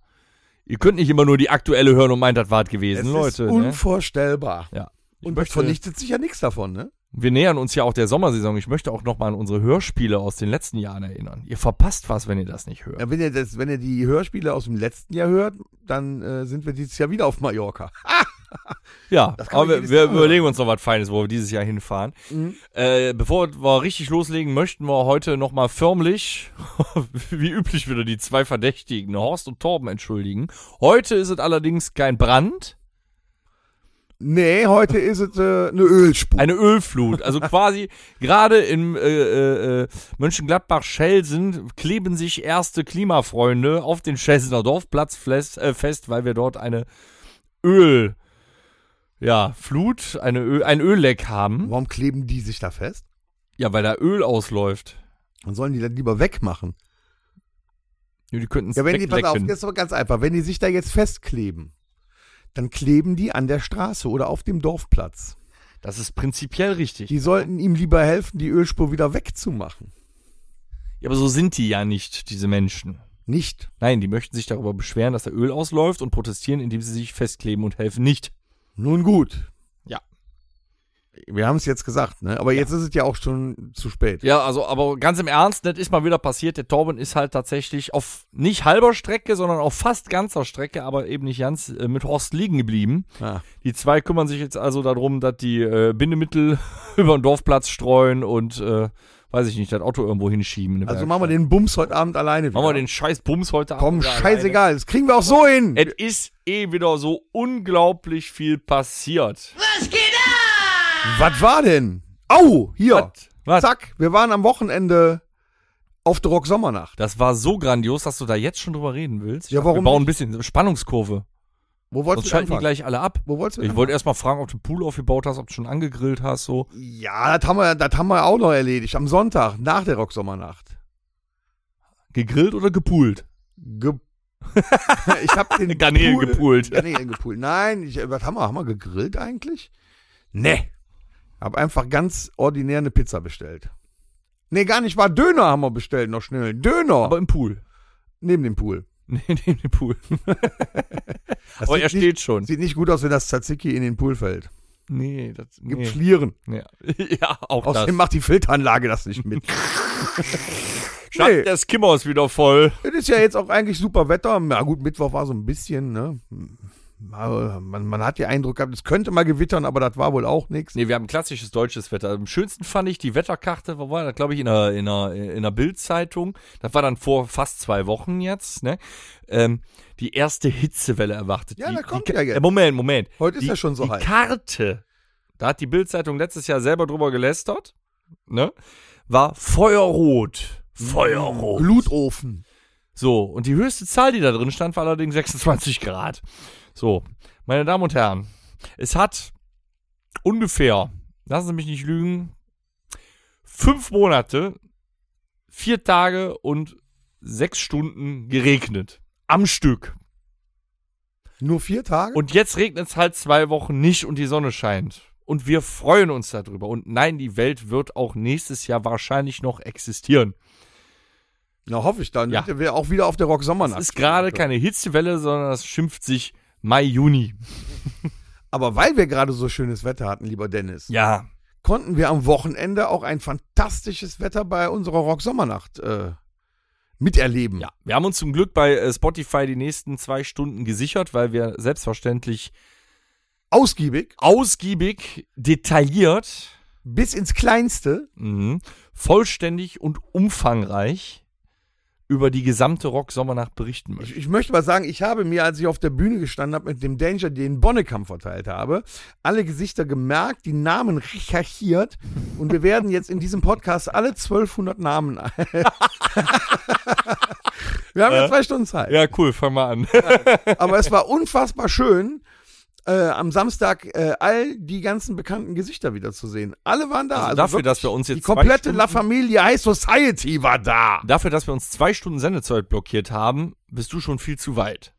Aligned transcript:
ihr 0.66 0.78
könnt 0.78 0.96
nicht 0.96 1.10
immer 1.10 1.24
nur 1.24 1.38
die 1.38 1.50
aktuelle 1.50 1.94
hören 1.94 2.10
und 2.10 2.18
meint, 2.18 2.38
das 2.38 2.50
war 2.50 2.62
es 2.62 2.68
Es 2.68 2.72
gewesen, 2.72 3.06
ist 3.06 3.12
Leute. 3.12 3.44
Ne? 3.44 3.52
unvorstellbar. 3.52 4.68
Ja. 4.72 4.90
Ich 5.20 5.28
Und 5.28 5.36
möchte, 5.36 5.54
vernichtet 5.54 5.98
sich 5.98 6.10
ja 6.10 6.18
nichts 6.18 6.40
davon, 6.40 6.72
ne? 6.72 6.90
wir 7.16 7.30
nähern 7.30 7.58
uns 7.58 7.74
ja 7.74 7.84
auch 7.84 7.92
der 7.92 8.08
Sommersaison. 8.08 8.56
Ich 8.56 8.66
möchte 8.66 8.90
auch 8.90 9.02
nochmal 9.02 9.28
an 9.28 9.34
unsere 9.34 9.60
Hörspiele 9.60 10.18
aus 10.18 10.36
den 10.36 10.48
letzten 10.48 10.78
Jahren 10.78 11.04
erinnern. 11.04 11.44
Ihr 11.46 11.56
verpasst 11.56 12.08
was, 12.08 12.26
wenn 12.26 12.38
ihr 12.38 12.44
das 12.44 12.66
nicht 12.66 12.86
hört. 12.86 13.00
Ja, 13.00 13.08
wenn 13.08 13.20
ihr 13.20 13.30
das, 13.30 13.56
wenn 13.56 13.68
ihr 13.68 13.78
die 13.78 14.04
Hörspiele 14.04 14.52
aus 14.52 14.64
dem 14.64 14.76
letzten 14.76 15.14
Jahr 15.14 15.28
hört, 15.28 15.54
dann 15.86 16.22
äh, 16.22 16.44
sind 16.44 16.66
wir 16.66 16.72
dieses 16.72 16.98
Jahr 16.98 17.10
wieder 17.10 17.26
auf 17.26 17.40
Mallorca. 17.40 17.90
Ja, 19.10 19.36
aber 19.50 19.82
wir, 19.82 19.90
wir 19.90 20.04
überlegen 20.04 20.44
uns 20.44 20.58
noch 20.58 20.66
was 20.66 20.80
Feines, 20.80 21.10
wo 21.10 21.22
wir 21.22 21.28
dieses 21.28 21.50
Jahr 21.50 21.62
hinfahren. 21.62 22.12
Mhm. 22.30 22.54
Äh, 22.72 23.12
bevor 23.12 23.48
wir 23.48 23.82
richtig 23.82 24.08
loslegen, 24.10 24.54
möchten 24.54 24.86
wir 24.86 25.04
heute 25.04 25.36
nochmal 25.36 25.68
förmlich, 25.68 26.50
wie 27.30 27.50
üblich 27.50 27.88
wieder, 27.88 28.04
die 28.04 28.18
zwei 28.18 28.44
Verdächtigen, 28.44 29.16
Horst 29.16 29.46
und 29.46 29.60
Torben, 29.60 29.88
entschuldigen. 29.88 30.48
Heute 30.80 31.14
ist 31.14 31.30
es 31.30 31.38
allerdings 31.38 31.94
kein 31.94 32.16
Brand, 32.18 32.76
Nee, 34.20 34.66
heute 34.66 34.98
ist 34.98 35.18
es 35.18 35.36
äh, 35.36 35.68
eine 35.68 35.82
Ölspur. 35.82 36.40
eine 36.40 36.54
Ölflut. 36.54 37.20
Also 37.22 37.40
quasi 37.40 37.88
gerade 38.20 38.58
in 38.58 38.96
äh, 38.96 39.00
äh, 39.00 39.82
äh, 39.82 39.88
Mönchengladbach-Schelsen 40.18 41.68
kleben 41.76 42.16
sich 42.16 42.44
erste 42.44 42.84
Klimafreunde 42.84 43.82
auf 43.82 44.00
den 44.00 44.16
Schelsener 44.16 44.62
Dorfplatz 44.62 45.16
fest, 45.16 45.58
äh, 45.58 45.74
fest, 45.74 46.08
weil 46.08 46.24
wir 46.24 46.32
dort 46.32 46.56
eine 46.56 46.86
Öl, 47.64 48.14
ja, 49.24 49.54
Flut, 49.58 50.18
eine 50.20 50.40
Öl, 50.40 50.62
ein 50.62 50.80
Ölleck 50.80 51.28
haben. 51.28 51.70
Warum 51.70 51.88
kleben 51.88 52.26
die 52.26 52.40
sich 52.40 52.58
da 52.58 52.70
fest? 52.70 53.06
Ja, 53.56 53.72
weil 53.72 53.82
da 53.82 53.94
Öl 53.96 54.22
ausläuft. 54.22 55.02
Dann 55.44 55.54
sollen 55.54 55.72
die 55.72 55.80
das 55.80 55.90
lieber 55.92 56.18
wegmachen. 56.18 56.74
Ja, 58.30 58.38
die 58.38 58.46
könnten 58.46 58.70
es 58.70 58.76
Ja, 58.76 58.84
wenn 58.84 58.98
die, 58.98 59.06
pass 59.06 59.24
auf, 59.24 59.38
das 59.38 59.58
ist 59.58 59.64
aber 59.64 59.74
ganz 59.74 59.92
einfach. 59.92 60.20
Wenn 60.20 60.32
die 60.32 60.40
sich 60.40 60.58
da 60.58 60.66
jetzt 60.66 60.90
festkleben, 60.90 61.72
dann 62.52 62.68
kleben 62.68 63.16
die 63.16 63.32
an 63.32 63.46
der 63.46 63.60
Straße 63.60 64.08
oder 64.08 64.28
auf 64.28 64.42
dem 64.42 64.60
Dorfplatz. 64.60 65.36
Das 65.80 65.98
ist 65.98 66.12
prinzipiell 66.12 66.72
richtig. 66.72 67.08
Die 67.08 67.18
sollten 67.18 67.58
ihm 67.58 67.74
lieber 67.74 68.02
helfen, 68.02 68.38
die 68.38 68.48
Ölspur 68.48 68.92
wieder 68.92 69.14
wegzumachen. 69.14 69.92
Ja, 71.00 71.08
aber 71.08 71.16
so 71.16 71.28
sind 71.28 71.56
die 71.58 71.68
ja 71.68 71.84
nicht, 71.84 72.30
diese 72.30 72.48
Menschen. 72.48 73.00
Nicht. 73.26 73.70
Nein, 73.80 74.00
die 74.00 74.08
möchten 74.08 74.36
sich 74.36 74.46
darüber 74.46 74.74
beschweren, 74.74 75.12
dass 75.12 75.24
da 75.24 75.30
Öl 75.30 75.50
ausläuft 75.50 76.02
und 76.02 76.10
protestieren, 76.10 76.60
indem 76.60 76.82
sie 76.82 76.92
sich 76.92 77.12
festkleben 77.12 77.64
und 77.64 77.78
helfen 77.78 78.02
nicht. 78.02 78.32
Nun 78.76 79.02
gut. 79.02 79.50
Ja. 79.86 80.00
Wir 81.26 81.46
haben 81.46 81.56
es 81.56 81.64
jetzt 81.64 81.84
gesagt, 81.84 82.22
ne? 82.22 82.40
Aber 82.40 82.52
jetzt 82.52 82.70
ist 82.72 82.82
es 82.82 82.94
ja 82.94 83.04
auch 83.04 83.16
schon 83.16 83.70
zu 83.74 83.88
spät. 83.88 84.22
Ja, 84.22 84.40
also, 84.40 84.66
aber 84.66 84.96
ganz 84.96 85.20
im 85.20 85.28
Ernst, 85.28 85.64
das 85.64 85.78
ist 85.78 85.92
mal 85.92 86.04
wieder 86.04 86.18
passiert. 86.18 86.56
Der 86.56 86.66
Torben 86.66 86.98
ist 86.98 87.14
halt 87.14 87.32
tatsächlich 87.32 87.94
auf 87.94 88.26
nicht 88.32 88.64
halber 88.64 88.94
Strecke, 88.94 89.36
sondern 89.36 89.58
auf 89.58 89.74
fast 89.74 90.10
ganzer 90.10 90.44
Strecke, 90.44 90.82
aber 90.82 91.06
eben 91.06 91.24
nicht 91.24 91.38
ganz 91.38 91.68
äh, 91.68 91.88
mit 91.88 92.04
Horst 92.04 92.34
liegen 92.34 92.58
geblieben. 92.58 93.06
Ah. 93.20 93.40
Die 93.62 93.72
zwei 93.72 94.00
kümmern 94.00 94.26
sich 94.26 94.40
jetzt 94.40 94.56
also 94.56 94.82
darum, 94.82 95.20
dass 95.20 95.36
die 95.36 95.62
äh, 95.62 95.92
Bindemittel 95.92 96.58
über 96.96 97.16
den 97.16 97.22
Dorfplatz 97.22 97.68
streuen 97.68 98.24
und, 98.24 98.60
äh, 98.60 98.88
weiß 99.34 99.48
ich 99.48 99.56
nicht, 99.56 99.72
das 99.72 99.82
Auto 99.82 100.06
irgendwo 100.06 100.30
hinschieben. 100.30 100.76
Also 100.82 100.86
Werkstatt. 100.86 101.08
machen 101.08 101.22
wir 101.22 101.26
den 101.26 101.48
Bums 101.48 101.76
heute 101.76 101.94
Abend 101.94 102.16
alleine. 102.16 102.50
Machen 102.50 102.62
wir 102.62 102.68
wieder. 102.70 102.80
den 102.80 102.88
scheiß 102.88 103.20
Bums 103.20 103.52
heute 103.52 103.74
Komm, 103.74 103.96
Abend 103.96 104.04
wieder 104.04 104.12
scheißegal. 104.14 104.74
Das 104.74 104.86
kriegen 104.86 105.08
wir 105.08 105.16
auch 105.16 105.22
so 105.22 105.46
hin. 105.46 105.76
Es 105.76 105.92
ist 105.94 106.32
eh 106.46 106.70
wieder 106.70 106.96
so 106.98 107.22
unglaublich 107.32 108.30
viel 108.30 108.58
passiert. 108.58 109.54
Was 111.18 111.40
war 111.40 111.62
denn? 111.62 112.02
Au, 112.28 112.72
hier. 112.76 112.94
Was? 112.94 113.28
Was? 113.44 113.62
Zack, 113.62 113.94
wir 113.98 114.12
waren 114.12 114.32
am 114.32 114.42
Wochenende 114.42 115.20
auf 116.04 116.20
der 116.20 116.30
Rock 116.30 116.46
Sommernacht. 116.46 116.98
Das 117.00 117.18
war 117.18 117.34
so 117.34 117.58
grandios, 117.58 118.04
dass 118.04 118.18
du 118.18 118.26
da 118.26 118.36
jetzt 118.36 118.60
schon 118.60 118.72
drüber 118.72 118.94
reden 118.94 119.22
willst. 119.22 119.48
Ich 119.48 119.52
Ja, 119.52 119.64
warum 119.64 119.78
Wir 119.78 119.82
bauen 119.82 120.02
ein 120.02 120.06
bisschen 120.06 120.42
Spannungskurve. 120.42 121.24
Wo 121.94 122.04
wolltest 122.04 122.26
Sonst 122.28 122.32
du 122.32 122.36
schalten 122.48 122.52
die 122.52 122.58
gleich 122.58 122.84
alle 122.84 123.00
ab. 123.00 123.20
Wo 123.24 123.38
wolltest 123.38 123.58
du 123.58 123.62
Ich 123.62 123.74
wollte 123.76 123.92
erst 123.92 124.04
mal 124.04 124.14
fragen, 124.14 124.40
ob 124.40 124.50
du 124.50 124.58
Pool 124.58 124.82
aufgebaut 124.84 125.26
hast, 125.26 125.38
ob 125.38 125.46
du 125.48 125.54
schon 125.54 125.66
angegrillt 125.66 126.22
hast, 126.22 126.44
so. 126.44 126.66
Ja, 126.74 127.36
das 127.38 127.48
haben, 127.48 127.56
wir, 127.56 127.74
das 127.74 127.96
haben 127.96 128.08
wir 128.08 128.24
auch 128.24 128.38
noch 128.38 128.52
erledigt. 128.52 128.96
Am 128.96 129.06
Sonntag, 129.08 129.58
nach 129.58 129.84
der 129.84 129.94
Rock 129.96 130.12
Sommernacht. 130.12 130.76
Gegrillt 132.12 132.54
oder 132.54 132.70
gepoolt? 132.70 133.24
Ge 133.56 133.92
ich 135.24 135.34
habe 135.36 135.56
den 135.58 135.78
Garnelen 135.78 136.16
Pool- 136.16 136.26
gepoolt. 136.26 136.70
Garnelen 136.70 137.08
gepoolt. 137.08 137.38
Nein, 137.38 137.82
ich, 137.84 137.98
was 138.08 138.22
haben 138.24 138.34
wir? 138.34 138.42
Haben 138.42 138.54
wir 138.56 138.64
gegrillt 138.64 139.16
eigentlich? 139.16 139.70
Nee. 140.32 140.70
Hab 141.40 141.56
einfach 141.56 141.88
ganz 141.88 142.30
ordinär 142.36 142.78
eine 142.78 142.90
Pizza 142.90 143.20
bestellt. 143.20 143.70
Nee, 144.50 144.64
gar 144.64 144.80
nicht, 144.80 144.96
war 144.96 145.08
Döner 145.10 145.44
haben 145.44 145.60
wir 145.62 145.70
bestellt, 145.70 146.10
noch 146.10 146.22
schnell. 146.22 146.54
Döner. 146.54 146.94
Aber 147.06 147.18
im 147.18 147.26
Pool. 147.26 147.62
neben 148.20 148.42
dem 148.42 148.54
Pool. 148.56 148.84
Nee, 149.06 149.20
neben 149.28 149.60
dem 149.60 149.70
Pool. 149.70 149.96
Aber 151.58 151.78
er 151.78 151.88
steht 151.88 152.02
nicht, 152.02 152.20
schon. 152.20 152.46
Sieht 152.46 152.58
nicht 152.58 152.74
gut 152.74 152.88
aus, 152.88 153.02
wenn 153.02 153.10
das 153.10 153.26
Tzatziki 153.28 153.76
in 153.76 153.82
den 153.82 153.96
Pool 153.96 154.14
fällt. 154.16 154.48
Nee, 154.88 155.32
das, 155.34 155.46
Gibt 155.62 155.78
nee. 155.78 155.86
Schlieren. 155.86 156.34
Ja. 156.46 156.64
ja, 157.20 157.38
auch 157.48 157.66
Außerdem 157.66 157.94
das. 157.94 157.96
macht 157.96 158.12
die 158.14 158.20
Filteranlage 158.20 158.88
das 158.88 159.06
nicht 159.06 159.24
mit. 159.24 159.46
Schatz, 161.10 161.28
Nee. 161.28 161.42
der 161.42 161.56
Skimmer 161.56 161.94
ist 161.94 162.06
wieder 162.06 162.28
voll. 162.28 162.72
Es 162.82 162.92
ist 162.94 163.08
ja 163.08 163.18
jetzt 163.18 163.36
auch 163.36 163.48
eigentlich 163.48 163.78
super 163.78 164.08
Wetter. 164.08 164.40
Na 164.40 164.62
gut, 164.62 164.82
Mittwoch 164.82 165.12
war 165.12 165.26
so 165.26 165.32
ein 165.32 165.44
bisschen, 165.46 165.92
ne? 165.92 166.18
Man, 166.98 167.86
man 167.86 168.02
hat 168.02 168.18
den 168.18 168.26
Eindruck 168.26 168.56
gehabt, 168.56 168.72
es 168.72 168.84
könnte 168.84 169.10
mal 169.10 169.24
gewittern, 169.24 169.64
aber 169.64 169.80
das 169.80 169.96
war 169.96 170.12
wohl 170.12 170.24
auch 170.24 170.48
nichts. 170.48 170.74
Nee, 170.74 170.88
wir 170.88 170.94
haben 170.94 171.06
klassisches 171.06 171.50
deutsches 171.50 171.90
Wetter. 171.92 172.10
Am 172.10 172.26
schönsten 172.26 172.64
fand 172.64 172.88
ich 172.88 172.98
die 172.98 173.14
Wetterkarte, 173.14 173.78
wo 173.78 173.90
war 173.90 174.04
das, 174.04 174.14
glaube 174.14 174.34
ich, 174.34 174.40
in 174.40 174.48
einer, 174.48 174.70
in 174.70 174.88
einer, 174.88 175.12
in 175.12 175.36
einer 175.38 175.50
Bildzeitung. 175.50 176.38
Das 176.60 176.72
war 176.72 176.82
dann 176.82 176.96
vor 176.96 177.26
fast 177.26 177.60
zwei 177.60 177.86
Wochen 177.86 178.20
jetzt, 178.20 178.62
ne? 178.62 178.78
Ähm, 179.28 179.60
die 180.00 180.10
erste 180.10 180.48
Hitzewelle 180.48 181.14
erwartet. 181.14 181.58
Ja, 181.58 181.70
die, 181.70 181.76
da 181.76 181.82
kommt 181.82 182.08
die, 182.08 182.12
ja 182.12 182.22
jetzt. 182.22 182.36
Äh, 182.36 182.40
Moment, 182.40 182.76
Moment. 182.76 183.08
Heute 183.18 183.38
ist 183.38 183.42
die, 183.42 183.48
ja 183.48 183.56
schon 183.56 183.74
so 183.74 183.84
die 183.84 183.90
heiß. 183.90 184.02
Karte, 184.02 184.84
da 185.36 185.48
hat 185.48 185.60
die 185.60 185.66
Bildzeitung 185.66 186.16
letztes 186.16 186.46
Jahr 186.46 186.60
selber 186.60 186.86
drüber 186.86 187.10
gelästert, 187.10 187.74
ne? 188.26 188.52
War 189.08 189.34
feuerrot. 189.34 190.62
Feuerrot. 190.72 191.58
Glutofen. 191.58 192.44
So, 192.94 193.24
und 193.24 193.46
die 193.46 193.54
höchste 193.54 193.86
Zahl, 193.86 194.12
die 194.12 194.20
da 194.20 194.30
drin 194.30 194.52
stand, 194.52 194.76
war 194.76 194.86
allerdings 194.86 195.14
26 195.14 195.80
Grad. 195.80 196.22
So, 196.74 197.04
meine 197.46 197.64
Damen 197.64 197.84
und 197.84 197.94
Herren, 197.94 198.26
es 198.76 198.96
hat 198.96 199.32
ungefähr, 200.24 200.92
lassen 201.24 201.46
Sie 201.46 201.52
mich 201.52 201.66
nicht 201.66 201.84
lügen, 201.84 202.32
fünf 203.44 203.92
Monate, 203.92 204.58
vier 205.48 205.84
Tage 205.84 206.36
und 206.38 206.76
sechs 207.20 207.60
Stunden 207.60 208.28
geregnet. 208.28 209.00
Am 209.28 209.46
Stück. 209.46 209.94
Nur 211.40 211.60
vier 211.60 211.84
Tage? 211.84 212.14
Und 212.14 212.34
jetzt 212.34 212.56
regnet 212.56 212.88
es 212.88 212.96
halt 212.96 213.14
zwei 213.14 213.48
Wochen 213.48 213.80
nicht 213.80 214.04
und 214.04 214.16
die 214.16 214.26
Sonne 214.26 214.50
scheint. 214.50 215.02
Und 215.24 215.46
wir 215.46 215.62
freuen 215.62 216.10
uns 216.10 216.30
darüber. 216.30 216.68
Und 216.68 216.86
nein, 216.86 217.18
die 217.18 217.36
Welt 217.36 217.70
wird 217.70 217.96
auch 217.96 218.14
nächstes 218.14 218.66
Jahr 218.66 218.84
wahrscheinlich 218.84 219.42
noch 219.42 219.60
existieren. 219.60 220.34
Na, 221.66 221.82
hoffe 221.82 222.02
ich 222.02 222.10
dann. 222.10 222.30
Ja. 222.30 222.44
Wir 222.46 222.74
auch 222.74 222.90
wieder 222.90 223.06
auf 223.06 223.16
der 223.16 223.26
Rock 223.26 223.40
Es 223.40 223.46
Sommernacht. 223.46 223.80
ist 223.80 223.94
gerade 223.94 224.32
keine 224.32 224.54
Hitzewelle, 224.54 225.18
sondern 225.18 225.50
das 225.50 225.64
schimpft 225.64 226.02
sich 226.02 226.34
Mai, 226.64 226.80
Juni. 226.82 227.34
Aber 228.50 228.74
weil 228.74 228.96
wir 228.96 229.06
gerade 229.06 229.34
so 229.34 229.50
schönes 229.50 229.84
Wetter 229.84 230.08
hatten, 230.08 230.24
lieber 230.24 230.48
Dennis, 230.48 230.88
Ja. 230.88 231.26
konnten 231.62 231.98
wir 231.98 232.08
am 232.08 232.24
Wochenende 232.24 232.88
auch 232.88 233.02
ein 233.02 233.20
fantastisches 233.20 234.18
Wetter 234.18 234.46
bei 234.46 234.70
unserer 234.70 234.98
Rock-Sommernacht 235.00 235.78
äh, 235.80 236.12
miterleben. 236.98 237.60
Ja, 237.60 237.68
wir 237.84 237.94
haben 237.94 238.06
uns 238.06 238.16
zum 238.16 238.32
Glück 238.32 238.54
bei 238.54 238.76
äh, 238.76 238.92
Spotify 238.94 239.46
die 239.46 239.56
nächsten 239.56 239.98
zwei 239.98 240.24
Stunden 240.24 240.64
gesichert, 240.64 241.12
weil 241.12 241.32
wir 241.32 241.54
selbstverständlich 241.58 242.50
Ausgiebig, 243.50 244.14
ausgiebig, 244.16 245.28
detailliert, 245.36 246.48
bis 246.82 247.12
ins 247.14 247.34
Kleinste. 247.34 248.08
mhm, 248.14 248.60
vollständig 248.94 249.80
und 249.82 249.98
umfangreich 250.12 251.23
über 252.06 252.30
die 252.30 252.42
gesamte 252.42 252.88
Rock-Sommernacht 252.88 253.54
berichten 253.54 253.94
möchten. 253.94 254.12
Ich, 254.12 254.18
ich 254.18 254.28
möchte 254.28 254.52
mal 254.52 254.62
sagen, 254.62 254.84
ich 254.84 255.00
habe 255.02 255.24
mir, 255.24 255.42
als 255.44 255.58
ich 255.58 255.66
auf 255.66 255.78
der 255.78 255.90
Bühne 255.90 256.18
gestanden 256.18 256.54
habe, 256.54 256.66
mit 256.70 256.82
dem 256.82 256.98
Danger, 256.98 257.30
den 257.30 257.60
Bonnekamp 257.60 258.06
verteilt 258.06 258.46
habe, 258.46 258.82
alle 259.22 259.44
Gesichter 259.44 259.84
gemerkt, 259.86 260.44
die 260.44 260.52
Namen 260.52 260.98
recherchiert 260.98 261.96
und 262.38 262.52
wir 262.52 262.62
werden 262.62 262.90
jetzt 262.90 263.08
in 263.08 263.20
diesem 263.20 263.40
Podcast 263.40 263.94
alle 263.94 264.08
1200 264.08 264.78
Namen. 264.78 265.16
wir 267.94 268.04
haben 268.04 268.14
ja 268.14 268.24
Äh? 268.26 268.28
zwei 268.28 268.42
Stunden 268.42 268.66
Zeit. 268.66 268.90
Ja, 268.90 269.06
cool, 269.18 269.32
fang 269.32 269.54
mal 269.54 269.70
an. 269.72 269.86
Aber 270.58 270.78
es 270.78 270.90
war 270.90 271.08
unfassbar 271.08 271.68
schön, 271.68 272.20
äh, 272.86 273.08
am 273.08 273.32
Samstag 273.32 273.86
äh, 273.94 274.14
all 274.20 274.56
die 274.58 274.80
ganzen 274.80 275.16
bekannten 275.16 275.54
Gesichter 275.54 275.94
wieder 275.94 276.12
zu 276.12 276.26
sehen. 276.28 276.54
Alle 276.64 276.90
waren 276.90 277.08
da. 277.08 277.24
Also 277.24 277.36
dafür, 277.36 277.52
wirklich, 277.58 277.64
dass 277.72 277.82
wir 277.82 277.90
uns 277.92 278.08
jetzt 278.08 278.16
Die 278.18 278.22
komplette 278.22 278.58
Stunden- 278.70 278.78
La 278.78 278.86
Familia 278.88 279.44
High 279.44 279.60
Society 279.60 280.42
war 280.42 280.58
da. 280.58 281.00
Dafür, 281.06 281.30
dass 281.30 281.46
wir 281.46 281.54
uns 281.54 281.70
zwei 281.70 281.94
Stunden 281.94 282.18
Sendezeit 282.18 282.68
blockiert 282.68 283.10
haben, 283.10 283.54
bist 283.70 283.92
du 283.92 284.00
schon 284.00 284.18
viel 284.18 284.38
zu 284.38 284.56
weit. 284.56 284.92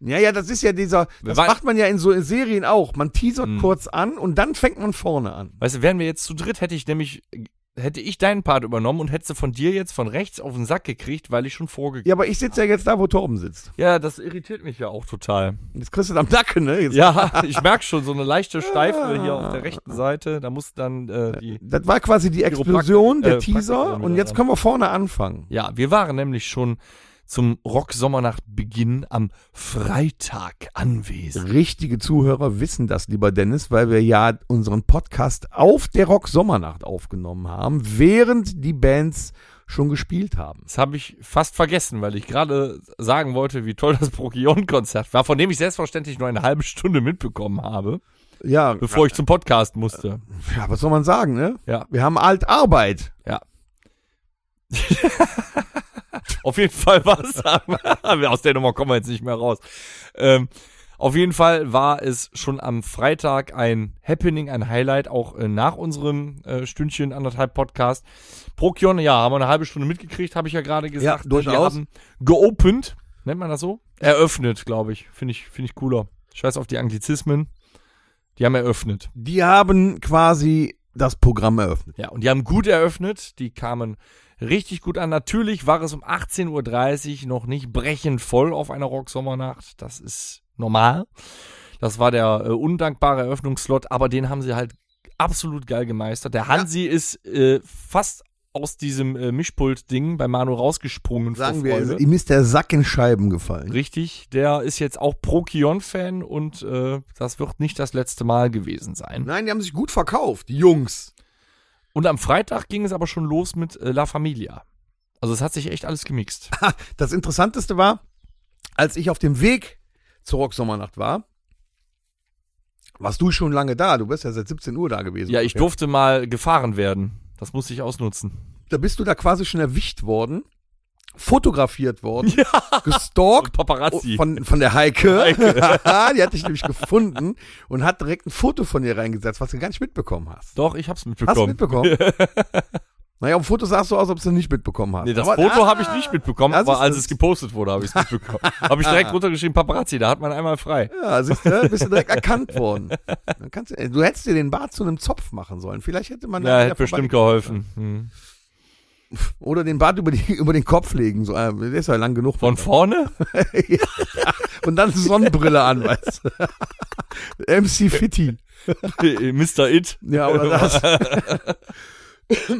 Ja, 0.00 0.18
ja, 0.18 0.30
das 0.30 0.50
ist 0.50 0.62
ja 0.62 0.72
dieser, 0.72 1.08
das 1.24 1.38
macht 1.38 1.64
man 1.64 1.76
ja 1.78 1.86
in 1.86 1.96
so 1.98 2.12
Serien 2.20 2.66
auch. 2.66 2.94
Man 2.96 3.12
teasert 3.12 3.46
Hm. 3.46 3.60
kurz 3.60 3.86
an 3.86 4.18
und 4.18 4.34
dann 4.36 4.54
fängt 4.54 4.78
man 4.78 4.92
vorne 4.92 5.32
an. 5.32 5.52
Weißt 5.58 5.76
du, 5.76 5.82
wären 5.82 5.98
wir 5.98 6.04
jetzt 6.04 6.24
zu 6.24 6.34
dritt, 6.34 6.60
hätte 6.60 6.74
ich 6.74 6.86
nämlich, 6.86 7.22
hätte 7.78 8.00
ich 8.00 8.18
deinen 8.18 8.42
Part 8.42 8.64
übernommen 8.64 9.00
und 9.00 9.12
hätte 9.12 9.34
von 9.34 9.52
dir 9.52 9.70
jetzt 9.70 9.92
von 9.92 10.08
rechts 10.08 10.40
auf 10.40 10.54
den 10.54 10.64
Sack 10.64 10.84
gekriegt, 10.84 11.30
weil 11.30 11.46
ich 11.46 11.54
schon 11.54 11.68
vorgegeben 11.68 12.08
Ja, 12.08 12.14
aber 12.14 12.26
ich 12.26 12.38
sitze 12.38 12.62
ja 12.62 12.66
jetzt 12.66 12.86
da, 12.86 12.98
wo 12.98 13.06
Torben 13.06 13.36
sitzt. 13.36 13.70
Ja, 13.76 13.98
das 13.98 14.18
irritiert 14.18 14.64
mich 14.64 14.78
ja 14.78 14.88
auch 14.88 15.04
total. 15.04 15.58
Jetzt 15.74 15.92
kriegst 15.92 16.10
du 16.10 16.14
das 16.14 16.24
am 16.24 16.30
Nacken, 16.30 16.64
ne? 16.64 16.80
Jetzt, 16.80 16.94
Ja, 16.94 17.42
ich 17.46 17.60
merke 17.60 17.84
schon 17.84 18.04
so 18.04 18.12
eine 18.12 18.24
leichte 18.24 18.62
Steife 18.62 19.20
hier 19.22 19.34
auf 19.34 19.52
der 19.52 19.62
rechten 19.62 19.92
Seite. 19.92 20.40
Da 20.40 20.50
muss 20.50 20.74
dann 20.74 21.08
äh, 21.08 21.38
die. 21.38 21.58
Das 21.60 21.86
war 21.86 22.00
quasi 22.00 22.30
die 22.30 22.44
Explosion, 22.44 23.22
der 23.22 23.36
äh, 23.36 23.38
Teaser. 23.38 24.00
Und 24.00 24.16
jetzt 24.16 24.34
können 24.34 24.48
wir 24.48 24.56
vorne 24.56 24.88
anfangen. 24.88 25.46
Ja, 25.48 25.70
wir 25.74 25.90
waren 25.90 26.16
nämlich 26.16 26.46
schon 26.46 26.78
zum 27.26 27.58
Rock-Sommernacht-Beginn 27.64 29.06
am 29.10 29.30
Freitag 29.52 30.68
anwesend. 30.74 31.50
Richtige 31.52 31.98
Zuhörer 31.98 32.60
wissen 32.60 32.86
das, 32.86 33.08
lieber 33.08 33.32
Dennis, 33.32 33.70
weil 33.70 33.90
wir 33.90 34.02
ja 34.02 34.38
unseren 34.48 34.82
Podcast 34.84 35.52
auf 35.52 35.88
der 35.88 36.06
Rock-Sommernacht 36.06 36.84
aufgenommen 36.84 37.48
haben, 37.48 37.80
während 37.84 38.64
die 38.64 38.72
Bands 38.72 39.32
schon 39.66 39.88
gespielt 39.88 40.36
haben. 40.36 40.60
Das 40.64 40.78
habe 40.78 40.96
ich 40.96 41.16
fast 41.20 41.56
vergessen, 41.56 42.00
weil 42.00 42.14
ich 42.14 42.26
gerade 42.28 42.80
sagen 42.98 43.34
wollte, 43.34 43.64
wie 43.66 43.74
toll 43.74 43.96
das 43.98 44.10
Prokion-Konzert 44.10 45.12
war, 45.12 45.24
von 45.24 45.36
dem 45.38 45.50
ich 45.50 45.56
selbstverständlich 45.58 46.18
nur 46.20 46.28
eine 46.28 46.42
halbe 46.42 46.62
Stunde 46.62 47.00
mitbekommen 47.00 47.60
habe, 47.60 48.00
Ja, 48.44 48.74
bevor 48.74 49.06
ich 49.06 49.14
zum 49.14 49.26
Podcast 49.26 49.74
musste. 49.74 50.20
ja, 50.56 50.68
was 50.70 50.78
soll 50.80 50.90
man 50.90 51.02
sagen, 51.02 51.34
ne? 51.34 51.56
Ja. 51.66 51.86
Wir 51.90 52.02
haben 52.04 52.16
alt 52.18 52.48
Arbeit. 52.48 53.12
Auf 56.42 56.58
jeden 56.58 56.72
Fall 56.72 57.04
war 57.04 57.20
es. 57.20 57.42
Aus 58.28 58.42
der 58.42 58.54
Nummer 58.54 58.72
kommen 58.72 58.90
wir 58.90 58.96
jetzt 58.96 59.08
nicht 59.08 59.22
mehr 59.22 59.34
raus. 59.34 59.58
Ähm, 60.14 60.48
auf 60.98 61.14
jeden 61.14 61.32
Fall 61.32 61.74
war 61.74 62.02
es 62.02 62.30
schon 62.32 62.58
am 62.58 62.82
Freitag 62.82 63.54
ein 63.54 63.92
Happening, 64.02 64.48
ein 64.48 64.68
Highlight, 64.68 65.08
auch 65.08 65.36
äh, 65.36 65.46
nach 65.46 65.76
unserem 65.76 66.40
äh, 66.44 66.64
Stündchen, 66.66 67.12
anderthalb 67.12 67.52
Podcast. 67.52 68.04
Prokion, 68.56 68.98
ja, 68.98 69.12
haben 69.12 69.32
wir 69.32 69.36
eine 69.36 69.48
halbe 69.48 69.66
Stunde 69.66 69.86
mitgekriegt, 69.86 70.36
habe 70.36 70.48
ich 70.48 70.54
ja 70.54 70.62
gerade 70.62 70.90
gesagt. 70.90 71.24
Ja, 71.24 71.28
durchaus. 71.28 71.52
Wir 71.52 71.60
haben 71.60 71.88
geopend, 72.20 72.96
nennt 73.24 73.38
man 73.38 73.50
das 73.50 73.60
so? 73.60 73.80
Eröffnet, 74.00 74.64
glaube 74.64 74.92
ich. 74.92 75.08
Finde 75.12 75.32
ich, 75.32 75.46
finde 75.48 75.66
ich 75.66 75.74
cooler. 75.74 76.08
Scheiß 76.32 76.56
auf 76.56 76.66
die 76.66 76.78
Anglizismen. 76.78 77.48
Die 78.38 78.46
haben 78.46 78.54
eröffnet. 78.54 79.10
Die 79.14 79.44
haben 79.44 80.00
quasi 80.00 80.78
das 80.94 81.16
Programm 81.16 81.58
eröffnet. 81.58 81.98
Ja, 81.98 82.08
und 82.08 82.22
die 82.22 82.30
haben 82.30 82.44
gut 82.44 82.66
eröffnet. 82.66 83.38
Die 83.38 83.50
kamen 83.50 83.96
richtig 84.40 84.80
gut 84.80 84.98
an. 84.98 85.10
Natürlich 85.10 85.66
war 85.66 85.80
es 85.82 85.92
um 85.92 86.02
18.30 86.04 87.22
Uhr 87.22 87.28
noch 87.28 87.46
nicht 87.46 87.72
brechend 87.72 88.20
voll 88.20 88.52
auf 88.52 88.70
einer 88.70 88.86
Rocksommernacht. 88.86 89.80
Das 89.80 90.00
ist 90.00 90.42
normal. 90.56 91.06
Das 91.80 91.98
war 91.98 92.10
der 92.10 92.44
äh, 92.46 92.50
undankbare 92.50 93.22
Eröffnungsslot, 93.22 93.90
aber 93.90 94.08
den 94.08 94.28
haben 94.28 94.42
sie 94.42 94.54
halt 94.54 94.74
absolut 95.18 95.66
geil 95.66 95.86
gemeistert. 95.86 96.34
Der 96.34 96.48
Hansi 96.48 96.84
ist 96.84 97.24
äh, 97.26 97.60
fast 97.64 98.22
aus 98.52 98.78
diesem 98.78 99.16
äh, 99.16 99.32
Mischpult-Ding 99.32 100.16
bei 100.16 100.28
Manu 100.28 100.54
rausgesprungen. 100.54 101.34
Sagen 101.34 101.62
wir, 101.62 102.00
ihm 102.00 102.12
ist 102.12 102.30
der 102.30 102.42
Sack 102.42 102.72
in 102.72 102.84
Scheiben 102.84 103.28
gefallen. 103.28 103.70
Richtig, 103.70 104.28
der 104.32 104.62
ist 104.62 104.78
jetzt 104.78 104.98
auch 104.98 105.14
Pro-Kion-Fan 105.20 106.22
und 106.22 106.62
äh, 106.62 107.00
das 107.18 107.38
wird 107.38 107.60
nicht 107.60 107.78
das 107.78 107.92
letzte 107.92 108.24
Mal 108.24 108.50
gewesen 108.50 108.94
sein. 108.94 109.24
Nein, 109.26 109.44
die 109.44 109.50
haben 109.50 109.60
sich 109.60 109.74
gut 109.74 109.90
verkauft, 109.90 110.48
die 110.48 110.56
Jungs. 110.56 111.14
Und 111.96 112.06
am 112.06 112.18
Freitag 112.18 112.68
ging 112.68 112.84
es 112.84 112.92
aber 112.92 113.06
schon 113.06 113.24
los 113.24 113.56
mit 113.56 113.80
äh, 113.80 113.90
La 113.90 114.04
Familia. 114.04 114.64
Also 115.22 115.32
es 115.32 115.40
hat 115.40 115.54
sich 115.54 115.70
echt 115.70 115.86
alles 115.86 116.04
gemixt. 116.04 116.50
Das 116.98 117.14
Interessanteste 117.14 117.78
war, 117.78 118.02
als 118.74 118.96
ich 118.96 119.08
auf 119.08 119.18
dem 119.18 119.40
Weg 119.40 119.78
zur 120.22 120.40
Rocksommernacht 120.40 120.98
war, 120.98 121.24
warst 122.98 123.22
du 123.22 123.30
schon 123.30 123.50
lange 123.50 123.76
da. 123.76 123.96
Du 123.96 124.04
bist 124.08 124.24
ja 124.24 124.32
seit 124.32 124.46
17 124.46 124.76
Uhr 124.76 124.90
da 124.90 125.00
gewesen. 125.00 125.30
Ja, 125.30 125.40
ich 125.40 125.54
durfte 125.54 125.86
mal 125.86 126.28
gefahren 126.28 126.76
werden. 126.76 127.12
Das 127.38 127.54
musste 127.54 127.72
ich 127.72 127.80
ausnutzen. 127.80 128.36
Da 128.68 128.76
bist 128.76 128.98
du 128.98 129.04
da 129.04 129.14
quasi 129.14 129.46
schon 129.46 129.62
erwischt 129.62 130.02
worden, 130.02 130.44
fotografiert 131.16 132.02
worden, 132.02 132.32
gestalkt 132.84 133.52
Paparazzi. 133.52 134.16
von, 134.16 134.44
von 134.44 134.60
der 134.60 134.74
Heike. 134.74 135.34
die 136.16 136.22
hat 136.22 136.32
dich 136.32 136.42
nämlich 136.42 136.62
gefunden 136.62 137.36
und 137.68 137.84
hat 137.84 138.00
direkt 138.00 138.26
ein 138.26 138.30
Foto 138.30 138.64
von 138.64 138.82
dir 138.82 138.96
reingesetzt, 138.96 139.40
was 139.40 139.50
du 139.50 139.58
gar 139.58 139.68
nicht 139.68 139.80
mitbekommen 139.80 140.28
hast. 140.34 140.58
Doch, 140.58 140.74
ich 140.74 140.88
hab's 140.88 141.04
Hast 141.06 141.36
du 141.36 141.46
mitbekommen. 141.46 141.90
mitbekommen? 141.90 141.96
naja, 143.20 143.36
dem 143.38 143.44
Foto 143.44 143.64
sahst 143.66 143.90
du 143.90 143.96
aus, 143.96 144.10
ob 144.10 144.20
du 144.20 144.30
nicht 144.30 144.50
mitbekommen 144.50 144.94
hast. 144.96 145.06
Nee, 145.06 145.14
das 145.14 145.26
Aber- 145.26 145.42
Foto 145.42 145.64
ah, 145.64 145.66
habe 145.68 145.82
ich 145.82 145.90
nicht 145.92 146.12
mitbekommen, 146.12 146.54
aber 146.54 146.80
als 146.80 146.96
es 146.96 147.08
gepostet 147.08 147.54
wurde, 147.54 147.72
habe 147.72 147.84
ich 147.84 147.94
es 147.94 148.10
mitbekommen. 148.10 148.40
habe 148.60 148.82
ich 148.82 148.88
direkt 148.88 149.12
runtergeschrieben, 149.12 149.54
Paparazzi, 149.54 149.98
da 149.98 150.10
hat 150.10 150.20
man 150.20 150.32
einmal 150.32 150.56
frei. 150.56 150.90
Ja, 151.02 151.22
siehst 151.22 151.44
du, 151.44 151.68
bist 151.68 151.84
du 151.84 151.88
direkt 151.88 152.10
erkannt 152.10 152.54
worden. 152.58 152.90
Dann 153.38 153.50
kannst 153.50 153.72
du, 153.72 153.90
du 153.90 154.02
hättest 154.02 154.26
dir 154.26 154.34
den 154.34 154.50
Bart 154.50 154.72
zu 154.72 154.82
einem 154.84 154.98
Zopf 154.98 155.32
machen 155.32 155.60
sollen. 155.60 155.80
Vielleicht 155.80 156.10
hätte 156.10 156.28
man 156.28 156.44
Ja, 156.44 156.60
hätte 156.60 156.74
bestimmt 156.74 157.08
geholfen. 157.08 157.66
Hm. 157.74 158.10
Oder 159.38 159.64
den 159.64 159.78
Bart 159.78 159.98
über, 159.98 160.10
die, 160.10 160.32
über 160.34 160.52
den 160.52 160.64
Kopf 160.64 160.94
legen. 160.94 161.24
So, 161.24 161.34
äh, 161.34 161.52
der 161.54 161.72
ist 161.72 161.88
ja 161.88 161.96
lang 161.96 162.14
genug. 162.14 162.38
Von 162.38 162.56
vorne? 162.56 163.10
ja. 163.68 163.78
Und 164.64 164.76
dann 164.76 164.92
Sonnenbrille 164.92 165.62
an, 165.62 165.84
weißt 165.84 166.22
du. 166.24 167.60
MC 167.60 167.90
Fitti. 167.90 168.36
Mr. 168.66 169.70
It. 169.70 169.98
Ja, 170.02 170.28
oder 170.28 170.48
das. 170.48 170.80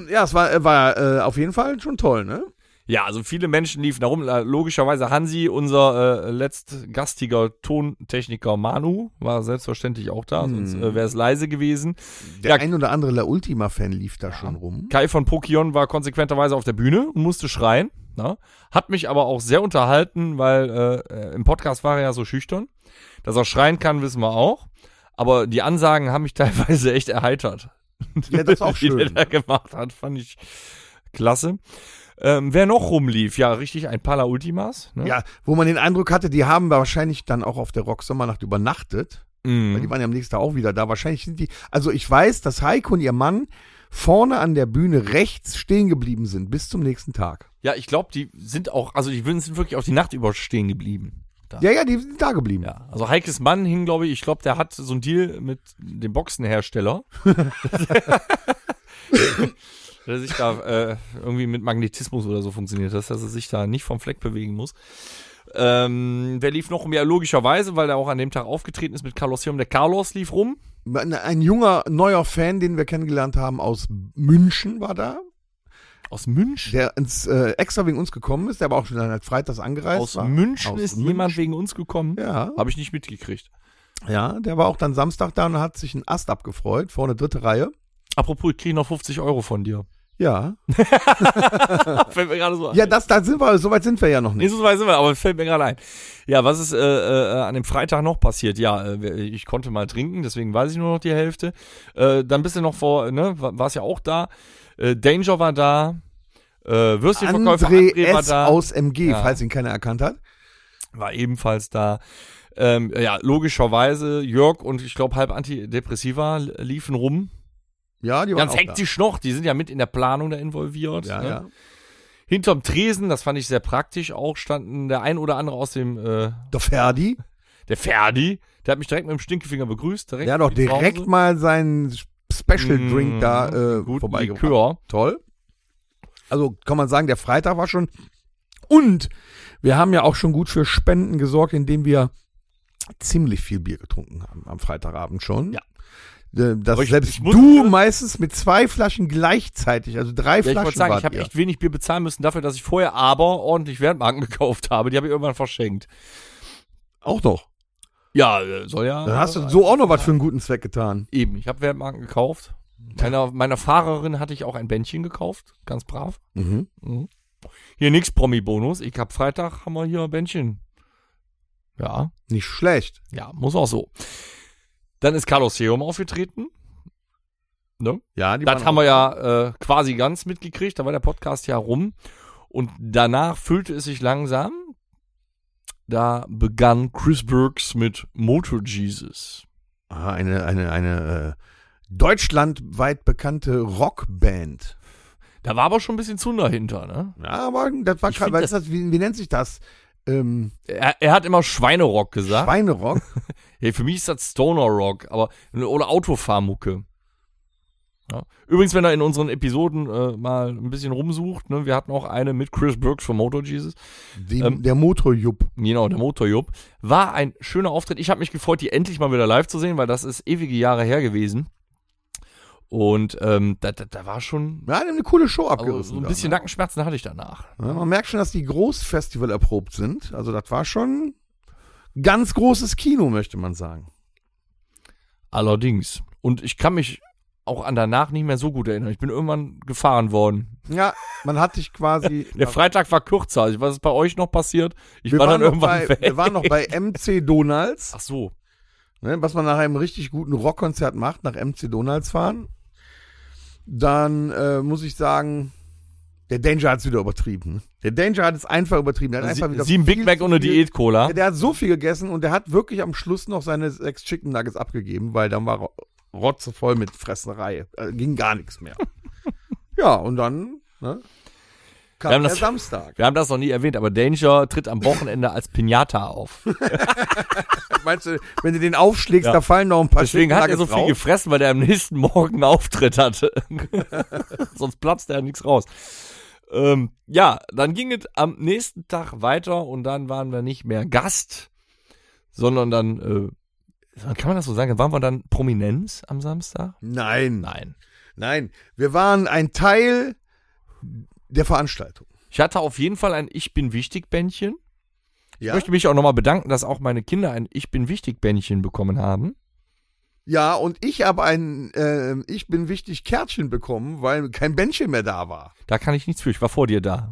ja, 0.09 0.25
es 0.25 0.35
war, 0.35 0.63
war 0.63 0.97
äh, 0.97 1.21
auf 1.21 1.37
jeden 1.37 1.53
Fall 1.53 1.81
schon 1.81 1.97
toll, 1.97 2.25
ne? 2.25 2.45
Ja, 2.89 3.05
also 3.05 3.23
viele 3.25 3.49
Menschen 3.49 3.83
liefen 3.83 4.01
da 4.01 4.07
rum. 4.07 4.29
Äh, 4.29 4.43
Logischerweise 4.43 5.11
Hansi, 5.11 5.49
unser 5.49 6.27
äh, 6.27 6.31
letztgastiger 6.31 7.61
Tontechniker 7.61 8.57
Manu, 8.57 9.11
war 9.19 9.43
selbstverständlich 9.43 10.11
auch 10.11 10.25
da, 10.25 10.43
sonst 10.49 10.75
äh, 10.75 10.95
wäre 10.95 11.07
es 11.07 11.15
leise 11.15 11.49
gewesen. 11.49 11.97
Der 12.45 12.57
Ja. 12.57 12.57
ein 12.63 12.73
oder 12.75 12.91
andere 12.93 13.11
La 13.11 13.25
Ultima-Fan 13.25 13.91
lief 13.93 14.19
da 14.19 14.33
schon 14.33 14.55
rum. 14.57 14.89
Kai 14.89 15.09
von 15.09 15.25
Pokion 15.25 15.75
war 15.75 15.87
konsequenterweise 15.89 16.55
auf 16.55 16.65
der 16.65 16.75
Bühne 16.75 17.09
und 17.13 17.23
musste 17.23 17.49
schreien. 17.49 17.91
Na? 18.15 18.39
Hat 18.71 18.89
mich 18.89 19.09
aber 19.11 19.27
auch 19.27 19.41
sehr 19.41 19.63
unterhalten, 19.63 20.39
weil 20.39 20.71
äh, 21.11 21.15
äh, 21.15 21.35
im 21.35 21.45
Podcast 21.45 21.85
war 21.85 21.97
er 21.97 22.03
ja 22.03 22.13
so 22.13 22.25
schüchtern. 22.25 22.69
Dass 23.25 23.37
er 23.37 23.45
schreien 23.45 23.79
kann, 23.79 24.01
wissen 24.01 24.21
wir 24.21 24.31
auch. 24.31 24.69
Aber 25.17 25.47
die 25.47 25.61
Ansagen 25.63 26.11
haben 26.11 26.23
mich 26.23 26.35
teilweise 26.35 26.93
echt 26.95 27.09
erheitert. 27.09 27.69
Ja, 28.31 28.43
das 28.45 28.55
ist 28.55 28.63
auch 28.63 28.81
Wie 28.81 28.89
der 28.91 28.99
schön. 29.07 29.15
da 29.15 29.25
gemacht 29.25 29.75
hat, 29.75 29.93
fand 29.93 30.19
ich 30.19 30.37
klasse. 31.13 31.59
Ähm, 32.21 32.55
wer 32.55 32.67
noch 32.67 32.91
rumlief? 32.91 33.39
Ja, 33.39 33.53
richtig, 33.53 33.89
ein 33.89 34.01
Pala 34.01 34.25
Ultimas. 34.25 34.91
Ne? 34.95 35.07
Ja, 35.07 35.23
wo 35.45 35.55
man 35.55 35.67
den 35.67 35.79
Eindruck 35.79 36.11
hatte, 36.11 36.31
die 36.31 36.45
haben 36.45 36.71
wahrscheinlich 36.71 37.25
dann 37.25 37.45
auch 37.45 37.57
auf 37.57 37.73
der 37.73 37.83
Rocksommernacht 37.83 38.43
übernachtet. 38.43 39.27
Mhm. 39.45 39.75
Weil 39.75 39.81
die 39.83 39.91
waren 39.91 40.01
ja 40.01 40.07
am 40.07 40.13
nächsten 40.13 40.33
Tag 40.33 40.41
auch 40.41 40.55
wieder 40.55 40.73
da. 40.73 40.89
Wahrscheinlich 40.89 41.25
sind 41.25 41.39
die, 41.39 41.49
also 41.71 41.91
ich 41.91 42.09
weiß, 42.09 42.41
dass 42.41 42.63
Heiko 42.63 42.95
und 42.95 43.01
ihr 43.01 43.13
Mann 43.13 43.49
vorne 43.91 44.39
an 44.39 44.55
der 44.55 44.67
Bühne 44.67 45.13
rechts 45.13 45.57
stehen 45.57 45.89
geblieben 45.89 46.27
sind 46.27 46.51
bis 46.51 46.69
zum 46.69 46.83
nächsten 46.83 47.13
Tag. 47.13 47.51
ja, 47.63 47.75
ich 47.75 47.87
glaube, 47.87 48.09
die 48.13 48.31
sind 48.35 48.73
auch, 48.73 48.95
also 48.95 49.11
die 49.11 49.23
sind 49.23 49.57
wirklich 49.57 49.77
auch 49.77 49.85
die 49.85 49.93
Nacht 49.93 50.13
über 50.13 50.35
stehen 50.35 50.69
geblieben. 50.69 51.23
Da. 51.49 51.61
Ja, 51.61 51.71
ja, 51.71 51.85
die 51.85 51.97
sind 51.97 52.21
da 52.21 52.33
geblieben. 52.33 52.65
Ja, 52.65 52.89
also 52.91 53.09
Heikes 53.09 53.39
Mann 53.39 53.65
hing, 53.65 53.85
glaube 53.85 54.07
ich, 54.07 54.13
ich 54.13 54.21
glaube, 54.23 54.43
der 54.43 54.57
hat 54.57 54.73
so 54.73 54.91
einen 54.91 55.01
Deal 55.01 55.41
mit 55.41 55.61
dem 55.79 56.13
Boxenhersteller. 56.13 57.05
der 60.07 60.19
sich 60.19 60.33
da 60.33 60.61
äh, 60.61 60.97
irgendwie 61.23 61.47
mit 61.47 61.63
Magnetismus 61.63 62.27
oder 62.27 62.43
so 62.43 62.51
funktioniert 62.51 62.93
das, 62.95 63.09
dass 63.09 63.23
er 63.23 63.29
sich 63.29 63.49
da 63.49 63.67
nicht 63.67 63.85
vom 63.85 64.01
Fleck 64.01 64.21
bewegen 64.21 64.55
muss. 64.55 64.73
Ähm, 65.55 66.39
wer 66.41 66.51
lief 66.51 66.71
noch? 66.71 66.91
Ja, 66.93 67.03
logischerweise, 67.03 67.77
weil 67.77 67.89
er 67.89 67.97
auch 67.97 68.09
an 68.09 68.19
dem 68.19 68.31
Tag 68.31 68.47
aufgetreten 68.47 68.95
ist 68.95 69.05
mit 69.05 69.15
Carlos 69.17 69.45
Hirum. 69.45 69.57
Der 69.59 69.67
Carlos 69.67 70.15
lief 70.15 70.33
rum. 70.33 70.57
Ein, 70.93 71.13
ein 71.15 71.41
junger, 71.43 71.85
neuer 71.89 72.25
Fan, 72.25 72.61
den 72.61 72.77
wir 72.77 72.85
kennengelernt 72.85 73.37
haben 73.37 73.61
aus 73.61 73.87
München, 74.15 74.81
war 74.81 74.95
da. 74.95 75.19
Aus 76.11 76.27
München. 76.27 76.73
Der 76.73 76.97
ins, 76.97 77.27
äh, 77.27 77.51
extra 77.59 77.87
wegen 77.87 77.99
uns 77.99 78.13
gekommen 78.13 78.49
ist, 78.49 78.61
der 78.61 78.67
aber 78.67 78.77
auch 78.77 78.87
schon 78.87 78.99
halt 79.01 79.25
freitags 79.25 79.59
angereist 79.59 80.01
Aus 80.01 80.17
war. 80.17 80.25
München 80.25 80.73
Aus 80.75 80.81
ist 80.81 80.97
München. 80.97 81.09
jemand 81.09 81.37
wegen 81.37 81.55
uns 81.55 81.75
gekommen. 81.75 82.17
Ja, 82.19 82.53
Habe 82.57 82.71
ich 82.71 82.77
nicht 82.77 82.93
mitgekriegt. 82.93 83.51
ja, 84.09 84.39
der 84.41 84.57
war 84.57 84.67
auch 84.67 84.77
dann 84.77 84.95
Samstag 84.95 85.35
da 85.35 85.47
und 85.47 85.59
hat 85.59 85.77
sich 85.77 85.95
einen 85.95 86.07
Ast 86.07 86.31
abgefreut, 86.31 86.93
vorne 86.93 87.17
dritte 87.17 87.43
Reihe. 87.43 87.71
Apropos, 88.15 88.53
ich 88.53 88.57
kriege 88.59 88.75
noch 88.75 88.87
50 88.87 89.21
Euro 89.21 89.43
von 89.43 89.65
dir. 89.65 89.85
Ja. 90.19 90.55
fällt 92.11 92.29
mir 92.31 92.37
gerade 92.39 92.57
so 92.57 92.69
ein. 92.69 92.77
Ja, 92.77 92.87
das, 92.87 93.07
da 93.07 93.23
sind 93.23 93.41
wir, 93.41 93.59
soweit 93.59 93.83
sind 93.85 94.01
wir 94.01 94.09
ja 94.09 94.21
noch 94.21 94.33
Nee, 94.35 94.45
nicht. 94.45 94.53
so 94.57 94.63
weit 94.63 94.79
sind 94.79 94.87
wir, 94.87 94.97
aber 94.97 95.15
fällt 95.15 95.37
mir 95.37 95.45
gerade 95.45 95.65
ein. 95.65 95.77
Ja, 96.27 96.43
was 96.45 96.59
ist 96.59 96.73
äh, 96.73 96.79
äh, 96.79 97.41
an 97.43 97.55
dem 97.55 97.65
Freitag 97.65 98.03
noch 98.03 98.19
passiert? 98.19 98.59
Ja, 98.59 98.83
äh, 98.95 99.13
ich 99.21 99.45
konnte 99.45 99.71
mal 99.71 99.87
trinken, 99.87 100.23
deswegen 100.23 100.55
weiß 100.55 100.73
ich 100.73 100.79
nur 100.79 100.93
noch 100.95 100.99
die 101.01 101.13
Hälfte. 101.13 101.53
Äh, 101.95 102.25
dann 102.25 102.43
bist 102.43 102.57
du 102.57 102.61
noch 102.63 102.75
vor, 102.75 103.11
ne, 103.11 103.39
war- 103.41 103.59
warst 103.59 103.77
ja 103.77 103.83
auch 103.83 104.01
da. 104.01 104.29
Äh, 104.79 104.97
Danger 104.97 105.39
war 105.39 105.53
da. 105.53 105.97
Äh, 106.65 106.71
Würstchenverkäufer 106.73 107.69
André 107.69 107.93
André 107.95 108.13
war 108.13 108.21
S. 108.21 108.27
da. 108.27 108.47
aus 108.47 108.73
MG, 108.73 109.11
Ja. 109.11 109.23
falls 109.23 109.41
ihn 109.41 109.49
keiner 109.49 109.71
erkannt 109.71 110.01
hat. 110.03 110.17
war 110.93 111.13
ebenfalls 111.13 111.69
da. 111.69 111.99
Ähm, 112.57 112.91
ja, 112.99 113.19
logischerweise 113.21 114.23
Jörg 114.23 114.63
und 114.63 114.81
ich 114.81 114.95
glaube 114.95 115.15
halb 115.17 115.31
Antidepressiva 115.31 116.39
liefen 116.39 116.95
rum. 116.95 117.29
Ja, 118.03 118.27
die 118.27 118.33
waren 118.35 118.49
Ganz 118.49 118.57
hektisch 118.57 118.99
noch, 118.99 119.19
die 119.19 119.33
sind 119.33 119.45
ja 119.45 119.55
mit 119.55 119.71
in 119.71 119.79
der 119.79 119.87
Planung 119.87 120.31
da 120.31 120.37
involviert. 120.37 121.07
da. 121.07 121.17
Ja, 121.17 121.23
ne? 121.23 121.29
ja. 121.29 121.47
Hinterm 122.29 122.63
Tresen, 122.63 123.09
das 123.09 123.23
fand 123.23 123.39
ich 123.39 123.47
sehr 123.47 123.61
praktisch, 123.61 124.13
auch 124.13 124.37
standen 124.37 124.89
der 124.89 125.01
ein 125.03 125.17
oder 125.17 125.37
andere 125.37 125.57
aus 125.57 125.71
dem, 125.71 125.97
äh, 125.99 126.33
Der 126.53 126.61
Ferdi, 126.61 127.17
der 127.69 127.77
Ferdi, 127.77 128.41
der 128.65 128.73
hat 128.73 128.79
mich 128.79 128.89
direkt 128.89 129.07
mit 129.07 129.17
dem 129.17 129.21
Stinkefinger 129.21 129.67
begrüßt. 129.67 130.11
Direkt 130.11 130.27
der 130.27 130.35
hat 130.35 130.41
doch 130.41 130.53
zu 130.53 130.69
Hause. 130.69 130.79
direkt 130.81 131.07
mal 131.07 131.37
seinen 131.37 131.97
Special 132.33 132.79
Mm, 132.79 132.93
Drink 132.93 133.21
da 133.21 133.49
äh, 133.49 133.83
guten 133.85 134.01
vorbeigebracht. 134.01 134.43
Likör. 134.43 134.79
Toll. 134.89 135.21
Also 136.29 136.57
kann 136.65 136.77
man 136.77 136.89
sagen, 136.89 137.07
der 137.07 137.17
Freitag 137.17 137.57
war 137.57 137.69
schon. 137.69 137.89
Und 138.69 139.09
wir 139.63 139.77
haben 139.77 139.93
ja 139.93 140.03
auch 140.03 140.17
schon 140.17 140.33
gut 140.33 140.49
für 140.49 140.65
Spenden 140.65 141.19
gesorgt, 141.19 141.53
indem 141.53 141.85
wir 141.85 142.11
ziemlich 142.99 143.41
viel 143.41 143.61
Bier 143.61 143.79
getrunken 143.79 144.25
haben 144.25 144.43
am 144.47 144.59
Freitagabend 144.59 145.23
schon. 145.23 145.53
Ja. 145.53 145.61
Äh, 146.37 146.55
Dass 146.57 146.79
ich- 146.81 146.91
selbst 146.91 147.09
ich 147.11 147.21
musste- 147.21 147.41
du 147.41 147.65
meistens 147.65 148.19
mit 148.19 148.35
zwei 148.35 148.69
Flaschen 148.69 149.09
gleichzeitig, 149.09 149.97
also 149.99 150.13
drei 150.15 150.35
Ja, 150.35 150.39
ich 150.41 150.45
Flaschen 150.45 150.65
wollte 150.65 150.79
sagen, 150.79 150.95
ich 150.99 151.05
habe 151.05 151.19
echt 151.19 151.37
wenig 151.37 151.59
Bier 151.59 151.71
bezahlen 151.71 152.03
müssen 152.03 152.23
dafür, 152.23 152.41
dass 152.43 152.55
ich 152.57 152.63
vorher 152.63 152.95
aber 152.95 153.41
ordentlich 153.41 153.81
Wertmarken 153.81 154.21
gekauft 154.29 154.71
habe. 154.71 154.91
Die 154.91 154.97
habe 154.97 155.07
ich 155.07 155.11
irgendwann 155.11 155.35
verschenkt. 155.35 155.89
auch 157.01 157.23
noch. 157.23 157.49
Ja, 158.13 158.41
äh, 158.43 158.69
soll 158.69 158.87
ja. 158.87 159.05
Dann 159.07 159.19
hast 159.19 159.37
du 159.37 159.49
so 159.49 159.67
auch 159.67 159.77
noch 159.77 159.89
was 159.89 160.03
für 160.03 160.11
einen 160.11 160.19
guten 160.19 160.41
Zweck 160.41 160.63
getan. 160.63 161.07
Eben, 161.13 161.37
ich 161.37 161.49
habe 161.49 161.61
Wertmarken 161.61 162.01
gekauft. 162.01 162.55
Meiner, 163.01 163.31
meiner 163.31 163.57
Fahrerin 163.57 164.19
hatte 164.19 164.33
ich 164.35 164.45
auch 164.45 164.55
ein 164.55 164.69
Bändchen 164.69 165.03
gekauft. 165.03 165.55
Ganz 165.67 165.85
brav. 165.85 166.19
Mhm. 166.35 166.69
Mhm. 166.81 167.09
Hier 167.77 167.91
nix 167.91 168.11
Promi-Bonus. 168.11 168.81
Ich 168.81 168.99
hab 168.99 169.13
Freitag, 169.13 169.65
haben 169.67 169.75
wir 169.75 169.85
hier 169.85 170.03
ein 170.03 170.11
Bändchen. 170.11 170.61
Ja, 171.79 172.11
Nicht 172.31 172.47
schlecht. 172.47 173.03
ja, 173.13 173.33
muss 173.35 173.55
auch 173.55 173.67
so. 173.67 173.91
Dann 175.01 175.15
ist 175.15 175.27
Carlos 175.27 175.57
Seum 175.57 175.83
aufgetreten. 175.83 176.47
Ne? 177.79 178.01
Ja, 178.15 178.39
Das 178.39 178.65
haben 178.65 178.77
wir 178.77 178.85
ja 178.85 179.49
äh, 179.49 179.53
quasi 179.61 179.95
ganz 179.95 180.25
mitgekriegt. 180.25 180.79
Da 180.79 180.85
war 180.85 180.93
der 180.93 181.01
Podcast 181.01 181.47
ja 181.47 181.57
rum. 181.57 181.93
Und 182.49 182.71
danach 182.79 183.37
füllte 183.37 183.75
es 183.75 183.85
sich 183.85 184.01
langsam. 184.01 184.53
Da 185.87 186.25
begann 186.29 186.93
Chris 186.93 187.25
Burks 187.25 187.75
mit 187.75 188.07
Motor 188.13 188.61
Jesus. 188.65 189.45
Ah, 189.89 190.13
eine, 190.13 190.45
eine, 190.45 190.73
eine 190.73 191.37
äh, 191.39 191.43
deutschlandweit 191.91 193.05
bekannte 193.05 193.61
Rockband. 193.61 194.77
Da 195.43 195.55
war 195.55 195.65
aber 195.65 195.79
schon 195.79 195.95
ein 195.95 195.99
bisschen 195.99 196.19
Zunder 196.19 196.49
hinter, 196.49 196.87
ne? 196.87 197.15
Ja, 197.23 197.47
aber 197.47 197.71
das 197.85 198.03
war 198.03 198.11
gerade, 198.11 198.67
wie, 198.69 198.91
wie 198.91 198.99
nennt 198.99 199.15
sich 199.15 199.29
das? 199.29 199.61
Ähm, 200.07 200.53
Er, 200.67 200.97
er 201.01 201.13
hat 201.13 201.25
immer 201.25 201.43
Schweinerock 201.43 202.13
gesagt. 202.13 202.49
Schweinerock? 202.49 203.01
Ja, 203.59 203.73
für 203.73 203.85
mich 203.85 203.97
ist 203.97 204.09
das 204.09 204.33
Stoner 204.33 204.67
Rock, 204.67 205.07
aber 205.11 205.31
oder 205.55 205.89
Autofahrmucke. 205.89 206.85
Ja. 208.13 208.23
Übrigens, 208.47 208.75
wenn 208.75 208.85
er 208.85 208.93
in 208.93 209.01
unseren 209.01 209.31
Episoden 209.31 209.89
äh, 209.89 210.17
mal 210.17 210.51
ein 210.51 210.69
bisschen 210.71 210.93
rumsucht, 210.93 211.49
ne, 211.51 211.67
wir 211.67 211.75
hatten 211.75 211.91
auch 211.91 212.05
eine 212.05 212.35
mit 212.35 212.53
Chris 212.53 212.79
Burks 212.79 213.05
von 213.05 213.17
Motor 213.17 213.43
Jesus, 213.43 213.75
Die, 214.29 214.41
Ähm, 214.41 214.63
der 214.63 214.75
Motorjupp. 214.75 215.47
genau, 215.57 215.89
der 215.89 215.99
Motorjupp, 215.99 216.53
war 216.83 217.15
ein 217.15 217.33
schöner 217.41 217.71
Auftritt. 217.71 217.99
Ich 217.99 218.11
habe 218.11 218.21
mich 218.21 218.31
gefreut, 218.31 218.61
die 218.61 218.71
endlich 218.71 219.01
mal 219.01 219.11
wieder 219.11 219.27
live 219.27 219.47
zu 219.49 219.59
sehen, 219.59 219.77
weil 219.79 219.87
das 219.89 220.05
ist 220.05 220.23
ewige 220.27 220.55
Jahre 220.55 220.85
her 220.85 221.01
gewesen. 221.03 221.49
Und 222.69 223.17
ähm, 223.21 223.59
da, 223.61 223.71
da, 223.73 223.85
da 223.85 224.07
war 224.07 224.21
schon 224.21 224.65
Ja, 224.69 224.81
eine 224.81 225.03
coole 225.03 225.29
Show 225.29 225.43
also, 225.47 225.53
abgerissen. 225.65 225.95
so 225.95 226.01
ein 226.01 226.09
bisschen 226.09 226.31
ne? 226.31 226.37
Nackenschmerzen 226.37 226.85
hatte 226.85 226.97
ich 226.97 227.03
danach. 227.03 227.45
ja, 227.63 227.73
man 227.73 227.89
merkt 227.89 228.09
schon, 228.09 228.19
dass 228.19 228.33
die 228.33 228.45
Großfestival 228.45 229.31
erprobt 229.31 229.73
sind. 229.73 230.13
Also 230.13 230.33
das 230.33 230.51
war 230.51 230.65
schon 230.65 231.15
ganz 232.01 232.35
großes 232.35 232.77
Kino, 232.77 233.09
möchte 233.09 233.37
man 233.37 233.55
sagen. 233.55 233.89
Allerdings. 235.31 236.03
Und 236.23 236.43
ich 236.43 236.57
kann 236.57 236.75
mich 236.75 237.01
auch 237.45 237.65
an 237.65 237.77
danach 237.77 238.11
nicht 238.11 238.25
mehr 238.25 238.39
so 238.39 238.51
gut 238.51 238.67
erinnern. 238.67 238.91
Ich 238.91 238.99
bin 238.99 239.09
irgendwann 239.11 239.61
gefahren 239.67 240.11
worden. 240.11 240.59
Ja, 240.69 240.93
man 241.25 241.39
hat 241.39 241.57
dich 241.57 241.73
quasi. 241.73 242.27
Der 242.35 242.49
Freitag 242.49 242.91
war 242.91 243.01
kürzer. 243.01 243.43
Also, 243.43 243.61
was 243.61 243.75
ist 243.75 243.81
bei 243.81 243.91
euch 243.91 244.17
noch 244.17 244.27
passiert? 244.27 244.75
Ich 245.05 245.13
wir, 245.13 245.21
war 245.21 245.29
dann 245.29 245.43
irgendwann 245.43 245.71
bei, 245.71 245.89
weg. 245.91 246.01
wir 246.01 246.17
waren 246.17 246.33
noch 246.33 246.43
bei 246.49 246.67
MC 246.69 247.25
Donalds, 247.25 247.93
Ach 247.95 248.01
so. 248.01 248.33
ne, 249.01 249.23
was 249.23 249.35
man 249.35 249.45
nach 249.45 249.59
einem 249.59 249.77
richtig 249.77 250.11
guten 250.11 250.33
Rockkonzert 250.33 250.97
macht, 250.97 251.23
nach 251.23 251.35
MC 251.37 251.71
Donalds 251.71 252.11
fahren. 252.11 252.49
Dann 253.67 254.31
äh, 254.31 254.63
muss 254.63 254.83
ich 254.83 254.95
sagen, 254.95 255.53
der 256.31 256.39
Danger 256.39 256.71
hat 256.71 256.81
es 256.81 256.87
wieder 256.87 257.01
übertrieben. 257.01 257.63
Der 257.83 257.91
Danger 257.93 258.25
hat 258.25 258.35
es 258.35 258.45
einfach 258.45 258.79
übertrieben. 258.79 259.13
Der 259.13 259.23
hat 259.23 259.31
einfach 259.31 259.51
wieder 259.51 259.65
Sieben 259.65 259.85
Big 259.85 260.05
Mac 260.05 260.19
viel- 260.19 260.39
Diät-Cola. 260.39 261.09
Ja, 261.09 261.13
der 261.13 261.27
hat 261.27 261.35
so 261.37 261.53
viel 261.53 261.69
gegessen 261.69 262.11
und 262.11 262.23
der 262.23 262.31
hat 262.31 262.51
wirklich 262.51 262.83
am 262.83 262.95
Schluss 262.95 263.29
noch 263.29 263.43
seine 263.43 263.71
sechs 263.71 264.03
Chicken 264.03 264.33
Nuggets 264.33 264.57
abgegeben, 264.57 265.15
weil 265.15 265.29
dann 265.29 265.47
war 265.47 265.71
Rotze 266.13 266.53
voll 266.53 266.75
mit 266.77 266.91
Fresserei. 266.91 267.67
Äh, 267.77 267.93
ging 267.93 268.17
gar 268.17 268.35
nichts 268.35 268.61
mehr. 268.61 268.77
ja, 269.77 269.95
und 269.95 270.17
dann 270.17 270.61
ne, 270.81 271.01
kam 271.99 272.11
Wir 272.11 272.15
haben 272.17 272.23
das- 272.25 272.39
Samstag. 272.39 272.93
Wir 272.97 273.07
haben 273.07 273.15
das 273.15 273.29
noch 273.29 273.39
nie 273.39 273.51
erwähnt, 273.51 273.77
aber 273.77 273.91
Danger 273.91 274.49
tritt 274.49 274.69
am 274.69 274.85
Wochenende 274.85 275.31
als 275.31 275.49
Pinata 275.49 276.07
auf. 276.07 276.47
Meinst 277.85 278.07
du, 278.07 278.19
wenn 278.43 278.53
du 278.55 278.61
den 278.61 278.75
aufschlägst, 278.75 279.27
Ja. 279.27 279.33
da 279.33 279.41
fallen 279.41 279.69
noch 279.69 279.81
ein 279.81 279.89
paar 279.89 280.03
Deswegen 280.03 280.35
hat 280.35 280.49
er 280.51 280.57
so 280.57 280.65
Nuggets 280.65 280.73
viel 280.75 280.81
drauf? 280.81 280.89
gefressen, 280.89 281.33
weil 281.33 281.41
er 281.43 281.51
am 281.51 281.59
nächsten 281.61 281.97
Morgen 281.99 282.35
einen 282.35 282.45
Auftritt 282.45 282.99
hatte. 282.99 283.31
Sonst 284.57 284.81
platzt 284.81 285.09
er 285.11 285.23
nichts 285.23 285.45
raus. 285.45 285.65
Ähm, 286.51 286.91
ja, 287.07 287.39
dann 287.53 287.75
ging 287.75 287.93
es 287.93 288.07
am 288.15 288.37
nächsten 288.39 288.87
Tag 288.89 289.13
weiter 289.23 289.65
und 289.65 289.83
dann 289.85 290.09
waren 290.09 290.31
wir 290.33 290.43
nicht 290.43 290.65
mehr 290.65 290.85
Gast, 290.85 291.51
sondern 292.31 292.71
dann, 292.71 293.01
äh, 294.01 294.15
kann 294.15 294.29
man 294.29 294.37
das 294.37 294.45
so 294.45 294.55
sagen, 294.55 294.79
waren 294.79 294.93
wir 294.93 295.01
dann 295.01 295.23
Prominenz 295.31 296.03
am 296.07 296.21
Samstag? 296.21 296.75
Nein, 296.81 297.41
Nein. 297.41 297.75
nein. 298.17 298.51
Wir 298.77 298.93
waren 298.93 299.27
ein 299.27 299.53
Teil 299.53 300.15
der 301.29 301.45
Veranstaltung. 301.45 302.07
Ich 302.31 302.41
hatte 302.41 302.61
auf 302.61 302.79
jeden 302.79 302.97
Fall 302.97 303.15
ein 303.15 303.29
Ich 303.31 303.55
bin 303.55 303.73
wichtig 303.73 304.11
Bändchen. 304.11 304.57
Ich 305.39 305.47
Ja, 305.47 305.55
möchte 305.55 305.71
mich 305.71 305.87
auch 305.87 305.95
nochmal 305.95 306.15
bedanken, 306.15 306.49
dass 306.49 306.65
auch 306.65 306.81
meine 306.81 307.03
Kinder 307.03 307.31
ein 307.33 307.47
Ich 307.51 307.71
bin 307.71 307.89
wichtig 307.89 308.21
Bändchen 308.21 308.63
bekommen 308.63 308.99
haben. 308.99 309.37
ja 310.25 310.55
und 310.55 310.77
ich 310.85 311.03
habe 311.03 311.23
ein 311.23 311.73
äh, 311.75 312.17
Ich 312.27 312.47
bin 312.49 312.69
wichtig 312.69 313.05
Kärtchen 313.05 313.49
bekommen, 313.51 314.03
weil 314.03 314.31
kein 314.31 314.57
Bändchen 314.57 314.91
mehr 314.91 315.03
da 315.03 315.29
war. 315.29 315.53
Da 315.67 315.79
kann 315.79 315.95
ich 315.95 316.07
nichts 316.07 316.23
für, 316.23 316.31
ich 316.31 316.41
war 316.43 316.49
vor 316.49 316.67
dir 316.67 316.81
da. 316.81 317.11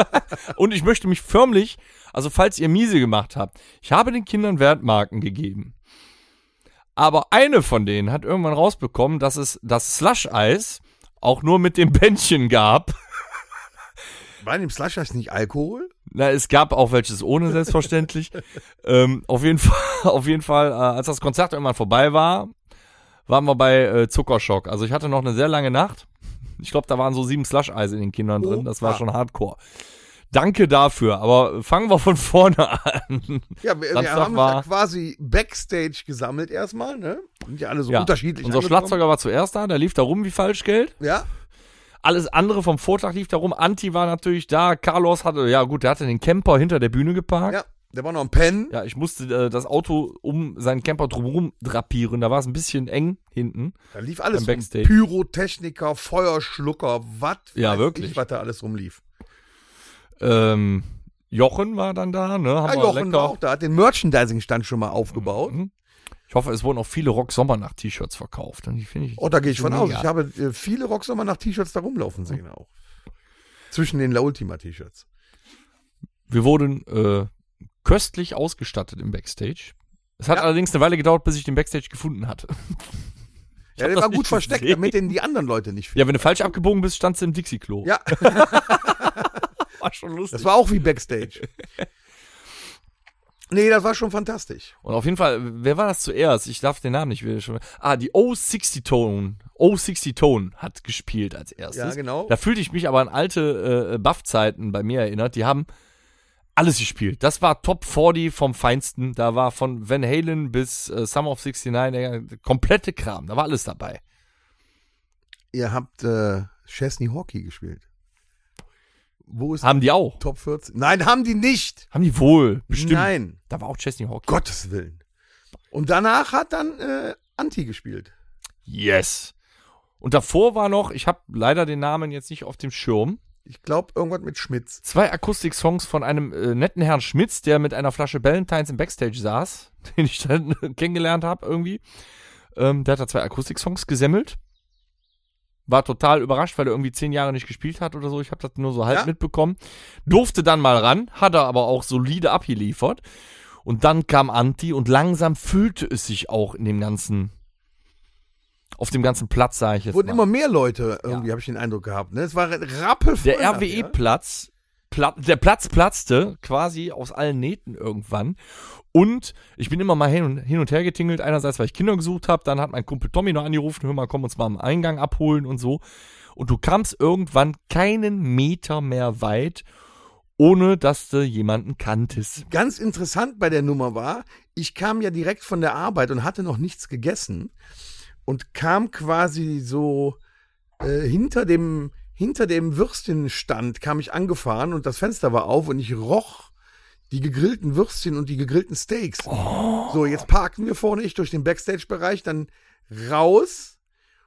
und 0.56 0.72
ich 0.74 0.82
möchte 0.84 1.06
mich 1.08 1.20
förmlich, 1.22 1.76
also 2.12 2.30
falls 2.30 2.58
ihr 2.58 2.68
miese 2.68 2.98
gemacht 2.98 3.36
habt, 3.36 3.60
ich 3.82 3.92
habe 3.92 4.10
den 4.12 4.24
Kindern 4.24 4.58
Wertmarken 4.58 5.20
gegeben. 5.20 5.74
Aber 6.94 7.26
eine 7.30 7.62
von 7.62 7.84
denen 7.84 8.10
hat 8.10 8.24
irgendwann 8.24 8.54
rausbekommen, 8.54 9.18
dass 9.18 9.36
es 9.36 9.60
das 9.62 9.96
Slush-Eis 9.96 10.80
auch 11.20 11.42
nur 11.42 11.58
mit 11.58 11.76
dem 11.76 11.92
Bändchen 11.92 12.48
gab. 12.48 12.94
War 14.44 14.54
in 14.54 14.60
dem 14.60 14.70
Slush 14.70 14.98
Eis 14.98 15.14
nicht 15.14 15.32
Alkohol? 15.32 15.88
Na, 16.12 16.30
es 16.30 16.48
gab 16.48 16.72
auch 16.72 16.92
welches 16.92 17.22
ohne, 17.22 17.52
selbstverständlich. 17.52 18.30
ähm, 18.84 19.24
auf 19.26 19.42
jeden 19.42 19.58
Fall, 19.58 19.76
auf 20.10 20.26
jeden 20.26 20.42
Fall, 20.42 20.70
äh, 20.70 20.74
als 20.74 21.06
das 21.06 21.20
Konzert 21.20 21.52
irgendwann 21.52 21.74
vorbei 21.74 22.12
war, 22.12 22.48
waren 23.26 23.44
wir 23.44 23.54
bei 23.54 23.82
äh, 23.82 24.08
Zuckerschock. 24.08 24.68
Also 24.68 24.84
ich 24.84 24.92
hatte 24.92 25.08
noch 25.08 25.20
eine 25.20 25.34
sehr 25.34 25.48
lange 25.48 25.70
Nacht. 25.70 26.06
Ich 26.60 26.70
glaube, 26.70 26.86
da 26.86 26.96
waren 26.96 27.12
so 27.12 27.24
sieben 27.24 27.44
Slush-Eis 27.44 27.92
in 27.92 28.00
den 28.00 28.12
Kindern 28.12 28.42
drin. 28.42 28.64
Das 28.64 28.80
war 28.80 28.96
schon 28.96 29.12
hardcore. 29.12 29.56
Danke 30.32 30.66
dafür, 30.68 31.20
aber 31.20 31.62
fangen 31.62 31.88
wir 31.88 31.98
von 31.98 32.16
vorne 32.16 32.68
an. 32.84 33.40
Ja, 33.62 33.80
wir, 33.80 33.94
wir 33.94 34.12
haben 34.12 34.36
uns 34.36 34.54
ja 34.54 34.62
quasi 34.62 35.16
Backstage 35.20 36.02
gesammelt 36.06 36.50
erstmal, 36.50 36.98
ne? 36.98 37.20
Sind 37.46 37.60
ja 37.60 37.68
alle 37.68 37.82
so 37.82 37.92
Ja, 37.92 38.00
unterschiedlich. 38.00 38.44
Unser. 38.44 38.62
Schlagzeuger 38.62 39.08
war 39.08 39.18
zuerst 39.18 39.54
da, 39.54 39.66
der 39.66 39.78
lief 39.78 39.94
da 39.94 40.02
rum 40.02 40.24
wie 40.24 40.30
Falschgeld. 40.30 40.94
Ja, 41.00 41.24
Alles 42.06 42.28
andere 42.28 42.62
vom 42.62 42.78
Vortag 42.78 43.14
lief 43.14 43.26
da 43.26 43.36
rum. 43.36 43.52
Anti 43.52 43.92
war 43.92 44.06
natürlich 44.06 44.46
da. 44.46 44.76
Carlos 44.76 45.24
hatte, 45.24 45.48
ja 45.48 45.64
gut, 45.64 45.82
der 45.82 45.90
hatte 45.90 46.06
den 46.06 46.20
Camper 46.20 46.56
hinter 46.56 46.78
der 46.78 46.88
Bühne 46.88 47.14
geparkt. 47.14 47.54
ja. 47.54 47.64
Der 47.92 48.04
war 48.04 48.12
noch 48.12 48.20
ein 48.20 48.28
Pen. 48.28 48.68
Ja, 48.72 48.84
ich 48.84 48.94
musste 48.94 49.24
äh, 49.46 49.48
das 49.48 49.64
Auto 49.64 50.14
um 50.20 50.54
seinen 50.60 50.82
Camper 50.82 51.08
drumherum 51.08 51.54
drapieren. 51.62 52.20
Da 52.20 52.30
war 52.30 52.38
es 52.40 52.46
ein 52.46 52.52
bisschen 52.52 52.88
eng 52.88 53.16
hinten. 53.32 53.72
Da 53.94 54.00
lief 54.00 54.20
alles 54.20 54.46
rum. 54.46 54.58
Pyrotechniker, 54.84 55.94
Feuerschlucker, 55.94 57.00
was 57.18 57.38
Ja, 57.54 57.78
wirklich. 57.78 58.10
ich, 58.10 58.16
was 58.16 58.26
da 58.26 58.38
alles 58.40 58.62
rumlief. 58.62 59.02
Ähm, 60.20 60.82
Jochen 61.30 61.76
war 61.76 61.94
dann 61.94 62.12
da, 62.12 62.38
ne? 62.38 62.50
Haben 62.62 62.78
Ja, 62.78 62.84
Jochen 62.84 63.12
war 63.12 63.30
auch 63.30 63.36
da, 63.38 63.52
hat 63.52 63.62
den 63.62 63.74
Merchandising-Stand 63.74 64.66
schon 64.66 64.78
mal 64.80 64.90
aufgebaut. 64.90 65.52
Mhm. 65.52 65.70
Ich 66.28 66.34
hoffe, 66.34 66.50
es 66.50 66.64
wurden 66.64 66.78
auch 66.78 66.86
viele 66.86 67.10
Rock-Sommernacht-T-Shirts 67.10 68.16
verkauft. 68.16 68.66
Und 68.66 68.76
die 68.76 68.84
finde 68.84 69.08
ich. 69.08 69.14
Oh, 69.18 69.28
da 69.28 69.40
gehe 69.40 69.52
ich 69.52 69.60
von 69.60 69.72
aus. 69.72 69.88
mega. 69.88 70.00
Ich 70.00 70.06
habe 70.06 70.22
äh, 70.38 70.52
viele 70.52 70.86
Rocksommer 70.86 71.24
nach 71.24 71.36
T-Shirts 71.36 71.72
da 71.72 71.80
rumlaufen 71.80 72.24
sehen 72.26 72.48
auch. 72.48 72.68
Zwischen 73.70 73.98
den 73.98 74.10
La 74.12 74.20
Ultima-T-Shirts. 74.20 75.06
Wir 76.28 76.42
wurden 76.44 76.84
äh, 76.88 77.26
köstlich 77.84 78.34
ausgestattet 78.34 79.00
im 79.00 79.12
Backstage. 79.12 79.72
Es 80.18 80.28
hat 80.28 80.38
Ja. 80.38 80.42
allerdings 80.44 80.72
eine 80.74 80.80
Weile 80.80 80.96
gedauert, 80.96 81.22
bis 81.24 81.36
ich 81.36 81.44
den 81.44 81.54
Backstage 81.54 81.88
gefunden 81.90 82.26
hatte. 82.26 82.48
Ich 83.76 83.82
Ja, 83.82 83.88
der 83.88 83.96
war 83.96 84.10
gut 84.10 84.26
versteckt, 84.26 84.62
gesehen. 84.62 84.76
damit 84.76 84.94
den 84.94 85.08
die 85.08 85.20
anderen 85.20 85.46
Leute 85.46 85.72
nicht 85.72 85.88
finden. 85.90 86.00
Ja, 86.00 86.06
wenn 86.08 86.14
du 86.14 86.18
falsch 86.18 86.40
abgebogen 86.40 86.80
bist, 86.80 86.96
standst 86.96 87.20
du 87.20 87.26
im 87.26 87.34
Dixie-Klo. 87.34 87.84
Ja, 87.86 88.00
war 89.80 89.92
schon 89.92 90.16
lustig. 90.16 90.38
das 90.38 90.44
war 90.44 90.54
auch 90.54 90.70
wie 90.70 90.78
Backstage. 90.78 91.42
Nee, 93.50 93.70
das 93.70 93.84
war 93.84 93.94
schon 93.94 94.10
fantastisch. 94.10 94.74
Und 94.82 94.94
auf 94.94 95.04
jeden 95.04 95.16
Fall, 95.16 95.40
wer 95.62 95.76
war 95.76 95.88
das 95.88 96.00
zuerst? 96.00 96.48
Ich 96.48 96.60
darf 96.60 96.80
den 96.80 96.92
Namen 96.92 97.10
nicht 97.10 97.24
wieder 97.24 97.40
schon. 97.40 97.60
Ah, 97.78 97.96
die 97.96 98.10
O60 98.10 98.82
Tone. 98.82 99.36
O60 99.56 100.16
Tone 100.16 100.50
hat 100.56 100.82
gespielt 100.82 101.36
als 101.36 101.52
erstes. 101.52 101.84
Ja, 101.84 101.94
genau. 101.94 102.26
Da 102.28 102.36
fühlte 102.36 102.60
ich 102.60 102.72
mich 102.72 102.88
aber 102.88 103.00
an 103.00 103.08
alte 103.08 103.92
äh, 103.94 103.98
Buff-Zeiten 103.98 104.72
bei 104.72 104.82
mir 104.82 105.00
erinnert. 105.00 105.36
Die 105.36 105.44
haben 105.44 105.66
alles 106.56 106.78
gespielt. 106.78 107.22
Das 107.22 107.40
war 107.40 107.62
Top 107.62 107.84
40 107.84 108.34
vom 108.34 108.52
Feinsten. 108.52 109.12
Da 109.12 109.36
war 109.36 109.52
von 109.52 109.88
Van 109.88 110.04
Halen 110.04 110.50
bis 110.50 110.88
äh, 110.88 111.06
Summer 111.06 111.30
of 111.30 111.44
69 111.44 111.92
der 111.92 112.38
komplette 112.38 112.92
Kram. 112.92 113.28
Da 113.28 113.36
war 113.36 113.44
alles 113.44 113.62
dabei. 113.62 114.00
Ihr 115.52 115.72
habt 115.72 116.02
äh, 116.02 116.42
Chesney 116.66 117.06
Hockey 117.06 117.42
gespielt. 117.42 117.88
Wo 119.26 119.54
ist 119.54 119.64
Haben 119.64 119.80
die 119.80 119.90
auch. 119.90 120.18
Top 120.20 120.38
14? 120.38 120.78
Nein, 120.78 121.04
haben 121.04 121.24
die 121.24 121.34
nicht. 121.34 121.88
Haben 121.90 122.04
die 122.04 122.18
wohl. 122.18 122.62
Bestimmt. 122.68 122.92
Nein, 122.92 123.40
Da 123.48 123.60
war 123.60 123.68
auch 123.68 123.76
Chesney 123.76 124.06
Hawk. 124.06 124.24
Gottes 124.26 124.70
Willen. 124.70 125.02
Und 125.70 125.90
danach 125.90 126.32
hat 126.32 126.52
dann 126.52 126.78
äh, 126.78 127.14
Anti 127.36 127.64
gespielt. 127.64 128.12
Yes. 128.64 129.34
Und 129.98 130.14
davor 130.14 130.54
war 130.54 130.68
noch, 130.68 130.90
ich 130.90 131.06
habe 131.06 131.20
leider 131.28 131.66
den 131.66 131.80
Namen 131.80 132.10
jetzt 132.12 132.30
nicht 132.30 132.44
auf 132.44 132.56
dem 132.56 132.70
Schirm, 132.70 133.18
Ich 133.44 133.62
glaube, 133.62 133.92
irgendwas 133.96 134.20
mit 134.20 134.38
Schmitz. 134.38 134.82
zwei 134.82 135.12
Akustik-Songs 135.12 135.86
von 135.86 136.02
einem 136.04 136.32
äh, 136.32 136.54
netten 136.54 136.82
Herrn 136.82 137.00
Schmitz, 137.00 137.42
der 137.42 137.58
mit 137.58 137.74
einer 137.74 137.92
Flasche 137.92 138.20
Ballantines 138.20 138.70
im 138.70 138.76
Backstage 138.76 139.18
saß, 139.18 139.72
den 139.96 140.06
ich 140.06 140.18
dann 140.18 140.54
kennengelernt 140.76 141.24
habe 141.24 141.46
irgendwie. 141.46 141.80
Ähm, 142.56 142.84
der 142.84 142.92
hat 142.92 143.00
da 143.00 143.08
zwei 143.08 143.22
Akustik-Songs 143.22 143.86
gesemmelt. 143.86 144.36
War 145.68 145.84
total 145.84 146.22
überrascht, 146.22 146.56
weil 146.58 146.66
er 146.66 146.70
irgendwie 146.72 146.92
zehn 146.92 147.12
Jahre 147.12 147.32
nicht 147.32 147.46
gespielt 147.46 147.80
hat 147.80 147.96
oder 147.96 148.08
so. 148.08 148.20
Ich 148.20 148.30
habe 148.30 148.40
das 148.40 148.52
nur 148.56 148.72
so 148.72 148.86
halb 148.86 149.00
Ja. 149.00 149.06
mitbekommen. 149.06 149.56
Durfte 150.04 150.42
dann 150.42 150.60
mal 150.60 150.76
ran, 150.76 151.10
hat 151.12 151.34
er 151.34 151.44
aber 151.44 151.62
auch 151.66 151.82
solide 151.82 152.30
abgeliefert. 152.30 153.02
Und 153.64 153.82
dann 153.82 154.06
kam 154.06 154.30
Anti 154.30 154.72
und 154.72 154.86
langsam 154.86 155.34
fühlte 155.34 155.86
es 155.86 156.06
sich 156.06 156.30
auch 156.30 156.54
in 156.54 156.64
dem 156.64 156.78
ganzen, 156.78 157.32
auf 158.78 158.90
dem 158.90 159.02
ganzen 159.02 159.26
Platz, 159.26 159.58
sage 159.58 159.78
ich 159.78 159.84
jetzt 159.86 159.94
Wurden 159.96 160.06
mal. 160.08 160.12
immer 160.12 160.26
mehr 160.26 160.48
Leute, 160.48 161.00
irgendwie 161.02 161.30
habe 161.30 161.40
ich 161.40 161.46
den 161.46 161.56
Eindruck 161.56 161.82
gehabt. 161.82 162.12
Ne? 162.12 162.20
Es 162.20 162.36
war 162.36 162.48
rappelvoll. 162.50 163.16
Der. 163.24 163.40
RWE-Platz, 163.54 163.92
plat, 164.46 164.55
der 164.90 165.36
Platz 165.36 165.68
platzte 165.68 166.38
quasi 166.42 166.90
aus 166.90 167.12
allen 167.12 167.40
Nähten 167.40 167.74
irgendwann. 167.74 168.36
Und 168.92 169.34
ich 169.56 169.68
bin 169.68 169.80
immer 169.80 169.94
mal 169.94 170.10
hin 170.10 170.24
und, 170.58 170.70
her 170.70 170.82
getingelt. 170.82 171.20
Einerseits, 171.20 171.58
weil 171.58 171.66
ich 171.66 171.74
Kinder 171.74 171.96
gesucht 171.96 172.28
habe, 172.28 172.44
dann 172.44 172.60
hat 172.60 172.70
mein 172.70 172.86
Kumpel 172.86 173.10
Tommy 173.10 173.32
noch 173.32 173.44
angerufen, 173.44 173.86
hör 173.86 173.92
mal, 173.92 174.06
komm 174.06 174.24
uns 174.24 174.38
mal 174.38 174.46
am 174.46 174.56
Eingang 174.56 174.98
abholen 174.98 175.44
und 175.44 175.58
so. 175.58 175.80
Und 176.34 176.50
du 176.50 176.56
kamst 176.56 176.96
irgendwann 176.98 177.56
keinen 177.68 178.22
Meter 178.22 178.80
mehr 178.80 179.20
weit, 179.20 179.64
ohne 180.38 180.76
dass 180.76 181.08
du 181.08 181.22
jemanden 181.22 181.78
kanntest. 181.78 182.50
Ganz 182.50 182.78
interessant 182.78 183.38
bei 183.38 183.50
der 183.50 183.62
Nummer 183.62 183.94
war, 183.94 184.24
ich 184.54 184.74
kam 184.74 185.02
ja 185.02 185.10
direkt 185.10 185.44
von 185.44 185.60
der 185.60 185.74
Arbeit 185.74 186.10
und 186.10 186.24
hatte 186.24 186.42
noch 186.42 186.58
nichts 186.58 186.88
gegessen 186.88 187.50
und 188.24 188.54
kam 188.54 188.90
quasi 188.90 189.60
so 189.60 190.16
äh, 190.78 191.06
hinter 191.06 191.44
dem 191.44 191.90
hinter 192.16 192.46
dem 192.46 192.76
Würstchenstand 192.78 193.80
kam 193.80 194.00
ich 194.00 194.12
angefahren 194.12 194.72
und 194.72 194.86
das 194.86 194.98
Fenster 194.98 195.32
war 195.32 195.44
auf 195.44 195.68
und 195.68 195.78
ich 195.78 195.94
roch 195.94 196.50
die 197.12 197.20
gegrillten 197.20 197.76
Würstchen 197.76 198.16
und 198.16 198.28
die 198.28 198.38
gegrillten 198.38 198.74
Steaks. 198.74 199.18
So, 199.92 200.06
jetzt 200.06 200.26
parkten 200.26 200.66
wir 200.66 200.74
vorne 200.74 201.02
ich 201.02 201.14
durch 201.14 201.30
den 201.30 201.44
Backstage-Bereich 201.44 202.22
dann 202.22 202.48
raus 203.10 203.78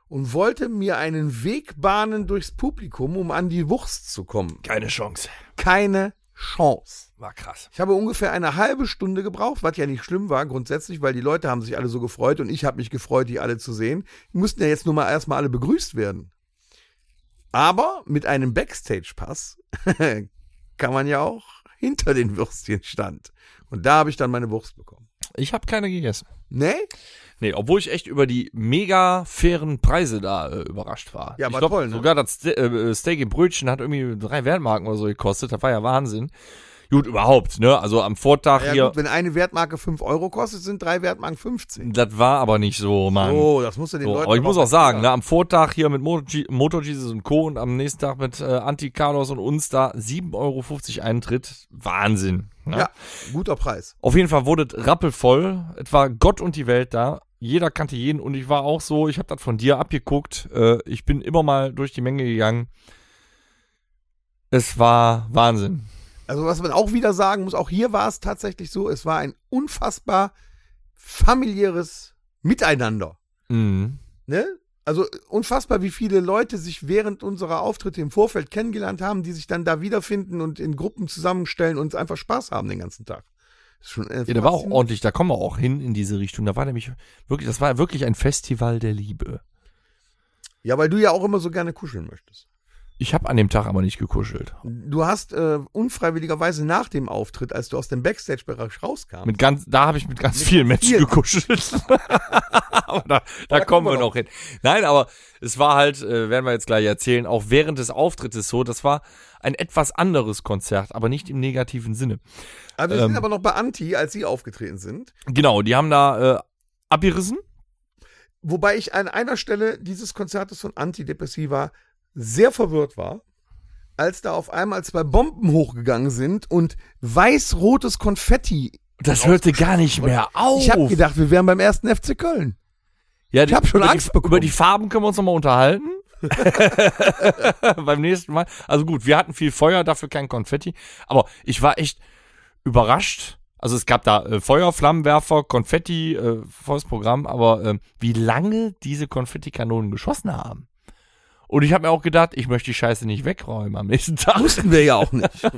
und 0.08 0.34
wollte 0.34 0.70
mir 0.70 0.98
einen 0.98 1.44
Weg 1.44 1.74
bahnen 1.82 2.28
durchs 2.28 2.52
Publikum, 2.52 3.18
um 3.18 3.32
an 3.32 3.50
die 3.50 3.70
Wurst 3.70 4.14
zu 4.14 4.24
kommen. 4.24 4.62
Keine 4.62 4.88
Chance. 4.88 5.28
Keine 5.58 6.14
Chance. 6.36 7.08
War 7.18 7.34
krass. 7.34 7.70
Ich 7.74 7.80
habe 7.82 7.94
ungefähr 7.94 8.32
eine 8.32 8.56
halbe 8.56 8.88
Stunde 8.88 9.24
gebraucht, 9.24 9.62
was 9.64 9.76
ja 9.78 9.88
nicht 9.88 10.04
schlimm 10.04 10.30
war 10.30 10.46
grundsätzlich, 10.46 11.02
weil 11.02 11.14
die 11.14 11.22
Leute 11.22 11.50
haben 11.50 11.64
sich 11.64 11.76
alle 11.76 11.90
so 11.90 12.00
gefreut 12.00 12.40
und 12.40 12.50
ich 12.50 12.66
habe 12.66 12.78
mich 12.78 12.92
gefreut, 12.92 13.28
die 13.28 13.40
alle 13.40 13.58
zu 13.58 13.74
sehen. 13.74 14.06
Die 14.32 14.38
mussten 14.38 14.62
ja 14.62 14.68
jetzt 14.68 14.86
nur 14.86 14.94
mal 14.94 15.10
erstmal 15.10 15.40
alle 15.40 15.50
begrüßt 15.50 15.96
werden. 15.96 16.32
Aber 17.52 18.04
mit 18.06 18.26
einem 18.26 18.54
Backstage-Pass 18.54 19.58
kann 20.78 20.94
man 20.94 21.08
ja 21.08 21.22
auch 21.22 21.44
hinter 21.78 22.14
den 22.14 22.38
Würstchen 22.38 22.84
stand. 22.84 23.32
Und 23.70 23.86
da 23.86 24.00
habe 24.00 24.10
ich 24.10 24.18
dann 24.18 24.32
meine 24.32 24.50
Wurst 24.50 24.76
bekommen. 24.76 25.08
Ich 25.36 25.54
habe 25.54 25.66
keine 25.66 25.90
gegessen. 25.90 26.28
Ne? 26.50 26.76
Nee, 27.40 27.54
obwohl 27.54 27.80
ich 27.80 27.92
echt 27.92 28.08
über 28.08 28.28
die 28.28 28.50
mega 28.54 29.24
fairen 29.26 29.80
Preise 29.80 30.20
da 30.20 30.50
äh, 30.50 30.62
überrascht 30.64 31.14
war. 31.14 31.36
Ja, 31.38 31.48
ich 31.48 31.54
war 31.54 31.60
glaub, 31.62 31.72
toll, 31.72 31.88
ne? 31.88 31.94
Sogar 31.94 32.16
das 32.16 32.34
Ste 32.34 32.58
äh, 32.58 32.94
Steak 32.94 33.20
im 33.20 33.30
Brötchen 33.30 33.70
hat 33.70 33.80
irgendwie 33.80 34.18
drei 34.18 34.44
Wertmarken 34.44 34.88
oder 34.88 34.98
so 34.98 35.06
gekostet. 35.06 35.52
Das 35.52 35.62
war 35.62 35.72
ja 35.72 35.82
Wahnsinn. 35.82 36.32
Gut, 36.92 37.06
überhaupt, 37.06 37.60
ne? 37.60 37.78
Also 37.80 38.02
am 38.02 38.16
Vortag 38.16 38.66
Ja, 38.66 38.72
hier, 38.72 38.86
gut, 38.88 38.96
wenn 38.96 39.06
eine 39.06 39.36
Wertmarke 39.36 39.78
5 39.78 40.02
Euro 40.02 40.32
kostet, 40.32 40.64
sind 40.64 40.82
drei 40.82 41.04
Wertmarken 41.04 41.38
15. 41.38 41.94
das 41.94 42.18
war 42.18 42.40
aber 42.40 42.58
nicht 42.58 42.80
so, 42.80 43.12
Mann. 43.12 43.32
Oh, 43.36 43.62
das 43.62 43.78
musst 43.78 43.94
du 43.94 44.00
den 44.00 44.06
so, 44.08 44.14
Leuten 44.14 44.26
aber 44.26 44.36
ich 44.36 44.42
muss 44.42 44.58
auch 44.58 44.66
sagen, 44.66 45.02
ne, 45.02 45.12
am 45.12 45.22
Vortag 45.22 45.74
hier 45.74 45.88
mit 45.90 46.02
Motor, 46.02 46.26
G- 46.26 46.46
Motor 46.50 46.82
Jesus 46.82 47.12
und 47.12 47.22
Co. 47.22 47.46
und 47.46 47.60
am 47.60 47.78
nächsten 47.78 48.00
Tag 48.00 48.18
mit 48.18 48.42
äh, 48.42 48.46
Anti 48.46 48.90
Carlos 48.90 49.30
und 49.30 49.38
uns 49.38 49.70
da 49.70 49.92
7,50 49.92 50.34
Euro 50.34 50.64
Eintritt. 51.08 51.68
Wahnsinn. 51.70 52.50
Ne? 52.66 52.78
Ja, 52.80 52.90
guter 53.34 53.56
Preis. 53.56 53.96
Auf 54.02 54.16
jeden 54.16 54.28
Fall 54.28 54.48
wurde 54.48 54.64
es 54.64 54.88
rappelvoll. 54.88 55.64
Es 55.78 55.94
war 55.94 56.10
Gott 56.10 56.42
und 56.42 56.56
die 56.56 56.66
Welt 56.66 56.96
da. 56.96 57.22
Jeder 57.40 57.70
kannte 57.70 57.96
jeden 57.96 58.20
und 58.20 58.34
ich 58.34 58.50
war 58.50 58.64
auch 58.64 58.82
so, 58.82 59.08
ich 59.08 59.20
habe 59.20 59.28
das 59.28 59.42
von 59.42 59.58
dir 59.58 59.78
abgeguckt. 59.78 60.50
Äh, 60.54 60.80
ich 60.90 61.06
bin 61.06 61.22
immer 61.22 61.44
mal 61.44 61.72
durch 61.72 61.94
die 61.94 62.02
Menge 62.02 62.24
gegangen. 62.24 62.68
Es 64.50 64.80
war 64.80 65.28
Wahnsinn. 65.32 65.84
Also 66.30 66.46
was 66.46 66.62
man 66.62 66.72
auch 66.72 66.94
wieder 66.94 67.12
sagen 67.12 67.44
muss, 67.44 67.56
auch 67.56 67.72
hier 67.72 67.92
war 67.92 68.08
es 68.08 68.20
tatsächlich 68.20 68.70
so, 68.70 68.88
es 68.88 69.04
war 69.04 69.18
ein 69.18 69.34
unfassbar 69.50 70.32
familiäres 70.94 72.14
Miteinander. 72.44 73.18
Mhm. 73.48 73.98
Ne? 74.28 74.46
Also 74.86 75.08
unfassbar, 75.28 75.82
wie 75.82 75.90
viele 75.90 76.20
Leute 76.20 76.60
sich 76.60 76.88
während 76.88 77.24
unserer 77.24 77.62
Auftritte 77.64 78.00
im 78.02 78.12
Vorfeld 78.12 78.52
kennengelernt 78.52 79.02
haben, 79.02 79.24
die 79.24 79.32
sich 79.32 79.48
dann 79.48 79.66
da 79.66 79.82
wiederfinden 79.82 80.40
und 80.42 80.60
in 80.60 80.76
Gruppen 80.76 81.08
zusammenstellen 81.08 81.80
und 81.80 81.96
einfach 81.96 82.16
Spaß 82.16 82.52
haben 82.52 82.70
den 82.70 82.78
ganzen 82.78 83.06
Tag. 83.06 83.24
Schon, 83.82 84.08
äh, 84.12 84.20
Ja, 84.20 84.36
der 84.36 84.44
war 84.44 84.52
auch 84.52 84.70
ordentlich, 84.70 85.02
da 85.02 85.10
kommen 85.10 85.32
wir 85.32 85.36
auch 85.40 85.58
hin 85.58 85.82
in 85.82 85.96
diese 85.96 86.20
Richtung. 86.20 86.46
Da 86.46 86.56
war 86.56 86.66
nämlich 86.66 86.92
wirklich, 87.28 87.48
das 87.48 87.60
war 87.60 87.80
wirklich 87.80 88.06
ein 88.06 88.14
Festival 88.14 88.78
der 88.78 88.94
Liebe. 88.94 89.42
Ja, 90.62 90.78
weil 90.78 90.90
du 90.90 90.98
ja 90.98 91.10
auch 91.10 91.24
immer 91.24 91.40
so 91.40 91.50
gerne 91.50 91.74
kuscheln 91.74 92.06
möchtest. 92.06 92.49
Ich 93.02 93.14
habe 93.14 93.30
an 93.30 93.38
dem 93.38 93.48
Tag 93.48 93.66
aber 93.66 93.82
nicht 93.82 93.98
gekuschelt. 93.98 94.54
Du 94.66 95.06
hast 95.06 95.32
äh, 95.32 95.60
unfreiwilligerweise 95.72 96.66
nach 96.66 96.90
dem 96.90 97.08
Auftritt, 97.08 97.54
als 97.54 97.70
du 97.70 97.78
aus 97.78 97.88
dem 97.88 98.04
Backstage-Bereich 98.04 98.84
rauskam, 98.84 99.26
Mit 99.26 99.38
ganz, 99.38 99.64
da 99.68 99.86
habe 99.86 99.98
ich 99.98 100.10
mit 100.10 100.20
ganz 100.20 100.44
vielen 100.44 100.68
Menschen 100.68 100.90
vielen. 100.90 101.06
gekuschelt. 101.06 101.76
aber 101.88 103.04
da, 103.08 103.22
da, 103.48 103.64
kommen 103.64 103.88
wir 103.88 103.98
noch 103.98 104.16
hin. 104.16 104.26
Nein, 104.64 104.84
aber 104.84 105.08
es 105.40 105.58
war 105.58 105.76
halt, 105.76 106.02
äh, 106.02 106.30
werden 106.30 106.44
wir 106.44 106.52
jetzt 106.52 106.68
gleich 106.68 106.86
erzählen, 106.86 107.26
auch 107.26 107.46
während 107.48 107.80
des 107.80 107.90
Auftrittes 107.90 108.50
so, 108.50 108.66
das 108.66 108.84
war 108.84 109.02
ein 109.40 109.56
etwas 109.56 109.94
anderes 109.94 110.44
Konzert, 110.44 110.94
aber 110.94 111.08
nicht 111.08 111.30
im 111.30 111.40
negativen 111.40 111.96
Sinne. 111.96 112.20
also 112.76 112.96
wir 112.96 113.02
sind 113.02 113.12
ähm, 113.12 113.18
aber 113.18 113.30
noch 113.30 113.40
bei 113.40 113.54
Anti, 113.54 113.96
als 113.96 114.12
sie 114.12 114.26
aufgetreten 114.26 114.78
sind. 114.78 115.14
Genau, 115.26 115.62
die 115.62 115.74
haben 115.74 115.90
da 115.90 116.36
äh, 116.36 116.40
abgerissen. 116.90 117.38
Wobei 118.42 118.76
ich 118.76 118.94
an 118.94 119.08
einer 119.08 119.38
Stelle 119.38 119.78
dieses 119.80 120.14
Konzertes 120.14 120.60
von 120.60 120.76
Antidepressiva 120.76 121.72
sehr 122.20 122.52
verwirrt 122.52 122.98
war, 122.98 123.22
als 123.96 124.22
da 124.22 124.34
auf 124.34 124.52
einmal 124.52 124.84
zwei 124.84 125.04
Bomben 125.04 125.52
hochgegangen 125.52 126.10
sind 126.10 126.52
und 126.52 126.76
weiß-rotes 127.02 127.98
Konfetti. 127.98 128.80
Das 129.00 129.26
hörte 129.26 129.54
gar 129.54 129.78
nicht 129.78 130.02
mehr 130.02 130.28
auf. 130.34 130.62
Ich 130.62 130.70
habe 130.70 130.88
gedacht, 130.88 131.18
wir 131.18 131.32
wären 131.32 131.46
beim 131.46 131.60
ersten 131.60 131.88
FC 131.88 132.18
Köln. 132.18 132.58
ja, 133.32 133.44
ich 133.44 133.54
hab 133.54 133.66
schon 133.66 133.84
Angst 133.84 134.08
die, 134.08 134.12
bekommen. 134.12 134.34
Über 134.34 134.40
die 134.42 134.50
Farben 134.50 134.90
können 134.90 135.04
wir 135.04 135.08
uns 135.08 135.18
nochmal 135.18 135.36
unterhalten. 135.36 135.90
Beim 137.86 138.02
nächsten 138.02 138.34
Mal. 138.34 138.46
Also 138.68 138.86
gut, 138.86 139.06
wir 139.06 139.16
hatten 139.16 139.34
viel 139.34 139.54
Feuer, 139.54 139.86
dafür 139.86 140.10
kein 140.10 140.28
Konfetti. 140.28 140.74
Aber 141.08 141.26
ich 141.46 141.62
war 141.62 141.80
echt 141.80 142.00
überrascht. 142.66 143.38
Also 143.58 143.78
es 143.78 143.86
gab 143.86 144.04
da 144.04 144.26
äh, 144.26 144.42
Feuer, 144.42 144.74
Flammenwerfer, 144.74 145.44
Konfetti, 145.44 146.16
äh, 146.16 146.42
volles 146.50 146.84
Programm, 146.84 147.26
aber 147.26 147.64
äh, 147.64 147.80
wie 148.02 148.12
lange 148.12 148.76
diese 148.84 149.08
Konfettikanonen 149.08 149.92
geschossen 149.92 150.36
haben. 150.36 150.68
Und 151.50 151.64
ich 151.64 151.74
habe 151.74 151.88
mir 151.88 151.90
auch 151.90 152.04
gedacht, 152.04 152.34
ich 152.36 152.48
möchte 152.48 152.70
die 152.70 152.76
Scheiße 152.76 153.08
nicht 153.08 153.26
wegräumen 153.26 153.76
am 153.76 153.88
nächsten 153.88 154.16
Tag. 154.18 154.40
Wussten 154.40 154.72
wir 154.72 154.84
ja 154.84 154.96
auch 154.96 155.12
nicht. 155.12 155.30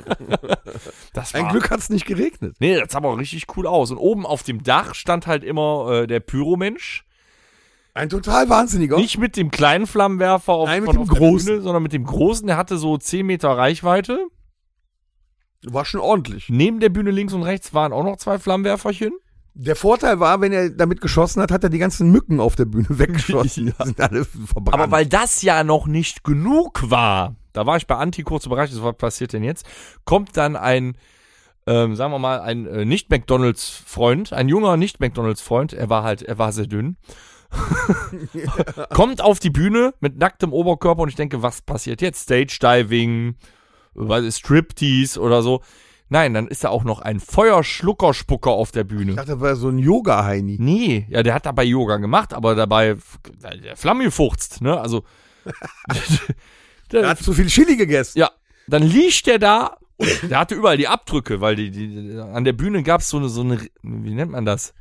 Das 1.12 1.34
Ein 1.34 1.48
Glück 1.48 1.70
hat 1.70 1.80
es 1.80 1.90
nicht 1.90 2.06
geregnet. 2.06 2.56
Nee, 2.58 2.80
das 2.80 2.92
sah 2.92 2.98
aber 2.98 3.18
richtig 3.18 3.44
cool 3.54 3.66
aus. 3.66 3.90
Und 3.90 3.98
oben 3.98 4.24
auf 4.24 4.42
dem 4.42 4.62
Dach 4.62 4.94
stand 4.94 5.26
halt 5.26 5.44
immer 5.44 5.90
äh, 5.90 6.06
der 6.06 6.20
Pyromensch. 6.20 7.04
Ein 7.92 8.08
total 8.08 8.48
wahnsinniger. 8.48 8.96
Nicht 8.96 9.18
mit 9.18 9.36
dem 9.36 9.50
kleinen 9.50 9.86
Flammenwerfer 9.86 10.54
auf, 10.54 10.66
Nein, 10.66 10.80
mit 10.80 10.86
von 10.86 10.96
dem 10.96 11.02
auf 11.02 11.08
der 11.10 11.18
großen. 11.18 11.46
Bühne, 11.46 11.60
sondern 11.60 11.82
mit 11.82 11.92
dem 11.92 12.04
großen. 12.04 12.46
Der 12.46 12.56
hatte 12.56 12.78
so 12.78 12.96
10 12.96 13.26
Meter 13.26 13.50
Reichweite. 13.50 14.26
War 15.62 15.84
schon 15.84 16.00
ordentlich. 16.00 16.48
Neben 16.48 16.80
der 16.80 16.88
Bühne 16.88 17.10
links 17.10 17.34
und 17.34 17.42
rechts 17.42 17.74
waren 17.74 17.92
auch 17.92 18.02
noch 18.02 18.16
zwei 18.16 18.38
Flammenwerferchen. 18.38 19.12
Der 19.54 19.76
Vorteil 19.76 20.18
war, 20.18 20.40
wenn 20.40 20.52
er 20.52 20.70
damit 20.70 21.00
geschossen 21.00 21.42
hat, 21.42 21.52
hat 21.52 21.62
er 21.62 21.70
die 21.70 21.78
ganzen 21.78 22.10
Mücken 22.10 22.40
auf 22.40 22.56
der 22.56 22.64
Bühne 22.64 22.86
weggeschossen. 22.98 23.74
Die 23.78 23.84
sind 23.84 24.00
alle 24.00 24.24
verbrannt. 24.24 24.74
Aber 24.74 24.90
weil 24.90 25.06
das 25.06 25.42
ja 25.42 25.62
noch 25.64 25.86
nicht 25.86 26.24
genug 26.24 26.90
war, 26.90 27.36
da 27.52 27.66
war 27.66 27.76
ich 27.76 27.86
bei 27.86 27.96
Anti 27.96 28.22
kurz 28.22 28.46
überrascht, 28.46 28.72
was 28.76 28.96
passiert 28.96 29.32
denn 29.32 29.44
jetzt? 29.44 29.66
Kommt 30.04 30.36
dann 30.36 30.56
ein, 30.56 30.96
ähm, 31.66 31.96
sagen 31.96 32.12
wir 32.12 32.18
mal, 32.18 32.40
ein 32.40 32.66
äh, 32.66 32.84
Nicht-McDonalds-Freund, 32.86 34.32
ein 34.32 34.48
junger 34.48 34.78
Nicht-McDonalds-Freund, 34.78 35.74
er 35.74 35.90
war 35.90 36.02
halt, 36.02 36.22
er 36.22 36.38
war 36.38 36.52
sehr 36.52 36.66
dünn, 36.66 36.96
kommt 38.94 39.20
auf 39.20 39.38
die 39.38 39.50
Bühne 39.50 39.92
mit 40.00 40.16
nacktem 40.16 40.54
Oberkörper 40.54 41.02
und 41.02 41.10
ich 41.10 41.16
denke, 41.16 41.42
was 41.42 41.60
passiert 41.60 42.00
jetzt? 42.00 42.22
Stage-Diving, 42.22 43.36
was 43.92 44.24
ist 44.24 44.38
Striptease 44.38 45.20
oder 45.20 45.42
so. 45.42 45.60
Nein, 46.12 46.34
dann 46.34 46.46
ist 46.46 46.62
da 46.62 46.68
auch 46.68 46.84
noch 46.84 47.00
ein 47.00 47.20
Feuerschluckerspucker 47.20 48.50
auf 48.50 48.70
der 48.70 48.84
Bühne. 48.84 49.12
ich 49.12 49.16
dachte, 49.16 49.30
das 49.32 49.40
war 49.40 49.56
so 49.56 49.70
ein 49.70 49.78
Yoga-Heini. 49.78 50.58
Nee, 50.60 51.06
ja, 51.08 51.22
der 51.22 51.32
hat 51.32 51.46
dabei 51.46 51.64
Yoga 51.64 51.96
gemacht, 51.96 52.34
aber 52.34 52.54
dabei 52.54 52.96
Flamme 53.76 54.04
gefurzt, 54.04 54.60
ne? 54.60 54.78
Also 54.78 55.04
Er 55.88 55.94
der, 56.92 57.08
hat 57.08 57.18
zu 57.20 57.32
viel 57.32 57.46
Chili 57.46 57.78
gegessen. 57.78 58.18
ja, 58.18 58.30
dann 58.66 58.82
liegt 58.82 59.26
der 59.26 59.38
da 59.38 59.78
und 59.96 60.30
der 60.30 60.38
hatte 60.38 60.54
überall 60.54 60.76
die 60.76 60.86
Abdrücke, 60.86 61.40
weil 61.40 61.56
die, 61.56 61.70
die 61.70 62.18
an 62.18 62.44
der 62.44 62.52
Bühne 62.52 62.82
gab 62.82 63.00
es 63.00 63.08
so 63.08 63.16
eine 63.16 63.30
so 63.30 63.40
eine 63.40 63.58
wie 63.82 64.14
nennt 64.14 64.32
man 64.32 64.44
das? 64.44 64.74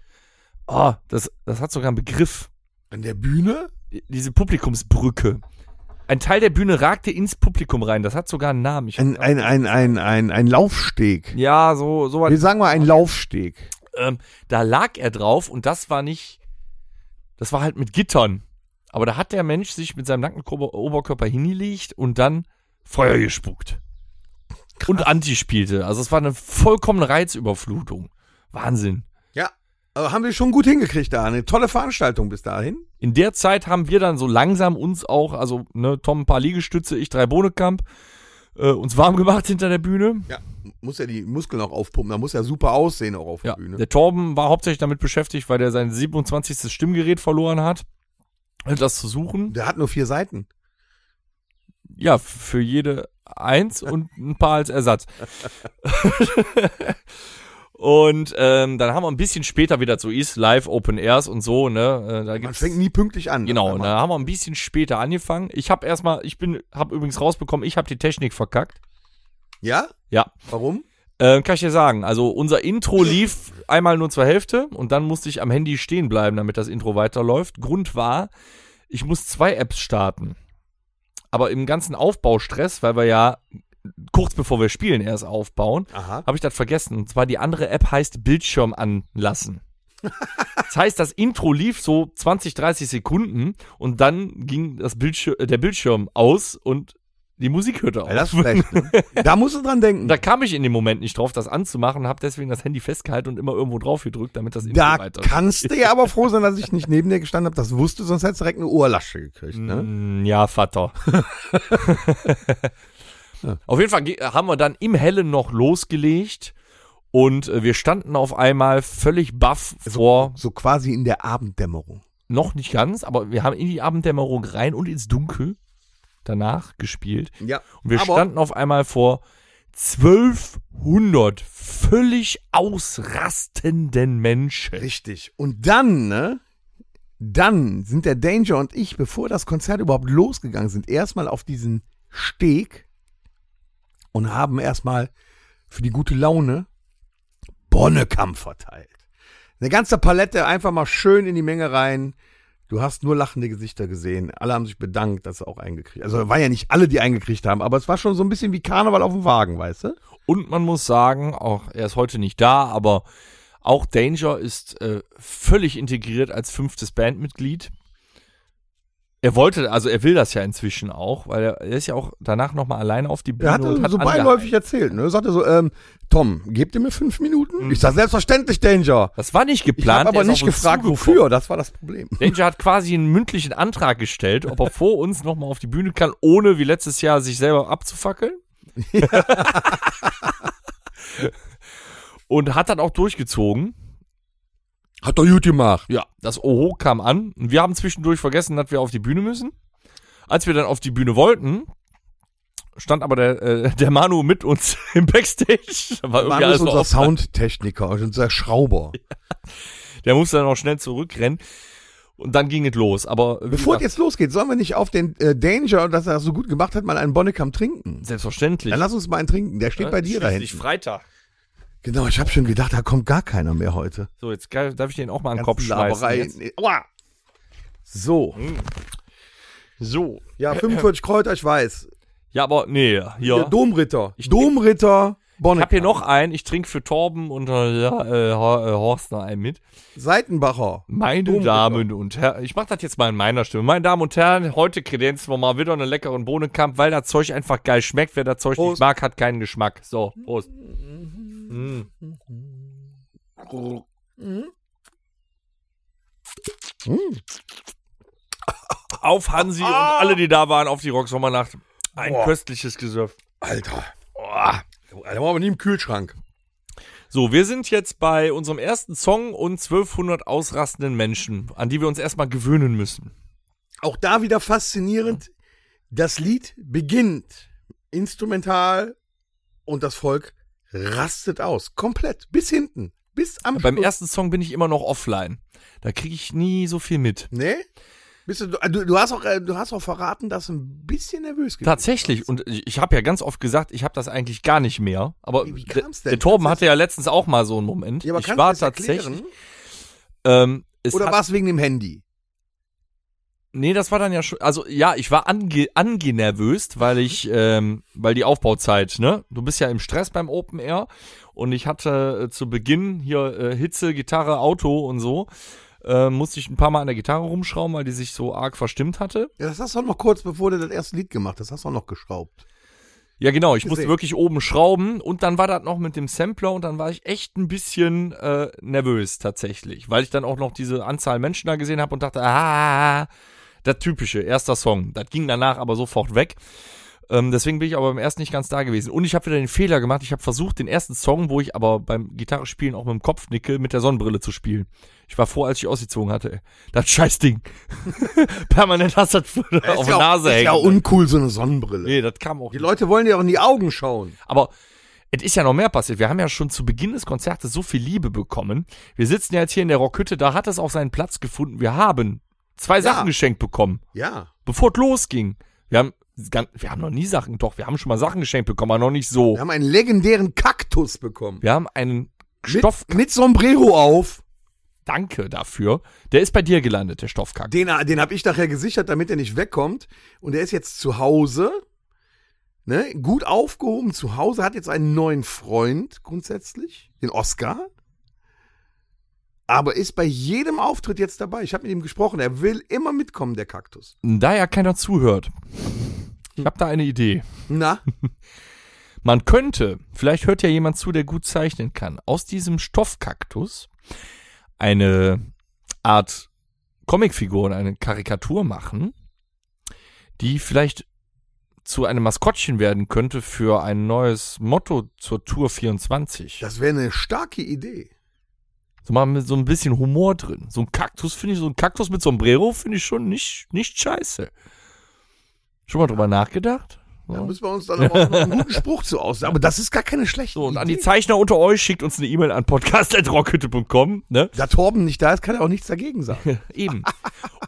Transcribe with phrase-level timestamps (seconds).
[0.67, 2.49] Oh, das das hat sogar einen Begriff.
[2.89, 3.69] An der Bühne?
[4.09, 5.39] Diese Publikumsbrücke.
[6.11, 8.03] Ein Teil der Bühne ragte ins Publikum rein.
[8.03, 8.89] Das hat sogar einen Namen.
[8.89, 11.33] Ich Ein, ein, ein, ein, ein, ein Laufsteg.
[11.37, 13.69] ja, so so was Wir sagen mal ein Laufsteg.
[13.97, 14.17] ähm,
[14.49, 16.41] da lag er drauf und das war nicht,
[17.37, 18.43] das war halt mit Gittern.
[18.89, 22.45] Aber da hat der Mensch sich mit seinem nackten Ober- Oberkörper hingelegt und dann
[22.83, 23.79] Feuer gespuckt.
[24.87, 25.85] Und Anti spielte.
[25.85, 28.09] Also es war eine vollkommene Reizüberflutung.
[28.51, 29.03] Wahnsinn.
[29.93, 31.25] Aber haben wir schon gut hingekriegt da.
[31.25, 32.77] Eine tolle Veranstaltung bis dahin.
[32.99, 36.39] In der Zeit haben wir dann so langsam uns auch, also ne, Tom ein paar
[36.39, 37.81] Liegestütze, ich drei Bohnekamp,
[38.55, 40.21] äh, uns warm gemacht hinter der Bühne.
[40.29, 40.37] Ja.
[40.79, 42.11] Muss ja die Muskeln auch aufpumpen.
[42.11, 43.77] Da muss ja super aussehen auch auf Ja, der Bühne.
[43.77, 46.71] der Torben war hauptsächlich damit beschäftigt, weil der sein 27.
[46.71, 47.81] Stimmgerät verloren hat.
[48.65, 49.53] Das zu suchen.
[49.53, 50.47] Der hat nur vier Seiten.
[51.97, 55.05] Ja, für jede eins und ein paar als Ersatz.
[57.81, 61.41] und ähm, dann haben wir ein bisschen später wieder so ist, Live Open Airs und
[61.41, 62.21] so, ne?
[62.21, 63.47] Äh, da Man fängt nie pünktlich an.
[63.47, 65.49] genau, da haben wir ein bisschen später angefangen.
[65.51, 68.79] Ich habe erstmal, ich bin, habe übrigens rausbekommen, ich habe die Technik verkackt.
[69.61, 69.87] Ja?
[70.11, 70.31] Ja.
[70.51, 70.83] Warum?
[71.17, 72.03] Äh, kann ich dir sagen.
[72.03, 76.07] Also unser Intro lief einmal nur zur Hälfte und dann musste ich am Handy stehen
[76.07, 77.59] bleiben, damit das Intro weiterläuft.
[77.61, 78.29] Grund war,
[78.89, 80.35] ich muss zwei Apps starten.
[81.31, 83.37] Aber im ganzen Aufbaustress, weil wir ja
[84.11, 86.97] kurz bevor wir spielen erst aufbauen, habe ich das vergessen.
[86.97, 89.61] Und zwar die andere App heißt Bildschirm anlassen.
[90.55, 95.45] Das heißt, das Intro lief so 20, 30 Sekunden und dann ging das Bildschirm, äh,
[95.45, 96.93] der Bildschirm aus und
[97.37, 98.07] die Musik hörte auf.
[98.07, 98.71] Ja, das ist schlecht.
[98.71, 98.89] Ne?
[99.23, 100.07] Da musst du dran denken.
[100.07, 103.29] Da kam ich in dem Moment nicht drauf, das anzumachen, habe deswegen das Handy festgehalten
[103.29, 105.21] und immer irgendwo drauf gedrückt, damit das Intro Da weiter.
[105.21, 107.55] kannst du ja aber froh sein, dass ich nicht neben dir gestanden habe.
[107.55, 109.57] Das wusste, sonst hättest du direkt eine Ohrlasche gekriegt.
[109.57, 109.75] Ne?
[109.83, 110.93] Mm, Ja, Vater.
[113.65, 116.53] Auf jeden Fall haben wir dann im Hellen noch losgelegt
[117.11, 122.01] und äh, wir standen auf einmal völlig baff vor, So quasi in der Abenddämmerung.
[122.27, 125.57] noch nicht ganz, aber wir haben in die Abenddämmerung rein und ins Dunkel
[126.23, 127.31] danach gespielt.
[127.39, 127.61] Ja.
[127.83, 129.21] Und wir standen auf einmal vor
[129.73, 134.75] 1200 völlig ausrastenden Menschen.
[134.77, 135.33] Richtig.
[135.37, 136.39] Und dann, ne?
[137.19, 141.83] Dann sind der Danger und ich, bevor das Konzert überhaupt losgegangen sind, erstmal auf diesen
[142.09, 142.87] Steg
[144.11, 145.09] und haben erstmal
[145.67, 146.65] für die gute Laune
[147.69, 148.89] Bonnekamp verteilt.
[149.59, 152.13] Eine ganze Palette einfach mal schön in die Menge rein.
[152.67, 154.31] Du hast nur lachende Gesichter gesehen.
[154.31, 157.45] Alle haben sich bedankt, dass sie auch eingekriegt Also war ja nicht alle, die eingekriegt
[157.45, 159.95] haben, aber es war schon so ein bisschen wie Karneval auf dem Wagen, weißt du?
[160.25, 163.03] Und man muss sagen, auch er ist heute nicht da, aber
[163.61, 167.71] auch Danger ist äh, völlig integriert als fünftes Bandmitglied.
[169.23, 172.11] Er wollte, also er will das ja inzwischen auch, weil er, er ist ja auch
[172.19, 175.03] danach nochmal alleine auf die Bühne Er hatte und hat so beiläufig erzählt, ne?
[175.03, 175.69] Er sagte so, ähm,
[176.09, 177.69] Tom, gebt ihr mir fünf Minuten?
[177.69, 179.11] Ich sag, selbstverständlich, Danger.
[179.15, 180.07] Das war nicht Ich geplant.
[180.07, 181.29] habe aber er ist nicht gefragt, wofür.
[181.29, 182.09] Das war das Problem.
[182.19, 185.93] Danger hat quasi einen mündlichen Antrag gestellt, ob er vor uns nochmal auf die Bühne
[185.93, 188.33] kann, ohne wie letztes Jahr sich selber abzufackeln.
[192.27, 193.75] und hat dann auch durchgezogen.
[195.01, 195.87] Hat doch gut gemacht.
[195.89, 197.33] Ja, das Oho kam an.
[197.35, 199.51] Und wir haben zwischendurch vergessen, dass wir auf die Bühne müssen.
[200.27, 201.63] Als wir dann auf die Bühne wollten,
[202.77, 205.97] stand aber der, äh, der Manu mit uns im Backstage.
[206.03, 206.83] War Manu ist unser.
[206.83, 208.91] Soundtechniker, unser Schrauber.
[210.05, 211.37] Der musste dann auch schnell zurückrennen.
[212.17, 213.05] Und dann ging es los.
[213.05, 216.23] Aber Bevor es jetzt losgeht, sollen wir nicht auf den äh, Danger, dass er das
[216.23, 218.03] so gut gemacht hat, mal einen Bonnekamp trinken?
[218.03, 218.71] selbstverständlich.
[218.71, 219.59] Dann lass uns mal einen trinken.
[219.59, 220.61] Der steht bei dir da Schließlich hinten.
[220.63, 221.01] Freitag.
[221.83, 224.07] Genau, ich habe schon gedacht, da kommt gar keiner mehr heute.
[224.19, 226.33] So, jetzt darf ich den auch mal an den Kopf schmeißen.
[226.37, 226.85] Nee, Aua.
[227.83, 228.35] So,
[229.79, 230.19] So.
[230.37, 231.89] ja, 45 Kräuter, ich weiß.
[232.31, 233.43] Ja, aber nee, Der hier.
[233.45, 234.13] Domritter.
[234.17, 235.59] Ich- Domritter Bonne.
[235.59, 236.33] Ich habe hier noch einen.
[236.33, 239.59] Ich trinke für Torben und äh, ja, äh, äh, Horst noch einen mit.
[239.95, 240.83] Seitenbacher.
[240.85, 241.45] Meine Domritter.
[241.45, 243.63] Damen und Herren, ich mache das jetzt mal in meiner Stimme.
[243.63, 247.33] Meine Damen und Herren, heute kredenzen wir mal wieder einen leckeren Bohnenkamp, weil das Zeug
[247.33, 248.15] einfach geil schmeckt.
[248.15, 248.79] Wer das Zeug nicht Prost.
[248.81, 249.81] mag, hat keinen Geschmack.
[249.83, 250.51] So, Prost.
[251.51, 251.81] Mm.
[259.01, 261.57] Auf Hansi und alle, die da waren, auf die Rocksommernacht.
[261.95, 262.25] Ein Boah.
[262.25, 263.17] köstliches Gesöff.
[263.41, 263.83] Alter.
[264.13, 264.63] Boah.
[264.91, 266.15] Da waren wir nie im Kühlschrank.
[267.09, 271.89] So, wir sind jetzt bei unserem ersten Song und 1200 ausrastenden Menschen, an die wir
[271.89, 273.11] uns erstmal gewöhnen müssen.
[273.81, 275.31] Auch da wieder faszinierend.
[275.89, 277.49] Das Lied beginnt
[277.89, 278.95] instrumental
[279.65, 280.33] und das Volk
[280.73, 281.75] rastet aus.
[281.75, 282.27] Komplett.
[282.31, 282.91] Bis hinten.
[283.13, 283.85] Bis am Beim Schluss.
[283.85, 285.39] ersten Song bin ich immer noch offline.
[285.81, 287.27] Da kriege ich nie so viel mit.
[287.31, 287.55] Nee?
[288.25, 291.23] Bist du, du, du, hast auch, äh, du hast auch verraten, dass du ein bisschen
[291.23, 292.29] nervös gewesen Tatsächlich.
[292.29, 295.15] Und ich, habe ja ganz oft gesagt, ich habe das eigentlich gar nicht mehr.
[295.23, 296.11] Aber Wie- wie der, kam's denn?
[296.11, 298.03] der Torben hatte ja letztens auch mal so einen Moment.
[298.03, 299.23] Ja, aber ich war tatsächlich.
[300.23, 302.03] Ähm, Oder war es wegen dem Handy?
[303.53, 304.39] Nee, das war dann ja schon.
[304.39, 309.25] Also ja, ich war ange, angenervöst, weil ich, ähm, weil die Aufbauzeit, ne?
[309.29, 310.87] Du bist ja im Stress beim Open Air
[311.33, 315.27] und ich hatte äh, zu Beginn hier äh, Hitze, Gitarre, Auto und so.
[315.83, 318.55] Äh, musste ich ein paar Mal an der Gitarre rumschrauben, weil die sich so arg
[318.55, 319.31] verstimmt hatte.
[319.39, 321.65] Ja, das hast du auch noch kurz, bevor du das erste Lied gemacht hast, hast
[321.65, 322.45] du auch noch geschraubt.
[323.21, 326.53] Ja, genau, ich musste wirklich oben schrauben und dann war das noch mit dem Sampler
[326.53, 330.51] und dann war ich echt ein bisschen äh, nervös tatsächlich, weil ich dann auch noch
[330.51, 333.07] diese Anzahl Menschen da gesehen habe und dachte, ah,
[333.63, 334.93] das typische, erster Song.
[334.93, 336.35] Das ging danach aber sofort weg.
[337.09, 338.89] Ähm, deswegen bin ich aber beim ersten nicht ganz da gewesen.
[338.89, 341.53] Und ich habe wieder den Fehler gemacht, ich habe versucht, den ersten Song, wo ich
[341.55, 344.65] aber beim Gitarrespielen auch mit dem Kopf nicke, mit der Sonnenbrille zu spielen.
[345.09, 346.31] Ich war froh, als ich ausgezogen hatte.
[346.31, 346.39] ey.
[346.71, 347.41] Das scheiß Ding.
[348.49, 349.37] Permanent hast du das
[349.77, 350.45] auf der Nase auch, ist hängen.
[350.45, 351.83] ja uncool, so eine Sonnenbrille.
[351.83, 354.17] nee, das kam auch Die Leute wollen dir auch in die Augen schauen.
[354.25, 354.49] aber
[355.13, 355.99] es ist ja noch mehr passiert.
[355.99, 358.65] Wir haben ja schon zu Beginn des Konzertes so viel Liebe bekommen.
[358.95, 361.59] Wir sitzen ja jetzt hier in der Rockhütte, da hat es auch seinen Platz gefunden.
[361.59, 362.21] Wir haben
[362.61, 364.27] zwei Sachen geschenkt bekommen, Ja.
[364.45, 365.35] bevor es losging.
[365.69, 368.71] Wir haben, wir haben noch nie Sachen, doch, wir haben schon mal Sachen geschenkt bekommen,
[368.71, 369.33] aber noch nicht so.
[369.35, 371.41] Wir haben einen legendären Kaktus bekommen.
[371.41, 372.11] Wir haben einen
[372.47, 374.21] Mit, Stoff, mit Sombrero auf.
[374.85, 375.81] danke dafür.
[376.11, 377.49] Der ist bei dir gelandet, der Stoffkack.
[377.51, 379.87] Den, den habe ich nachher gesichert, damit er nicht wegkommt.
[380.19, 381.51] Und er ist jetzt zu Hause.
[382.65, 382.93] Ne?
[383.01, 384.43] Gut aufgehoben zu Hause.
[384.43, 386.91] Hat jetzt einen neuen Freund grundsätzlich.
[387.01, 387.67] Den Oscar.
[389.51, 391.43] Aber ist bei jedem Auftritt jetzt dabei.
[391.43, 392.21] Ich habe mit ihm gesprochen.
[392.21, 393.97] Er will immer mitkommen, der Kaktus.
[394.01, 395.29] Da ja keiner zuhört.
[396.35, 397.21] Ich habe da eine Idee.
[397.49, 397.81] Na?
[399.03, 403.67] Man könnte, vielleicht hört ja jemand zu, der gut zeichnen kann, aus diesem Stoffkaktus
[404.57, 405.19] eine
[405.83, 406.29] Art
[406.85, 408.93] Comicfigur und eine Karikatur machen,
[410.21, 410.85] die vielleicht
[411.65, 416.39] zu einem Maskottchen werden könnte für ein neues Motto zur Tour 24.
[416.39, 417.89] Das wäre eine starke Idee.
[418.83, 420.47] So mal mit so ein bisschen Humor drin.
[420.49, 423.79] So ein Kaktus finde ich, so ein Kaktus mit Sombrero finde ich schon nicht, nicht
[423.79, 424.29] scheiße.
[425.67, 426.79] Schon mal drüber nachgedacht?
[427.07, 429.23] Da müssen wir uns dann aber auch noch einen guten Spruch zu aus.
[429.23, 430.59] Aber das ist gar keine schlechte So, und Idee.
[430.61, 434.29] an die Zeichner unter euch schickt uns eine E-Mail an podcast.rockhütte.com, ne?
[434.35, 436.39] da Torben nicht da ist, kann er auch nichts dagegen sagen.
[436.53, 436.83] Eben.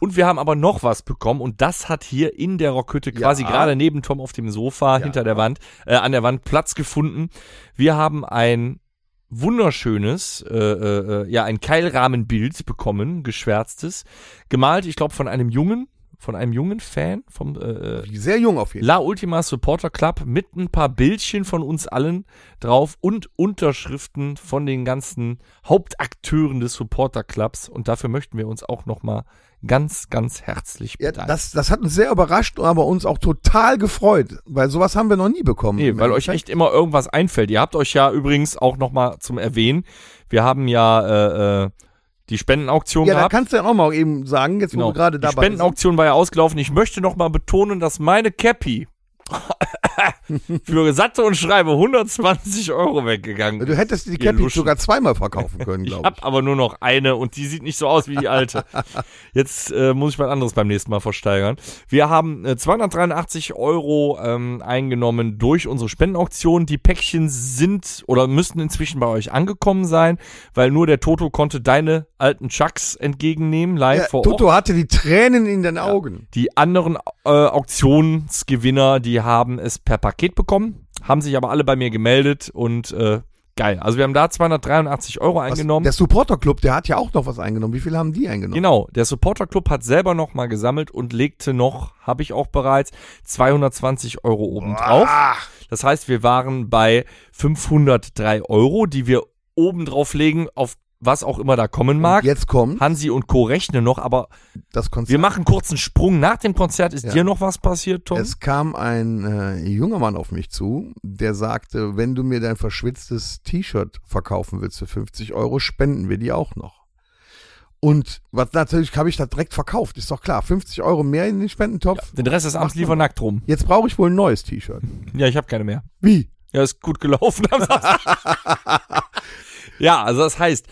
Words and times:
Und 0.00 0.16
wir 0.16 0.26
haben 0.26 0.38
aber 0.38 0.54
noch 0.54 0.82
was 0.82 1.00
bekommen 1.02 1.40
und 1.40 1.62
das 1.62 1.88
hat 1.88 2.04
hier 2.04 2.38
in 2.38 2.58
der 2.58 2.72
Rockhütte 2.72 3.10
quasi 3.12 3.42
Ja. 3.42 3.48
gerade 3.50 3.74
neben 3.74 4.02
Tom 4.02 4.20
auf 4.20 4.32
dem 4.34 4.50
Sofa 4.50 4.98
Ja. 4.98 5.04
hinter 5.04 5.24
der 5.24 5.38
Wand, 5.38 5.60
äh, 5.86 5.94
an 5.94 6.12
der 6.12 6.22
Wand 6.22 6.44
Platz 6.44 6.74
gefunden. 6.74 7.30
Wir 7.74 7.94
haben 7.96 8.22
ein 8.24 8.80
wunderschönes, 9.30 10.44
äh, 10.48 10.56
äh, 10.56 11.22
äh, 11.22 11.30
ja, 11.30 11.44
ein 11.44 11.60
Keilrahmenbild 11.60 12.64
bekommen, 12.66 13.22
geschwärztes, 13.22 14.04
gemalt, 14.48 14.86
ich 14.86 14.96
glaube, 14.96 15.14
von 15.14 15.28
einem 15.28 15.48
Jungen, 15.48 15.88
von 16.24 16.34
einem 16.34 16.52
jungen 16.52 16.80
Fan 16.80 17.22
vom 17.28 17.54
äh, 17.56 17.60
äh, 18.00 18.16
Sehr 18.16 18.38
jung 18.38 18.58
auf 18.58 18.74
jeden 18.74 18.86
La 18.86 18.98
Ultima 18.98 19.42
Supporter 19.42 19.90
Club 19.90 20.22
mit 20.24 20.56
ein 20.56 20.68
paar 20.68 20.88
Bildchen 20.88 21.44
von 21.44 21.62
uns 21.62 21.86
allen 21.86 22.24
drauf 22.60 22.96
und 23.00 23.28
Unterschriften 23.36 24.36
von 24.36 24.66
den 24.66 24.84
ganzen 24.84 25.38
Hauptakteuren 25.66 26.60
des 26.60 26.72
Supporter 26.72 27.22
Clubs. 27.22 27.68
Und 27.68 27.88
dafür 27.88 28.08
möchten 28.08 28.38
wir 28.38 28.48
uns 28.48 28.64
auch 28.64 28.86
nochmal 28.86 29.24
ganz, 29.66 30.08
ganz 30.10 30.42
herzlich 30.42 30.96
Ja, 30.98 31.10
bedanken. 31.10 31.28
das, 31.28 31.52
das 31.52 31.70
hat 31.70 31.80
uns 31.80 31.94
sehr 31.94 32.10
überrascht, 32.10 32.58
aber 32.58 32.86
uns 32.86 33.06
auch 33.06 33.18
total 33.18 33.78
gefreut, 33.78 34.38
weil 34.46 34.68
sowas 34.70 34.96
haben 34.96 35.08
wir 35.10 35.16
noch 35.16 35.28
nie 35.28 35.42
bekommen. 35.42 35.78
Nee, 35.78 35.96
weil 35.96 36.10
euch 36.12 36.28
echt 36.28 36.48
immer 36.48 36.70
irgendwas 36.70 37.08
einfällt. 37.08 37.50
Ihr 37.50 37.60
habt 37.60 37.76
euch 37.76 37.92
ja 37.94 38.10
übrigens 38.10 38.56
auch 38.56 38.76
nochmal 38.76 39.18
zum 39.20 39.38
Erwähnen. 39.38 39.84
Wir 40.28 40.42
haben 40.42 40.68
ja 40.68 41.00
äh, 41.06 41.64
äh, 41.64 41.70
die 42.30 42.38
Spendenauktion 42.38 43.06
Ja, 43.06 43.14
da 43.14 43.20
gehabt. 43.20 43.32
kannst 43.32 43.52
du 43.52 43.56
ja 43.58 43.64
auch 43.64 43.74
mal 43.74 43.92
eben 43.92 44.26
sagen, 44.26 44.60
jetzt 44.60 44.74
wo 44.74 44.78
Genau. 44.78 44.88
wir 44.88 44.92
gerade 44.94 45.18
Die 45.18 45.22
dabei 45.22 45.32
sind. 45.32 45.42
Spendenauktion 45.42 45.96
war 45.98 46.04
ja 46.06 46.12
ausgelaufen. 46.12 46.58
Ich 46.58 46.70
möchte 46.70 47.00
nochmal 47.00 47.30
betonen, 47.30 47.80
dass 47.80 47.98
meine 47.98 48.30
Cappy 48.30 48.88
für 50.64 50.92
satte 50.92 51.22
und 51.22 51.36
schreibe 51.36 51.72
120 51.72 52.72
Euro 52.72 53.04
weggegangen 53.06 53.64
Du 53.64 53.76
hättest 53.76 54.06
die 54.06 54.16
Cappy 54.18 54.48
sogar 54.48 54.76
zweimal 54.76 55.14
verkaufen 55.14 55.58
können, 55.58 55.84
Ich 55.84 55.90
glaube 55.90 56.06
hab 56.06 56.24
aber 56.24 56.42
nur 56.42 56.56
noch 56.56 56.76
eine 56.80 57.16
und 57.16 57.36
die 57.36 57.46
sieht 57.46 57.62
nicht 57.62 57.76
so 57.76 57.88
aus 57.88 58.08
wie 58.08 58.16
die 58.16 58.28
alte. 58.28 58.64
Jetzt 59.34 59.70
äh, 59.72 59.94
muss 59.94 60.14
ich 60.14 60.18
was 60.18 60.30
anderes 60.30 60.52
beim 60.52 60.66
nächsten 60.66 60.90
Mal 60.90 61.00
versteigern. 61.00 61.56
Wir 61.88 62.08
haben 62.08 62.44
äh, 62.44 62.56
283 62.56 63.54
Euro 63.54 64.18
ähm, 64.22 64.62
eingenommen 64.64 65.38
durch 65.38 65.66
unsere 65.66 65.88
Spendenauktion. 65.88 66.66
Die 66.66 66.78
Päckchen 66.78 67.28
sind 67.28 68.04
oder 68.06 68.26
müssten 68.26 68.60
inzwischen 68.60 69.00
bei 69.00 69.06
euch 69.06 69.32
angekommen 69.32 69.84
sein, 69.84 70.18
weil 70.54 70.70
nur 70.70 70.86
der 70.86 71.00
Toto 71.00 71.30
konnte 71.30 71.60
deine 71.60 72.06
alten 72.18 72.48
Chucks 72.48 72.94
entgegennehmen, 72.94 73.76
live 73.76 74.02
Ja, 74.02 74.08
vor 74.08 74.22
Toto 74.22 74.46
Ort. 74.46 74.54
hatte 74.56 74.74
die 74.74 74.86
Tränen 74.86 75.46
in 75.46 75.62
den 75.62 75.78
Augen. 75.78 76.26
Die 76.34 76.56
anderen 76.56 76.96
äh, 77.24 77.28
Auktionsgewinner, 77.28 79.00
die 79.00 79.13
haben 79.22 79.58
es 79.58 79.78
per 79.78 79.98
Paket 79.98 80.34
bekommen, 80.34 80.86
haben 81.02 81.20
sich 81.20 81.36
aber 81.36 81.50
alle 81.50 81.64
bei 81.64 81.76
mir 81.76 81.90
gemeldet 81.90 82.50
und 82.52 82.92
äh, 82.92 83.20
geil. 83.56 83.78
Also 83.80 83.96
wir 83.98 84.04
haben 84.04 84.14
da 84.14 84.28
283 84.30 85.20
Euro 85.20 85.36
Was, 85.36 85.52
eingenommen. 85.52 85.84
der 85.84 85.92
Supporter 85.92 86.36
Club, 86.38 86.60
der 86.60 86.74
hat 86.74 86.88
ja 86.88 86.96
auch 86.96 87.12
noch 87.12 87.26
was 87.26 87.38
eingenommen. 87.38 87.72
Wie 87.74 87.80
viel 87.80 87.96
haben 87.96 88.12
die 88.12 88.28
eingenommen? 88.28 88.54
Genau, 88.54 88.88
der 88.92 89.04
Supporter 89.04 89.46
Club 89.46 89.70
hat 89.70 89.84
selber 89.84 90.14
noch 90.14 90.34
mal 90.34 90.46
gesammelt 90.46 90.90
und 90.90 91.12
legte 91.12 91.54
noch, 91.54 91.94
habe 92.00 92.22
ich 92.22 92.32
auch 92.32 92.48
bereits, 92.48 92.90
220 93.24 94.24
Euro 94.24 94.44
obendrauf. 94.44 95.06
Ah, 95.08 95.34
Das 95.70 95.84
heißt, 95.84 96.08
wir 96.08 96.22
waren 96.22 96.68
bei 96.68 97.04
503 97.32 98.42
Euro, 98.42 98.86
die 98.86 99.06
wir 99.06 99.22
obendrauf 99.54 100.14
legen, 100.14 100.48
auf 100.54 100.74
was 101.04 101.22
auch 101.22 101.38
immer 101.38 101.56
da 101.56 101.68
kommen 101.68 102.00
mag. 102.00 102.24
jetzt 102.24 102.46
kommt 102.46 102.80
Hansi 102.80 103.10
und 103.10 103.26
Co. 103.26 103.44
rechnen 103.44 103.84
noch, 103.84 103.98
aber 103.98 104.28
das 104.72 104.90
Konzert. 104.90 105.10
wir 105.10 105.18
machen 105.18 105.44
kurz 105.44 105.70
einen 105.70 105.78
Sprung. 105.78 106.20
Nach 106.20 106.36
dem 106.36 106.54
Konzert 106.54 106.92
ist 106.94 107.04
Ja. 107.04 107.12
dir 107.12 107.24
noch 107.24 107.40
was 107.40 107.58
passiert, 107.58 108.06
Tom? 108.06 108.18
Es 108.18 108.40
kam 108.40 108.74
ein 108.74 109.24
äh, 109.24 109.58
junger 109.68 109.98
Mann 109.98 110.16
auf 110.16 110.32
mich 110.32 110.50
zu, 110.50 110.92
der 111.02 111.34
sagte, 111.34 111.96
wenn 111.96 112.14
du 112.14 112.22
mir 112.22 112.40
dein 112.40 112.56
verschwitztes 112.56 113.42
T-Shirt 113.42 114.00
verkaufen 114.04 114.60
willst 114.60 114.78
für 114.78 114.86
50 114.86 115.32
Euro, 115.34 115.58
spenden 115.58 116.08
wir 116.08 116.18
die 116.18 116.32
auch 116.32 116.56
noch. 116.56 116.84
Und 117.80 118.22
was 118.32 118.52
natürlich 118.54 118.96
habe 118.96 119.10
ich 119.10 119.16
das 119.18 119.28
direkt 119.28 119.52
verkauft, 119.52 119.98
ist 119.98 120.10
doch 120.10 120.22
klar. 120.22 120.40
50 120.40 120.82
Euro 120.82 121.02
mehr 121.02 121.28
in 121.28 121.38
den 121.40 121.50
Spendentopf. 121.50 122.12
Den 122.14 122.26
Rest 122.26 122.46
des 122.46 122.56
Abends 122.56 122.74
liefer 122.74 122.96
nackt 122.96 123.20
rum. 123.20 123.42
Jetzt 123.44 123.66
brauche 123.66 123.86
ich 123.88 123.98
wohl 123.98 124.08
ein 124.08 124.14
neues 124.14 124.42
T-Shirt. 124.42 124.82
Ja, 125.14 125.26
ich 125.26 125.36
habe 125.36 125.46
keine 125.46 125.64
mehr. 125.64 125.82
Wie? 126.00 126.30
Ja, 126.52 126.62
ist 126.62 126.80
gut 126.80 126.98
gelaufen. 127.00 127.44
ja, 129.78 130.02
also 130.02 130.22
das 130.22 130.38
heißt, 130.38 130.66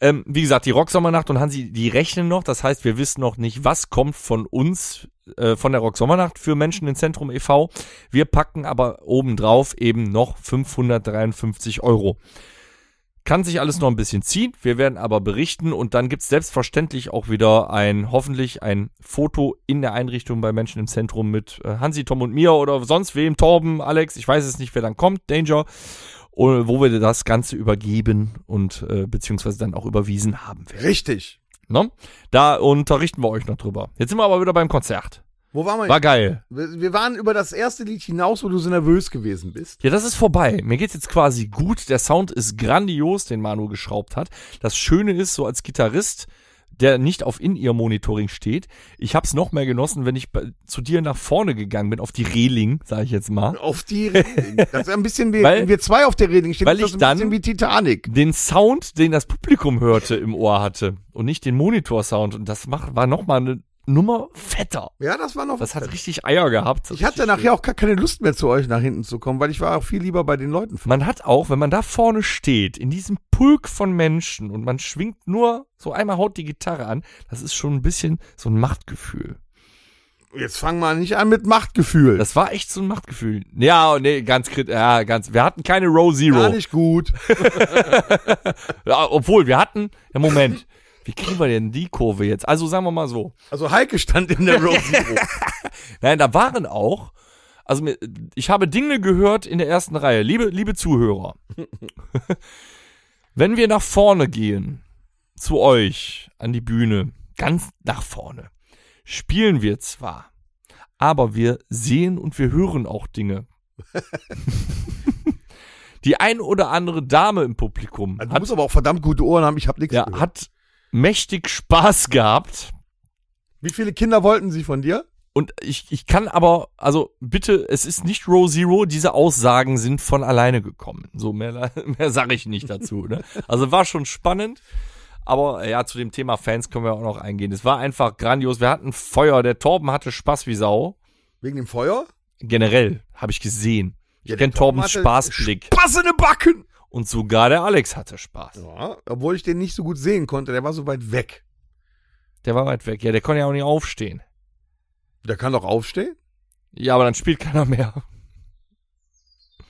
ähm, 0.00 0.24
wie 0.26 0.42
gesagt, 0.42 0.66
die 0.66 0.70
Rocksommernacht 0.70 1.28
und 1.30 1.40
Hansi, 1.40 1.72
die 1.72 1.88
rechnen 1.88 2.28
noch. 2.28 2.44
Das 2.44 2.62
heißt, 2.62 2.84
wir 2.84 2.98
wissen 2.98 3.20
noch 3.20 3.36
nicht, 3.36 3.64
was 3.64 3.90
kommt 3.90 4.14
von 4.14 4.46
uns, 4.46 5.08
äh, 5.36 5.56
von 5.56 5.72
der 5.72 5.80
Rocksommernacht 5.80 6.38
für 6.38 6.54
Menschen 6.54 6.86
im 6.86 6.94
Zentrum 6.94 7.30
e.V. 7.30 7.70
Wir 8.10 8.24
packen 8.24 8.64
aber 8.64 9.02
obendrauf 9.02 9.76
eben 9.76 10.04
noch 10.04 10.38
553 10.38 11.82
Euro. 11.82 12.16
Kann 13.24 13.44
sich 13.44 13.60
alles 13.60 13.78
noch 13.78 13.88
ein 13.88 13.96
bisschen 13.96 14.22
ziehen. 14.22 14.52
Wir 14.62 14.78
werden 14.78 14.96
aber 14.96 15.20
berichten 15.20 15.74
und 15.74 15.92
dann 15.92 16.08
gibt's 16.08 16.30
selbstverständlich 16.30 17.10
auch 17.10 17.28
wieder 17.28 17.70
ein, 17.70 18.10
hoffentlich 18.10 18.62
ein 18.62 18.88
Foto 19.00 19.56
in 19.66 19.82
der 19.82 19.92
Einrichtung 19.92 20.40
bei 20.40 20.52
Menschen 20.52 20.78
im 20.78 20.86
Zentrum 20.86 21.30
mit 21.30 21.60
äh, 21.64 21.76
Hansi, 21.76 22.04
Tom 22.04 22.22
und 22.22 22.32
mir 22.32 22.54
oder 22.54 22.82
sonst 22.84 23.16
wem, 23.16 23.36
Torben, 23.36 23.82
Alex, 23.82 24.16
ich 24.16 24.26
weiß 24.26 24.46
es 24.46 24.58
nicht, 24.58 24.74
wer 24.74 24.80
dann 24.80 24.96
kommt, 24.96 25.20
Danger, 25.26 25.66
wo 26.38 26.80
wir 26.80 27.00
das 27.00 27.24
Ganze 27.24 27.56
übergeben 27.56 28.34
und 28.46 28.86
äh, 28.88 29.06
beziehungsweise 29.06 29.58
dann 29.58 29.74
auch 29.74 29.86
überwiesen 29.86 30.46
haben 30.46 30.68
werden. 30.70 30.86
Richtig. 30.86 31.40
Ne? 31.68 31.90
Da 32.30 32.56
unterrichten 32.56 33.22
wir 33.22 33.28
euch 33.28 33.46
noch 33.46 33.56
drüber. 33.56 33.90
Jetzt 33.98 34.10
sind 34.10 34.18
wir 34.18 34.24
aber 34.24 34.40
wieder 34.40 34.52
beim 34.52 34.68
Konzert. 34.68 35.22
Wo 35.52 35.64
waren 35.64 35.80
wir? 35.80 35.88
War 35.88 36.00
geil. 36.00 36.44
wir, 36.50 36.80
wir 36.80 36.92
waren 36.92 37.16
über 37.16 37.34
das 37.34 37.52
erste 37.52 37.82
Lied 37.84 38.02
hinaus, 38.02 38.44
wo 38.44 38.48
du 38.48 38.58
so 38.58 38.68
nervös 38.70 39.10
gewesen 39.10 39.52
bist. 39.52 39.82
Ja, 39.82 39.90
das 39.90 40.04
ist 40.04 40.14
vorbei. 40.14 40.60
Mir 40.62 40.76
geht's 40.76 40.94
jetzt 40.94 41.08
quasi 41.08 41.46
gut. 41.46 41.88
Der 41.88 41.98
Sound 41.98 42.30
ist 42.30 42.58
grandios, 42.58 43.24
den 43.24 43.40
Manu 43.40 43.66
geschraubt 43.68 44.14
hat. 44.16 44.28
Das 44.60 44.76
Schöne 44.76 45.12
ist, 45.12 45.34
so 45.34 45.46
als 45.46 45.62
Gitarrist, 45.62 46.28
der 46.80 46.98
nicht 46.98 47.22
auf 47.24 47.40
In-Ear-Monitoring 47.40 48.28
steht, 48.28 48.66
ich 48.98 49.14
hab's 49.14 49.34
noch 49.34 49.52
mehr 49.52 49.66
genossen, 49.66 50.04
wenn 50.04 50.16
ich 50.16 50.28
zu 50.66 50.80
dir 50.80 51.02
nach 51.02 51.16
vorne 51.16 51.54
gegangen 51.54 51.90
bin, 51.90 52.00
auf 52.00 52.12
die 52.12 52.22
Reling, 52.22 52.80
sage 52.84 53.02
ich 53.04 53.10
jetzt 53.10 53.30
mal. 53.30 53.56
Auf 53.58 53.82
die 53.82 54.08
Reling. 54.08 54.56
Das 54.72 54.88
ist 54.88 54.90
ein 54.90 55.02
bisschen 55.02 55.32
wie, 55.32 55.42
Weil- 55.42 55.60
wenn 55.62 55.68
wir 55.68 55.78
zwei 55.78 56.06
auf 56.06 56.14
der 56.16 56.28
Reling 56.30 56.54
stehen, 56.54 56.66
weil 56.66 56.80
ich 56.80 56.92
ein 56.92 56.98
dann- 56.98 57.16
bisschen 57.18 57.32
wie 57.32 57.40
Titanic. 57.40 58.12
Den 58.14 58.32
Sound, 58.32 58.98
den 58.98 59.12
das 59.12 59.26
Publikum 59.26 59.80
hörte, 59.80 60.16
im 60.16 60.34
Ohr 60.34 60.60
hatte 60.60 60.96
und 61.12 61.24
nicht 61.26 61.44
den 61.44 61.56
Monitor-Sound. 61.56 62.34
Und 62.34 62.48
das 62.48 62.66
mach, 62.66 62.94
war 62.94 63.06
noch 63.06 63.26
mal 63.26 63.36
eine 63.38 63.62
Nummer 63.88 64.28
fetter. 64.34 64.90
Ja, 64.98 65.16
das 65.16 65.34
war 65.34 65.46
noch 65.46 65.58
Das 65.58 65.74
hat 65.74 65.90
richtig 65.92 66.24
Eier 66.24 66.50
gehabt. 66.50 66.90
Ich 66.90 67.04
hatte 67.04 67.26
nachher 67.26 67.54
auch 67.54 67.62
gar 67.62 67.74
keine 67.74 67.94
Lust 67.94 68.20
mehr 68.20 68.34
zu 68.34 68.48
euch 68.48 68.68
nach 68.68 68.80
hinten 68.80 69.02
zu 69.02 69.18
kommen, 69.18 69.40
weil 69.40 69.50
ich 69.50 69.60
war 69.60 69.76
auch 69.76 69.82
viel 69.82 70.02
lieber 70.02 70.24
bei 70.24 70.36
den 70.36 70.50
Leuten. 70.50 70.78
Man 70.84 71.06
hat 71.06 71.24
auch, 71.24 71.48
wenn 71.50 71.58
man 71.58 71.70
da 71.70 71.82
vorne 71.82 72.22
steht, 72.22 72.76
in 72.76 72.90
diesem 72.90 73.18
Pulk 73.30 73.68
von 73.68 73.92
Menschen 73.92 74.50
und 74.50 74.64
man 74.64 74.78
schwingt 74.78 75.26
nur 75.26 75.66
so 75.76 75.92
einmal 75.92 76.18
haut 76.18 76.36
die 76.36 76.44
Gitarre 76.44 76.86
an, 76.86 77.02
das 77.30 77.40
ist 77.40 77.54
schon 77.54 77.74
ein 77.74 77.82
bisschen 77.82 78.18
so 78.36 78.50
ein 78.50 78.60
Machtgefühl. 78.60 79.36
Jetzt 80.36 80.58
fangen 80.58 80.78
wir 80.80 80.94
nicht 80.94 81.16
an 81.16 81.30
mit 81.30 81.46
Machtgefühl. 81.46 82.18
Das 82.18 82.36
war 82.36 82.52
echt 82.52 82.70
so 82.70 82.82
ein 82.82 82.86
Machtgefühl. 82.86 83.44
Ja, 83.56 83.98
nee, 83.98 84.20
ganz 84.20 84.50
krit, 84.50 84.68
ja, 84.68 85.02
ganz. 85.04 85.32
Wir 85.32 85.42
hatten 85.42 85.62
keine 85.62 85.86
Row 85.86 86.14
Zero. 86.14 86.36
Gar 86.36 86.50
nicht 86.50 86.70
gut. 86.70 87.12
Ja, 88.84 89.06
obwohl 89.10 89.46
wir 89.46 89.58
hatten, 89.58 89.90
ja 90.14 90.20
Moment, 90.20 90.66
wie 91.08 91.14
kriegen 91.14 91.40
wir 91.40 91.48
denn 91.48 91.72
die 91.72 91.88
Kurve 91.88 92.26
jetzt? 92.26 92.46
Also 92.46 92.66
sagen 92.66 92.84
wir 92.84 92.90
mal 92.90 93.08
so. 93.08 93.32
Also 93.50 93.70
Heike 93.70 93.98
stand 93.98 94.30
in 94.30 94.44
der 94.44 94.62
Row 94.62 94.78
Zero. 94.78 95.14
Nein, 96.02 96.18
da 96.18 96.34
waren 96.34 96.66
auch, 96.66 97.14
also 97.64 97.88
ich 98.34 98.50
habe 98.50 98.68
Dinge 98.68 99.00
gehört 99.00 99.46
in 99.46 99.56
der 99.56 99.68
ersten 99.68 99.96
Reihe, 99.96 100.20
liebe, 100.20 100.50
liebe 100.50 100.74
Zuhörer. 100.74 101.36
Wenn 103.34 103.56
wir 103.56 103.68
nach 103.68 103.80
vorne 103.80 104.28
gehen, 104.28 104.82
zu 105.34 105.58
euch, 105.58 106.30
an 106.36 106.52
die 106.52 106.60
Bühne, 106.60 107.12
ganz 107.38 107.70
nach 107.84 108.02
vorne, 108.02 108.50
spielen 109.02 109.62
wir 109.62 109.80
zwar, 109.80 110.30
aber 110.98 111.34
wir 111.34 111.58
sehen 111.70 112.18
und 112.18 112.38
wir 112.38 112.52
hören 112.52 112.86
auch 112.86 113.06
Dinge. 113.06 113.46
die 116.04 116.20
ein 116.20 116.40
oder 116.40 116.70
andere 116.70 117.02
Dame 117.02 117.44
im 117.44 117.56
Publikum 117.56 118.18
Du 118.18 118.28
hat, 118.28 118.40
musst 118.40 118.52
aber 118.52 118.64
auch 118.64 118.70
verdammt 118.70 119.00
gute 119.00 119.24
Ohren 119.24 119.44
haben, 119.44 119.56
ich 119.56 119.68
habe 119.68 119.80
nichts 119.80 119.94
ja, 119.94 120.04
gehört. 120.04 120.20
hat 120.20 120.50
mächtig 120.90 121.48
Spaß 121.48 122.10
gehabt. 122.10 122.70
Wie 123.60 123.70
viele 123.70 123.92
Kinder 123.92 124.22
wollten 124.22 124.50
sie 124.50 124.64
von 124.64 124.82
dir? 124.82 125.04
Und 125.32 125.52
ich, 125.60 125.86
ich 125.90 126.06
kann 126.06 126.26
aber, 126.26 126.68
also 126.76 127.14
bitte, 127.20 127.64
es 127.68 127.84
ist 127.84 128.04
nicht 128.04 128.26
Row 128.26 128.50
Zero, 128.50 128.86
diese 128.86 129.14
Aussagen 129.14 129.78
sind 129.78 130.00
von 130.00 130.24
alleine 130.24 130.62
gekommen. 130.62 131.08
So, 131.12 131.32
mehr, 131.32 131.70
mehr 131.98 132.10
sage 132.10 132.34
ich 132.34 132.46
nicht 132.46 132.68
dazu. 132.68 133.06
Ne? 133.06 133.22
Also 133.46 133.70
war 133.70 133.84
schon 133.84 134.04
spannend. 134.04 134.60
Aber 135.24 135.68
ja, 135.68 135.84
zu 135.84 135.98
dem 135.98 136.10
Thema 136.10 136.38
Fans 136.38 136.70
können 136.70 136.84
wir 136.86 136.94
auch 136.94 137.02
noch 137.02 137.18
eingehen. 137.18 137.52
Es 137.52 137.64
war 137.64 137.78
einfach 137.78 138.16
grandios. 138.16 138.60
Wir 138.60 138.70
hatten 138.70 138.92
Feuer. 138.92 139.42
Der 139.42 139.58
Torben 139.58 139.90
hatte 139.90 140.10
Spaß 140.10 140.46
wie 140.46 140.54
Sau. 140.54 140.96
Wegen 141.42 141.56
dem 141.56 141.66
Feuer? 141.66 142.06
Generell 142.40 143.02
habe 143.14 143.30
ich 143.30 143.40
gesehen. 143.40 143.94
Ich 144.22 144.30
Ja, 144.30 144.36
kenne 144.36 144.52
der 144.52 144.58
Torben 144.58 144.80
Torbens 144.80 144.92
Spaßblick. 144.92 145.70
Passende 145.70 146.12
Backen! 146.16 146.64
Und 146.90 147.06
sogar 147.06 147.48
der 147.48 147.62
Alex 147.62 147.96
hatte 147.96 148.16
Spaß. 148.16 148.56
Ja, 148.56 148.96
obwohl 149.06 149.36
ich 149.36 149.42
den 149.42 149.58
nicht 149.58 149.74
so 149.74 149.84
gut 149.84 149.98
sehen 149.98 150.26
konnte, 150.26 150.52
der 150.52 150.64
war 150.64 150.72
so 150.72 150.86
weit 150.86 151.12
weg. 151.12 151.44
Der 152.44 152.54
war 152.54 152.66
weit 152.66 152.86
weg. 152.86 153.02
Ja, 153.02 153.12
der 153.12 153.20
konnte 153.20 153.40
ja 153.40 153.46
auch 153.46 153.52
nicht 153.52 153.62
aufstehen. 153.62 154.22
Der 155.26 155.36
kann 155.36 155.52
doch 155.52 155.64
aufstehen. 155.64 156.16
Ja, 156.72 156.94
aber 156.94 157.04
dann 157.04 157.14
spielt 157.14 157.40
keiner 157.40 157.64
mehr. 157.64 158.02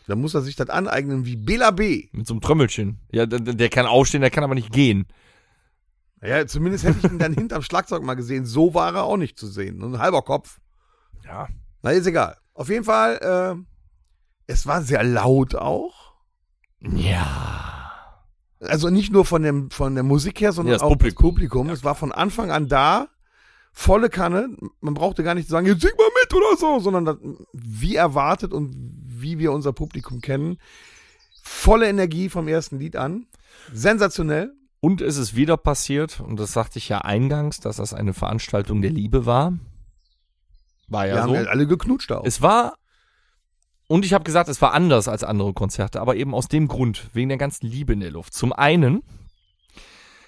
Dann 0.07 0.21
muss 0.21 0.35
er 0.35 0.43
sich 0.43 0.57
das 0.57 0.71
aneignen 0.71 1.27
wie 1.27 1.37
Bela 1.37 1.71
B. 1.71 2.09
Mit 2.13 2.27
so 2.27 2.35
einem 2.35 2.41
Trömmelchen. 2.41 3.01
Ja, 3.11 3.27
der, 3.27 3.41
der 3.41 3.69
kann 3.69 3.87
aufstehen, 3.87 4.21
der 4.21 4.31
kann 4.31 4.45
aber 4.45 4.55
nicht 4.55 4.73
gehen. 4.73 5.07
Ja, 6.23 6.47
zumindest 6.47 6.85
hätte 6.85 6.99
ich 6.99 7.13
ihn 7.13 7.19
dann 7.19 7.35
hinterm 7.35 7.63
Schlagzeug 7.63 8.03
mal 8.03 8.15
gesehen. 8.15 8.47
So 8.47 8.75
war 8.75 8.95
er 8.95 9.05
auch 9.05 9.17
nicht 9.17 9.39
zu 9.39 9.47
sehen. 9.47 9.83
Ein 9.83 9.99
halber 9.99 10.23
Kopf. 10.23 10.61
Ja. 11.25 11.49
Na, 11.83 11.91
ist 11.91 12.07
egal. 12.07 12.37
Auf 12.55 12.71
jeden 12.71 12.85
Fall, 12.85 13.19
äh, 13.19 13.63
es 14.47 14.67
war 14.67 14.83
sehr 14.83 15.05
laut 15.05 15.55
auch. 15.55 16.08
Ja. 16.81 17.93
Also 18.61 18.91
nicht 18.91 19.13
nur 19.13 19.25
von, 19.25 19.43
dem, 19.43 19.71
von 19.71 19.95
der 19.95 20.05
Musik 20.05 20.41
her, 20.41 20.53
sondern 20.53 20.73
Ja, 20.73 20.77
das 20.79 20.83
auch 20.83 20.91
Publikum. 20.91 21.15
das 21.15 21.31
Publikum. 21.31 21.71
es 21.71 21.85
war 21.85 21.95
von 21.95 22.13
Anfang 22.13 22.51
an 22.51 22.69
da. 22.69 23.09
Volle 23.73 24.09
Kanne. 24.11 24.49
Man 24.81 24.95
brauchte 24.95 25.23
gar 25.23 25.35
nicht 25.35 25.47
zu 25.47 25.53
sagen, 25.53 25.67
jetzt 25.67 25.83
sing 25.83 25.93
mal 25.97 26.09
mit 26.23 26.35
oder 26.35 26.57
so, 26.57 26.81
sondern 26.81 27.05
das, 27.05 27.17
wie 27.53 27.95
erwartet 27.95 28.53
und 28.53 28.75
wie 29.07 29.39
wir 29.39 29.53
unser 29.53 29.73
Publikum 29.73 30.21
kennen. 30.21 30.59
Volle 31.43 31.89
Energie 31.89 32.29
vom 32.29 32.49
ersten 32.49 32.79
Lied 32.79 32.97
an. 32.97 33.27
Sensationell. 33.73 34.53
Und 34.81 35.01
es 35.01 35.17
ist 35.17 35.35
wieder 35.35 35.57
passiert, 35.57 36.21
und 36.21 36.39
das 36.39 36.53
sagte 36.53 36.79
ich 36.79 36.89
ja 36.89 36.99
eingangs, 36.99 37.59
dass 37.61 37.77
das 37.77 37.93
eine 37.95 38.15
Veranstaltung 38.15 38.81
der 38.81 38.91
Liebe 38.93 39.27
war. 39.27 39.53
War 40.89 41.05
Wir 41.05 41.15
ja 41.15 41.23
haben 41.23 41.29
so. 41.31 41.35
ja 41.35 41.43
alle 41.45 41.67
geknutscht 41.67 42.11
auch. 42.13 42.25
Es 42.25 42.43
war, 42.43 42.75
und 43.89 44.05
ich 44.05 44.13
habe 44.13 44.25
gesagt, 44.25 44.49
es 44.49 44.63
war 44.63 44.73
anders 44.73 45.09
als 45.09 45.25
andere 45.25 45.55
Konzerte, 45.55 46.01
aber 46.01 46.17
eben 46.17 46.35
aus 46.35 46.47
dem 46.49 46.69
Grund, 46.69 47.09
wegen 47.15 47.31
der 47.31 47.39
ganzen 47.39 47.67
Liebe 47.67 47.95
in 47.95 48.01
der 48.01 48.11
Luft. 48.11 48.35
Zum 48.35 48.53
einen, 48.53 49.03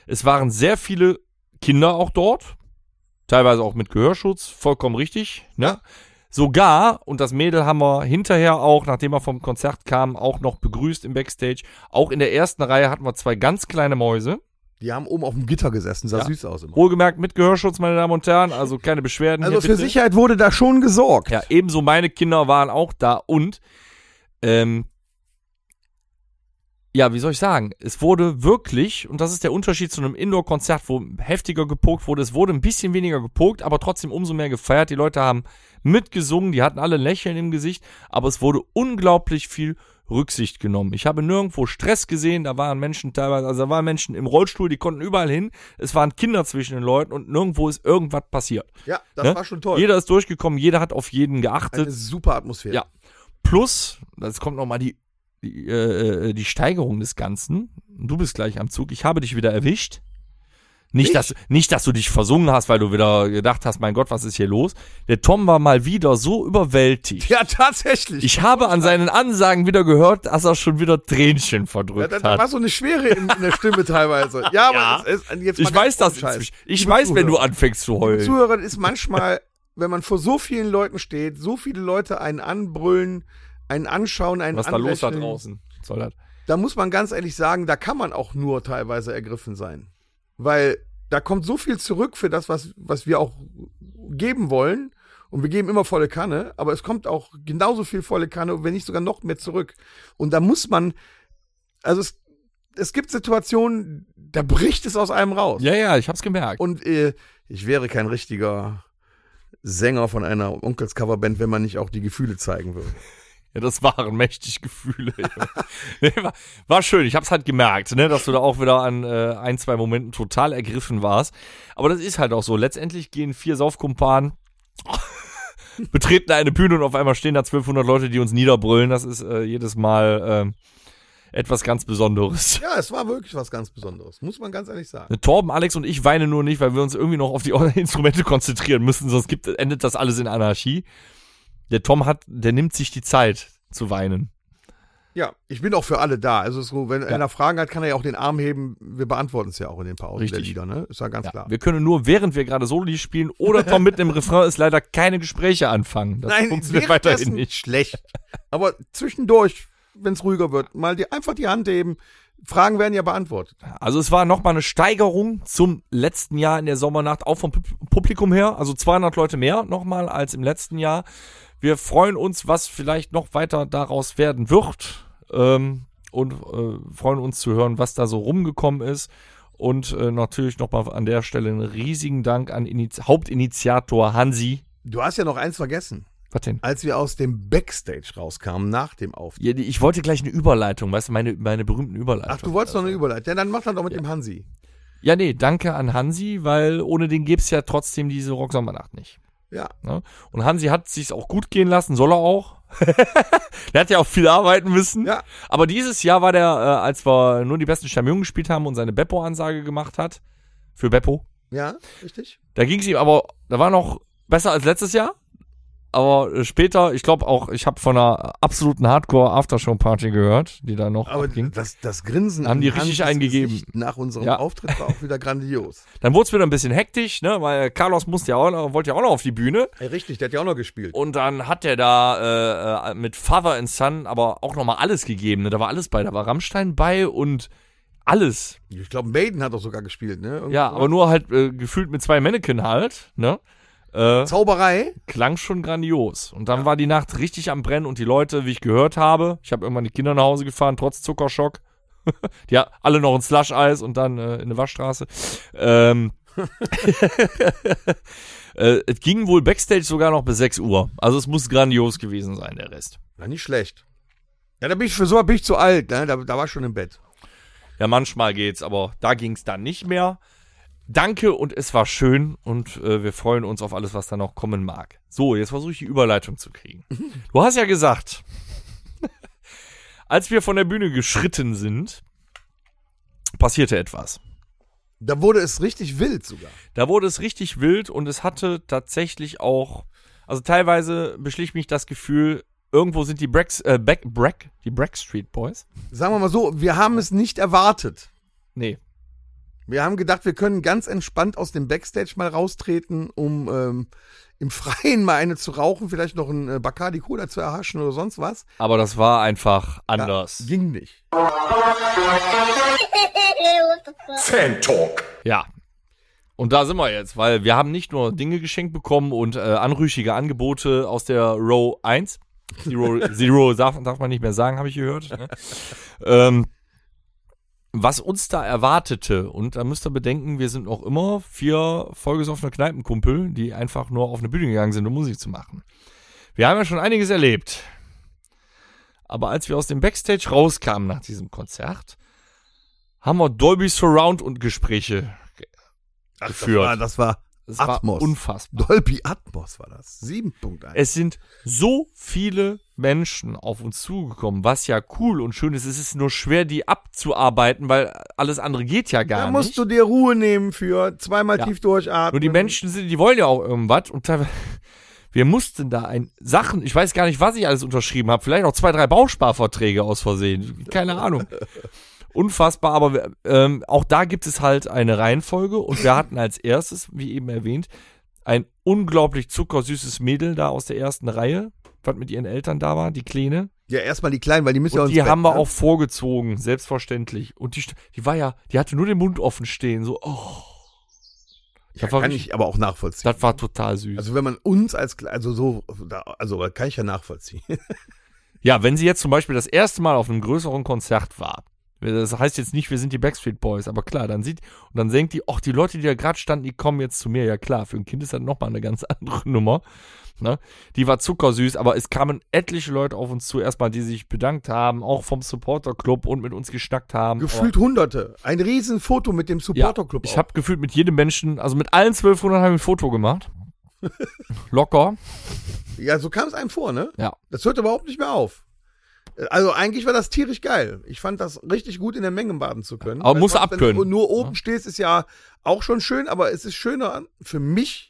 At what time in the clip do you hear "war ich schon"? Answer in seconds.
266.37-266.65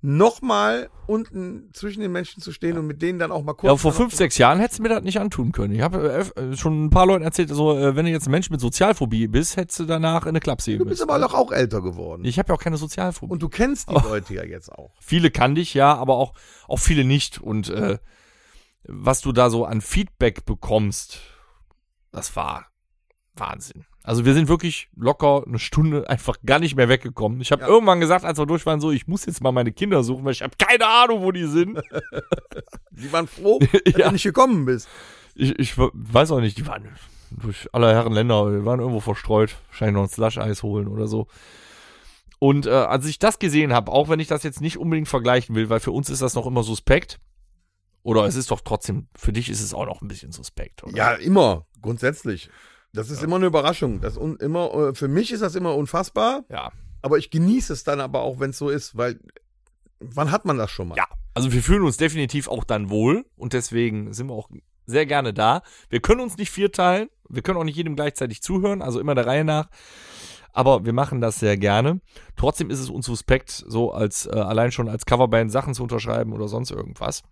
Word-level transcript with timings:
nochmal 0.00 0.90
unten 1.06 1.70
zwischen 1.72 2.00
den 2.02 2.12
Menschen 2.12 2.40
zu 2.40 2.52
stehen 2.52 2.78
und 2.78 2.86
mit 2.86 3.02
denen 3.02 3.18
dann 3.18 3.32
auch 3.32 3.42
mal 3.42 3.54
kurz. 3.54 3.68
Ja, 3.70 3.76
vor 3.76 3.92
fünf, 3.92 4.14
sechs 4.14 4.38
Jahren 4.38 4.60
hättest 4.60 4.78
du 4.78 4.82
mir 4.84 4.90
das 4.90 5.02
nicht 5.02 5.18
antun 5.18 5.50
können. 5.52 5.74
Ich 5.74 5.80
habe 5.80 6.24
äh, 6.36 6.56
schon 6.56 6.84
ein 6.84 6.90
paar 6.90 7.06
Leuten 7.06 7.24
erzählt, 7.24 7.48
so, 7.50 7.76
äh, 7.76 7.96
wenn 7.96 8.04
du 8.06 8.12
jetzt 8.12 8.28
ein 8.28 8.30
Mensch 8.30 8.48
mit 8.50 8.60
Sozialphobie 8.60 9.26
bist, 9.26 9.56
hättest 9.56 9.80
du 9.80 9.84
danach 9.86 10.22
in 10.22 10.28
eine 10.30 10.40
Klapse 10.40 10.76
Du 10.78 10.84
bist 10.84 11.02
aber 11.02 11.18
doch 11.18 11.34
auch 11.34 11.50
älter 11.50 11.82
geworden. 11.82 12.24
Ich 12.24 12.38
habe 12.38 12.48
ja 12.50 12.54
auch 12.54 12.62
keine 12.62 12.76
Sozialphobie. 12.76 13.32
und 13.32 13.42
du 13.42 13.48
kennst 13.48 13.90
die 13.90 13.94
Oh. 13.96 14.00
Leute 14.04 14.34
ja 14.34 14.44
jetzt 14.44 14.70
auch. 14.70 14.92
viele 15.00 15.30
kannte 15.30 15.60
ich 15.60 15.74
ja, 15.74 15.94
aber 15.96 16.14
auch, 16.16 16.34
auch 16.68 16.78
viele 16.78 17.04
nicht. 17.04 17.40
Und 17.40 17.68
äh, 17.70 17.98
was 18.84 19.20
du 19.20 19.32
da 19.32 19.50
so 19.50 19.64
an 19.64 19.80
Feedback 19.80 20.44
bekommst, 20.46 21.20
das 22.12 22.36
war 22.36 22.66
Wahnsinn. 23.34 23.84
Also 24.08 24.24
wir 24.24 24.32
sind 24.32 24.48
wirklich 24.48 24.88
locker 24.96 25.44
eine 25.46 25.58
Stunde 25.58 26.08
einfach 26.08 26.36
gar 26.46 26.58
nicht 26.60 26.76
mehr 26.76 26.88
weggekommen. 26.88 27.42
Ich 27.42 27.52
habe 27.52 27.60
Ja. 27.60 27.68
irgendwann 27.68 28.00
gesagt, 28.00 28.24
als 28.24 28.38
wir 28.38 28.46
durch 28.46 28.64
waren, 28.64 28.80
so, 28.80 28.90
ich 28.90 29.06
muss 29.06 29.26
jetzt 29.26 29.42
mal 29.42 29.52
meine 29.52 29.70
Kinder 29.70 30.02
suchen, 30.02 30.24
weil 30.24 30.32
ich 30.32 30.40
habe 30.40 30.54
keine 30.56 30.86
Ahnung, 30.86 31.20
wo 31.22 31.30
die 31.30 31.44
sind. 31.44 31.78
Die 32.90 33.12
waren 33.12 33.26
froh, 33.26 33.58
dass 33.84 33.94
Ja. 33.98 34.06
du 34.06 34.12
nicht 34.12 34.22
gekommen 34.22 34.64
bist. 34.64 34.88
Ich, 35.34 35.58
ich 35.58 35.74
weiß 35.76 36.30
auch 36.30 36.40
nicht, 36.40 36.56
die 36.56 36.66
waren 36.66 36.88
durch 37.30 37.68
alle 37.72 37.92
Herren 37.92 38.14
Länder, 38.14 38.50
die 38.58 38.64
waren 38.64 38.80
irgendwo 38.80 39.00
verstreut. 39.00 39.56
Wahrscheinlich 39.68 39.94
noch 39.94 40.04
ein 40.04 40.08
Slush-Eis 40.08 40.62
holen 40.62 40.88
oder 40.88 41.06
so. 41.06 41.26
Und 42.38 42.64
äh, 42.66 42.70
als 42.70 43.04
ich 43.04 43.18
das 43.18 43.38
gesehen 43.38 43.74
habe, 43.74 43.92
auch 43.92 44.08
wenn 44.08 44.20
ich 44.20 44.26
das 44.28 44.42
jetzt 44.42 44.62
nicht 44.62 44.78
unbedingt 44.78 45.08
vergleichen 45.08 45.54
will, 45.54 45.68
weil 45.68 45.80
für 45.80 45.92
uns 45.92 46.08
ist 46.08 46.22
das 46.22 46.34
noch 46.34 46.46
immer 46.46 46.62
suspekt. 46.62 47.20
Oder 48.02 48.24
es 48.24 48.36
ist 48.36 48.50
doch 48.50 48.62
trotzdem, 48.62 49.08
für 49.14 49.34
dich 49.34 49.50
ist 49.50 49.60
es 49.60 49.74
auch 49.74 49.84
noch 49.84 50.00
ein 50.00 50.08
bisschen 50.08 50.32
suspekt, 50.32 50.82
oder? 50.82 50.96
Ja, 50.96 51.12
immer, 51.12 51.66
grundsätzlich. 51.82 52.48
Das 52.92 53.10
ist 53.10 53.22
immer 53.22 53.36
eine 53.36 53.46
Überraschung. 53.46 54.00
Das 54.00 54.16
un, 54.16 54.36
immer, 54.36 54.72
äh, 54.74 54.94
für 54.94 55.08
mich 55.08 55.30
ist 55.32 55.40
das 55.42 55.54
immer 55.54 55.74
unfassbar, 55.76 56.44
Ja. 56.48 56.72
aber 57.02 57.18
ich 57.18 57.30
genieße 57.30 57.72
es 57.72 57.84
dann 57.84 58.00
aber 58.00 58.22
auch, 58.22 58.40
wenn 58.40 58.50
es 58.50 58.58
so 58.58 58.68
ist, 58.70 58.96
weil 58.96 59.20
wann 60.00 60.30
hat 60.30 60.44
man 60.44 60.56
das 60.58 60.70
schon 60.70 60.88
mal? 60.88 60.96
Ja. 60.96 61.06
Also 61.34 61.52
wir 61.52 61.62
fühlen 61.62 61.82
uns 61.82 61.96
definitiv 61.98 62.48
auch 62.48 62.64
dann 62.64 62.90
wohl 62.90 63.24
und 63.36 63.52
deswegen 63.52 64.12
sind 64.12 64.28
wir 64.28 64.34
auch 64.34 64.48
sehr 64.86 65.06
gerne 65.06 65.32
da. 65.34 65.62
Wir 65.90 66.00
können 66.00 66.20
uns 66.20 66.36
nicht 66.38 66.50
vierteilen, 66.50 67.08
wir 67.28 67.42
können 67.42 67.58
auch 67.58 67.64
nicht 67.64 67.76
jedem 67.76 67.94
gleichzeitig 67.94 68.42
zuhören, 68.42 68.80
also 68.82 68.98
immer 69.00 69.14
der 69.14 69.26
Reihe 69.26 69.44
nach. 69.44 69.68
Aber 70.52 70.84
wir 70.86 70.94
machen 70.94 71.20
das 71.20 71.38
sehr 71.38 71.56
gerne. 71.58 72.00
Trotzdem 72.34 72.70
ist 72.70 72.80
es 72.80 72.88
uns 72.90 73.06
suspekt, 73.06 73.50
so 73.50 73.92
als 73.92 74.26
äh, 74.26 74.30
allein 74.30 74.72
schon 74.72 74.88
als 74.88 75.04
Coverband 75.06 75.52
Sachen 75.52 75.74
zu 75.74 75.82
unterschreiben 75.84 76.32
oder 76.32 76.48
sonst 76.48 76.70
irgendwas. 76.70 77.22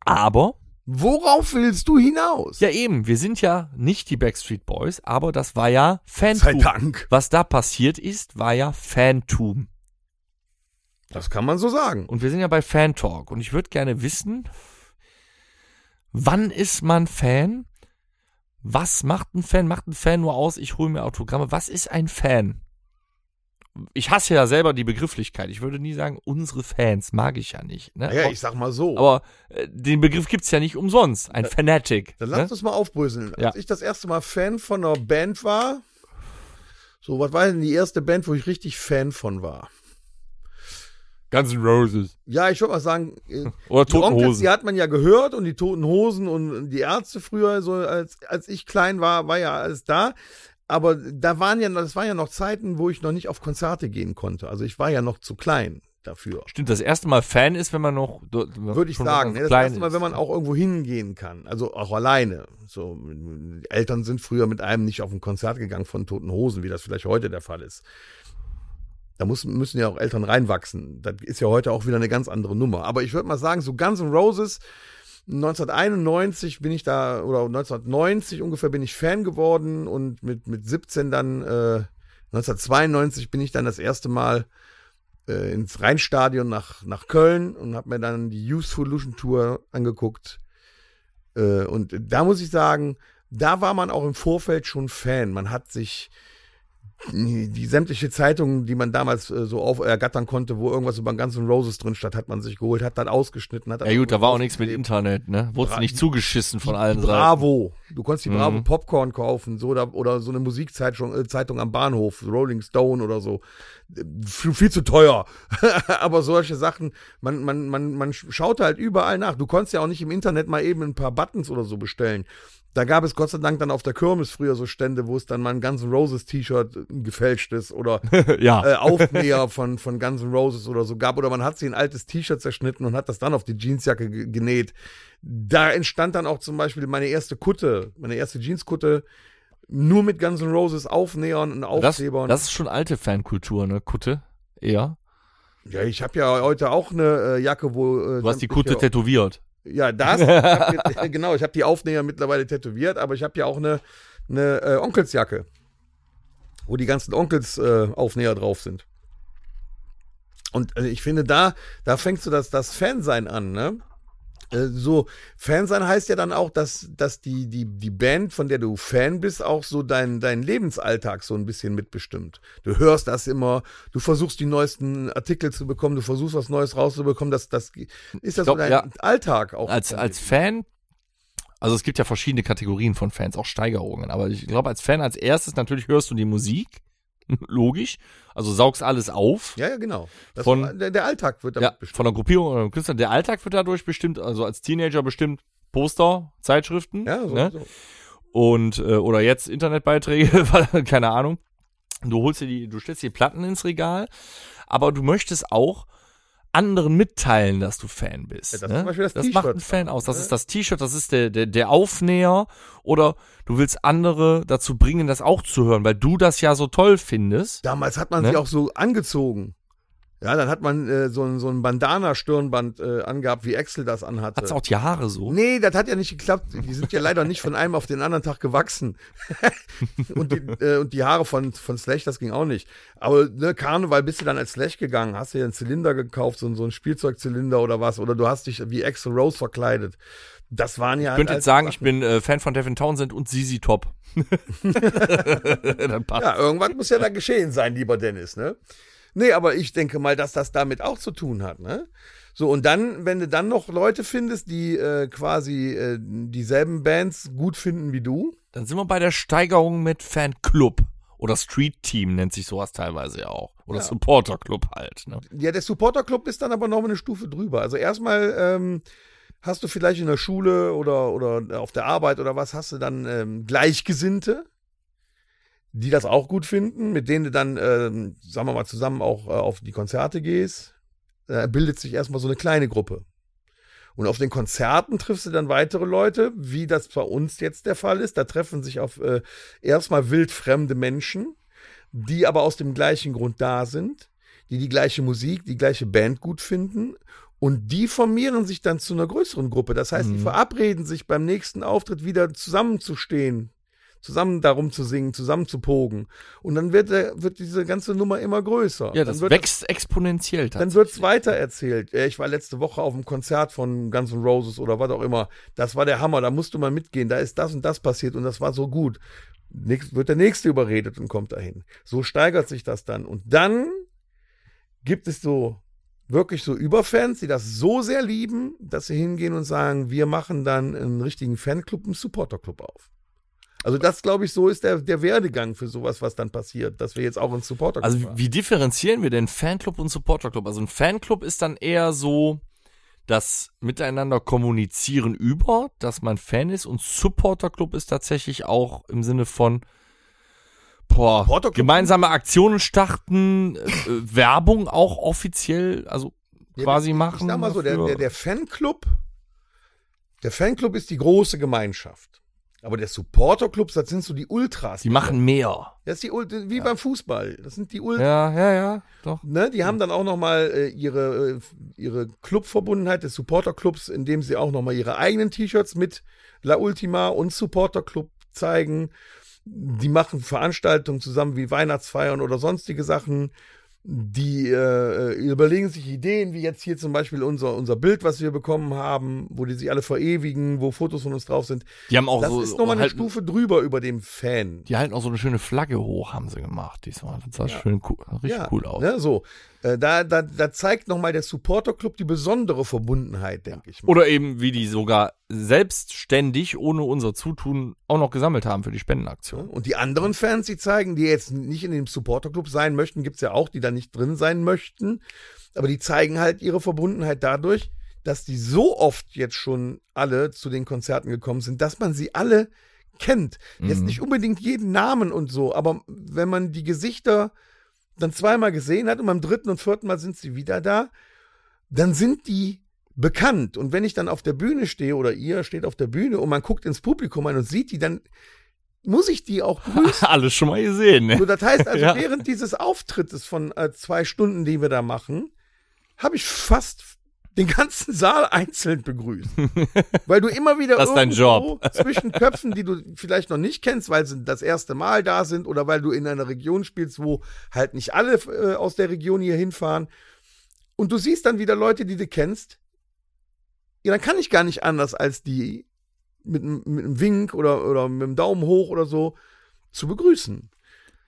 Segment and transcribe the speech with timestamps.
[0.00, 0.54] Aber
[0.86, 2.60] Worauf willst du hinaus?
[2.60, 6.60] ja eben, wir sind ja nicht die Backstreet Boys, aber das war ja Sei Fantum.
[6.60, 7.06] Dank.
[7.10, 9.66] Was da passiert ist, war ja Fantum.
[11.10, 12.06] Das kann man so sagen.
[12.06, 13.32] Und wir sind ja bei Fan Talk.
[13.32, 14.48] Und ich würde gerne wissen,
[16.12, 17.66] wann ist man Fan?
[18.62, 19.66] Was macht ein Fan?
[19.66, 21.50] Macht ein Fan nur aus, ich hole mir Autogramme?
[21.50, 22.60] Was ist ein Fan?
[23.94, 25.50] Ich hasse ja selber die Begrifflichkeit.
[25.50, 27.96] Ich würde nie sagen, unsere Fans mag ich ja nicht.
[27.96, 28.06] Ne?
[28.06, 28.96] Naja, aber ich sag mal so.
[28.96, 31.34] aber äh, den Begriff gibt's ja nicht umsonst.
[31.34, 32.16] Ein Fanatic.
[32.18, 32.36] Dann ne?
[32.36, 33.32] lass uns mal aufbröseln.
[33.38, 33.48] Ja.
[33.48, 35.82] Als ich das erste Mal Fan von einer Band war,
[37.00, 39.68] so, was war denn die erste Band, wo ich richtig Fan von war?
[41.30, 42.18] Guns N' Roses.
[42.26, 44.42] Ja, ich würde mal sagen, äh, Oder die Toten Onkels, Hosen.
[44.42, 48.18] die hat man ja gehört und die Toten Hosen und die Ärzte früher, so als,
[48.28, 50.14] als ich klein war, war ja alles da.
[50.68, 53.88] Aber da waren ja, das waren ja noch Zeiten, wo ich noch nicht auf Konzerte
[53.88, 54.48] gehen konnte.
[54.48, 56.42] Also ich war ja noch zu klein dafür.
[56.46, 58.20] Stimmt, das erste Mal Fan ist, wenn man noch.
[58.30, 59.32] Würde ich sagen.
[59.32, 59.40] Ne?
[59.40, 61.46] Das erste Mal, wenn man auch irgendwo hingehen kann.
[61.46, 62.46] Also auch alleine.
[62.66, 62.98] So,
[63.70, 66.82] Eltern sind früher mit einem nicht auf ein Konzert gegangen von Toten Hosen, wie das
[66.82, 67.82] vielleicht heute der Fall ist.
[69.18, 71.00] Da muss, müssen ja auch Eltern reinwachsen.
[71.00, 72.84] Das ist ja heute auch wieder eine ganz andere Nummer.
[72.84, 74.58] Aber ich würde mal sagen, so Guns N' Roses,
[75.28, 81.10] 1991 bin ich da, oder 1990 ungefähr bin ich Fan geworden und mit, mit 17
[81.10, 81.84] dann, äh,
[82.32, 84.46] 1992 bin ich dann das erste Mal
[85.28, 90.40] äh, ins Rheinstadion nach, nach Köln und habe mir dann die Youth Solution Tour angeguckt.
[91.34, 92.96] Äh, und da muss ich sagen,
[93.30, 95.32] da war man auch im Vorfeld schon Fan.
[95.32, 96.10] Man hat sich
[97.12, 101.12] die, die sämtliche Zeitungen, die man damals äh, so auf ergattern konnte, wo irgendwas über
[101.12, 103.96] den ganzen Roses drin stand, hat man sich geholt, hat dann ausgeschnitten, hat dann Ja
[103.98, 104.70] gut, da war auch nichts mit.
[104.70, 105.50] Internet, ne?
[105.54, 107.06] Wurdest Bra- nicht zugeschissen von allen Seiten.
[107.06, 107.72] Bravo.
[107.94, 108.64] Du konntest die Bravo Mhm.
[108.64, 113.20] Popcorn kaufen, so oder, oder so eine Musikzeitung äh, Zeitung am Bahnhof, Rolling Stone oder
[113.20, 113.40] so.
[113.96, 115.26] Äh, Viel, viel zu teuer.
[116.00, 119.34] Aber solche Sachen, man, man, man, man schaute halt überall nach.
[119.36, 122.24] Du konntest ja auch nicht im Internet mal eben ein paar Buttons oder so bestellen.
[122.76, 125.24] Da gab es Gott sei Dank dann auf der Kirmes früher so Stände, wo es
[125.24, 128.02] dann mal ein Guns N' Roses T-Shirt äh, gefälschtes oder
[128.38, 128.64] ja.
[128.66, 131.16] äh, Aufnäher von, von Guns N' Roses oder so gab.
[131.16, 134.10] Oder man hat sich ein altes T-Shirt zerschnitten und hat das dann auf die Jeansjacke
[134.10, 134.74] ge- genäht.
[135.22, 139.04] Da entstand dann auch zum Beispiel meine erste Kutte, meine erste Jeanskutte,
[139.68, 142.28] nur mit Guns N' Roses Aufnähern und das, Aufklebern.
[142.28, 143.80] das ist schon alte Fankultur, ne?
[143.80, 144.22] Kutte.
[144.60, 144.98] Eher.
[145.64, 147.98] ja, ich habe ja heute auch eine äh, Jacke, wo.
[148.00, 149.40] Äh, Du hast die Kutte tätowiert.
[149.66, 150.20] Ja, das.
[150.20, 153.80] Ich hab, genau, ich habe die Aufnäher mittlerweile tätowiert, aber ich habe ja auch eine,
[154.28, 155.44] eine äh, Onkelsjacke,
[156.66, 157.88] wo die ganzen Onkels äh,
[158.34, 158.86] drauf sind.
[160.52, 161.54] Und äh, ich finde, da,
[161.84, 163.78] da fängst du das, das Fansein an, ne?
[164.50, 168.58] Äh, So, Fansein heißt ja dann auch, dass, dass die, die, die Band, von der
[168.58, 172.40] du Fan bist, auch so deinen dein Lebensalltag so ein bisschen mitbestimmt.
[172.62, 176.76] Du hörst das immer, du versuchst die neuesten Artikel zu bekommen, du versuchst was Neues
[176.76, 177.72] rauszubekommen, das, das
[178.22, 178.86] ist ja glaub, so dein ja.
[178.98, 179.68] Alltag auch.
[179.68, 180.64] Als, als Fan,
[181.60, 185.00] also es gibt ja verschiedene Kategorien von Fans, auch Steigerungen, aber ich glaube, als Fan
[185.00, 186.68] als erstes natürlich hörst du die Musik,
[187.48, 187.98] logisch,
[188.34, 189.54] also saugst alles auf.
[189.56, 190.08] Ja, ja, genau.
[190.34, 191.96] Das Von- der, der Alltag wird damit Ja, bestimmt.
[191.96, 192.94] von der Gruppierung oder Künstler.
[192.94, 195.40] Der Alltag wird dadurch bestimmt, also als Teenager bestimmt
[195.72, 197.04] Poster, Zeitschriften.
[197.06, 197.50] Ja, so, ne?
[197.52, 197.66] so.
[198.32, 200.44] Und, äh, oder jetzt Internetbeiträge,
[200.84, 201.38] keine Ahnung.
[202.02, 204.08] Du holst dir die, du stellst die Platten ins Regal,
[204.66, 205.86] aber du möchtest auch
[206.56, 208.54] anderen mitteilen, dass du Fan bist.
[208.54, 208.84] Ja, das ne?
[208.84, 210.04] Beispiel das macht T-Shirt ein Fan aus.
[210.04, 210.22] Das ne?
[210.22, 212.46] ist das T-Shirt, das ist der, der, der Aufnäher.
[212.82, 216.66] Oder du willst andere dazu bringen, das auch zu hören, weil du das ja so
[216.66, 217.64] toll findest.
[217.64, 218.30] Damals hat man Ne?
[218.30, 219.54] sie auch so angezogen.
[220.22, 224.02] Ja, dann hat man äh, so, ein- so ein Bandana-Stirnband äh, angehabt, wie Axel das
[224.02, 224.40] anhatte.
[224.40, 225.30] Hat's auch die Haare so.
[225.30, 226.54] Nee, das hat ja nicht geklappt.
[226.54, 228.96] Die sind ja leider nicht von einem auf den anderen Tag gewachsen.
[230.14, 232.66] und, die, äh, und die Haare von, von Slash, das ging auch nicht.
[232.98, 236.46] Aber ne, Karneval bist du dann als Slash gegangen, hast dir einen Zylinder gekauft, so,
[236.46, 239.98] ein- so ein Spielzeugzylinder oder was, oder du hast dich wie Axel Rose verkleidet.
[240.48, 241.12] Das waren ja.
[241.12, 241.72] Ich könnte halt jetzt sagen, Sachen.
[241.74, 243.86] ich bin äh, Fan von Devin Townsend und Sisi Top.
[244.64, 248.56] Ja, irgendwas muss ja da geschehen sein, lieber Dennis, ne?
[249.16, 251.88] Nee, aber ich denke mal, dass das damit auch zu tun hat, ne?
[252.34, 257.30] So, und dann, wenn du dann noch Leute findest, die äh, quasi äh, dieselben Bands
[257.34, 260.82] gut finden wie du, Dann sind wir bei der Steigerung mit Fanclub.
[261.16, 263.54] Oder Street Team nennt sich sowas teilweise ja auch.
[263.64, 263.84] Oder Ja.
[263.84, 265.04] Supporter Club halt.
[265.06, 265.18] Ne?
[265.32, 267.62] ja, der Supporter-Club ist dann aber noch eine Stufe drüber.
[267.62, 268.82] Also erstmal ähm,
[269.40, 272.76] hast du vielleicht in der Schule oder, oder auf der Arbeit oder was, hast du
[272.76, 274.44] dann ähm, Gleichgesinnte,
[275.78, 279.26] die das auch gut finden, mit denen du dann, ähm, sagen wir mal, zusammen auch
[279.26, 280.74] äh, auf die Konzerte gehst.
[281.28, 283.04] Äh, bildet sich erstmal so eine kleine Gruppe.
[283.94, 287.74] Und auf den Konzerten triffst du dann weitere Leute, wie das bei uns jetzt der
[287.74, 288.16] Fall ist.
[288.16, 289.20] Da treffen sich auf äh,
[289.60, 291.34] erstmal wildfremde Menschen,
[291.92, 294.08] die aber aus dem gleichen Grund da sind,
[294.50, 296.94] die die gleiche Musik, die gleiche Band gut finden.
[297.38, 299.74] Und die formieren sich dann zu einer größeren Gruppe.
[299.74, 300.22] Das heißt, die Mhm.
[300.22, 303.50] verabreden sich beim nächsten Auftritt wieder zusammenzustehen,
[304.00, 306.06] zusammen darum zu singen, zusammen zu pogen.
[306.42, 308.86] Und dann wird, der, wird diese ganze Nummer immer größer.
[308.86, 310.74] Ja, dann das wird wächst exponentiell dann tatsächlich.
[310.74, 311.92] wird's weiter erzählt.
[311.92, 315.02] Ja, Ich war letzte Woche auf einem Konzert von Guns N' Roses oder was auch
[315.02, 315.28] immer.
[315.54, 317.08] Das war der Hammer, da musst du mal mitgehen.
[317.08, 318.98] Da ist das und das passiert und das war so gut.
[319.50, 321.64] Nächst, wird der Nächste überredet und kommt dahin.
[321.84, 323.06] So steigert sich das dann.
[323.06, 323.68] Und dann
[324.84, 325.56] gibt es so
[326.08, 330.44] wirklich so Überfans, die das so sehr lieben, dass sie hingehen und sagen, wir machen
[330.44, 332.90] dann einen richtigen Fanclub, einen Supporterclub auf.
[333.66, 336.94] Also das, glaube ich, so ist der, der Werdegang für sowas, was dann passiert, dass
[336.94, 340.46] wir jetzt auch einen Supporterclub Also wie, wie differenzieren wir denn Fanclub und Supporterclub?
[340.46, 342.38] Also ein Fanclub ist dann eher so
[343.08, 349.24] das Miteinander kommunizieren über, dass man Fan ist und Supporterclub ist tatsächlich auch im Sinne
[349.24, 349.62] von
[350.86, 356.12] boah, gemeinsame Aktionen starten, äh, äh, Werbung auch offiziell, also
[356.54, 357.22] Ja, quasi machen.
[357.22, 358.86] Ich sag mal so, der, der, der Fanclub,
[360.22, 362.22] der Fanclub ist die große Gemeinschaft.
[362.62, 364.82] Aber der Supporterclub, das sind so die Ultras.
[364.82, 365.74] die machen mehr.
[365.84, 367.38] Das ist die Ult wie beim Fußball.
[367.42, 368.04] Das sind die Ultras.
[368.04, 369.22] Ja, ja, ja, doch.
[369.22, 371.40] Ne, die haben dann auch noch mal äh, ihre äh,
[371.76, 376.02] ihre Clubverbundenheit des Supporterclubs, indem sie auch noch mal ihre eigenen T-Shirts mit
[376.42, 378.90] La Ultima und Supporterclub zeigen.
[379.44, 383.30] Die machen Veranstaltungen zusammen wie Weihnachtsfeiern oder sonstige Sachen.
[383.88, 388.32] Die äh, überlegen sich Ideen, wie jetzt hier zum Beispiel unser, unser Bild, was wir
[388.32, 391.64] bekommen haben, wo die sich alle verewigen, wo Fotos von uns drauf sind.
[391.90, 392.42] Die haben auch Das so.
[392.42, 394.64] ist nochmal eine Stufe drüber über dem Fan.
[394.64, 397.20] Die halten auch so eine schöne Flagge hoch, haben sie gemacht diesmal.
[397.26, 398.82] Das sah schön cool, richtig cool aus.
[398.82, 399.22] Ne, so.
[399.66, 403.90] Äh, da, da, da zeigt nochmal der Supporter-Club die besondere Verbundenheit, denke ich mal.
[403.90, 408.78] Oder eben, wie die sogar selbstständig, ohne unser Zutun, auch noch gesammelt haben für die
[408.78, 409.48] Spendenaktion.
[409.48, 413.20] Und die anderen Fans, die zeigen, die jetzt nicht in dem Supporter-Club sein möchten, gibt's
[413.22, 415.00] ja auch, die da nicht drin sein möchten.
[415.56, 417.72] Aber die zeigen halt ihre Verbundenheit dadurch,
[418.04, 422.14] dass die so oft jetzt schon alle zu den Konzerten gekommen sind, dass man sie
[422.14, 422.50] alle
[423.00, 423.38] kennt.
[423.60, 423.86] Jetzt Mhm.
[423.86, 427.32] nicht unbedingt jeden Namen und so, aber wenn man die Gesichter
[427.98, 430.90] dann zweimal gesehen hat und beim dritten und vierten Mal sind sie wieder da,
[431.70, 432.60] dann sind die
[432.94, 433.56] bekannt.
[433.56, 436.28] Und wenn ich dann auf der Bühne stehe oder ihr steht auf der Bühne und
[436.28, 438.00] man guckt ins Publikum ein und sieht die, dann
[438.82, 440.06] muss ich die auch grüßen.
[440.08, 441.18] Alles schon mal gesehen, ne?
[441.18, 441.94] So, das heißt also, Ja.
[441.96, 445.30] während dieses Auftrittes von äh, zwei Stunden, die wir da machen,
[445.98, 446.84] habe ich fast
[447.36, 449.28] den ganzen Saal einzeln begrüßt.
[450.06, 450.88] weil du immer wieder Das
[451.42, 455.24] irgendwo zwischen Köpfen, die du vielleicht noch nicht kennst, weil sie das erste Mal da
[455.24, 457.22] sind oder weil du in einer Region spielst, wo
[457.52, 459.88] halt nicht alle äh, aus der Region hier hinfahren.
[460.76, 462.58] Und du siehst dann wieder Leute, die du kennst.
[463.82, 465.66] Ja, dann kann ich gar nicht anders, als die
[466.24, 469.14] mit, einem- mit einem Wink oder, oder mit einem Daumen hoch oder so
[469.72, 470.50] zu begrüßen.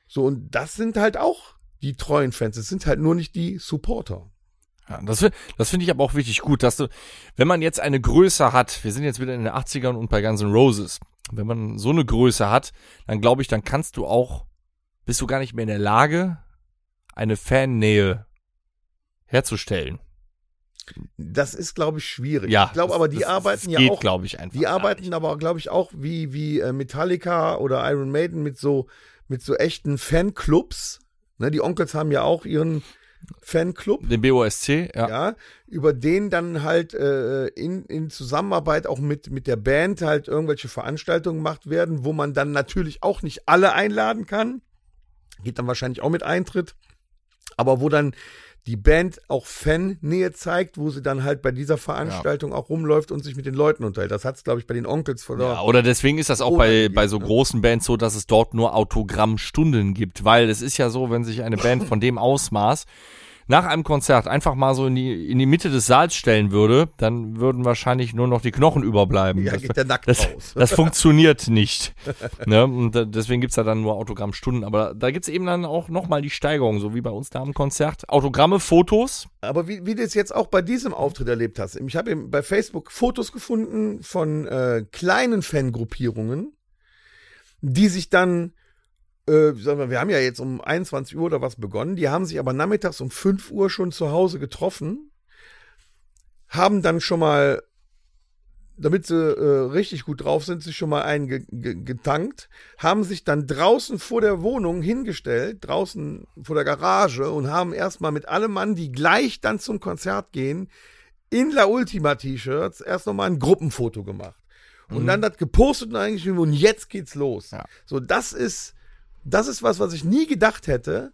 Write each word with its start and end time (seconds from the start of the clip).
So, 0.06 0.24
und 0.24 0.50
das 0.54 0.74
sind 0.74 0.96
halt 0.96 1.16
auch 1.16 1.54
die 1.82 1.96
treuen 1.96 2.32
Fans. 2.32 2.56
Es 2.56 2.68
sind 2.68 2.86
halt 2.86 3.00
nur 3.00 3.14
nicht 3.14 3.34
die 3.34 3.58
Supporter. 3.58 4.30
Ja, 4.88 5.00
das 5.02 5.26
das 5.58 5.70
finde 5.70 5.84
ich 5.84 5.90
aber 5.90 6.02
auch 6.04 6.14
wirklich 6.14 6.40
gut, 6.40 6.62
dass 6.62 6.76
du, 6.76 6.88
wenn 7.36 7.48
man 7.48 7.60
jetzt 7.62 7.80
eine 7.80 8.00
Größe 8.00 8.52
hat, 8.52 8.82
wir 8.84 8.92
sind 8.92 9.04
jetzt 9.04 9.20
wieder 9.20 9.34
in 9.34 9.44
den 9.44 9.52
80ern 9.52 9.94
und 9.94 10.08
bei 10.08 10.22
Guns 10.22 10.40
N' 10.40 10.52
Roses, 10.52 10.98
wenn 11.30 11.46
man 11.46 11.78
so 11.78 11.90
eine 11.90 12.04
Größe 12.04 12.48
hat, 12.50 12.72
dann 13.06 13.20
glaube 13.20 13.42
ich, 13.42 13.48
dann 13.48 13.62
kannst 13.64 13.96
du 13.98 14.06
auch, 14.06 14.46
bist 15.04 15.20
du 15.20 15.26
gar 15.26 15.40
nicht 15.40 15.52
mehr 15.54 15.64
in 15.64 15.68
der 15.68 15.78
Lage, 15.78 16.38
eine 17.14 17.36
Fannähe 17.36 18.26
herzustellen. 19.26 19.98
Das 21.18 21.52
ist, 21.54 21.74
glaube 21.74 21.98
ich, 21.98 22.06
schwierig. 22.06 22.50
Ja, 22.50 22.66
ich 22.66 22.72
glaube 22.72 22.94
aber, 22.94 23.08
die 23.08 23.18
das- 23.18 23.28
arbeiten 23.28 23.64
das 23.66 23.72
ja 23.72 23.78
geht, 23.78 23.90
auch. 23.90 24.00
glaube 24.00 24.24
ich, 24.24 24.40
einfach. 24.40 24.58
Die 24.58 24.66
arbeiten 24.66 25.02
nicht. 25.02 25.12
aber, 25.12 25.36
glaube 25.36 25.58
ich, 25.58 25.68
auch 25.68 25.90
wie, 25.94 26.32
wie 26.32 26.60
äh, 26.60 26.72
Metallica 26.72 27.56
oder 27.56 27.88
Iron 27.90 28.10
Maiden 28.10 28.42
mit 28.42 28.58
so, 28.58 28.86
mit 29.26 29.42
so 29.42 29.54
echten 29.54 29.98
Fanclubs. 29.98 31.00
Ne, 31.36 31.50
die 31.50 31.60
Onkels 31.60 31.92
haben 31.94 32.10
ja 32.10 32.22
auch 32.22 32.46
ihren 32.46 32.82
Fanclub. 33.42 34.08
Den 34.08 34.20
BOSC, 34.20 34.90
ja. 34.94 35.08
ja, 35.08 35.36
über 35.66 35.92
den 35.92 36.30
dann 36.30 36.62
halt 36.62 36.94
äh, 36.94 37.46
in, 37.48 37.84
in 37.86 38.10
Zusammenarbeit 38.10 38.86
auch 38.86 38.98
mit, 38.98 39.30
mit 39.30 39.46
der 39.46 39.56
Band 39.56 40.02
halt 40.02 40.28
irgendwelche 40.28 40.68
Veranstaltungen 40.68 41.38
gemacht 41.38 41.68
werden, 41.68 42.04
wo 42.04 42.12
man 42.12 42.34
dann 42.34 42.52
natürlich 42.52 43.02
auch 43.02 43.22
nicht 43.22 43.48
alle 43.48 43.72
einladen 43.72 44.26
kann. 44.26 44.62
Geht 45.42 45.58
dann 45.58 45.66
wahrscheinlich 45.66 46.02
auch 46.02 46.10
mit 46.10 46.22
Eintritt. 46.22 46.74
Aber 47.56 47.80
wo 47.80 47.88
dann 47.88 48.14
die 48.68 48.76
Band 48.76 49.22
auch 49.28 49.46
Fan-Nähe 49.46 50.32
zeigt, 50.32 50.76
wo 50.76 50.90
sie 50.90 51.00
dann 51.00 51.24
halt 51.24 51.40
bei 51.40 51.52
dieser 51.52 51.78
Veranstaltung 51.78 52.52
auch 52.52 52.68
rumläuft 52.68 53.10
und 53.10 53.24
sich 53.24 53.34
mit 53.34 53.46
den 53.46 53.54
Leuten 53.54 53.82
unterhält. 53.82 54.10
Das 54.10 54.26
hat 54.26 54.36
es, 54.36 54.44
glaube 54.44 54.60
ich, 54.60 54.66
bei 54.66 54.74
den 54.74 54.84
Onkels 54.84 55.24
von 55.24 55.40
Ja, 55.40 55.62
oder 55.62 55.82
deswegen 55.82 56.18
ist 56.18 56.28
das 56.28 56.42
auch 56.42 56.54
bei, 56.54 56.90
bei 56.90 57.08
so 57.08 57.18
ne? 57.18 57.24
großen 57.24 57.62
Bands 57.62 57.86
so, 57.86 57.96
dass 57.96 58.14
es 58.14 58.26
dort 58.26 58.52
nur 58.52 58.74
Autogrammstunden 58.74 59.94
gibt, 59.94 60.22
weil 60.22 60.50
es 60.50 60.60
ist 60.60 60.76
ja 60.76 60.90
so, 60.90 61.10
wenn 61.10 61.24
sich 61.24 61.42
eine 61.42 61.56
Band 61.56 61.84
von 61.84 61.98
dem 61.98 62.18
Ausmaß 62.18 62.84
nach 63.48 63.64
einem 63.64 63.82
Konzert 63.82 64.28
einfach 64.28 64.54
mal 64.54 64.74
so 64.74 64.86
in 64.86 64.94
die, 64.94 65.30
in 65.30 65.38
die 65.38 65.46
Mitte 65.46 65.70
des 65.70 65.86
Saals 65.86 66.14
stellen 66.14 66.52
würde, 66.52 66.90
dann 66.98 67.40
würden 67.40 67.64
wahrscheinlich 67.64 68.14
nur 68.14 68.28
noch 68.28 68.42
die 68.42 68.50
Knochen 68.50 68.82
überbleiben. 68.82 69.42
ja, 69.42 69.52
das, 69.52 69.62
geht 69.62 69.76
der 69.76 69.84
nackt 69.86 70.06
das, 70.06 70.26
raus. 70.26 70.52
das 70.54 70.72
funktioniert 70.72 71.48
nicht. 71.48 71.94
ne? 72.46 72.64
Und 72.64 72.94
da- 72.94 73.06
deswegen 73.06 73.40
gibt's 73.40 73.56
da 73.56 73.62
dann 73.62 73.80
nur 73.80 73.94
Autogrammstunden. 73.94 74.64
Aber 74.64 74.94
da 74.94 75.10
gibt's 75.10 75.28
eben 75.28 75.46
dann 75.46 75.64
auch 75.64 75.88
nochmal 75.88 76.20
die 76.20 76.30
Steigerung, 76.30 76.78
so 76.78 76.94
wie 76.94 77.00
bei 77.00 77.10
uns 77.10 77.30
da 77.30 77.40
am 77.40 77.54
Konzert. 77.54 78.08
Autogramme, 78.08 78.60
Fotos. 78.60 79.28
Aber 79.40 79.66
wie, 79.66 79.86
wie 79.86 79.94
du 79.94 80.02
es 80.02 80.12
jetzt 80.12 80.34
auch 80.34 80.48
bei 80.48 80.60
diesem 80.60 80.92
Auftritt 80.92 81.28
erlebt 81.28 81.58
hast, 81.58 81.76
ich 81.76 81.96
habe 81.96 82.10
eben 82.10 82.30
bei 82.30 82.42
Facebook 82.42 82.92
Fotos 82.92 83.32
gefunden 83.32 84.02
von 84.02 84.46
äh, 84.46 84.84
kleinen 84.92 85.40
Fangruppierungen, 85.40 86.52
die 87.62 87.88
sich 87.88 88.10
dann, 88.10 88.52
äh, 89.28 89.64
wir, 89.64 90.00
haben 90.00 90.10
ja 90.10 90.18
jetzt 90.18 90.40
um 90.40 90.60
21 90.60 91.16
Uhr 91.16 91.24
oder 91.24 91.40
was 91.40 91.56
begonnen, 91.56 91.96
die 91.96 92.08
haben 92.08 92.24
sich 92.24 92.38
aber 92.38 92.52
nachmittags 92.52 93.00
um 93.00 93.10
5 93.10 93.50
Uhr 93.50 93.70
schon 93.70 93.92
zu 93.92 94.10
Hause 94.10 94.38
getroffen, 94.38 95.10
haben 96.48 96.82
dann 96.82 97.00
schon 97.00 97.20
mal, 97.20 97.62
damit 98.76 99.06
sie 99.06 99.14
äh, 99.14 99.70
richtig 99.70 100.04
gut 100.04 100.24
drauf 100.24 100.44
sind, 100.44 100.62
sich 100.62 100.76
schon 100.76 100.90
mal 100.90 101.02
einen 101.02 101.26
ge 101.26 101.44
ge 101.50 101.74
getankt, 101.74 102.48
haben 102.78 103.04
sich 103.04 103.24
dann 103.24 103.46
draußen 103.46 103.98
vor 103.98 104.20
der 104.20 104.40
Wohnung 104.42 104.82
hingestellt, 104.82 105.58
draußen 105.60 106.26
vor 106.42 106.54
der 106.56 106.64
Garage 106.64 107.30
und 107.30 107.48
haben 107.48 107.72
erstmal 107.72 108.12
mit 108.12 108.28
allem 108.28 108.52
Mann, 108.52 108.74
die 108.74 108.90
gleich 108.90 109.40
dann 109.40 109.58
zum 109.58 109.78
Konzert 109.80 110.32
gehen, 110.32 110.70
in 111.30 111.50
La 111.50 111.66
Ultima 111.66 112.14
T-Shirts 112.14 112.80
erst 112.80 113.06
nochmal 113.06 113.30
ein 113.30 113.38
Gruppenfoto 113.38 114.02
gemacht. 114.02 114.40
Und 114.90 115.06
dann 115.06 115.20
das 115.20 115.36
gepostet 115.36 115.90
und 115.90 115.96
eigentlich 115.96 116.26
und 116.30 116.52
jetzt 116.52 116.88
geht's 116.88 117.14
los. 117.14 117.50
Ja. 117.50 117.66
So, 117.84 118.00
das 118.00 118.32
ist, 118.32 118.74
das 119.28 119.48
ist 119.48 119.62
was, 119.62 119.78
was 119.78 119.92
ich 119.92 120.04
nie 120.04 120.26
gedacht 120.26 120.66
hätte, 120.66 121.12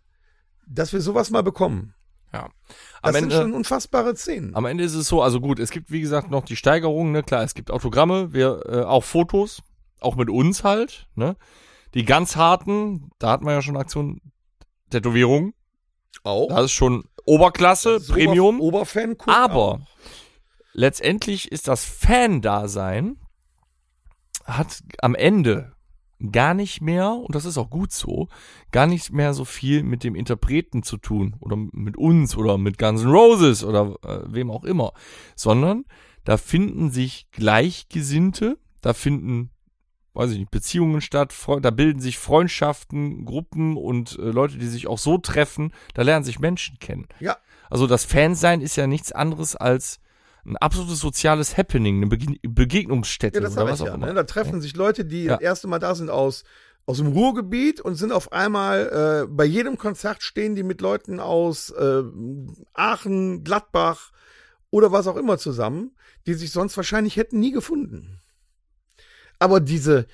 dass 0.67 0.93
wir 0.93 1.01
sowas 1.01 1.31
mal 1.31 1.43
bekommen. 1.43 1.95
Ja. 2.33 2.49
Das 2.69 2.77
Am 3.03 3.15
sind 3.15 3.25
Ende, 3.25 3.37
schon 3.37 3.53
unfassbare 3.53 4.17
Szenen. 4.17 4.55
Am 4.57 4.65
Ende 4.65 4.83
ist 4.83 4.95
es 4.95 5.07
so, 5.07 5.23
also 5.23 5.41
gut, 5.41 5.59
es 5.61 5.71
gibt 5.71 5.91
wie 5.91 6.01
gesagt 6.01 6.31
noch 6.31 6.45
die 6.45 6.57
Steigerung, 6.57 7.13
ne, 7.13 7.23
klar, 7.23 7.43
es 7.43 7.55
gibt 7.55 7.71
Autogramme, 7.71 8.33
wir 8.33 8.63
äh, 8.67 8.83
auch 8.83 9.05
Fotos, 9.05 9.63
auch 10.01 10.17
mit 10.17 10.31
uns 10.31 10.65
halt, 10.65 11.07
ne? 11.15 11.37
Die 11.95 12.05
ganz 12.05 12.35
harten, 12.35 13.11
da 13.21 13.31
hat 13.31 13.43
man 13.43 13.55
ja 13.55 13.63
schon 13.63 13.77
Aktion 13.77 14.21
Tätowierung, 14.91 15.55
Auch. 16.25 16.49
das 16.49 16.65
ist 16.65 16.73
schon 16.73 17.05
Oberklasse, 17.25 17.95
Das 17.95 18.03
ist 18.05 18.09
Premium, 18.09 18.61
Ober 18.61 18.79
Oberfan 18.79 19.17
aber 19.27 19.87
letztendlich 20.73 21.53
ist 21.53 21.69
das 21.69 21.85
Fan-Dasein 21.85 23.17
hat 24.45 24.83
am 24.99 25.15
Ende 25.15 25.74
gar 26.33 26.55
nicht 26.55 26.81
mehr, 26.81 27.13
und 27.13 27.35
das 27.35 27.45
ist 27.45 27.59
auch 27.59 27.71
gut 27.71 27.93
so, 27.93 28.29
gar 28.73 28.87
nicht 28.87 29.13
mehr 29.13 29.35
so 29.35 29.45
viel 29.45 29.83
mit 29.83 30.05
dem 30.05 30.15
Interpreten 30.15 30.83
zu 30.83 30.97
tun 30.97 31.37
oder 31.41 31.57
mit 31.57 31.97
uns 31.97 32.37
oder 32.37 32.59
mit 32.59 32.79
Guns 32.79 33.03
N' 33.03 33.11
Roses 33.11 33.65
oder 33.65 33.97
äh, 34.05 34.21
wem 34.27 34.51
auch 34.51 34.65
immer, 34.65 34.93
sondern 35.37 35.85
da 36.25 36.37
finden 36.37 36.91
sich 36.91 37.29
Gleichgesinnte, 37.33 38.59
da 38.81 38.95
finden, 38.95 39.51
weiß 40.15 40.31
ich 40.33 40.39
nicht, 40.39 40.51
Beziehungen 40.51 41.01
statt, 41.01 41.35
da 41.61 41.71
bilden 41.71 42.01
sich 42.01 42.19
Freundschaften, 42.19 43.25
Gruppen 43.25 43.77
und 43.77 44.19
äh, 44.19 44.31
Leute, 44.31 44.59
die 44.59 44.69
sich 44.69 44.87
auch 44.87 44.99
so 44.99 45.19
treffen, 45.19 45.73
da 45.93 46.03
lernen 46.03 46.25
sich 46.25 46.39
Menschen 46.39 46.79
kennen. 46.79 47.07
Ja. 47.21 47.37
Also 47.71 47.87
das 47.87 48.05
Fansein 48.05 48.61
ist 48.61 48.77
ja 48.77 48.87
nichts 48.87 49.13
anderes 49.13 49.57
als 49.57 50.01
ein 50.47 50.57
absolutes 50.57 51.01
soziales 51.01 51.57
Happening, 51.57 51.97
eine 51.97 52.07
Bege 52.07 52.37
Begegnungsstätte 52.43 53.39
Ja, 53.39 53.45
das 53.45 53.57
oder 53.57 53.67
was 53.67 53.81
ich 53.81 53.83
auch 53.83 53.87
ja. 53.87 53.95
immer. 53.95 54.07
Ne? 54.09 54.15
Da 54.15 54.25
treffen 54.25 54.61
sich 54.61 54.77
Leute, 54.77 55.05
die 55.05 55.27
das 55.27 55.41
erste 55.41 55.69
Mal 55.69 55.79
da 55.79 55.95
sind 55.95 56.11
aus, 56.11 56.45
aus 56.87 56.99
dem 56.99 57.09
Ruhrgebiet 57.09 57.81
und 57.81 57.95
sind 57.95 58.13
auf 58.13 58.33
einmal, 58.33 59.25
äh, 59.25 59.27
bei 59.27 59.45
jedem 59.45 59.79
Konzert 59.79 60.23
stehen 60.23 60.55
die 60.55 60.63
mit 60.63 60.81
Leuten 60.81 61.19
aus 61.19 61.71
äh, 61.71 62.03
Aachen, 62.75 63.43
Gladbach 63.43 64.13
oder 64.71 64.93
was 64.93 65.07
auch 65.07 65.17
immer 65.17 65.39
zusammen, 65.39 65.97
die 66.27 66.35
sich 66.35 66.51
sonst 66.51 66.77
wahrscheinlich 66.77 67.17
hätten 67.17 67.41
nie 67.41 67.53
gefunden. 67.53 68.21
Aber 69.39 69.61
diese, 69.61 70.07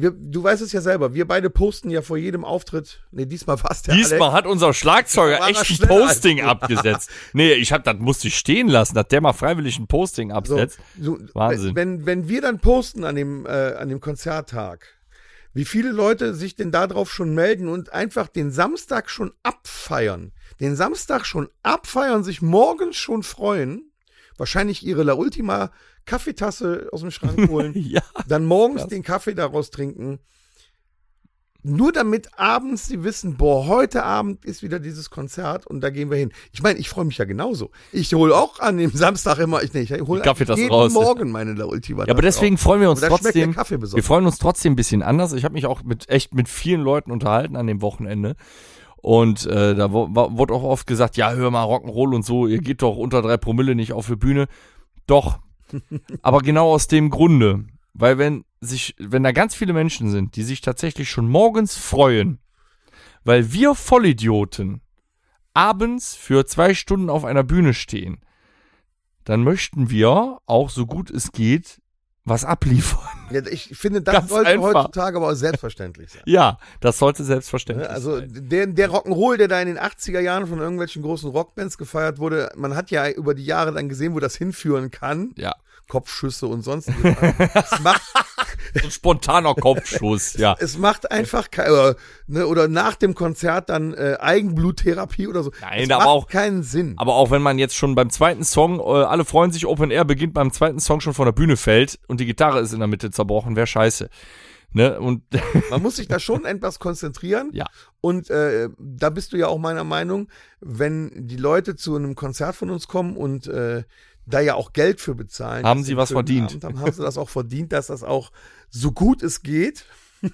wir, 0.00 0.12
du 0.12 0.42
weißt 0.42 0.62
es 0.62 0.72
ja 0.72 0.80
selber, 0.80 1.14
wir 1.14 1.26
beide 1.26 1.50
posten 1.50 1.90
ja 1.90 2.02
vor 2.02 2.16
jedem 2.16 2.44
Auftritt, 2.44 3.02
nee, 3.10 3.26
diesmal 3.26 3.56
war 3.62 3.70
es 3.70 3.82
der 3.82 3.94
Diesmal 3.94 4.32
hat 4.32 4.46
unser 4.46 4.72
Schlagzeuger 4.72 5.38
er 5.38 5.48
echt 5.48 5.82
ein 5.82 5.88
Posting 5.88 6.42
abgesetzt. 6.42 7.10
Nee, 7.32 7.52
ich 7.52 7.72
hab, 7.72 7.84
das 7.84 7.96
musste 7.98 8.28
ich 8.28 8.36
stehen 8.36 8.68
lassen, 8.68 8.94
dass 8.94 9.08
der 9.08 9.20
mal 9.20 9.32
freiwillig 9.32 9.78
ein 9.78 9.86
Posting 9.86 10.30
So, 10.30 10.36
absetzt. 10.36 10.78
so, 11.00 11.18
Wahnsinn. 11.34 11.74
Wenn, 11.74 12.06
wenn 12.06 12.28
wir 12.28 12.40
dann 12.40 12.60
posten 12.60 13.04
an 13.04 13.16
dem, 13.16 13.46
äh, 13.46 13.74
an 13.74 13.88
dem 13.88 14.00
Konzerttag, 14.00 14.86
wie 15.52 15.64
viele 15.64 15.90
Leute 15.90 16.34
sich 16.34 16.54
denn 16.54 16.70
darauf 16.70 17.12
schon 17.12 17.34
melden 17.34 17.68
und 17.68 17.92
einfach 17.92 18.28
den 18.28 18.50
Samstag 18.50 19.10
schon 19.10 19.32
abfeiern. 19.42 20.32
Den 20.60 20.76
Samstag 20.76 21.24
schon 21.26 21.48
abfeiern, 21.62 22.22
sich 22.22 22.42
morgens 22.42 22.96
schon 22.96 23.22
freuen. 23.22 23.90
Wahrscheinlich 24.36 24.86
ihre 24.86 25.02
La 25.02 25.14
Ultima 25.14 25.72
Kaffeetasse 26.08 26.88
aus 26.92 27.00
dem 27.00 27.10
Schrank 27.10 27.38
holen. 27.48 27.72
Ja. 27.76 28.02
dann 28.26 28.44
morgens 28.44 28.82
Krass. 28.82 28.90
den 28.90 29.02
Kaffee 29.02 29.34
daraus 29.34 29.70
trinken. 29.70 30.18
Nur 31.64 31.92
damit 31.92 32.38
abends 32.38 32.86
sie 32.86 33.02
wissen, 33.02 33.36
boah, 33.36 33.66
heute 33.66 34.04
Abend 34.04 34.44
ist 34.44 34.62
wieder 34.62 34.78
dieses 34.78 35.10
Konzert 35.10 35.66
und 35.66 35.80
da 35.80 35.90
gehen 35.90 36.08
wir 36.08 36.16
hin. 36.16 36.32
Ich 36.52 36.62
meine, 36.62 36.78
ich 36.78 36.88
freue 36.88 37.04
mich 37.04 37.18
ja 37.18 37.24
genauso. 37.24 37.72
Ich 37.92 38.14
hole 38.14 38.34
auch 38.34 38.60
an 38.60 38.78
dem 38.78 38.92
Samstag 38.92 39.38
immer, 39.38 39.62
ich, 39.62 39.74
nee, 39.74 39.80
ich 39.80 39.90
hole 39.90 40.22
jeden 40.24 40.70
raus. 40.70 40.92
Morgen 40.92 41.30
meine 41.32 41.54
La 41.54 41.64
Ultima. 41.64 42.06
Ja, 42.06 42.12
aber 42.12 42.22
deswegen 42.22 42.58
freuen 42.58 42.80
wir 42.80 42.90
uns 42.90 43.00
trotzdem. 43.00 43.54
Wir 43.56 44.02
freuen 44.04 44.24
uns 44.24 44.38
trotzdem 44.38 44.74
ein 44.74 44.76
bisschen 44.76 45.02
anders. 45.02 45.32
Ich 45.32 45.44
habe 45.44 45.54
mich 45.54 45.66
auch 45.66 45.82
mit 45.82 46.08
echt 46.08 46.32
mit 46.32 46.48
vielen 46.48 46.80
Leuten 46.80 47.10
unterhalten 47.10 47.56
an 47.56 47.66
dem 47.66 47.82
Wochenende. 47.82 48.36
Und 48.96 49.46
äh, 49.46 49.74
da 49.74 49.92
wurde 49.92 50.54
auch 50.54 50.62
oft 50.62 50.86
gesagt, 50.86 51.16
ja, 51.16 51.32
hör 51.32 51.50
mal, 51.50 51.64
Rock'n'Roll 51.64 52.14
und 52.14 52.24
so, 52.24 52.46
ihr 52.46 52.58
geht 52.58 52.82
doch 52.82 52.96
unter 52.96 53.20
drei 53.20 53.36
Promille 53.36 53.74
nicht 53.74 53.92
auf 53.92 54.06
die 54.06 54.16
Bühne. 54.16 54.46
Doch. 55.06 55.38
Aber 56.22 56.40
genau 56.40 56.72
aus 56.72 56.86
dem 56.86 57.10
Grunde. 57.10 57.64
Weil 57.94 58.18
wenn 58.18 58.44
sich, 58.60 58.94
wenn 58.98 59.22
da 59.22 59.32
ganz 59.32 59.54
viele 59.54 59.72
Menschen 59.72 60.10
sind, 60.10 60.36
die 60.36 60.42
sich 60.42 60.60
tatsächlich 60.60 61.10
schon 61.10 61.28
morgens 61.28 61.76
freuen, 61.76 62.38
weil 63.24 63.52
wir 63.52 63.74
Vollidioten 63.74 64.80
abends 65.54 66.14
für 66.14 66.46
zwei 66.46 66.74
Stunden 66.74 67.10
auf 67.10 67.24
einer 67.24 67.42
Bühne 67.42 67.74
stehen, 67.74 68.20
dann 69.24 69.42
möchten 69.42 69.90
wir 69.90 70.38
auch 70.46 70.70
so 70.70 70.86
gut 70.86 71.10
es 71.10 71.32
geht 71.32 71.80
was 72.28 72.44
abliefern. 72.44 73.00
Ja, 73.30 73.42
ich 73.46 73.76
finde, 73.76 74.00
das 74.02 74.14
Ganz 74.14 74.28
sollte 74.30 74.50
einfach. 74.50 74.74
heutzutage 74.74 75.16
aber 75.18 75.28
auch 75.30 75.34
selbstverständlich 75.34 76.10
sein. 76.12 76.22
Ja, 76.26 76.58
das 76.80 76.98
sollte 76.98 77.24
selbstverständlich 77.24 77.88
Ne? 77.88 77.94
Also 77.94 78.18
sein. 78.18 78.30
der, 78.48 78.66
der 78.66 78.90
Rock'n'Roll, 78.90 79.36
der 79.36 79.48
da 79.48 79.60
in 79.60 79.68
den 79.68 79.78
80er 79.78 80.20
Jahren 80.20 80.46
von 80.46 80.58
irgendwelchen 80.58 81.02
großen 81.02 81.30
Rockbands 81.30 81.76
gefeiert 81.78 82.18
wurde, 82.18 82.50
man 82.56 82.74
hat 82.74 82.90
ja 82.90 83.08
über 83.10 83.34
die 83.34 83.44
Jahre 83.44 83.72
dann 83.72 83.88
gesehen, 83.88 84.14
wo 84.14 84.20
das 84.20 84.34
hinführen 84.36 84.90
kann. 84.90 85.32
Ja. 85.36 85.54
Kopfschüsse 85.88 86.46
und 86.46 86.62
sonstiges. 86.62 87.16
es, 87.54 87.80
macht, 87.80 88.02
So 88.74 88.86
ein 88.86 88.90
spontaner 88.90 89.54
Kopfschuss, 89.54 90.32
ja. 90.38 90.56
es 90.58 90.78
macht 90.78 91.10
einfach 91.10 91.50
kein, 91.50 91.70
oder, 91.70 91.96
ne, 92.26 92.46
oder 92.46 92.68
nach 92.68 92.96
dem 92.96 93.14
Konzert 93.14 93.68
dann 93.70 93.94
äh, 93.94 94.16
Eigenbluttherapie 94.20 95.26
oder 95.28 95.42
so. 95.42 95.50
Nein, 95.60 95.84
es 95.84 95.90
aber 95.90 95.98
macht 95.98 96.08
auch- 96.08 96.26
keinen 96.28 96.62
Sinn. 96.62 96.94
Aber 96.96 97.14
auch 97.14 97.30
wenn 97.30 97.42
man 97.42 97.58
jetzt 97.58 97.74
schon 97.76 97.94
beim 97.94 98.10
zweiten 98.10 98.44
Song, 98.44 98.80
äh, 98.80 98.82
alle 98.82 99.24
freuen 99.24 99.50
sich, 99.52 99.66
Open 99.66 99.90
Air 99.90 100.04
beginnt 100.04 100.34
beim 100.34 100.52
zweiten 100.52 100.80
Song 100.80 101.00
schon 101.00 101.14
von 101.14 101.24
der 101.26 101.32
Bühne 101.32 101.56
fällt 101.56 101.98
und 102.06 102.20
die 102.20 102.26
Gitarre 102.26 102.60
ist 102.60 102.72
in 102.72 102.78
der 102.78 102.88
Mitte 102.88 103.10
zerbrochen, 103.10 103.56
wäre 103.56 103.66
scheiße. 103.66 104.08
Ne? 104.72 105.00
Und 105.00 105.22
Man 105.70 105.82
muss 105.82 105.96
sich 105.96 106.08
da 106.08 106.18
schon 106.20 106.44
etwas 106.44 106.78
konzentrieren. 106.78 107.50
Ja. 107.52 107.66
Und 108.02 108.28
äh, 108.30 108.68
da 108.78 109.08
bist 109.10 109.32
du 109.32 109.36
ja 109.38 109.46
auch 109.48 109.58
meiner 109.58 109.84
Meinung, 109.84 110.28
wenn 110.60 111.10
die 111.26 111.36
Leute 111.36 111.74
zu 111.74 111.96
einem 111.96 112.14
Konzert 112.14 112.54
von 112.54 112.70
uns 112.70 112.86
kommen 112.86 113.16
und 113.16 113.46
äh, 113.46 113.84
da 114.28 114.40
ja 114.40 114.54
auch 114.54 114.72
Geld 114.72 115.00
für 115.00 115.14
bezahlen. 115.14 115.64
Haben 115.64 115.82
sie 115.84 115.96
was 115.96 116.12
verdient. 116.12 116.50
Abend 116.50 116.64
haben, 116.64 116.80
haben 116.80 116.92
sie 116.92 117.02
das 117.02 117.18
auch 117.18 117.28
verdient, 117.28 117.72
dass 117.72 117.88
das 117.88 118.02
auch 118.02 118.30
so 118.70 118.92
gut 118.92 119.22
es 119.22 119.42
geht 119.42 119.84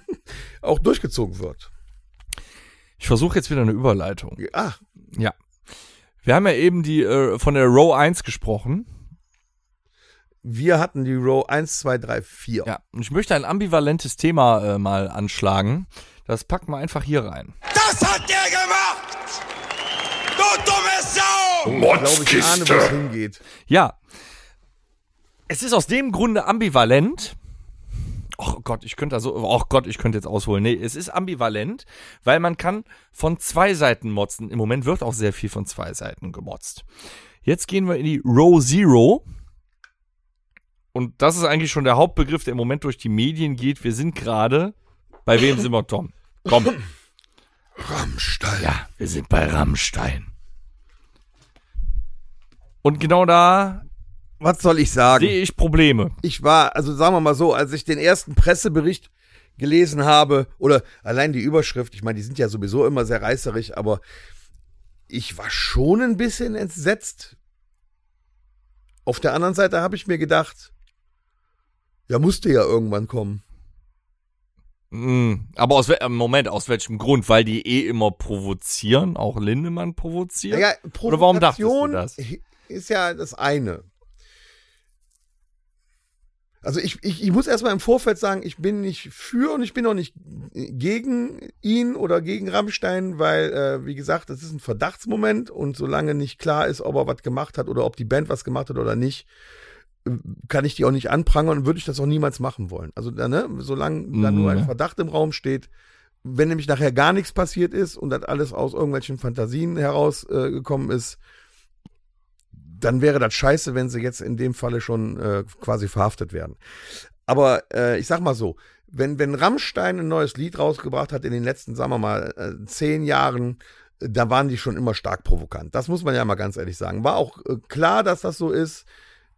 auch 0.61 0.79
durchgezogen 0.79 1.39
wird. 1.39 1.71
ich 2.97 3.07
versuche 3.07 3.35
jetzt 3.37 3.49
wieder 3.51 3.61
eine 3.61 3.71
Überleitung. 3.71 4.37
Ach, 4.53 4.79
Ja. 5.17 5.33
Wir 6.23 6.33
haben 6.33 6.47
ja 6.47 6.53
eben 6.53 6.81
die 6.81 7.03
äh, 7.03 7.37
von 7.37 7.53
der 7.53 7.65
Row 7.65 7.93
1 7.93 8.23
gesprochen. 8.23 8.87
wir 10.41 10.79
hatten 10.79 11.05
die 11.05 11.13
Row 11.13 11.47
1, 11.47 11.79
2, 11.79 11.97
3, 11.99 12.21
4. 12.23 12.63
Ja. 12.65 12.79
Und 12.91 13.01
ich 13.01 13.11
möchte 13.11 13.35
ein 13.35 13.45
ambivalentes 13.45 14.15
Thema 14.17 14.75
äh, 14.75 14.77
mal 14.79 15.07
anschlagen. 15.07 15.87
Das 16.25 16.43
packen 16.43 16.71
wir 16.71 16.77
einfach 16.77 17.03
hier 17.03 17.23
rein. 17.25 17.53
Das 17.73 18.01
hat 18.01 18.27
der 18.27 18.49
gemacht! 18.49 19.43
Du 20.35 20.63
dumme 20.65 20.94
Sau! 21.81 21.93
Ich 21.93 21.99
glaube, 22.01 22.23
ich 22.23 22.43
ahne, 22.43 22.59
wo 22.59 22.63
es 22.63 22.69
Motzkiste. 22.69 22.89
hingeht. 22.89 23.41
Ja. 23.67 23.99
Es 25.47 25.63
ist 25.63 25.73
aus 25.73 25.87
dem 25.87 26.11
Grunde 26.11 26.45
ambivalent. 26.45 27.35
Oh 28.37 28.59
Gott, 28.63 28.83
ich 28.83 28.95
könnte 28.97 29.15
also, 29.15 29.35
oh 29.35 29.61
Gott, 29.69 29.87
ich 29.87 29.97
könnte 29.97 30.17
jetzt 30.17 30.27
ausholen. 30.27 30.63
Nee, 30.63 30.73
es 30.73 30.95
ist 30.95 31.09
ambivalent, 31.09 31.85
weil 32.23 32.39
man 32.39 32.57
kann 32.57 32.83
von 33.11 33.39
zwei 33.39 33.73
Seiten 33.73 34.11
motzen. 34.11 34.49
Im 34.49 34.57
Moment 34.57 34.85
wird 34.85 35.03
auch 35.03 35.13
sehr 35.13 35.31
viel 35.31 35.49
von 35.49 35.65
zwei 35.65 35.93
Seiten 35.93 36.31
gemotzt. 36.31 36.83
Jetzt 37.43 37.67
gehen 37.67 37.87
wir 37.87 37.95
in 37.95 38.05
die 38.05 38.21
Row 38.25 38.61
Zero. 38.61 39.23
Und 40.91 41.13
das 41.21 41.37
ist 41.37 41.43
eigentlich 41.43 41.71
schon 41.71 41.83
der 41.83 41.95
Hauptbegriff, 41.95 42.43
der 42.43 42.51
im 42.51 42.57
Moment 42.57 42.83
durch 42.83 42.97
die 42.97 43.09
Medien 43.09 43.55
geht. 43.55 43.83
Wir 43.83 43.93
sind 43.93 44.15
gerade, 44.15 44.73
bei 45.23 45.39
wem 45.41 45.59
sind 45.59 45.71
wir, 45.71 45.85
Tom? 45.85 46.11
Komm. 46.47 46.65
Rammstein. 47.77 48.63
Ja, 48.63 48.89
wir 48.97 49.07
sind 49.07 49.29
bei 49.29 49.45
Rammstein. 49.45 50.34
Und 52.85 52.99
genau 52.99 53.25
da 53.25 53.81
Was 54.37 54.59
soll 54.61 54.77
ich 54.77 54.91
sagen? 54.91 55.25
sehe 55.25 55.41
ich 55.41 55.55
Probleme. 55.55 56.11
ich 56.21 56.43
war, 56.43 56.75
also 56.75 56.93
sagen 56.93 57.15
wir 57.15 57.19
mal 57.19 57.33
so, 57.33 57.51
als 57.51 57.73
ich 57.73 57.83
den 57.83 57.97
ersten 57.97 58.35
Pressebericht 58.35 59.09
gelesen 59.57 60.05
habe, 60.05 60.45
oder 60.59 60.83
allein 61.01 61.33
die 61.33 61.39
Überschrift, 61.39 61.95
ich 61.95 62.03
meine, 62.03 62.17
die 62.17 62.21
sind 62.21 62.37
ja 62.37 62.47
sowieso 62.47 62.85
immer 62.85 63.03
sehr 63.03 63.23
reißerig, 63.23 63.75
aber 63.75 64.01
ich 65.07 65.35
war 65.35 65.49
schon 65.49 65.99
ein 65.99 66.15
bisschen 66.15 66.53
entsetzt. 66.53 67.37
Auf 69.03 69.19
der 69.19 69.33
anderen 69.33 69.55
Seite 69.55 69.81
habe 69.81 69.95
ich 69.95 70.05
mir 70.05 70.19
gedacht, 70.19 70.71
ja, 72.07 72.19
musste 72.19 72.51
ja 72.51 72.61
irgendwann 72.61 73.07
kommen. 73.07 73.41
Mm, 74.91 75.47
Aber 75.55 75.77
aus 75.77 75.89
äh, 75.89 76.07
Moment, 76.07 76.49
aus 76.49 76.69
welchem 76.69 76.99
Grund? 76.99 77.29
Weil 77.29 77.45
die 77.45 77.65
eh 77.65 77.87
immer 77.87 78.11
provozieren, 78.11 79.17
auch 79.17 79.39
Lindemann 79.39 79.95
provoziert? 79.95 80.59
Naja, 80.59 80.75
Oder 81.01 81.19
warum 81.19 81.39
dachtest 81.39 81.67
du 81.67 81.87
das? 81.87 82.17
Ist 82.67 82.89
ja 82.89 83.13
das 83.13 83.33
eine. 83.33 83.83
Also 86.65 86.79
ich, 86.79 86.97
ich, 87.03 87.21
ich 87.21 87.31
muss 87.31 87.45
erstmal 87.45 87.73
im 87.73 87.79
Vorfeld 87.79 88.17
sagen, 88.17 88.41
ich 88.43 88.57
bin 88.57 88.81
nicht 88.81 89.09
für 89.11 89.53
und 89.53 89.61
ich 89.61 89.73
bin 89.73 89.85
auch 89.85 89.93
nicht 89.93 90.15
gegen 90.51 91.49
ihn 91.61 91.95
oder 91.95 92.21
gegen 92.21 92.49
Rammstein, 92.49 93.19
weil, 93.19 93.53
äh, 93.53 93.85
wie 93.85 93.93
gesagt, 93.93 94.31
das 94.31 94.41
ist 94.41 94.51
ein 94.51 94.59
Verdachtsmoment 94.59 95.51
und 95.51 95.77
solange 95.77 96.15
nicht 96.15 96.39
klar 96.39 96.65
ist, 96.67 96.81
ob 96.81 96.95
er 96.95 97.05
was 97.05 97.21
gemacht 97.21 97.59
hat 97.59 97.67
oder 97.67 97.85
ob 97.85 97.95
die 97.95 98.03
Band 98.03 98.29
was 98.29 98.43
gemacht 98.43 98.71
hat 98.71 98.79
oder 98.79 98.95
nicht, 98.95 99.27
äh, 100.07 100.11
kann 100.47 100.65
ich 100.65 100.73
die 100.73 100.85
auch 100.85 100.91
nicht 100.91 101.11
anprangern 101.11 101.59
und 101.59 101.65
würde 101.67 101.77
ich 101.77 101.85
das 101.85 101.99
auch 101.99 102.07
niemals 102.07 102.39
machen 102.39 102.71
wollen. 102.71 102.91
Also, 102.95 103.11
da, 103.11 103.27
ne, 103.27 103.47
solange 103.59 104.01
da 104.23 104.31
Mm, 104.31 104.35
nur 104.35 104.49
ein 104.49 104.57
ja. 104.57 104.65
Verdacht 104.65 104.97
im 104.99 105.09
Raum 105.09 105.33
steht, 105.33 105.69
wenn 106.23 106.47
nämlich 106.47 106.67
nachher 106.67 106.91
gar 106.91 107.13
nichts 107.13 107.31
passiert 107.31 107.75
ist 107.75 107.95
und 107.95 108.09
das 108.09 108.23
alles 108.23 108.53
aus 108.53 108.73
irgendwelchen 108.73 109.19
Fantasien 109.19 109.77
herausgekommen 109.77 110.89
äh, 110.89 110.95
ist, 110.95 111.19
dann 112.79 113.01
wäre 113.01 113.19
das 113.19 113.33
scheiße, 113.33 113.75
wenn 113.75 113.89
sie 113.89 114.01
jetzt 114.01 114.21
in 114.21 114.37
dem 114.37 114.53
Falle 114.53 114.81
schon 114.81 115.19
äh, 115.19 115.43
quasi 115.61 115.87
verhaftet 115.87 116.33
werden. 116.33 116.55
Aber 117.25 117.63
äh, 117.73 117.99
ich 117.99 118.07
sag 118.07 118.19
mal 118.19 118.35
so, 118.35 118.55
wenn, 118.87 119.19
wenn 119.19 119.35
Rammstein 119.35 119.99
ein 119.99 120.07
neues 120.07 120.37
Lied 120.37 120.57
rausgebracht 120.59 121.11
hat 121.11 121.25
in 121.25 121.31
den 121.31 121.43
letzten, 121.43 121.75
sagen 121.75 121.91
wir 121.91 121.97
mal, 121.97 122.33
äh, 122.37 122.65
zehn 122.65 123.03
Jahren, 123.03 123.59
äh, 123.99 124.09
da 124.09 124.29
waren 124.29 124.47
die 124.47 124.57
schon 124.57 124.77
immer 124.77 124.93
stark 124.93 125.23
provokant. 125.23 125.75
Das 125.75 125.87
muss 125.87 126.03
man 126.03 126.15
ja 126.15 126.23
mal 126.23 126.35
ganz 126.35 126.57
ehrlich 126.57 126.77
sagen. 126.77 127.03
War 127.03 127.15
auch 127.15 127.39
äh, 127.45 127.57
klar, 127.67 128.03
dass 128.03 128.21
das 128.21 128.37
so 128.37 128.51
ist. 128.51 128.85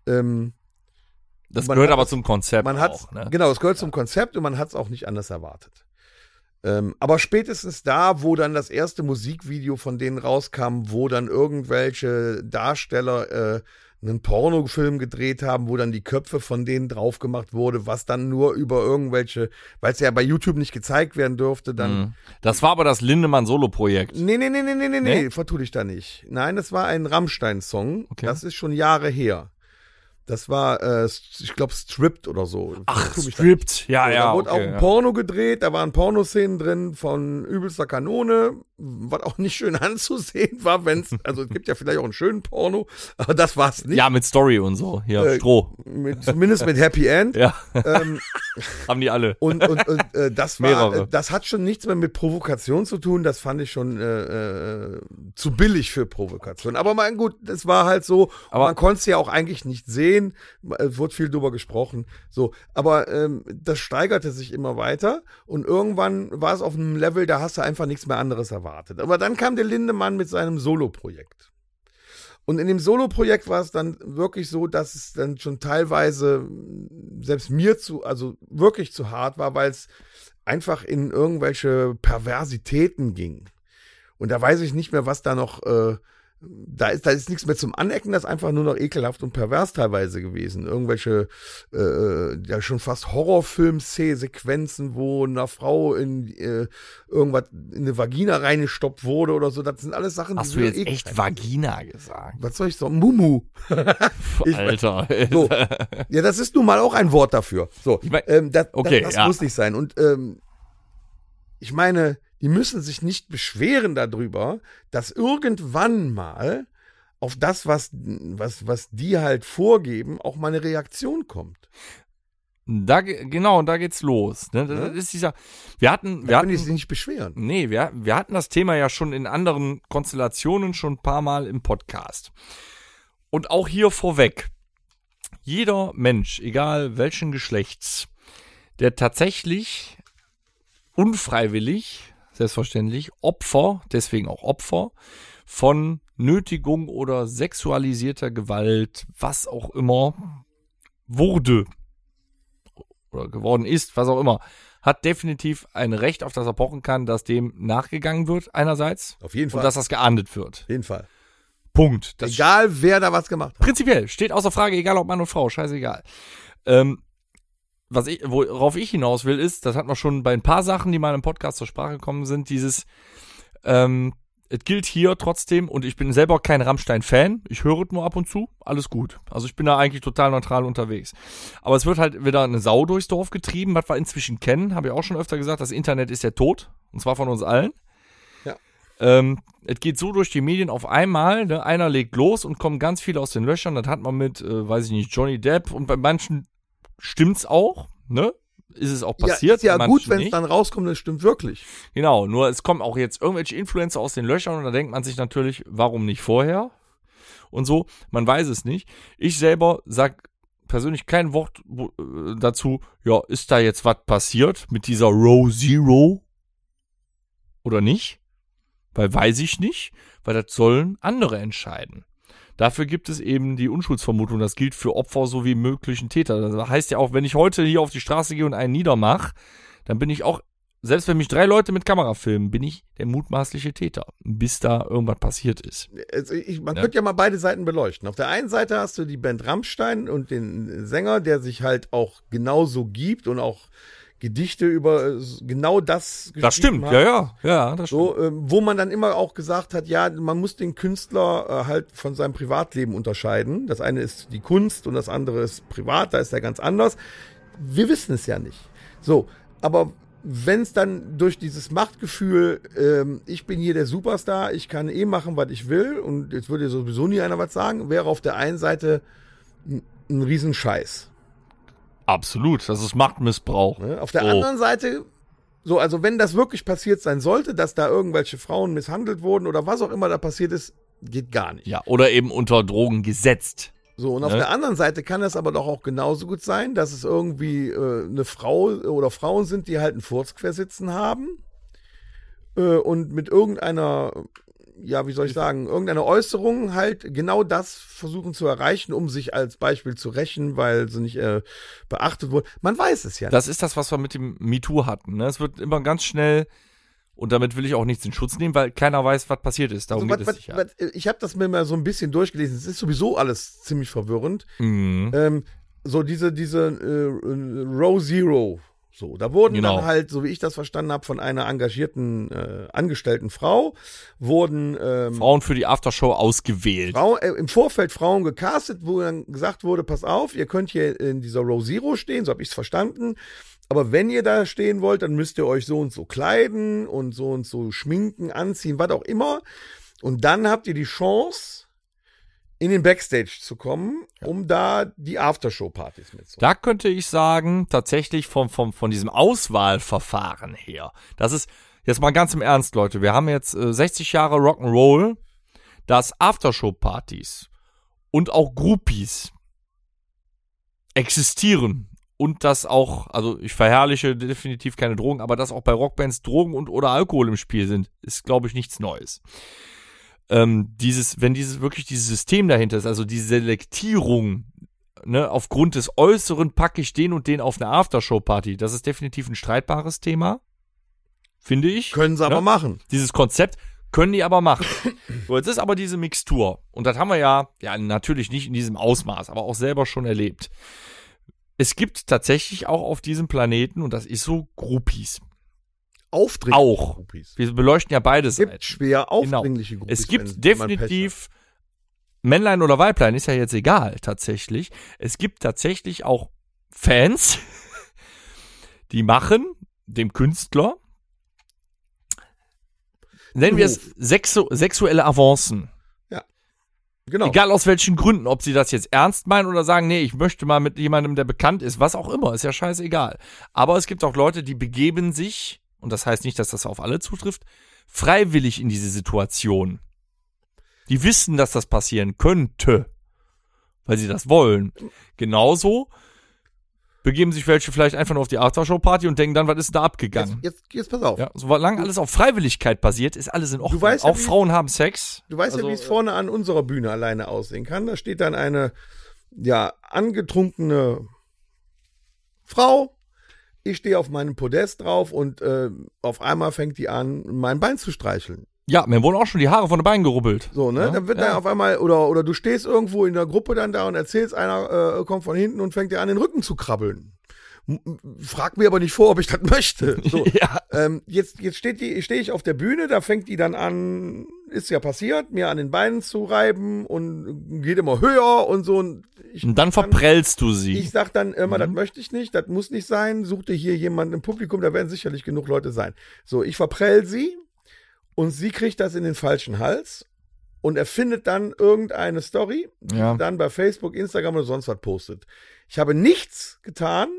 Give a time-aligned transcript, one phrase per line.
[0.05, 0.53] Ähm,
[1.49, 3.11] Das gehört aber zum Konzept man hat auch.
[3.11, 3.27] Ne?
[3.31, 5.86] genau, es gehört zum Konzept und man hat es auch nicht anders erwartet.
[6.63, 12.43] Ähm, aber spätestens da, wo dann das erste Musikvideo von denen rauskam, wo dann irgendwelche
[12.43, 13.61] Darsteller äh,
[14.01, 18.29] einen Pornofilm gedreht haben, wo dann die Köpfe von denen drauf gemacht wurde, was dann
[18.29, 19.49] nur über irgendwelche,
[19.81, 21.99] weil es ja bei YouTube nicht gezeigt werden durfte, dann.
[21.99, 22.13] Mhm.
[22.41, 24.15] Das war aber das Lindemann-Solo-Projekt.
[24.15, 25.23] Nee, nee, nee, nee, nee, nee, Nee?
[25.23, 26.25] nee, vertu dich da nicht.
[26.29, 28.05] Nein, das war ein Rammstein-Song.
[28.09, 28.25] Okay.
[28.25, 29.49] Das ist schon Jahre her.
[30.27, 32.75] Das war, äh, ich glaube, Stripped oder so.
[32.85, 33.87] Ach, Stripped.
[33.87, 34.19] Ja, so, ja.
[34.25, 34.77] da wurde okay, auch ein ja.
[34.77, 40.83] Porno gedreht, da waren Pornoszenen drin von übelster Kanone, was auch nicht schön anzusehen war,
[40.85, 43.97] wenn's, also es gibt ja vielleicht auch einen schönen Porno, aber das war's nicht.
[43.97, 45.01] Ja, mit Story und so.
[45.05, 45.73] Hier, Äh, Stroh.
[45.85, 47.35] Mit, zumindest mit Happy End.
[47.47, 48.19] Ja, Ähm,
[48.89, 49.37] haben die alle.
[49.39, 51.03] und und, und äh, das war, Mehrere.
[51.03, 53.23] äh, das hat schon nichts mehr mit Provokation zu tun.
[53.23, 55.01] Das fand ich schon äh, äh,
[55.35, 56.75] zu billig für Provokation.
[56.75, 58.29] Aber mein gut, es war halt so.
[58.51, 60.16] Aber- man konnte es ja auch eigentlich nicht sehen.
[60.17, 60.33] Gesehen,
[60.79, 62.05] es wurde viel drüber gesprochen.
[62.29, 67.25] So, aber ähm, das steigerte sich immer weiter und irgendwann war es auf einem Level,
[67.25, 68.99] da hast du einfach nichts mehr anderes erwartet.
[68.99, 71.51] Aber dann kam der Lindemann mit seinem Solo-Projekt.
[72.45, 76.47] Und in dem Solo-Projekt war es dann wirklich so, dass es dann schon teilweise
[77.19, 79.89] selbst mir zu, also wirklich zu hart war, weil es
[80.45, 83.49] einfach in irgendwelche Perversitäten ging.
[84.17, 85.97] Und da weiß ich nicht mehr, was da noch, äh,
[86.39, 89.33] da ist, da ist nichts mehr zum Anecken, das ist einfach nur noch ekelhaft und
[89.33, 90.67] pervers teilweise gewesen.
[90.67, 91.27] Irgendwelche,
[91.73, 96.67] äh, ja schon fast Horrorfilm-Sequenzen, wo einer Frau in äh,
[97.07, 99.63] irgendwas in eine Vagina reingestoppt wurde oder so.
[99.63, 101.17] Das sind alles Sachen, Hast die du mir jetzt echt.
[101.17, 102.35] Vagina gesagt?
[102.39, 102.99] Was soll ich sagen?
[102.99, 103.41] Mumu.
[104.45, 105.07] Ich- Alter.
[105.31, 105.49] So.
[106.09, 107.69] Ja, das ist nun mal auch ein Wort dafür.
[107.83, 109.27] So, Ich mein- ähm, das, okay, das, das ja.
[109.27, 109.73] muss nicht sein.
[109.75, 110.39] Und ähm,
[111.59, 114.59] ich meine, die müssen sich nicht beschweren darüber,
[114.91, 116.67] dass irgendwann mal
[117.19, 121.57] auf das, was, was, was die halt vorgeben, auch mal eine Reaktion kommt.
[122.67, 124.51] Da, ge- genau, da geht's los.
[124.51, 124.67] Ne?
[124.67, 124.85] Das Ja.
[124.87, 125.33] ist dieser,
[125.79, 127.33] wir hatten, wir Da hatten, können die sich nicht beschweren.
[127.37, 131.47] nee, wir, wir hatten das Thema ja schon in anderen Konstellationen schon ein paar Mal
[131.47, 132.31] im Podcast.
[133.29, 134.49] Und auch hier vorweg.
[135.41, 138.07] Jeder Mensch, egal welchen Geschlechts,
[138.79, 139.97] der tatsächlich
[140.93, 144.91] unfreiwillig, selbstverständlich, Opfer, deswegen auch Opfer,
[145.45, 150.45] von Nötigung oder sexualisierter Gewalt, was auch immer,
[151.07, 151.65] wurde
[153.11, 154.39] oder geworden ist, was auch immer,
[154.81, 159.33] hat definitiv ein Recht, auf das er pochen kann, dass dem nachgegangen wird, einerseits, Auf
[159.35, 159.63] jeden und Fall.
[159.63, 160.61] dass das geahndet wird.
[160.63, 161.07] Auf jeden Fall.
[161.73, 162.21] Punkt.
[162.21, 163.65] Das Egal, wer da was gemacht hat.
[163.65, 166.03] Prinzipiell steht außer Frage, egal ob Mann und Frau, scheißegal.
[166.65, 167.01] Ähm,
[167.89, 170.91] was ich, worauf ich hinaus will, ist, das hat man schon bei ein paar Sachen,
[170.91, 172.85] die mal im Podcast zur Sprache gekommen sind, dieses,
[173.63, 174.13] ähm,
[174.49, 178.15] es gilt hier trotzdem, und ich bin selber kein Rammstein-Fan, ich höre es nur ab
[178.15, 179.19] und zu, alles gut.
[179.29, 181.13] Also ich bin da eigentlich total neutral unterwegs.
[181.61, 184.87] Aber es wird halt wieder eine Sau durchs Dorf getrieben, was wir inzwischen kennen, habe
[184.87, 187.71] ich auch schon öfter gesagt, das Internet ist ja tot, und zwar von uns allen.
[188.45, 188.55] Ja.
[188.99, 191.65] Ähm, es geht so durch die Medien auf einmal, ne?
[191.65, 193.75] einer legt los und kommen ganz viele aus den Löchern.
[193.75, 196.47] Das hat man mit, äh, weiß ich nicht, Johnny Depp und bei manchen
[196.99, 198.33] stimmt's auch, ne?
[198.73, 199.63] Ist es auch passiert?
[199.63, 201.65] Ja, ist ja gut, wenn es dann rauskommt, das stimmt wirklich.
[201.95, 205.03] Genau, nur es kommen auch jetzt irgendwelche Influencer aus den Löchern und da denkt man
[205.03, 206.69] sich natürlich, warum nicht vorher?
[207.49, 208.87] Und so, man weiß es nicht.
[209.17, 210.29] Ich selber sag
[210.67, 215.49] persönlich kein Wort wo- äh, dazu, ja, ist da jetzt was passiert mit dieser Row
[215.51, 216.21] Zero
[217.63, 218.19] oder nicht?
[218.93, 219.91] Weil weiß ich nicht,
[220.23, 222.05] weil das sollen andere entscheiden.
[222.57, 224.39] Dafür gibt es eben die Unschuldsvermutung.
[224.39, 226.41] Das gilt für Opfer sowie möglichen Täter.
[226.41, 229.33] Das heißt ja auch, wenn ich heute hier auf die Straße gehe und einen niedermach,
[229.85, 230.41] dann bin ich auch,
[230.81, 234.85] selbst wenn mich drei Leute mit Kamera filmen, bin ich der mutmaßliche Täter, bis da
[234.89, 235.89] irgendwas passiert ist.
[236.13, 236.81] Also ich, man Ja.
[236.81, 238.07] könnte ja mal beide Seiten beleuchten.
[238.07, 241.93] Auf der einen Seite hast du die Band Rammstein und den Sänger, der sich halt
[241.93, 243.67] auch genauso gibt und auch
[244.19, 246.93] Gedichte über äh, genau das Das stimmt, hat.
[246.93, 248.01] ja, ja, ja, das stimmt.
[248.01, 251.67] So, ähm, wo man dann immer auch gesagt hat, ja, man muss den Künstler äh,
[251.67, 253.67] halt von seinem Privatleben unterscheiden.
[253.67, 256.97] Das eine ist die Kunst und das andere ist privat, da ist er ganz anders.
[257.59, 258.57] Wir wissen es ja nicht.
[259.01, 259.27] So,
[259.61, 259.91] aber
[260.23, 265.05] wenn es dann durch dieses Machtgefühl, ähm, ich bin hier der Superstar, ich kann eh
[265.05, 268.35] machen, was ich will und jetzt würde sowieso nie einer was sagen, wäre auf der
[268.35, 269.01] einen Seite
[270.09, 271.09] ein Riesenscheiß.
[272.07, 273.77] Absolut, das ist Machtmissbrauch.
[273.79, 274.01] Ne?
[274.01, 274.27] Auf der Oh.
[274.29, 275.05] anderen Seite,
[275.63, 279.67] so, also wenn das wirklich passiert sein sollte, dass da irgendwelche Frauen misshandelt wurden oder
[279.67, 281.67] was auch immer da passiert ist, geht gar nicht.
[281.67, 283.73] Ja, oder eben unter Drogen gesetzt.
[283.97, 284.37] So, und auf Ne?
[284.39, 288.05] der anderen Seite kann es aber doch auch genauso gut sein, dass es irgendwie äh,
[288.05, 291.27] eine Frau oder Frauen sind, die halt einen Furzquersitzen haben
[292.55, 294.13] äh, und mit irgendeiner,
[294.83, 299.33] ja, wie soll ich sagen, irgendeiner Äußerung halt genau das versuchen zu erreichen, um sich
[299.33, 301.41] als Beispiel zu rächen, weil sie nicht äh,
[301.89, 302.47] beachtet wurden.
[302.61, 303.33] Man weiß es ja nicht.
[303.33, 305.17] Das ist das, was wir mit dem MeToo hatten.
[305.17, 305.25] Ne?
[305.25, 306.47] Es wird immer ganz schnell,
[307.17, 309.89] und damit will ich auch nichts in Schutz nehmen, weil keiner weiß, was passiert ist.
[309.89, 312.11] Darum Also, geht was, es was, was, ich habe das mir mal so ein bisschen
[312.11, 312.55] durchgelesen.
[312.55, 314.45] Es ist sowieso alles ziemlich verwirrend.
[314.59, 315.11] Mhm.
[315.13, 315.43] Ähm,
[315.83, 318.59] so diese, diese äh, Row Zero.
[318.99, 319.75] So, da wurden Genau.
[319.75, 323.75] dann halt, so wie ich das verstanden habe, von einer engagierten äh, angestellten Frau,
[324.17, 326.95] wurden ähm, Frauen für die Aftershow ausgewählt.
[326.95, 330.99] Frau, äh, im Vorfeld Frauen gecastet, wo dann gesagt wurde, pass auf, ihr könnt hier
[330.99, 333.13] in dieser Row Zero stehen, so habe ich es verstanden.
[333.69, 337.11] Aber wenn ihr da stehen wollt, dann müsst ihr euch so und so kleiden und
[337.13, 339.41] so und so schminken, anziehen, was auch immer.
[340.01, 341.66] Und dann habt ihr die Chance,
[342.59, 346.39] in den Backstage zu kommen, um da die Aftershow-Partys mitzumachen.
[346.39, 350.91] Da könnte ich sagen, tatsächlich vom, vom, von diesem Auswahlverfahren her.
[351.17, 351.49] Das ist,
[351.85, 353.01] jetzt mal ganz im Ernst, Leute.
[353.01, 355.17] Wir haben jetzt äh, 60 Jahre Rock'n'Roll,
[355.85, 357.49] dass Aftershow-Partys
[358.11, 359.31] und auch Groupies
[360.93, 361.89] existieren.
[362.19, 366.55] Und dass auch, also ich verherrliche definitiv keine Drogen, aber dass auch bei Rockbands Drogen
[366.55, 369.21] und oder Alkohol im Spiel sind, ist, glaube ich, nichts Neues.
[370.29, 374.45] Ähm, dieses, wenn dieses wirklich dieses System dahinter ist, also die Selektierung,
[375.05, 379.29] ne, aufgrund des Äußeren packe ich den und den auf eine Aftershow-Party, das ist definitiv
[379.29, 380.41] ein streitbares Thema.
[381.39, 381.91] Finde ich.
[381.91, 382.41] Können sie aber Ne?
[382.41, 382.79] machen.
[382.91, 383.57] Dieses Konzept
[383.91, 384.65] können die aber machen.
[385.27, 386.61] So, jetzt ist aber diese Mixtur.
[386.71, 390.05] Und das haben wir ja, ja, natürlich nicht in diesem Ausmaß, aber auch selber schon
[390.05, 390.49] erlebt.
[391.57, 395.21] Es gibt tatsächlich auch auf diesem Planeten, und das ist so, Groupies.
[396.11, 396.95] Aufdringliche Auch.
[396.95, 397.33] Groupies.
[397.37, 398.61] Wir beleuchten ja beide Es gibt Seiten.
[398.63, 399.85] schwer aufdringliche Genau.
[399.85, 399.99] Groupies.
[399.99, 401.27] Es gibt wenn- wenn definitiv
[402.21, 404.71] Männlein oder Weiblein, ist ja jetzt egal, tatsächlich.
[404.99, 406.29] Es gibt tatsächlich auch
[406.71, 407.37] Fans,
[408.91, 409.45] die machen
[409.85, 410.75] dem Künstler,
[413.33, 415.69] nennen wir es sexu sexuelle Avancen.
[417.09, 417.27] Genau.
[417.27, 420.45] Egal aus welchen Gründen, ob sie das jetzt ernst meinen oder sagen, nee, ich möchte
[420.45, 423.17] mal mit jemandem, der bekannt ist, was auch immer, ist ja scheißegal.
[423.53, 426.79] Aber es gibt auch Leute, die begeben sich, und das heißt nicht, dass das auf
[426.79, 427.43] alle zutrifft,
[427.87, 429.79] freiwillig in diese Situation.
[430.89, 432.89] Die wissen, dass das passieren könnte,
[433.85, 434.71] weil sie das wollen.
[435.17, 435.89] Genauso
[437.03, 439.79] begeben sich welche vielleicht einfach nur auf die Aftershow-Party und denken dann, was ist da
[439.79, 440.39] Jetzt, abgegangen?
[440.43, 441.17] jetzt, jetzt pass auf.
[441.17, 443.81] Ja, solange alles auf Freiwilligkeit basiert, ist alles in Ordnung.
[443.81, 445.23] weißt auch Frauen haben Sex.
[445.29, 447.85] Du weißt Also, ja, wie es vorne an unserer Bühne alleine aussehen kann.
[447.85, 448.73] Da steht dann eine,
[449.31, 451.07] ja, angetrunkene
[452.43, 452.96] Frau.
[453.67, 455.69] Ich stehe auf meinem Podest drauf und äh,
[456.01, 458.47] auf einmal fängt die an, mein Bein zu streicheln.
[458.69, 460.49] Ja, mir wurden auch schon die Haare von den Beinen gerubbelt.
[460.53, 460.81] So, ne?
[460.81, 461.27] Ja, dann wird ja.
[461.27, 464.33] dann auf einmal, oder, oder du stehst irgendwo in der Gruppe dann da und erzählst,
[464.33, 467.16] einer äh, kommt von hinten und fängt dir an, den Rücken zu krabbeln.
[468.21, 470.01] Frag mir aber nicht vor, ob ich das möchte.
[470.09, 470.25] So.
[470.25, 470.59] Ja.
[470.71, 474.25] Ähm, jetzt jetzt steht die, stehe ich auf der Bühne, da fängt die dann an,
[474.49, 478.77] ist ja passiert, mir an den Beinen zu reiben und geht immer höher und so.
[478.77, 480.77] Und ich, Und dann verprellst du sie.
[480.77, 481.61] ich sag dann immer, Mhm.
[481.61, 483.25] das möchte ich nicht, das muss nicht sein.
[483.25, 485.93] Such dir hier jemanden im Publikum, da werden sicherlich genug Leute sein.
[486.23, 487.35] So, ich verprell sie
[488.15, 490.05] und sie kriegt das in den falschen Hals
[490.61, 493.15] und erfindet dann irgendeine Story, die Ja.
[493.15, 495.25] dann bei Facebook, Instagram oder sonst was postet.
[495.67, 497.09] Ich habe nichts getan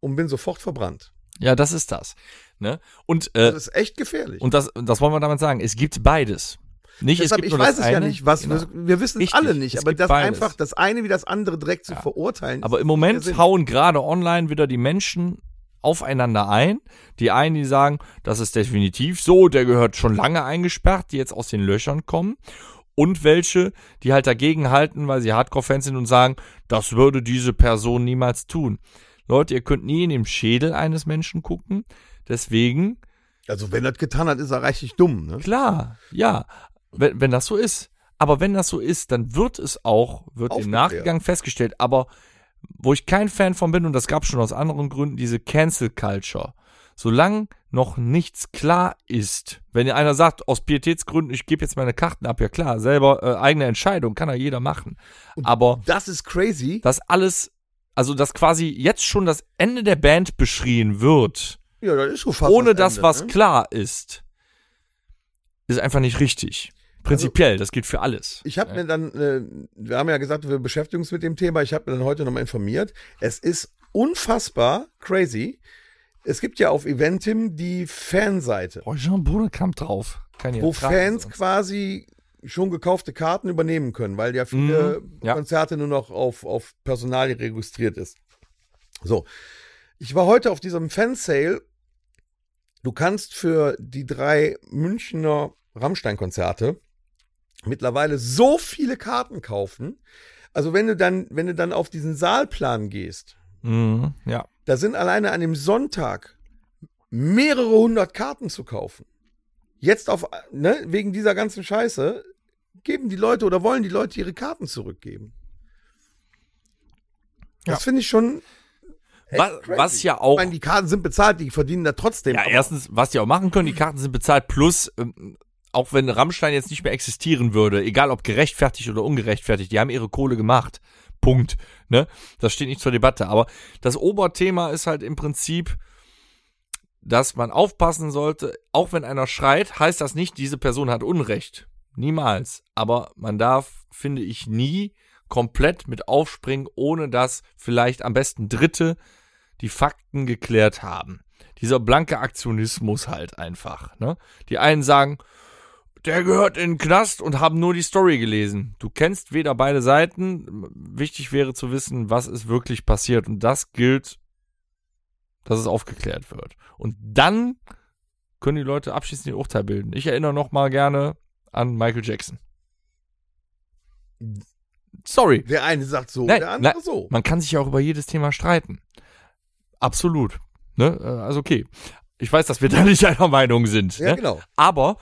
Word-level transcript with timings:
und 0.00 0.16
bin 0.16 0.28
sofort 0.28 0.60
verbrannt. 0.60 1.12
ja, 1.38 1.54
das 1.56 1.72
ist 1.72 1.92
das. 1.92 2.14
Ne? 2.58 2.78
Und, 3.06 3.28
äh, 3.34 3.52
Das 3.52 3.66
ist 3.68 3.74
echt 3.74 3.96
gefährlich. 3.96 4.40
und 4.42 4.52
das, 4.52 4.70
das 4.74 5.00
wollen 5.00 5.12
wir 5.14 5.20
damit 5.20 5.40
sagen. 5.40 5.60
Es 5.60 5.76
gibt 5.76 6.02
beides. 6.02 6.58
Nicht, 7.00 7.22
Deshalb, 7.22 7.38
es 7.40 7.42
gibt 7.44 7.46
ich 7.46 7.58
nur 7.58 7.66
weiß 7.66 7.78
es 7.78 7.86
ja 7.90 7.96
eine. 7.96 8.06
nicht, 8.08 8.26
was 8.26 8.42
Genau. 8.42 8.56
wir, 8.56 8.68
wir 8.88 9.00
wissen 9.00 9.22
es 9.22 9.32
alle 9.32 9.54
nicht, 9.54 9.76
es 9.76 9.80
aber 9.80 9.94
das 9.94 10.08
beides. 10.08 10.28
einfach 10.42 10.54
das 10.54 10.74
eine 10.74 11.02
wie 11.02 11.08
das 11.08 11.24
andere 11.24 11.56
direkt 11.56 11.86
zu 11.86 11.94
verurteilen. 11.96 12.62
Aber 12.62 12.78
im 12.80 12.86
Moment 12.86 13.38
hauen 13.38 13.64
gerade 13.64 14.02
online 14.02 14.50
wieder 14.50 14.66
die 14.66 14.76
Menschen 14.76 15.38
aufeinander 15.80 16.50
ein. 16.50 16.80
Die 17.18 17.30
einen, 17.30 17.54
die 17.54 17.64
sagen, 17.64 18.00
das 18.22 18.38
ist 18.38 18.54
definitiv 18.54 19.22
so, 19.22 19.48
der 19.48 19.64
gehört 19.64 19.96
schon 19.96 20.14
lange 20.14 20.44
eingesperrt, 20.44 21.06
die 21.12 21.16
jetzt 21.16 21.32
aus 21.32 21.48
den 21.48 21.62
Löchern 21.62 22.04
kommen. 22.04 22.36
Und 22.94 23.24
welche, 23.24 23.72
die 24.02 24.12
halt 24.12 24.26
dagegen 24.26 24.68
halten, 24.68 25.08
weil 25.08 25.22
sie 25.22 25.32
Hardcore-Fans 25.32 25.86
sind 25.86 25.96
und 25.96 26.04
sagen, 26.04 26.36
das 26.68 26.92
würde 26.92 27.22
diese 27.22 27.54
Person 27.54 28.04
niemals 28.04 28.46
tun. 28.46 28.78
Leute, 29.30 29.54
ihr 29.54 29.62
könnt 29.62 29.84
nie 29.84 30.04
in 30.04 30.10
den 30.10 30.24
Schädel 30.24 30.72
eines 30.72 31.06
Menschen 31.06 31.42
gucken. 31.42 31.84
Deswegen 32.28 32.98
also 33.48 33.72
wenn 33.72 33.84
er 33.84 33.92
das 33.92 33.98
getan 33.98 34.28
hat, 34.28 34.38
ist 34.38 34.50
er 34.50 34.62
richtig 34.62 34.94
dumm. 34.94 35.26
Ne? 35.26 35.38
Klar, 35.38 35.96
ja, 36.12 36.46
wenn, 36.92 37.20
wenn 37.20 37.30
das 37.30 37.46
so 37.46 37.56
ist. 37.56 37.90
Aber 38.18 38.38
wenn 38.38 38.54
das 38.54 38.68
so 38.68 38.80
ist, 38.80 39.12
dann 39.12 39.34
wird 39.34 39.58
es 39.58 39.84
auch, 39.84 40.24
wird 40.34 40.54
im. 40.56 40.70
Nachgang 40.70 41.20
festgestellt. 41.20 41.74
Aber 41.78 42.06
wo 42.68 42.92
ich 42.92 43.06
kein 43.06 43.28
Fan 43.28 43.54
von 43.54 43.72
bin, 43.72 43.86
und 43.86 43.94
das 43.94 44.06
gab 44.06 44.26
schon 44.26 44.40
aus 44.40 44.52
anderen 44.52 44.88
Gründen, 44.90 45.16
diese 45.16 45.40
Cancel 45.40 45.90
Culture. 45.90 46.52
Solange 46.94 47.48
noch 47.70 47.96
nichts 47.96 48.52
klar 48.52 48.94
ist, 49.06 49.62
wenn 49.72 49.90
einer 49.90 50.12
sagt, 50.12 50.46
aus 50.48 50.60
Pietätsgründen, 50.60 51.32
ich 51.32 51.46
gebe 51.46 51.64
jetzt 51.64 51.76
meine 51.76 51.94
Karten 51.94 52.26
ab, 52.26 52.40
ja 52.42 52.50
klar, 52.50 52.78
selber 52.78 53.22
äh, 53.22 53.36
eigene 53.40 53.64
Entscheidung, 53.64 54.14
kann 54.14 54.28
ja 54.28 54.34
jeder 54.34 54.60
machen. 54.60 54.98
Aber 55.42 55.80
Das 55.86 56.06
ist 56.06 56.24
crazy. 56.24 56.82
das 56.82 57.00
alles, 57.00 57.50
also 58.00 58.14
dass 58.14 58.32
quasi 58.32 58.66
jetzt 58.66 59.04
schon 59.04 59.26
das 59.26 59.44
Ende 59.58 59.82
der 59.82 59.96
Band 59.96 60.38
beschrien 60.38 61.02
wird, 61.02 61.58
Ja, 61.82 61.94
das 61.94 62.14
ist 62.14 62.20
schon 62.20 62.32
fast 62.32 62.50
ohne 62.50 62.74
das, 62.74 62.94
Ende, 62.94 63.02
was 63.02 63.20
ne? 63.20 63.26
klar 63.26 63.66
ist, 63.70 64.24
ist 65.66 65.78
einfach 65.78 66.00
nicht 66.00 66.18
richtig. 66.18 66.72
Prinzipiell, 67.02 67.58
das 67.58 67.72
gilt 67.72 67.84
für 67.84 68.00
alles. 68.00 68.40
Ich 68.44 68.58
habe 68.58 68.72
mir 68.72 68.86
dann, 68.86 69.12
äh, 69.12 69.42
wir 69.74 69.98
haben 69.98 70.08
ja 70.08 70.16
gesagt, 70.16 70.48
wir 70.48 70.58
beschäftigen 70.60 71.02
uns 71.02 71.12
mit 71.12 71.22
dem 71.22 71.36
Thema. 71.36 71.60
Ich 71.60 71.74
habe 71.74 71.90
mir 71.90 71.98
dann 71.98 72.06
heute 72.06 72.24
nochmal 72.24 72.40
informiert. 72.40 72.94
Es 73.20 73.38
ist 73.38 73.74
unfassbar 73.92 74.86
crazy. 74.98 75.60
Es 76.24 76.40
gibt 76.40 76.58
ja 76.58 76.70
auf 76.70 76.86
Eventim 76.86 77.54
die 77.54 77.86
Fanseite, 77.86 78.80
Oh, 78.86 78.94
Jean 78.94 79.22
Bodekamp 79.24 79.76
drauf. 79.76 80.22
Kann 80.38 80.54
ich 80.54 80.62
wo 80.62 80.72
Fans 80.72 81.28
quasi 81.28 82.06
schon 82.44 82.70
gekaufte 82.70 83.12
Karten 83.12 83.48
übernehmen 83.48 83.92
können, 83.92 84.16
weil 84.16 84.34
ja 84.34 84.44
viele 84.44 85.00
Mhm, 85.00 85.20
ja. 85.22 85.34
Konzerte 85.34 85.76
nur 85.76 85.86
noch 85.88 86.10
auf, 86.10 86.44
auf 86.44 86.74
Personal 86.84 87.30
registriert 87.32 87.96
ist. 87.98 88.16
So. 89.02 89.24
Ich 89.98 90.14
war 90.14 90.26
heute 90.26 90.50
auf 90.50 90.60
diesem 90.60 90.88
Fansale. 90.90 91.60
Du 92.82 92.92
kannst 92.92 93.34
für 93.34 93.76
die 93.78 94.06
drei 94.06 94.56
Münchner 94.70 95.52
Rammstein-Konzerte 95.74 96.80
mittlerweile 97.66 98.16
so 98.18 98.56
viele 98.56 98.96
Karten 98.96 99.42
kaufen. 99.42 100.00
Also 100.54 100.72
wenn 100.72 100.86
du 100.86 100.96
dann, 100.96 101.26
wenn 101.30 101.46
du 101.46 101.54
dann 101.54 101.72
auf 101.74 101.90
diesen 101.90 102.16
Saalplan 102.16 102.88
gehst, 102.88 103.36
Mhm, 103.62 104.14
ja. 104.24 104.48
da 104.64 104.78
sind 104.78 104.94
alleine 104.94 105.32
an 105.32 105.42
dem 105.42 105.54
Sonntag 105.54 106.38
mehrere 107.10 107.68
hundert 107.76 108.14
Karten 108.14 108.48
zu 108.48 108.64
kaufen. 108.64 109.04
Jetzt 109.78 110.08
auf, 110.08 110.26
ne, 110.50 110.78
wegen 110.86 111.12
dieser 111.12 111.34
ganzen 111.34 111.62
Scheiße, 111.62 112.24
geben 112.84 113.08
die 113.08 113.16
Leute 113.16 113.44
oder 113.44 113.62
wollen 113.62 113.82
die 113.82 113.88
Leute 113.88 114.18
ihre 114.18 114.32
Karten 114.32 114.66
zurückgeben. 114.66 115.32
Das 117.64 117.80
Ja. 117.80 117.84
finde 117.84 118.00
ich 118.00 118.08
schon. 118.08 118.42
Was, 119.32 119.52
was 119.66 120.02
ja 120.02 120.20
auch. 120.20 120.32
Ich 120.34 120.38
meine, 120.38 120.50
die 120.50 120.58
Karten 120.60 120.88
sind 120.88 121.02
bezahlt, 121.04 121.38
die 121.40 121.50
verdienen 121.50 121.84
da 121.84 121.92
trotzdem. 121.92 122.34
Ja, 122.34 122.44
erstens, 122.48 122.88
was 122.90 123.10
die 123.10 123.20
auch 123.20 123.26
machen 123.26 123.52
können, 123.52 123.66
die 123.66 123.74
Karten 123.74 123.98
sind 123.98 124.10
bezahlt, 124.10 124.48
plus, 124.48 124.90
ähm, 124.98 125.38
auch 125.70 125.92
wenn 125.92 126.08
Rammstein 126.08 126.52
jetzt 126.52 126.70
nicht 126.70 126.82
mehr 126.82 126.92
existieren 126.92 127.54
würde, 127.54 127.80
egal 127.84 128.10
ob 128.10 128.24
gerechtfertigt 128.24 128.88
oder 128.88 129.04
ungerechtfertigt, 129.04 129.70
die 129.70 129.78
haben 129.78 129.90
ihre 129.90 130.08
Kohle 130.08 130.36
gemacht. 130.36 130.80
Punkt. 131.20 131.58
Ne? 131.88 132.08
Das 132.40 132.52
steht 132.52 132.66
nicht 132.66 132.80
zur 132.80 132.90
Debatte. 132.90 133.28
Aber 133.28 133.46
das 133.80 133.96
Oberthema 133.96 134.70
ist 134.70 134.88
halt 134.88 135.04
im 135.04 135.14
Prinzip, 135.14 135.76
dass 137.02 137.36
man 137.36 137.52
aufpassen 137.52 138.10
sollte, 138.10 138.58
auch 138.72 138.92
wenn 138.92 139.04
einer 139.04 139.28
schreit, 139.28 139.78
heißt 139.78 140.00
das 140.00 140.16
nicht, 140.16 140.38
diese 140.38 140.58
Person 140.58 140.90
hat 140.90 141.04
Unrecht. 141.04 141.68
Niemals. 142.00 142.64
Aber 142.74 143.12
man 143.14 143.38
darf, 143.38 143.86
finde 143.90 144.22
ich, 144.22 144.46
nie 144.46 144.94
komplett 145.28 145.86
mit 145.86 146.08
aufspringen, 146.08 146.68
ohne 146.74 147.08
dass 147.08 147.42
vielleicht 147.56 148.02
am 148.02 148.14
besten 148.14 148.48
Dritte 148.48 148.96
die 149.60 149.68
Fakten 149.68 150.26
geklärt 150.26 150.82
haben. 150.82 151.20
Dieser 151.60 151.78
blanke 151.78 152.18
Aktionismus 152.18 153.08
halt 153.08 153.38
einfach. 153.38 153.98
Ne? 153.98 154.16
Die 154.48 154.58
einen 154.58 154.82
sagen, 154.82 155.18
der 156.04 156.24
gehört 156.24 156.56
in 156.56 156.72
den 156.72 156.78
Knast 156.78 157.20
und 157.20 157.40
haben 157.40 157.58
nur 157.58 157.74
die 157.74 157.82
Story 157.82 158.18
gelesen. 158.18 158.74
Du 158.78 158.88
kennst 158.88 159.32
weder 159.32 159.54
beide 159.54 159.82
Seiten. 159.82 160.66
Wichtig 160.74 161.32
wäre 161.32 161.52
zu 161.52 161.70
wissen, 161.70 162.08
was 162.08 162.26
ist 162.26 162.48
wirklich 162.48 162.86
passiert. 162.86 163.28
Und 163.28 163.40
das 163.40 163.72
gilt, 163.72 164.18
dass 165.44 165.58
es 165.58 165.66
aufgeklärt 165.66 166.30
wird. 166.30 166.56
Und 166.78 166.96
dann 167.00 167.56
können 168.40 168.56
die 168.56 168.62
Leute 168.62 168.94
abschließend 168.94 169.26
ihr 169.26 169.36
Urteil 169.36 169.64
bilden. 169.64 169.92
Ich 169.92 170.06
erinnere 170.06 170.32
noch 170.32 170.52
mal 170.52 170.70
gerne 170.70 171.16
an 171.52 171.76
Michael 171.76 172.04
Jackson. 172.04 172.38
Sorry. 175.06 175.42
Der 175.44 175.64
eine 175.64 175.84
sagt 175.84 176.10
so, 176.10 176.26
Nein, 176.26 176.40
der 176.40 176.50
andere 176.50 176.74
nein, 176.74 176.82
so. 176.82 177.08
Man 177.10 177.22
kann 177.22 177.40
sich 177.40 177.52
ja 177.52 177.60
auch 177.60 177.66
über 177.68 177.80
jedes 177.80 178.06
Thema 178.06 178.32
streiten. 178.32 178.80
Absolut. 179.78 180.38
Ne? 180.76 180.98
Äh, 181.00 181.06
Also 181.06 181.40
okay. 181.40 181.66
Ich 182.18 182.32
weiß, 182.32 182.46
dass 182.46 182.60
wir 182.60 182.68
da 182.70 182.84
nicht 182.84 183.04
einer 183.04 183.28
Meinung 183.28 183.66
sind. 183.66 183.98
Ja, 183.98 184.10
ne? 184.10 184.16
genau. 184.16 184.40
Aber 184.56 184.98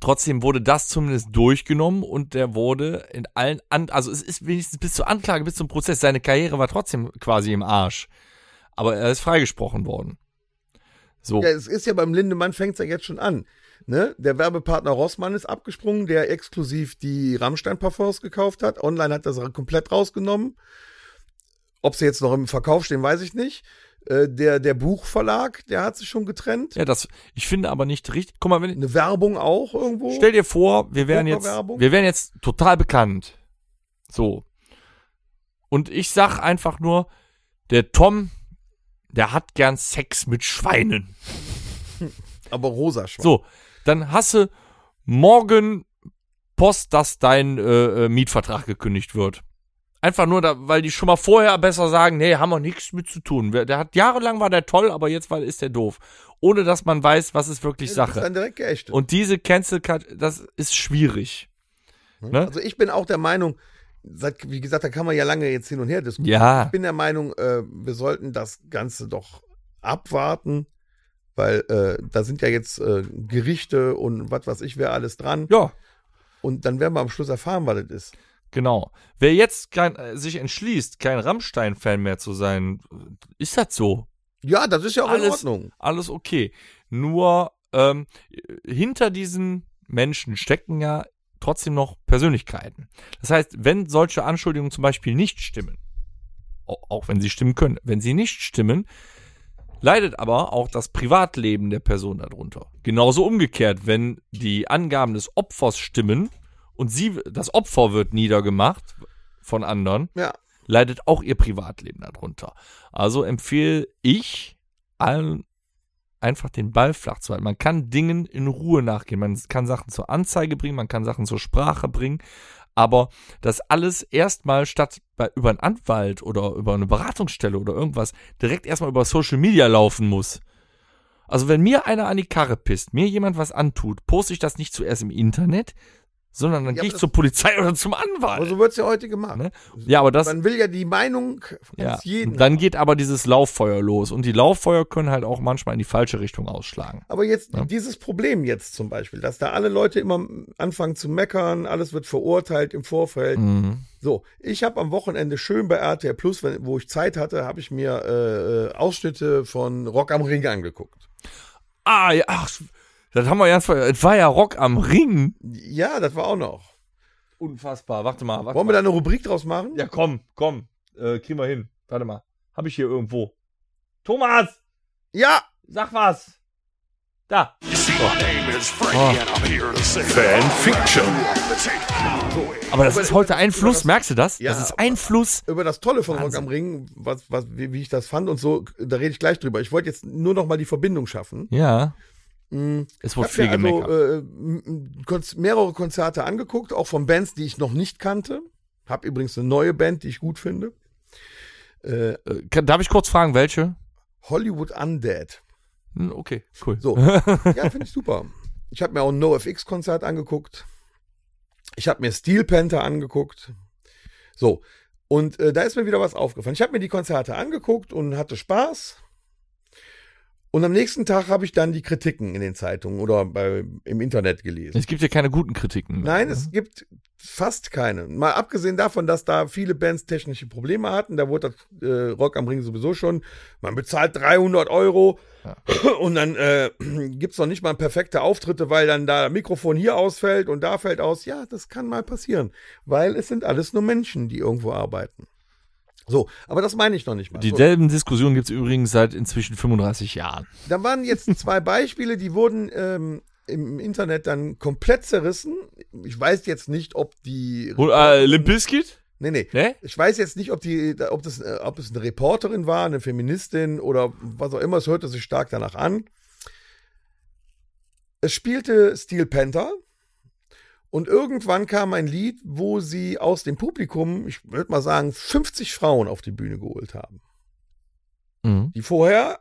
trotzdem 0.00 0.42
wurde 0.42 0.60
das 0.60 0.88
zumindest 0.88 1.28
durchgenommen 1.32 2.02
und 2.02 2.34
der 2.34 2.54
wurde 2.54 3.08
in 3.12 3.26
allen, 3.34 3.60
an 3.70 3.88
also 3.90 4.10
es 4.10 4.22
ist 4.22 4.44
wenigstens 4.46 4.78
bis 4.78 4.94
zur 4.94 5.08
Anklage, 5.08 5.44
bis 5.44 5.54
zum 5.54 5.68
Prozess, 5.68 6.00
seine 6.00 6.20
Karriere 6.20 6.58
war 6.58 6.68
trotzdem 6.68 7.10
quasi 7.20 7.52
im 7.52 7.62
Arsch. 7.62 8.08
Aber 8.74 8.96
er 8.96 9.10
ist 9.10 9.20
freigesprochen 9.20 9.86
worden. 9.86 10.18
So. 11.22 11.42
Ja, 11.42 11.48
es 11.48 11.66
ist 11.66 11.86
ja 11.86 11.94
beim 11.94 12.14
Lindemann 12.14 12.52
fängt's 12.52 12.78
ja 12.78 12.84
jetzt 12.84 13.04
schon 13.04 13.18
an. 13.18 13.44
Ne? 13.86 14.14
Der 14.18 14.38
Werbepartner 14.38 14.90
Rossmann 14.90 15.34
ist 15.34 15.46
abgesprungen, 15.46 16.06
der 16.06 16.30
exklusiv 16.30 16.96
die 16.96 17.36
Rammstein-Parfums 17.36 18.20
gekauft 18.20 18.62
hat. 18.62 18.82
Online 18.82 19.14
hat 19.14 19.26
das 19.26 19.38
komplett 19.52 19.90
rausgenommen. 19.90 20.56
Ob 21.80 21.94
sie 21.94 22.04
jetzt 22.04 22.20
noch 22.20 22.32
im 22.34 22.46
Verkauf 22.46 22.84
stehen, 22.84 23.02
weiß 23.02 23.20
ich 23.22 23.34
nicht. 23.34 23.64
Äh, 24.06 24.28
Der, 24.28 24.58
der 24.60 24.74
Buchverlag, 24.74 25.64
der 25.66 25.82
hat 25.82 25.96
sich 25.96 26.08
schon 26.08 26.26
getrennt. 26.26 26.74
Ja, 26.74 26.84
das, 26.84 27.08
ich 27.34 27.46
finde 27.46 27.70
aber 27.70 27.86
nicht 27.86 28.12
richtig. 28.14 28.36
Guck 28.40 28.50
mal, 28.50 28.62
wenn, 28.62 28.70
Eine 28.70 28.94
Werbung 28.94 29.38
auch 29.38 29.74
irgendwo. 29.74 30.12
Stell 30.14 30.32
dir 30.32 30.44
vor, 30.44 30.92
wir 30.94 31.08
wären 31.08 31.26
jetzt, 31.26 31.44
wir 31.46 31.92
wären 31.92 32.04
jetzt 32.04 32.34
total 32.42 32.76
bekannt. 32.76 33.38
So. 34.10 34.44
Und 35.68 35.88
ich 35.88 36.10
sag 36.10 36.38
einfach 36.38 36.80
nur, 36.80 37.08
der 37.70 37.92
Tom, 37.92 38.30
der 39.10 39.32
hat 39.32 39.54
gern 39.54 39.76
Sex 39.76 40.26
mit 40.26 40.42
Schweinen. 40.44 41.14
aber 42.50 42.68
rosa 42.68 43.06
Schwein. 43.06 43.22
So, 43.22 43.44
dann 43.88 44.12
hasse 44.12 44.50
morgen 45.04 45.84
Post, 46.56 46.92
dass 46.92 47.18
dein 47.18 47.58
äh, 47.58 48.04
äh, 48.04 48.08
Mietvertrag 48.08 48.66
gekündigt 48.66 49.14
wird. 49.14 49.42
Einfach 50.00 50.26
nur, 50.26 50.40
da, 50.40 50.54
weil 50.56 50.82
die 50.82 50.90
schon 50.90 51.06
mal 51.08 51.16
vorher 51.16 51.56
besser 51.58 51.88
sagen, 51.88 52.18
nee, 52.18 52.36
haben 52.36 52.50
wir 52.50 52.60
nichts 52.60 52.92
mit 52.92 53.08
zu 53.08 53.20
tun. 53.20 53.50
Der 53.50 53.78
hat 53.78 53.96
jahrelang 53.96 54.38
war 54.38 54.50
der 54.50 54.64
toll, 54.66 54.90
aber 54.90 55.08
jetzt 55.08 55.30
war, 55.30 55.40
ist 55.40 55.62
der 55.62 55.70
doof. 55.70 55.98
Ohne 56.40 56.62
dass 56.62 56.84
man 56.84 57.02
weiß, 57.02 57.34
was 57.34 57.48
ist 57.48 57.64
wirklich 57.64 57.90
Das 57.90 57.96
Sache. 57.96 58.20
ist. 58.20 58.90
Und 58.90 59.10
diese 59.10 59.38
Cancel 59.38 59.80
Cut, 59.80 60.06
das 60.14 60.46
ist 60.56 60.76
schwierig. 60.76 61.48
Ne? 62.20 62.46
Also 62.46 62.60
ich 62.60 62.76
bin 62.76 62.90
auch 62.90 63.06
der 63.06 63.18
Meinung, 63.18 63.56
seit, 64.04 64.48
wie 64.48 64.60
gesagt, 64.60 64.84
da 64.84 64.88
kann 64.88 65.06
man 65.06 65.16
ja 65.16 65.24
lange 65.24 65.48
jetzt 65.50 65.68
hin 65.68 65.80
und 65.80 65.88
her 65.88 66.02
diskutieren. 66.02 66.40
Ja. 66.40 66.64
Ich 66.66 66.70
bin 66.70 66.82
der 66.82 66.92
Meinung, 66.92 67.32
äh, 67.34 67.62
wir 67.64 67.94
sollten 67.94 68.32
das 68.32 68.60
Ganze 68.70 69.08
doch 69.08 69.42
abwarten, 69.80 70.66
weil 71.38 71.60
äh, 71.68 72.02
da 72.12 72.24
sind 72.24 72.42
ja 72.42 72.48
jetzt 72.48 72.78
äh, 72.80 73.02
Gerichte 73.10 73.94
und 73.96 74.30
was 74.30 74.46
weiß 74.46 74.60
ich, 74.60 74.76
wer 74.76 74.92
alles 74.92 75.16
dran. 75.16 75.46
Ja, 75.50 75.72
Und 76.42 76.64
dann 76.66 76.78
werden 76.80 76.94
wir 76.94 77.00
am 77.00 77.08
Schluss 77.08 77.28
erfahren, 77.30 77.64
was 77.66 77.76
das 77.86 77.90
ist. 77.90 78.16
genau. 78.50 78.92
Wer 79.18 79.34
jetzt 79.34 79.70
kein, 79.70 79.96
äh, 79.96 80.16
sich 80.16 80.36
entschließt, 80.36 80.98
kein 81.00 81.18
Rammstein-Fan 81.18 82.00
mehr 82.02 82.18
zu 82.18 82.32
sein, 82.34 82.80
ist 83.38 83.56
das 83.56 83.74
so. 83.74 84.06
Ja, 84.42 84.66
das 84.66 84.84
ist 84.84 84.96
ja 84.96 85.04
auch 85.04 85.08
in 85.14 85.20
Alles- 85.22 85.44
Ordnung. 85.44 85.72
Alles 85.78 86.10
okay. 86.10 86.52
Nur 86.90 87.52
ähm, 87.72 88.06
hinter 88.66 89.10
diesen 89.10 89.66
Menschen 89.88 90.36
stecken 90.36 90.80
ja 90.80 91.04
trotzdem 91.40 91.74
noch 91.74 91.96
Persönlichkeiten. 92.06 92.88
Das 93.20 93.30
heißt, 93.30 93.54
wenn 93.58 93.88
solche 93.88 94.24
Anschuldigungen 94.24 94.70
zum 94.70 94.82
Beispiel 94.82 95.14
nicht 95.14 95.40
stimmen, 95.40 95.78
au- 96.66 96.82
auch 96.88 97.08
wenn 97.08 97.20
sie 97.20 97.30
stimmen 97.30 97.54
können, 97.54 97.78
wenn 97.82 98.00
sie 98.00 98.14
nicht 98.14 98.40
stimmen, 98.42 98.86
leidet 99.80 100.18
aber 100.18 100.52
auch 100.52 100.68
das 100.68 100.88
Privatleben 100.88 101.70
der 101.70 101.80
Person 101.80 102.18
darunter. 102.18 102.66
Genauso 102.82 103.24
umgekehrt, 103.26 103.86
wenn 103.86 104.20
die 104.30 104.68
Angaben 104.68 105.14
des 105.14 105.30
Opfers 105.36 105.78
stimmen 105.78 106.30
und 106.74 106.88
sie, 106.88 107.20
das 107.30 107.52
Opfer 107.54 107.92
wird 107.92 108.14
niedergemacht 108.14 108.96
von 109.40 109.64
anderen, 109.64 110.08
Ja. 110.14 110.32
leidet 110.66 111.06
auch 111.06 111.22
ihr 111.22 111.34
Privatleben 111.34 112.00
darunter. 112.00 112.54
Also 112.92 113.22
empfehle 113.22 113.88
ich 114.02 114.56
allen 114.98 115.44
einfach 116.20 116.50
den 116.50 116.72
Ball 116.72 116.94
flach 116.94 117.20
zu 117.20 117.32
halten. 117.32 117.44
Man 117.44 117.58
kann 117.58 117.90
Dingen 117.90 118.26
in 118.26 118.48
Ruhe 118.48 118.82
nachgehen. 118.82 119.20
Man 119.20 119.40
kann 119.48 119.66
Sachen 119.66 119.90
zur 119.90 120.10
Anzeige 120.10 120.56
bringen, 120.56 120.74
man 120.74 120.88
kann 120.88 121.04
Sachen 121.04 121.26
zur 121.26 121.38
Sprache 121.38 121.88
bringen. 121.88 122.18
Aber 122.78 123.08
das 123.40 123.60
alles 123.62 124.04
erstmal 124.04 124.64
statt 124.64 125.02
bei, 125.16 125.32
über 125.34 125.50
einen 125.50 125.58
Anwalt 125.58 126.22
oder 126.22 126.52
über 126.52 126.74
eine 126.74 126.86
Beratungsstelle 126.86 127.58
oder 127.58 127.72
irgendwas 127.72 128.12
direkt 128.40 128.66
erstmal 128.66 128.90
über 128.90 129.04
Social 129.04 129.36
Media 129.36 129.66
laufen 129.66 130.08
muss. 130.08 130.38
Also 131.26 131.48
wenn 131.48 131.60
mir 131.60 131.86
einer 131.88 132.06
an 132.06 132.18
die 132.18 132.26
Karre 132.26 132.56
pisst, 132.56 132.94
mir 132.94 133.08
jemand 133.08 133.36
was 133.36 133.50
antut, 133.50 134.06
poste 134.06 134.32
ich 134.32 134.38
das 134.38 134.58
nicht 134.58 134.72
zuerst 134.72 135.02
im 135.02 135.10
Internet, 135.10 135.74
sondern 136.32 136.64
dann 136.64 136.74
Ja, 136.76 136.82
gehe 136.82 136.90
ich 136.92 136.96
zur 136.96 137.10
Polizei 137.10 137.58
oder 137.58 137.74
zum 137.74 137.94
Anwalt. 137.94 138.38
Aber 138.40 138.46
so 138.46 138.58
wird's 138.58 138.76
ja 138.76 138.84
heute 138.84 139.08
gemacht. 139.08 139.36
Ne? 139.38 139.50
Ja, 139.86 140.00
aber 140.00 140.12
das, 140.12 140.26
Man 140.26 140.44
will 140.44 140.56
ja 140.56 140.68
die 140.68 140.84
Meinung 140.84 141.40
ja, 141.76 141.98
jeden. 142.04 142.36
dann 142.36 142.56
geht 142.58 142.76
aber 142.76 142.94
dieses 142.96 143.26
Lauffeuer 143.26 143.82
los. 143.82 144.12
Und 144.12 144.24
die 144.24 144.32
Lauffeuer 144.32 144.88
können 144.88 145.10
halt 145.10 145.24
auch 145.24 145.40
manchmal 145.40 145.74
in 145.74 145.78
die 145.78 145.84
falsche 145.84 146.20
Richtung 146.20 146.48
ausschlagen. 146.48 147.02
Aber 147.08 147.24
jetzt 147.24 147.54
Ja. 147.54 147.64
dieses 147.64 147.96
Problem 147.96 148.44
jetzt 148.44 148.74
zum 148.74 148.88
Beispiel, 148.88 149.20
dass 149.20 149.38
da 149.38 149.50
alle 149.50 149.68
Leute 149.68 149.98
immer 150.00 150.24
anfangen 150.58 150.94
zu 150.96 151.08
meckern, 151.08 151.66
alles 151.66 151.92
wird 151.92 152.06
verurteilt 152.06 152.74
im 152.74 152.84
Vorfeld. 152.84 153.38
Mhm. 153.38 153.78
So, 154.00 154.22
ich 154.38 154.62
habe 154.62 154.80
am 154.80 154.92
Wochenende 154.92 155.38
schön 155.38 155.66
bei 155.66 155.76
RTL 155.76 156.14
Plus, 156.14 156.42
wenn, 156.44 156.64
wo 156.64 156.78
ich 156.78 156.88
Zeit 156.88 157.16
hatte, 157.16 157.44
habe 157.44 157.58
ich 157.58 157.70
mir 157.72 158.02
äh, 158.04 158.66
äh, 158.66 158.74
Ausschnitte 158.76 159.44
von 159.44 159.86
Rock 159.88 160.12
am 160.12 160.22
Ring 160.22 160.46
angeguckt. 160.46 161.08
Ah, 161.84 162.12
ja, 162.12 162.24
ach, 162.28 162.48
das 163.12 163.26
haben 163.28 163.38
wir 163.38 163.46
ganz 163.48 163.66
ver- 163.66 163.88
Es 163.88 164.02
war 164.02 164.16
ja 164.16 164.26
Rock 164.26 164.58
am 164.58 164.78
Ring. 164.78 165.34
Ja, 165.42 166.00
das 166.00 166.14
war 166.14 166.26
auch 166.26 166.36
noch. 166.36 166.74
Unfassbar. 167.38 168.04
Warte 168.04 168.24
mal, 168.24 168.44
warte 168.44 168.54
Wollen 168.56 168.66
wir 168.66 168.72
mal. 168.72 168.72
da 168.72 168.78
eine 168.80 168.88
Rubrik 168.88 169.22
draus 169.22 169.44
machen? 169.44 169.74
Ja, 169.76 169.86
komm, 169.86 170.20
komm. 170.34 170.66
Äh, 170.98 171.18
kriegen 171.20 171.38
wir 171.38 171.46
hin. 171.46 171.68
Warte 171.88 172.04
mal. 172.04 172.22
Hab 172.54 172.66
ich 172.66 172.74
hier 172.74 172.86
irgendwo. 172.86 173.32
Thomas! 174.04 174.60
Ja, 175.12 175.42
Sag 175.70 175.92
was! 175.92 176.32
Da. 177.28 177.56
Fanfiction. 179.90 181.04
Aber 182.70 182.84
das 182.84 182.96
ist 182.96 183.12
heute 183.12 183.36
ein 183.36 183.52
Fluss, 183.52 183.84
merkst 183.84 184.10
du 184.10 184.14
das? 184.14 184.38
Ja, 184.38 184.52
das 184.52 184.62
ist 184.70 184.78
ein 184.78 184.96
Fluss. 184.96 185.42
über 185.46 185.62
das 185.64 185.80
Tolle 185.80 186.02
von 186.02 186.14
Rock 186.16 186.24
Wahnsinn. 186.24 186.42
am 186.44 186.48
Ring, 186.48 186.86
was, 186.94 187.30
was, 187.30 187.46
wie, 187.50 187.72
wie 187.72 187.82
ich 187.82 187.88
das 187.88 188.06
fand 188.06 188.28
und 188.30 188.38
so, 188.38 188.64
da 188.78 188.96
rede 188.96 189.10
ich 189.10 189.18
gleich 189.18 189.38
drüber. 189.38 189.60
Ich 189.60 189.72
wollte 189.72 189.88
jetzt 189.90 190.04
nur 190.06 190.32
noch 190.34 190.46
mal 190.46 190.56
die 190.56 190.64
Verbindung 190.64 191.06
schaffen. 191.06 191.48
Ja. 191.50 191.94
Mm, 192.50 192.82
Es 193.00 193.16
wurde 193.16 193.28
viel 193.28 193.44
mir 193.44 193.50
also 193.50 193.80
gemeckert. 193.80 193.90
äh, 193.90 194.16
m- 194.18 195.02
Konz 195.06 195.34
mehrere 195.36 195.72
Konzerte 195.72 196.24
angeguckt, 196.24 196.72
auch 196.72 196.86
von 196.86 197.06
Bands, 197.06 197.34
die 197.34 197.44
ich 197.44 197.58
noch 197.58 197.72
nicht 197.72 197.98
kannte. 197.98 198.40
Hab 198.86 199.04
übrigens 199.04 199.36
eine 199.36 199.46
neue 199.48 199.74
Band, 199.74 200.02
die 200.02 200.08
ich 200.08 200.18
gut 200.20 200.38
finde. 200.38 200.72
Äh, 201.84 202.12
Äh, 202.14 202.62
darf 202.62 202.80
ich 202.80 202.88
kurz 202.88 203.08
fragen, 203.08 203.34
welche? 203.34 203.76
Hollywood 204.24 204.70
Undead. 204.72 205.42
Hm, 205.94 206.12
Okay, 206.12 206.44
cool. 206.66 206.78
So, 206.80 206.96
ja, 207.56 207.70
finde 207.70 207.84
ich 207.84 207.92
super. 207.92 208.24
Ich 208.70 208.82
habe 208.82 208.92
mir 208.94 209.02
auch 209.02 209.10
ein 209.10 209.18
NoFX-Konzert 209.18 210.04
angeguckt. 210.04 210.66
Ich 211.76 211.86
habe 211.88 212.00
mir 212.00 212.12
Steel 212.12 212.44
Panther 212.44 212.82
angeguckt. 212.82 213.52
So, 214.36 214.62
und 215.06 215.38
äh, 215.40 215.52
da 215.52 215.62
ist 215.62 215.76
mir 215.76 215.86
wieder 215.86 216.00
was 216.00 216.14
aufgefallen. 216.14 216.54
Ich 216.54 216.62
habe 216.62 216.72
mir 216.72 216.78
die 216.80 216.88
Konzerte 216.88 217.34
angeguckt 217.36 217.92
und 217.92 218.16
hatte 218.16 218.36
Spaß. 218.36 218.96
Und 220.50 220.64
am 220.64 220.72
nächsten 220.72 221.04
Tag 221.04 221.28
habe 221.28 221.44
ich 221.44 221.52
dann 221.52 221.72
die 221.72 221.82
Kritiken 221.82 222.34
in 222.34 222.40
den 222.40 222.54
Zeitungen 222.54 223.00
oder 223.00 223.24
bei, 223.26 223.64
im 223.84 224.00
Internet 224.00 224.42
gelesen. 224.42 224.78
Es 224.78 224.86
gibt 224.86 225.02
ja 225.02 225.08
keine 225.08 225.30
guten 225.30 225.52
Kritiken. 225.52 225.96
mehr, 225.96 226.04
Nein, 226.04 226.28
ne? 226.28 226.32
es 226.32 226.50
gibt 226.50 226.86
fast 227.18 227.70
keine. 227.70 228.06
Mal 228.06 228.32
abgesehen 228.32 228.76
davon, 228.76 229.06
dass 229.06 229.24
da 229.24 229.48
viele 229.48 229.74
Bands 229.74 230.06
technische 230.06 230.46
Probleme 230.46 230.90
hatten, 230.90 231.16
da 231.16 231.28
wurde 231.28 231.50
das 231.50 231.88
äh, 231.88 232.10
Rock 232.12 232.36
am 232.36 232.48
Ring 232.48 232.62
sowieso 232.62 232.94
schon, 232.94 233.24
man 233.60 233.74
bezahlt 233.74 234.16
300 234.16 234.70
Euro 234.70 235.18
und 236.00 236.14
dann 236.14 236.36
äh, 236.36 236.70
gibt's 237.10 237.38
noch 237.38 237.46
nicht 237.46 237.62
mal 237.62 237.74
perfekte 237.74 238.22
Auftritte, 238.22 238.70
weil 238.70 238.86
dann 238.86 239.06
da 239.06 239.28
Mikrofon 239.28 239.76
hier 239.76 239.96
ausfällt 239.96 240.48
und 240.48 240.62
da 240.62 240.78
fällt 240.78 241.00
aus. 241.00 241.24
Ja, 241.24 241.44
das 241.46 241.68
kann 241.68 241.86
mal 241.86 242.02
passieren, 242.02 242.52
weil 242.86 243.16
es 243.16 243.28
sind 243.28 243.44
alles 243.44 243.72
nur 243.72 243.82
Menschen, 243.82 244.28
die 244.28 244.38
irgendwo 244.38 244.72
arbeiten. 244.72 245.26
So, 246.08 246.28
aber 246.46 246.62
das 246.62 246.74
meine 246.74 246.96
ich 246.96 247.06
noch 247.06 247.14
nicht 247.14 247.32
mal. 247.32 247.42
So. 247.42 247.48
Dieselben 247.48 247.88
Diskussionen 247.88 248.34
gibt 248.34 248.46
es 248.46 248.50
übrigens 248.50 248.90
seit 248.90 249.14
inzwischen 249.14 249.56
35 249.56 250.14
Jahren. 250.14 250.46
Da 250.68 250.82
waren 250.82 251.04
jetzt 251.04 251.38
zwei 251.38 251.60
Beispiele, 251.60 252.16
die 252.16 252.32
wurden 252.32 252.70
ähm, 252.74 253.22
im 253.46 253.78
Internet 253.78 254.26
dann 254.26 254.58
komplett 254.58 255.04
zerrissen. 255.04 255.56
Ich 256.04 256.18
weiß 256.18 256.46
jetzt 256.46 256.68
nicht, 256.68 256.94
ob 256.94 257.14
die. 257.22 257.72
Und, 257.76 257.90
äh, 257.90 258.26
Limp 258.26 258.46
Bizkit? 258.46 259.02
Nee, 259.20 259.30
nee. 259.32 259.48
Ne? 259.52 259.74
Ich 259.82 259.96
weiß 259.98 260.16
jetzt 260.18 260.36
nicht, 260.36 260.52
ob 260.52 260.60
die, 260.60 260.94
ob 261.10 261.22
das, 261.22 261.40
äh, 261.40 261.58
ob 261.62 261.78
es 261.78 261.90
eine 261.90 262.02
Reporterin 262.02 262.66
war, 262.66 262.86
eine 262.86 263.00
Feministin 263.00 263.80
oder 263.80 264.12
was 264.20 264.54
auch 264.54 264.60
immer. 264.60 264.76
Es 264.76 264.86
hörte 264.86 265.08
sich 265.08 265.22
stark 265.22 265.50
danach 265.50 265.74
an. 265.74 266.04
Es 268.20 268.32
spielte 268.32 268.96
Steel 268.96 269.26
Panther 269.26 269.72
Und 270.90 271.06
irgendwann 271.06 271.66
kam 271.66 271.92
ein 271.92 272.06
Lied, 272.06 272.40
wo 272.44 272.80
sie 272.80 273.18
aus 273.18 273.42
dem 273.42 273.56
Publikum, 273.56 274.26
ich 274.26 274.40
würde 274.50 274.70
mal 274.70 274.80
sagen, 274.82 275.12
50 275.12 275.74
Frauen 275.74 276.08
auf 276.08 276.22
die 276.22 276.30
Bühne 276.30 276.58
geholt 276.58 276.94
haben, 276.94 277.20
Mhm. 278.42 278.72
die 278.74 278.82
vorher 278.82 279.40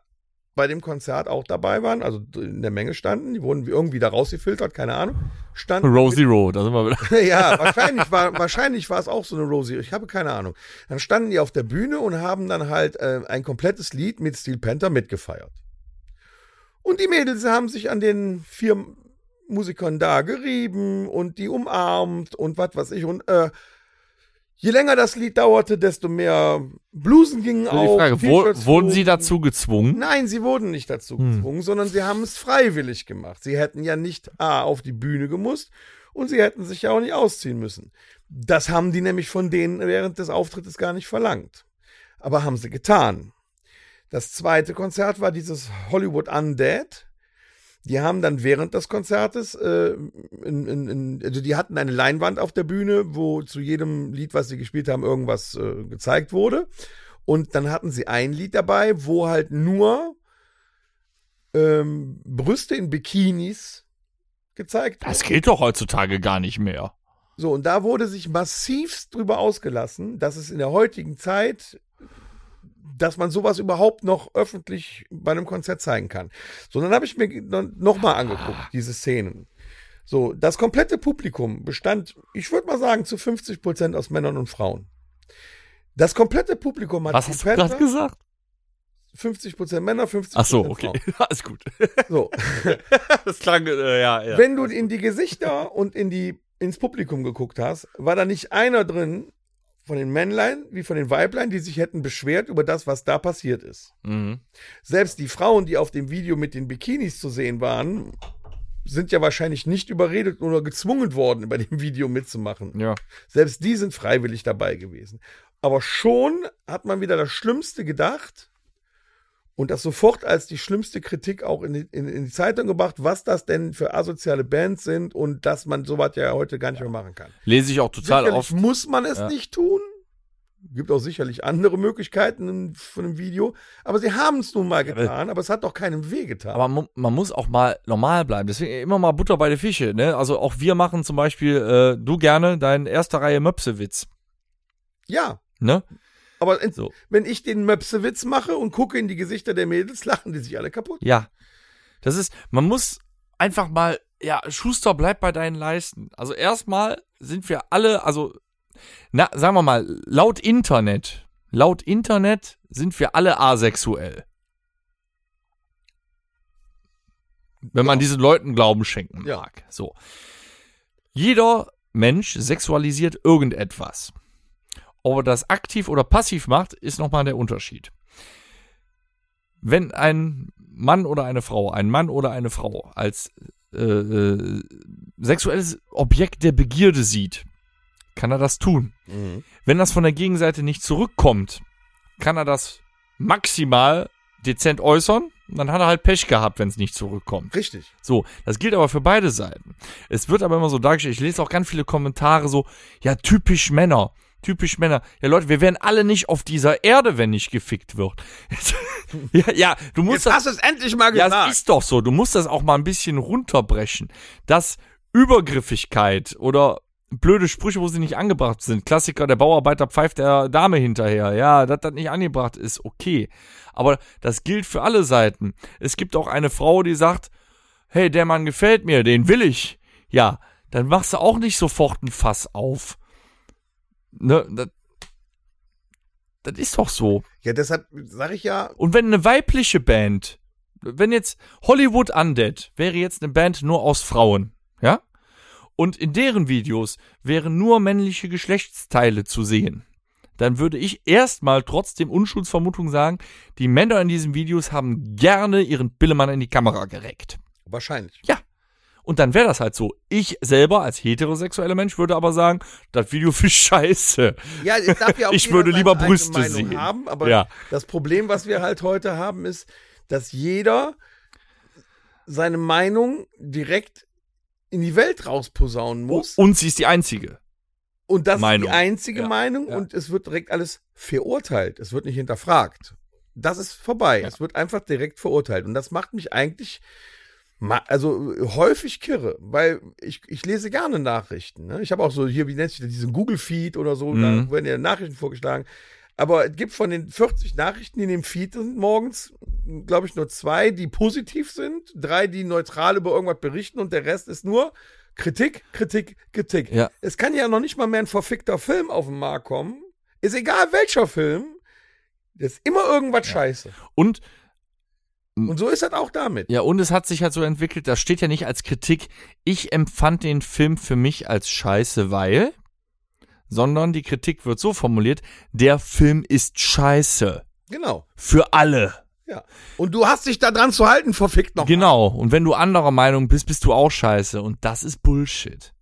bei 0.56 0.66
dem 0.68 0.82
Konzert 0.82 1.28
auch 1.28 1.44
dabei 1.44 1.84
waren, 1.84 2.02
also 2.02 2.20
in 2.36 2.64
der 2.64 2.72
Menge 2.72 2.96
standen, 2.96 3.36
die 3.36 3.44
wurden 3.44 3.68
irgendwie 3.68 4.00
da 4.00 4.08
rausgefiltert, 4.10 4.74
keine 4.74 4.96
Ahnung, 4.96 5.16
standen 5.54 5.88
Rosie 5.96 6.24
Road, 6.24 6.56
da 6.56 6.64
sind 6.64 6.74
wir 6.74 6.88
wieder. 6.88 7.22
ja, 7.22 7.58
wahrscheinlich 7.60 8.12
war, 8.12 8.34
wahrscheinlich 8.38 8.90
war 8.90 9.00
es 9.00 9.08
auch 9.08 9.24
so 9.24 9.36
eine 9.36 9.46
Rosie. 9.46 9.76
Ich 9.78 9.94
habe 9.94 10.08
keine 10.08 10.34
Ahnung. 10.34 10.56
Dann 10.90 10.98
standen 11.00 11.30
die 11.30 11.40
auf 11.40 11.52
der 11.52 11.62
Bühne 11.64 12.00
und 12.00 12.16
haben 12.20 12.50
dann 12.50 12.70
halt 12.70 13.00
äh, 13.00 13.22
ein 13.28 13.44
komplettes 13.44 13.94
Lied 13.94 14.20
mit 14.20 14.36
Steel 14.36 14.58
Panther 14.58 14.90
mitgefeiert. 14.90 15.52
Und 16.82 17.00
die 17.00 17.08
Mädels 17.08 17.46
haben 17.46 17.70
sich 17.70 17.92
an 17.92 18.00
den 18.00 18.44
vier 18.48 18.84
Musikern 19.48 20.00
da 20.00 20.22
gerieben 20.22 21.08
und 21.08 21.38
die 21.38 21.48
umarmt 21.50 22.36
und 22.36 22.58
was 22.58 22.76
weiß 22.76 22.92
ich. 22.92 23.06
Und 23.06 23.28
äh, 23.28 23.50
je 24.56 24.72
länger 24.72 24.96
das 24.96 25.16
Lied 25.16 25.38
dauerte, 25.38 25.78
desto 25.78 26.10
mehr 26.10 26.62
Blusen 26.92 27.44
gingen 27.44 27.68
Also 27.68 27.82
die 27.84 27.88
auf. 27.90 27.98
Frage, 27.98 28.22
wo, 28.24 28.66
wurden 28.66 28.90
sie 28.90 29.04
dazu 29.04 29.40
gezwungen? 29.40 29.98
Nein, 30.00 30.28
sie 30.28 30.42
wurden 30.42 30.72
nicht 30.72 30.90
dazu 30.90 31.18
Hm. 31.18 31.36
gezwungen, 31.36 31.62
sondern 31.62 31.88
sie 31.88 32.04
haben 32.04 32.24
es 32.24 32.38
freiwillig 32.38 33.06
gemacht. 33.06 33.44
Sie 33.44 33.58
hätten 33.58 33.84
ja 33.84 33.96
nicht 33.96 34.32
A 34.40 34.62
auf 34.62 34.82
die 34.82 34.94
Bühne 34.94 35.28
gemusst 35.28 35.70
und 36.14 36.30
sie 36.30 36.42
hätten 36.42 36.64
sich 36.66 36.82
ja 36.84 36.92
auch 36.92 37.00
nicht 37.00 37.14
ausziehen 37.14 37.60
müssen. 37.60 37.92
Das 38.30 38.70
haben 38.70 38.92
die 38.92 39.02
nämlich 39.02 39.30
von 39.30 39.50
denen 39.50 39.80
während 39.80 40.18
des 40.20 40.30
Auftrittes 40.30 40.78
gar 40.78 40.92
nicht 40.94 41.08
verlangt. 41.08 41.66
Aber 42.20 42.44
haben 42.44 42.58
sie 42.58 42.70
getan. 42.70 43.32
Das 44.10 44.32
zweite 44.32 44.74
Konzert 44.74 45.20
war 45.20 45.32
dieses 45.32 45.70
Hollywood 45.92 46.28
Undead. 46.30 47.07
Die 47.86 48.02
haben 48.02 48.22
dann 48.22 48.44
während 48.44 48.74
des 48.74 48.90
Konzertes, 48.90 49.56
äh, 49.56 49.96
in, 50.44 50.68
in, 50.68 50.90
in, 50.90 51.22
also 51.24 51.40
die 51.42 51.56
hatten 51.56 51.78
eine 51.78 51.92
Leinwand 51.92 52.38
auf 52.40 52.52
der 52.52 52.64
Bühne, 52.64 53.16
wo 53.16 53.42
zu 53.44 53.60
jedem 53.62 54.12
Lied, 54.14 54.34
was 54.34 54.50
sie 54.50 54.58
gespielt 54.58 54.90
haben, 54.90 55.04
irgendwas 55.04 55.56
äh, 55.56 55.84
gezeigt 55.86 56.34
wurde. 56.34 56.68
Und 57.26 57.56
dann 57.56 57.70
hatten 57.72 57.92
sie 57.92 58.08
ein 58.08 58.34
Lied 58.34 58.56
dabei, 58.56 59.06
wo 59.06 59.28
halt 59.28 59.52
nur 59.52 60.16
ähm, 61.54 62.22
Brüste 62.26 62.76
in 62.76 62.90
Bikinis 62.90 63.86
gezeigt 64.56 65.04
Das 65.06 65.22
wurden. 65.22 65.28
geht 65.34 65.48
doch 65.48 65.60
heutzutage 65.60 66.20
gar 66.20 66.40
nicht 66.40 66.60
mehr. 66.60 66.94
So, 67.38 67.52
und 67.52 67.66
da 67.66 67.84
wurde 67.84 68.08
sich 68.08 68.28
massivst 68.30 69.14
drüber 69.14 69.38
ausgelassen, 69.38 70.18
dass 70.20 70.36
es 70.38 70.50
in 70.50 70.58
der 70.58 70.72
heutigen 70.72 71.18
Zeit, 71.18 71.80
dass 72.98 73.18
man 73.18 73.32
sowas 73.32 73.60
überhaupt 73.60 74.04
noch 74.04 74.34
öffentlich 74.36 75.06
bei 75.10 75.32
einem 75.32 75.46
Konzert 75.46 75.82
zeigen 75.82 76.08
kann. 76.10 76.30
So, 76.70 76.80
dann 76.82 76.92
habe 76.94 77.06
ich 77.06 77.18
mir 77.18 77.28
nochmal 77.78 78.16
angeguckt, 78.16 78.58
diese 78.74 78.94
Szenen. 78.94 79.48
So, 80.06 80.34
das 80.34 80.58
komplette 80.58 80.98
Publikum 80.98 81.66
bestand, 81.66 82.16
ich 82.34 82.52
würde 82.52 82.68
mal 82.68 82.80
sagen, 82.80 83.04
zu 83.06 83.18
50 83.18 83.62
Prozent 83.62 83.96
aus 83.96 84.10
Männern 84.10 84.38
und 84.38 84.48
Frauen. 84.48 84.88
Das 85.96 86.16
komplette 86.16 86.56
Publikum 86.56 87.08
hat 87.08 87.14
Was 87.16 87.28
hast 87.28 87.42
du 87.42 87.46
gerade 87.46 87.62
Panther- 87.62 87.78
gesagt? 87.80 88.18
50 89.16 89.58
Prozent 89.58 89.84
Männer, 89.84 90.06
50% 90.06 90.32
Ach 90.36 90.46
so, 90.46 90.64
Frauen. 90.64 90.72
okay. 90.72 90.92
Alles 91.18 91.44
gut. 91.44 91.64
So, 92.08 92.30
Das 93.26 93.40
klang, 93.40 93.66
äh, 93.66 94.00
ja, 94.00 94.22
ja. 94.24 94.38
wenn 94.38 94.56
du 94.56 94.66
in 94.66 94.90
die 94.90 95.00
Gesichter 95.00 95.72
und 95.74 95.96
in 95.96 96.10
die, 96.12 96.40
ins 96.60 96.78
Publikum 96.78 97.24
geguckt 97.24 97.58
hast, 97.58 97.88
war 97.98 98.16
da 98.16 98.26
nicht 98.26 98.52
einer 98.52 98.86
drin 98.86 99.32
von 99.88 99.98
den 99.98 100.12
Männlein 100.12 100.66
wie 100.70 100.84
von 100.84 100.98
den 100.98 101.10
Weiblein, 101.10 101.50
die 101.50 101.60
sich 101.60 101.78
hätten 101.78 102.02
beschwert 102.02 102.50
über 102.50 102.64
das, 102.64 102.86
was 102.86 103.04
da 103.04 103.18
passiert 103.18 103.64
ist. 103.64 103.94
Mhm. 104.04 104.40
Selbst 104.84 105.18
die 105.18 105.28
Frauen, 105.28 105.66
die 105.66 105.78
auf 105.78 105.92
dem 105.92 106.12
Video 106.12 106.36
mit 106.36 106.54
den 106.54 106.68
Bikinis 106.68 107.20
zu 107.20 107.30
sehen 107.30 107.62
waren, 107.62 108.12
sind 108.86 109.12
ja 109.12 109.22
wahrscheinlich 109.22 109.66
nicht 109.66 109.90
überredet 109.90 110.42
oder 110.42 110.62
gezwungen 110.62 111.16
worden, 111.16 111.50
bei 111.50 111.58
dem 111.58 111.82
Video 111.82 112.08
mitzumachen. 112.08 112.78
Ja. 112.80 112.96
Selbst 113.28 113.64
die 113.64 113.76
sind 113.76 113.94
freiwillig 113.94 114.44
dabei 114.44 114.76
gewesen. 114.76 115.20
Aber 115.62 115.82
schon 115.82 116.46
hat 116.68 116.86
man 116.86 117.02
wieder 117.02 117.18
das 117.18 117.32
Schlimmste 117.32 117.84
gedacht 117.84 118.50
und 119.58 119.72
das 119.72 119.82
sofort 119.82 120.24
als 120.24 120.46
die 120.48 120.58
schlimmste 120.58 121.02
Kritik 121.02 121.42
auch 121.44 121.64
in 121.64 121.74
die, 121.74 121.88
in, 121.92 122.08
in 122.08 122.26
die 122.26 122.32
Zeitung 122.32 122.68
gebracht, 122.68 122.96
was 123.00 123.24
das 123.24 123.44
denn 123.44 123.74
für 123.74 123.94
asoziale 123.94 124.44
Bands 124.44 124.84
sind 124.86 125.14
und 125.16 125.46
dass 125.48 125.66
man 125.66 125.84
sowas 125.84 126.12
ja 126.16 126.32
heute 126.32 126.60
gar 126.60 126.72
nicht 126.72 126.80
mehr 126.80 126.90
machen 126.90 127.16
kann. 127.16 127.32
Lese 127.44 127.72
ich 127.72 127.80
auch 127.80 127.90
total 127.90 128.24
sicherlich 128.26 128.38
oft. 128.38 128.52
muss 128.54 128.88
man 128.88 129.04
es 129.04 129.18
Ja. 129.18 129.28
nicht 129.28 129.52
tun. 129.54 129.82
Gibt 130.74 130.92
auch 130.92 131.00
sicherlich 131.00 131.44
andere 131.44 131.78
Möglichkeiten 131.78 132.74
von 132.76 133.06
einem 133.06 133.18
Video. 133.18 133.56
Aber 133.84 134.00
sie 134.00 134.12
haben 134.12 134.40
es 134.40 134.54
nun 134.54 134.68
mal 134.68 134.84
getan, 134.84 135.30
aber 135.30 135.40
es 135.40 135.50
hat 135.50 135.64
doch 135.64 135.74
keinem 135.74 136.12
weh 136.12 136.26
getan. 136.26 136.54
Aber 136.54 136.68
man, 136.68 136.88
man 136.96 137.14
muss 137.14 137.32
auch 137.32 137.48
mal 137.48 137.80
normal 137.86 138.26
bleiben. 138.26 138.48
Deswegen 138.48 138.82
immer 138.82 139.00
mal 139.00 139.12
Butter 139.14 139.38
bei 139.38 139.50
der 139.50 139.58
Fische. 139.58 139.94
Ne? 139.96 140.16
Also 140.18 140.40
auch 140.40 140.56
wir 140.60 140.76
machen 140.76 141.04
zum 141.04 141.16
Beispiel, 141.16 141.56
äh, 141.58 142.04
du 142.04 142.18
gerne, 142.18 142.58
deinen 142.58 142.86
erste 142.86 143.22
Reihe 143.22 143.40
Möpsewitz. 143.40 144.08
ja, 145.08 145.40
Ne? 145.60 145.84
Aber 146.40 146.62
in, 146.62 146.72
So. 146.72 146.92
wenn 147.10 147.26
ich 147.26 147.44
den 147.44 147.66
Möpsewitz 147.66 148.26
mache 148.26 148.56
und 148.58 148.72
gucke 148.72 148.98
in 149.00 149.08
die 149.08 149.16
Gesichter 149.16 149.54
der 149.54 149.66
Mädels, 149.68 150.06
lachen 150.06 150.34
die 150.34 150.40
sich 150.40 150.58
alle 150.58 150.72
kaputt. 150.72 151.00
Ja. 151.02 151.28
Das 152.02 152.16
ist, 152.16 152.32
man 152.52 152.66
muss 152.66 153.00
einfach 153.38 153.70
mal, 153.70 154.00
ja, 154.22 154.42
Schuster, 154.48 154.94
bleib 154.94 155.20
bei 155.20 155.32
deinen 155.32 155.56
Leisten. 155.56 156.10
Also 156.16 156.34
erstmal 156.34 157.02
sind 157.20 157.48
wir 157.50 157.62
alle, 157.72 158.04
also, 158.04 158.34
na, 159.12 159.30
sagen 159.34 159.56
wir 159.56 159.62
mal, 159.64 160.00
laut 160.06 160.40
Internet, 160.40 161.28
laut 161.50 161.82
Internet 161.82 162.58
sind 162.70 163.00
wir 163.00 163.16
alle 163.16 163.40
asexuell. 163.40 164.26
Wenn 167.62 167.86
man 167.86 168.00
diesen 168.00 168.20
Leuten 168.20 168.56
Glauben 168.56 168.86
schenken 168.86 169.26
Ja. 169.26 169.38
mag. 169.38 169.64
So. 169.70 169.94
Jeder 171.14 171.72
Mensch 171.94 172.34
sexualisiert 172.38 173.20
irgendetwas. 173.24 174.14
Ob 175.04 175.20
er 175.20 175.24
das 175.24 175.50
aktiv 175.50 175.90
oder 175.90 176.04
passiv 176.04 176.48
macht, 176.48 176.74
ist 176.74 177.00
nochmal 177.00 177.24
der 177.24 177.38
Unterschied. 177.38 177.92
Wenn 179.62 179.92
ein 179.92 180.50
Mann 180.58 181.06
oder 181.06 181.24
eine 181.24 181.42
Frau, 181.42 181.72
ein 181.72 181.90
Mann 181.90 182.10
oder 182.10 182.32
eine 182.32 182.50
Frau 182.50 182.92
als 182.96 183.32
äh, 183.74 183.82
äh, 183.82 184.64
sexuelles 185.18 185.80
Objekt 185.92 186.44
der 186.44 186.52
Begierde 186.52 187.04
sieht, 187.04 187.46
kann 188.16 188.32
er 188.32 188.38
das 188.38 188.58
tun. 188.58 188.94
Wenn 189.66 189.78
das 189.78 189.92
von 189.92 190.04
der 190.04 190.12
Gegenseite 190.12 190.64
nicht 190.64 190.82
zurückkommt, 190.82 191.62
kann 192.20 192.36
er 192.36 192.46
das 192.46 192.80
maximal 193.18 194.10
dezent 194.46 194.82
äußern. 194.82 195.32
Und 195.50 195.58
dann 195.58 195.72
hat 195.72 195.80
er 195.80 195.88
halt 195.88 196.04
Pech 196.04 196.28
gehabt, 196.28 196.60
wenn 196.60 196.68
es 196.68 196.78
nicht 196.78 196.94
zurückkommt. 196.94 197.56
Richtig. 197.56 197.94
So, 198.02 198.26
das 198.44 198.60
gilt 198.60 198.74
aber 198.74 198.90
für 198.90 199.00
beide 199.00 199.32
Seiten. 199.32 199.76
Es 200.10 200.28
wird 200.28 200.44
aber 200.44 200.58
immer 200.58 200.70
so 200.70 200.80
dargestellt, 200.80 201.16
ich 201.16 201.22
lese 201.22 201.42
auch 201.42 201.50
ganz 201.50 201.70
viele 201.70 201.86
Kommentare 201.86 202.50
so, 202.50 202.66
ja, 203.02 203.16
typisch 203.16 203.72
Männer, 203.72 204.12
typisch 204.48 204.78
Männer. 204.78 205.02
Ja, 205.22 205.28
Leute, 205.28 205.50
wir 205.50 205.60
wären 205.60 205.76
alle 205.76 206.06
nicht 206.06 206.30
auf 206.30 206.44
dieser 206.44 206.86
Erde, 206.86 207.18
wenn 207.18 207.32
nicht 207.32 207.52
gefickt 207.52 207.98
wird. 207.98 208.14
ja, 209.34 209.52
ja, 209.54 209.76
du 209.94 210.04
musst 210.04 210.24
Jetzt 210.24 210.34
hast 210.34 210.46
du 210.46 210.52
es 210.52 210.58
endlich 210.60 210.96
mal 210.96 211.14
ja, 211.14 211.26
gesagt. 211.26 211.52
es 211.52 211.58
ist 211.58 211.70
doch 211.70 211.82
so. 211.82 212.00
Du 212.00 212.12
musst 212.12 212.34
das 212.34 212.48
auch 212.48 212.62
mal 212.62 212.76
ein 212.76 212.86
bisschen 212.86 213.18
runterbrechen. 213.18 214.08
Dass 214.46 214.78
Übergriffigkeit 215.12 216.38
oder 216.40 216.80
blöde 217.10 217.50
Sprüche, 217.50 217.82
wo 217.82 217.90
sie 217.90 218.00
nicht 218.00 218.16
angebracht 218.16 218.62
sind. 218.62 218.86
Klassiker, 218.86 219.28
der 219.28 219.36
Bauarbeiter 219.36 219.88
pfeift 219.88 220.20
der 220.20 220.48
Dame 220.48 220.78
hinterher. 220.78 221.34
Ja, 221.34 221.66
dass 221.66 221.82
das 221.82 221.92
nicht 221.92 222.10
angebracht 222.10 222.56
ist, 222.56 222.86
okay. 222.86 223.28
Aber 223.74 224.00
das 224.22 224.46
gilt 224.46 224.66
für 224.66 224.82
alle 224.82 225.04
Seiten. 225.04 225.56
Es 225.82 225.98
gibt 225.98 226.16
auch 226.16 226.28
eine 226.28 226.50
Frau, 226.50 226.84
die 226.84 226.96
sagt, 226.96 227.32
hey, 227.90 228.10
der 228.10 228.24
Mann 228.24 228.46
gefällt 228.46 228.86
mir, 228.86 229.04
den 229.04 229.28
will 229.28 229.42
ich. 229.42 229.78
Ja, 230.08 230.40
dann 230.72 230.88
machst 230.88 231.12
du 231.12 231.18
auch 231.18 231.38
nicht 231.38 231.58
sofort 231.58 232.02
ein 232.02 232.12
Fass 232.12 232.54
auf. 232.56 232.98
Ne, 234.20 234.48
das, 234.50 234.70
das 236.44 236.58
ist 236.58 236.78
doch 236.78 236.90
so. 236.90 237.24
Ja, 237.42 237.54
deshalb 237.54 237.88
sage 237.92 238.36
ich 238.36 238.44
ja, 238.44 238.68
Und 238.78 238.94
wenn 238.94 239.08
eine 239.08 239.26
weibliche 239.26 239.80
Band, 239.80 240.40
wenn 240.82 241.12
jetzt 241.12 241.38
Hollywood 241.64 242.10
Undead 242.12 242.72
wäre 242.76 242.96
jetzt 242.96 243.22
eine 243.22 243.32
Band 243.32 243.64
nur 243.64 243.82
aus 243.82 244.02
Frauen, 244.02 244.54
ja? 244.82 245.02
Und 245.76 245.96
in 245.96 246.14
deren 246.14 246.48
Videos 246.48 246.98
wären 247.22 247.58
nur 247.58 247.80
männliche 247.80 248.30
Geschlechtsteile 248.30 249.26
zu 249.26 249.44
sehen, 249.44 249.86
dann 250.38 250.58
würde 250.58 250.78
ich 250.78 251.02
erstmal 251.06 251.64
trotzdem 251.64 252.10
Unschuldsvermutung 252.10 252.90
sagen, 252.90 253.18
die 253.58 253.68
Männer 253.68 254.02
in 254.02 254.08
diesen 254.08 254.34
Videos 254.34 254.72
haben 254.72 255.16
gerne 255.16 255.62
ihren 255.62 255.92
Billemann 255.92 256.30
in 256.30 256.40
die 256.40 256.50
Kamera 256.50 256.86
gereckt. 256.86 257.40
wahrscheinlich. 257.66 258.20
Und 259.08 259.20
dann 259.20 259.34
wäre 259.34 259.48
das 259.48 259.62
halt 259.62 259.74
so. 259.74 259.94
Ich 260.10 260.38
selber 260.42 260.82
als 260.82 260.98
heterosexueller 261.02 261.76
Mensch 261.76 261.98
würde 261.98 262.14
aber 262.16 262.34
sagen, 262.34 262.60
das 262.92 263.14
Video 263.14 263.32
für 263.32 263.50
scheiße. 263.50 264.36
Ja, 264.66 264.76
es 264.78 265.00
darf 265.00 265.18
ja 265.18 265.30
auch 265.30 265.34
Ich 265.34 265.50
würde 265.50 265.72
lieber 265.72 265.96
Brüste 265.96 266.34
Meinung 266.38 266.52
sehen. 266.54 266.78
haben, 266.78 267.08
aber 267.08 267.30
Ja. 267.30 267.48
das 267.70 267.86
Problem, 267.86 268.28
was 268.28 268.48
wir 268.48 268.62
halt 268.62 268.82
heute 268.82 269.16
haben, 269.16 269.46
ist, 269.46 269.66
dass 270.10 270.34
jeder 270.34 270.94
seine 272.26 272.58
Meinung 272.58 273.28
direkt 273.40 274.06
in 274.70 274.82
die 274.82 274.98
Welt 274.98 275.26
rausposaunen 275.26 276.04
muss. 276.04 276.36
Und 276.36 276.58
sie 276.58 276.68
ist 276.68 276.78
die 276.80 276.86
einzige. 276.86 277.40
Und 278.08 278.28
das 278.28 278.36
ist 278.36 278.42
Meinung. 278.42 278.68
die 278.70 278.74
einzige 278.76 279.22
Ja, 279.22 279.28
Meinung 279.30 279.70
ja. 279.70 279.78
und 279.78 279.94
es 279.94 280.10
wird 280.10 280.28
direkt 280.28 280.52
alles 280.52 280.82
verurteilt. 280.94 281.80
Es 281.80 281.94
wird 281.94 282.04
nicht 282.06 282.16
hinterfragt. 282.16 282.96
Das 283.36 283.58
ist 283.58 283.72
vorbei. 283.72 284.22
Ja. 284.22 284.28
Es 284.28 284.42
wird 284.42 284.58
einfach 284.58 284.82
direkt 284.82 285.20
verurteilt. 285.22 285.66
Und 285.66 285.74
das 285.74 285.92
macht 285.92 286.14
mich 286.14 286.34
eigentlich 286.34 286.82
also 287.60 288.34
häufig 288.56 289.00
kirre, 289.00 289.36
weil 289.40 289.82
ich, 290.00 290.22
ich 290.28 290.46
lese 290.46 290.70
gerne 290.70 291.00
Nachrichten. 291.00 291.66
Ne? 291.68 291.82
Ich 291.82 291.92
habe 291.92 292.04
auch 292.04 292.12
so 292.12 292.28
hier, 292.28 292.48
wie 292.48 292.54
nennt 292.56 292.72
sich 292.72 292.82
das, 292.82 292.90
diesen 292.90 293.14
Google-Feed 293.14 293.78
oder 293.78 293.96
so, 293.96 294.14
Mhm. 294.14 294.22
da 294.48 294.52
werden 294.52 294.66
ja 294.66 294.78
Nachrichten 294.78 295.16
vorgeschlagen. 295.16 295.66
Aber 296.20 296.46
es 296.46 296.56
gibt 296.56 296.72
von 296.74 296.90
den 296.90 297.10
40 297.10 297.56
Nachrichten, 297.56 298.00
die 298.00 298.04
in 298.04 298.10
dem 298.10 298.24
Feed 298.24 298.54
sind 298.54 298.76
morgens, 298.78 299.34
glaube 299.86 300.08
ich, 300.08 300.16
nur 300.16 300.28
zwei, 300.28 300.72
die 300.72 300.88
positiv 300.88 301.52
sind, 301.52 301.92
drei, 301.96 302.26
die 302.28 302.44
neutral 302.44 302.98
über 302.98 303.12
irgendwas 303.12 303.40
berichten 303.40 303.80
und 303.80 303.94
der 303.94 304.06
Rest 304.06 304.28
ist 304.28 304.44
nur 304.44 304.74
Kritik, 305.16 305.64
Kritik, 305.74 306.16
Kritik. 306.32 306.72
Ja. 306.72 306.90
Es 307.02 307.18
kann 307.18 307.34
ja 307.36 307.48
noch 307.48 307.60
nicht 307.60 307.78
mal 307.78 307.88
mehr 307.88 308.00
ein 308.02 308.08
verfickter 308.08 308.58
Film 308.58 308.90
auf 308.92 309.06
den 309.06 309.18
Markt 309.20 309.46
kommen. 309.46 309.82
Ist 310.22 310.36
egal 310.36 310.68
welcher 310.72 311.08
Film, 311.08 311.46
das 312.34 312.54
ist 312.54 312.62
immer 312.68 312.86
irgendwas 312.86 313.26
scheiße. 313.28 313.72
Und 313.96 314.22
Und 315.38 315.58
so 315.58 315.70
ist 315.70 315.84
das 315.84 315.94
auch 315.94 316.10
damit. 316.10 316.50
Ja, 316.50 316.62
und 316.62 316.80
es 316.80 316.92
hat 316.92 317.06
sich 317.06 317.22
halt 317.22 317.34
so 317.34 317.44
entwickelt, 317.44 317.88
das 317.88 318.00
steht 318.00 318.22
ja 318.22 318.28
nicht 318.28 318.48
als 318.48 318.64
Kritik, 318.64 319.08
ich 319.44 319.72
empfand 319.72 320.24
den 320.24 320.42
Film 320.42 320.78
für 320.78 320.96
mich 320.96 321.30
als 321.30 321.50
scheiße, 321.50 322.10
weil, 322.10 322.54
sondern 323.48 323.94
die 323.94 324.02
Kritik 324.02 324.46
wird 324.46 324.60
so 324.60 324.74
formuliert, 324.74 325.22
der 325.52 325.80
Film 325.80 326.26
ist 326.28 326.60
scheiße. 326.60 327.44
Genau. 327.70 328.08
Für 328.16 328.54
alle. 328.54 328.94
Ja. 329.28 329.44
Und 329.76 329.94
du 329.94 330.08
hast 330.08 330.26
dich 330.26 330.40
da 330.40 330.52
dran 330.52 330.72
zu 330.72 330.88
halten, 330.88 331.14
verfickt 331.14 331.56
noch. 331.56 331.66
Genau. 331.66 332.08
Und 332.08 332.32
wenn 332.32 332.46
du 332.46 332.54
anderer 332.54 332.92
Meinung 332.92 333.28
bist, 333.28 333.46
bist 333.46 333.66
du 333.66 333.74
auch 333.74 333.92
scheiße. 333.92 334.42
Und 334.42 334.58
das 334.62 334.84
ist 334.84 335.04
Bullshit. 335.04 335.74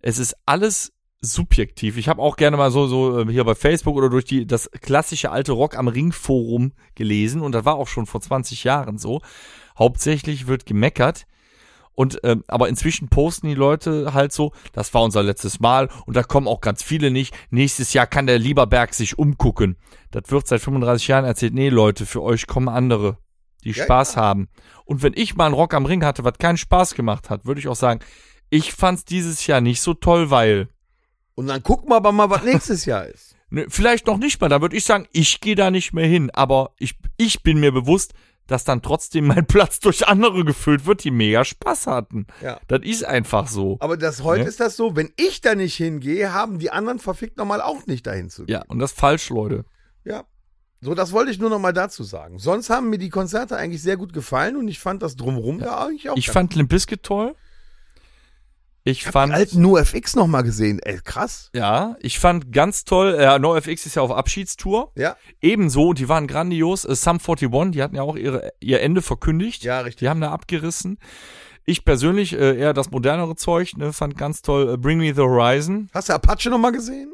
Es 0.00 0.18
ist 0.18 0.36
alles 0.46 0.92
subjektiv. 1.22 1.96
Ich 1.96 2.08
habe 2.08 2.20
auch 2.20 2.36
gerne 2.36 2.56
mal 2.56 2.70
so, 2.70 2.86
so 2.86 3.20
äh, 3.20 3.32
hier 3.32 3.44
bei 3.44 3.54
Facebook 3.54 3.96
oder 3.96 4.10
durch 4.10 4.24
die, 4.24 4.46
das 4.46 4.70
klassische 4.80 5.30
alte 5.30 5.52
Rock 5.52 5.78
am 5.78 5.88
Ring 5.88 6.12
Forum 6.12 6.72
gelesen. 6.94 7.40
Und 7.40 7.52
das 7.52 7.64
war 7.64 7.76
auch 7.76 7.88
schon 7.88 8.06
vor 8.06 8.20
20 8.20 8.64
Jahren 8.64 8.98
so. 8.98 9.22
Hauptsächlich 9.78 10.46
wird 10.46 10.66
gemeckert. 10.66 11.26
Und 11.94 12.20
ähm, 12.24 12.42
aber 12.48 12.68
inzwischen 12.68 13.08
posten 13.08 13.48
die 13.48 13.54
Leute 13.54 14.14
halt 14.14 14.32
so, 14.32 14.52
das 14.72 14.94
war 14.94 15.02
unser 15.02 15.22
letztes 15.22 15.60
Mal 15.60 15.90
und 16.06 16.16
da 16.16 16.22
kommen 16.22 16.48
auch 16.48 16.62
ganz 16.62 16.82
viele 16.82 17.10
nicht. 17.10 17.34
Nächstes 17.50 17.92
Jahr 17.92 18.06
kann 18.06 18.26
der 18.26 18.38
Lieberberg 18.38 18.94
sich 18.94 19.18
umgucken. 19.18 19.76
Das 20.10 20.24
wird 20.28 20.48
seit 20.48 20.62
35 20.62 21.08
Jahren 21.08 21.26
erzählt. 21.26 21.52
Nee, 21.52 21.68
Leute, 21.68 22.06
für 22.06 22.22
euch 22.22 22.46
kommen 22.46 22.68
andere, 22.68 23.18
die 23.62 23.72
Ja, 23.72 23.84
Spaß 23.84 24.16
haben. 24.16 24.48
Und 24.86 25.02
wenn 25.02 25.12
ich 25.14 25.36
mal 25.36 25.46
einen 25.46 25.54
Rock 25.54 25.74
am 25.74 25.84
Ring 25.84 26.02
hatte, 26.02 26.24
was 26.24 26.38
keinen 26.38 26.56
Spaß 26.56 26.94
gemacht 26.94 27.28
hat, 27.28 27.44
würde 27.44 27.60
ich 27.60 27.68
auch 27.68 27.76
sagen, 27.76 28.00
ich 28.48 28.72
fand's 28.72 29.04
dieses 29.04 29.46
Jahr 29.46 29.60
nicht 29.60 29.82
so 29.82 29.92
toll, 29.92 30.30
weil 30.30 30.68
Und 31.34 31.46
dann 31.46 31.62
gucken 31.62 31.88
wir 31.90 31.96
aber 31.96 32.12
mal, 32.12 32.30
was 32.30 32.42
nächstes 32.44 32.84
Jahr 32.84 33.06
ist. 33.06 33.34
ne, 33.50 33.66
vielleicht 33.68 34.06
noch 34.06 34.18
nicht 34.18 34.40
mal. 34.40 34.48
Da 34.48 34.60
würde 34.60 34.76
ich 34.76 34.84
sagen, 34.84 35.06
ich 35.12 35.40
gehe 35.40 35.54
da 35.54 35.70
nicht 35.70 35.92
mehr 35.92 36.06
hin. 36.06 36.30
Aber 36.32 36.72
ich, 36.78 36.94
ich 37.16 37.42
bin 37.42 37.58
mir 37.60 37.72
bewusst, 37.72 38.12
dass 38.46 38.64
dann 38.64 38.82
trotzdem 38.82 39.26
mein 39.28 39.46
Platz 39.46 39.80
durch 39.80 40.06
andere 40.08 40.44
gefüllt 40.44 40.84
wird, 40.84 41.04
die 41.04 41.10
mega 41.10 41.44
Spaß 41.44 41.86
hatten. 41.86 42.26
Ja. 42.42 42.60
Das 42.68 42.80
ist 42.82 43.04
einfach 43.04 43.46
so. 43.48 43.76
Aber 43.80 43.96
das 43.96 44.22
heute 44.22 44.42
Ja. 44.42 44.48
ist 44.48 44.60
das 44.60 44.76
so, 44.76 44.94
wenn 44.96 45.10
ich 45.16 45.40
da 45.40 45.54
nicht 45.54 45.76
hingehe, 45.76 46.32
haben 46.34 46.58
die 46.58 46.70
anderen 46.70 46.98
verfickt 46.98 47.36
nochmal 47.38 47.60
auch 47.62 47.86
nicht 47.86 48.06
dahin 48.06 48.28
zu 48.30 48.44
gehen. 48.44 48.54
Ja, 48.54 48.64
und 48.68 48.78
das 48.78 48.92
ist 48.92 48.98
falsch, 48.98 49.30
Leute. 49.30 49.64
Ja. 50.04 50.24
So, 50.84 50.94
das 50.94 51.12
wollte 51.12 51.30
ich 51.30 51.38
nur 51.38 51.48
nochmal 51.48 51.72
dazu 51.72 52.02
sagen. 52.02 52.40
Sonst 52.40 52.68
haben 52.68 52.90
mir 52.90 52.98
die 52.98 53.08
Konzerte 53.08 53.56
eigentlich 53.56 53.80
sehr 53.80 53.96
gut 53.96 54.12
gefallen 54.12 54.56
und 54.56 54.66
ich 54.66 54.80
fand 54.80 55.00
das 55.00 55.14
drumherum 55.14 55.60
da 55.60 55.86
eigentlich 55.86 56.10
auch. 56.10 56.16
Ich 56.16 56.28
fand 56.28 56.56
Limp 56.56 56.70
Bizkit 56.70 57.04
toll. 57.04 57.36
Ich 58.84 58.98
ich 58.98 59.04
fand, 59.04 59.32
die 59.32 59.36
alten 59.36 59.60
NoFX 59.60 60.16
nochmal 60.16 60.42
gesehen. 60.42 60.80
Ey, 60.80 60.98
krass. 61.04 61.50
ja, 61.54 61.96
ich 62.00 62.18
fand 62.18 62.50
ganz 62.52 62.84
toll, 62.84 63.14
äh, 63.14 63.38
NoFX 63.38 63.86
ist 63.86 63.94
ja 63.94 64.02
auf 64.02 64.10
Abschiedstour. 64.10 64.90
Ja, 64.96 65.16
Ebenso, 65.40 65.90
und 65.90 65.98
die 66.00 66.08
waren 66.08 66.26
grandios. 66.26 66.84
Äh, 66.84 66.96
Sum 66.96 67.18
41, 67.20 67.70
die 67.72 67.82
hatten 67.82 67.94
ja 67.94 68.02
auch 68.02 68.16
ihre, 68.16 68.52
ihr 68.60 68.80
Ende 68.80 69.00
verkündigt. 69.02 69.62
ja, 69.62 69.80
richtig. 69.80 70.00
Die 70.00 70.08
haben 70.08 70.20
da 70.20 70.32
abgerissen. 70.32 70.98
Ich 71.64 71.84
persönlich 71.84 72.32
äh, 72.32 72.58
eher 72.58 72.72
das 72.72 72.90
modernere 72.90 73.36
Zeug, 73.36 73.76
ne, 73.76 73.92
fand 73.92 74.18
ganz 74.18 74.42
toll 74.42 74.74
äh, 74.74 74.76
Bring 74.76 74.98
Me 74.98 75.14
the 75.14 75.20
Horizon. 75.20 75.88
Hast 75.94 76.08
du 76.08 76.14
Apache 76.14 76.50
nochmal 76.50 76.72
gesehen? 76.72 77.12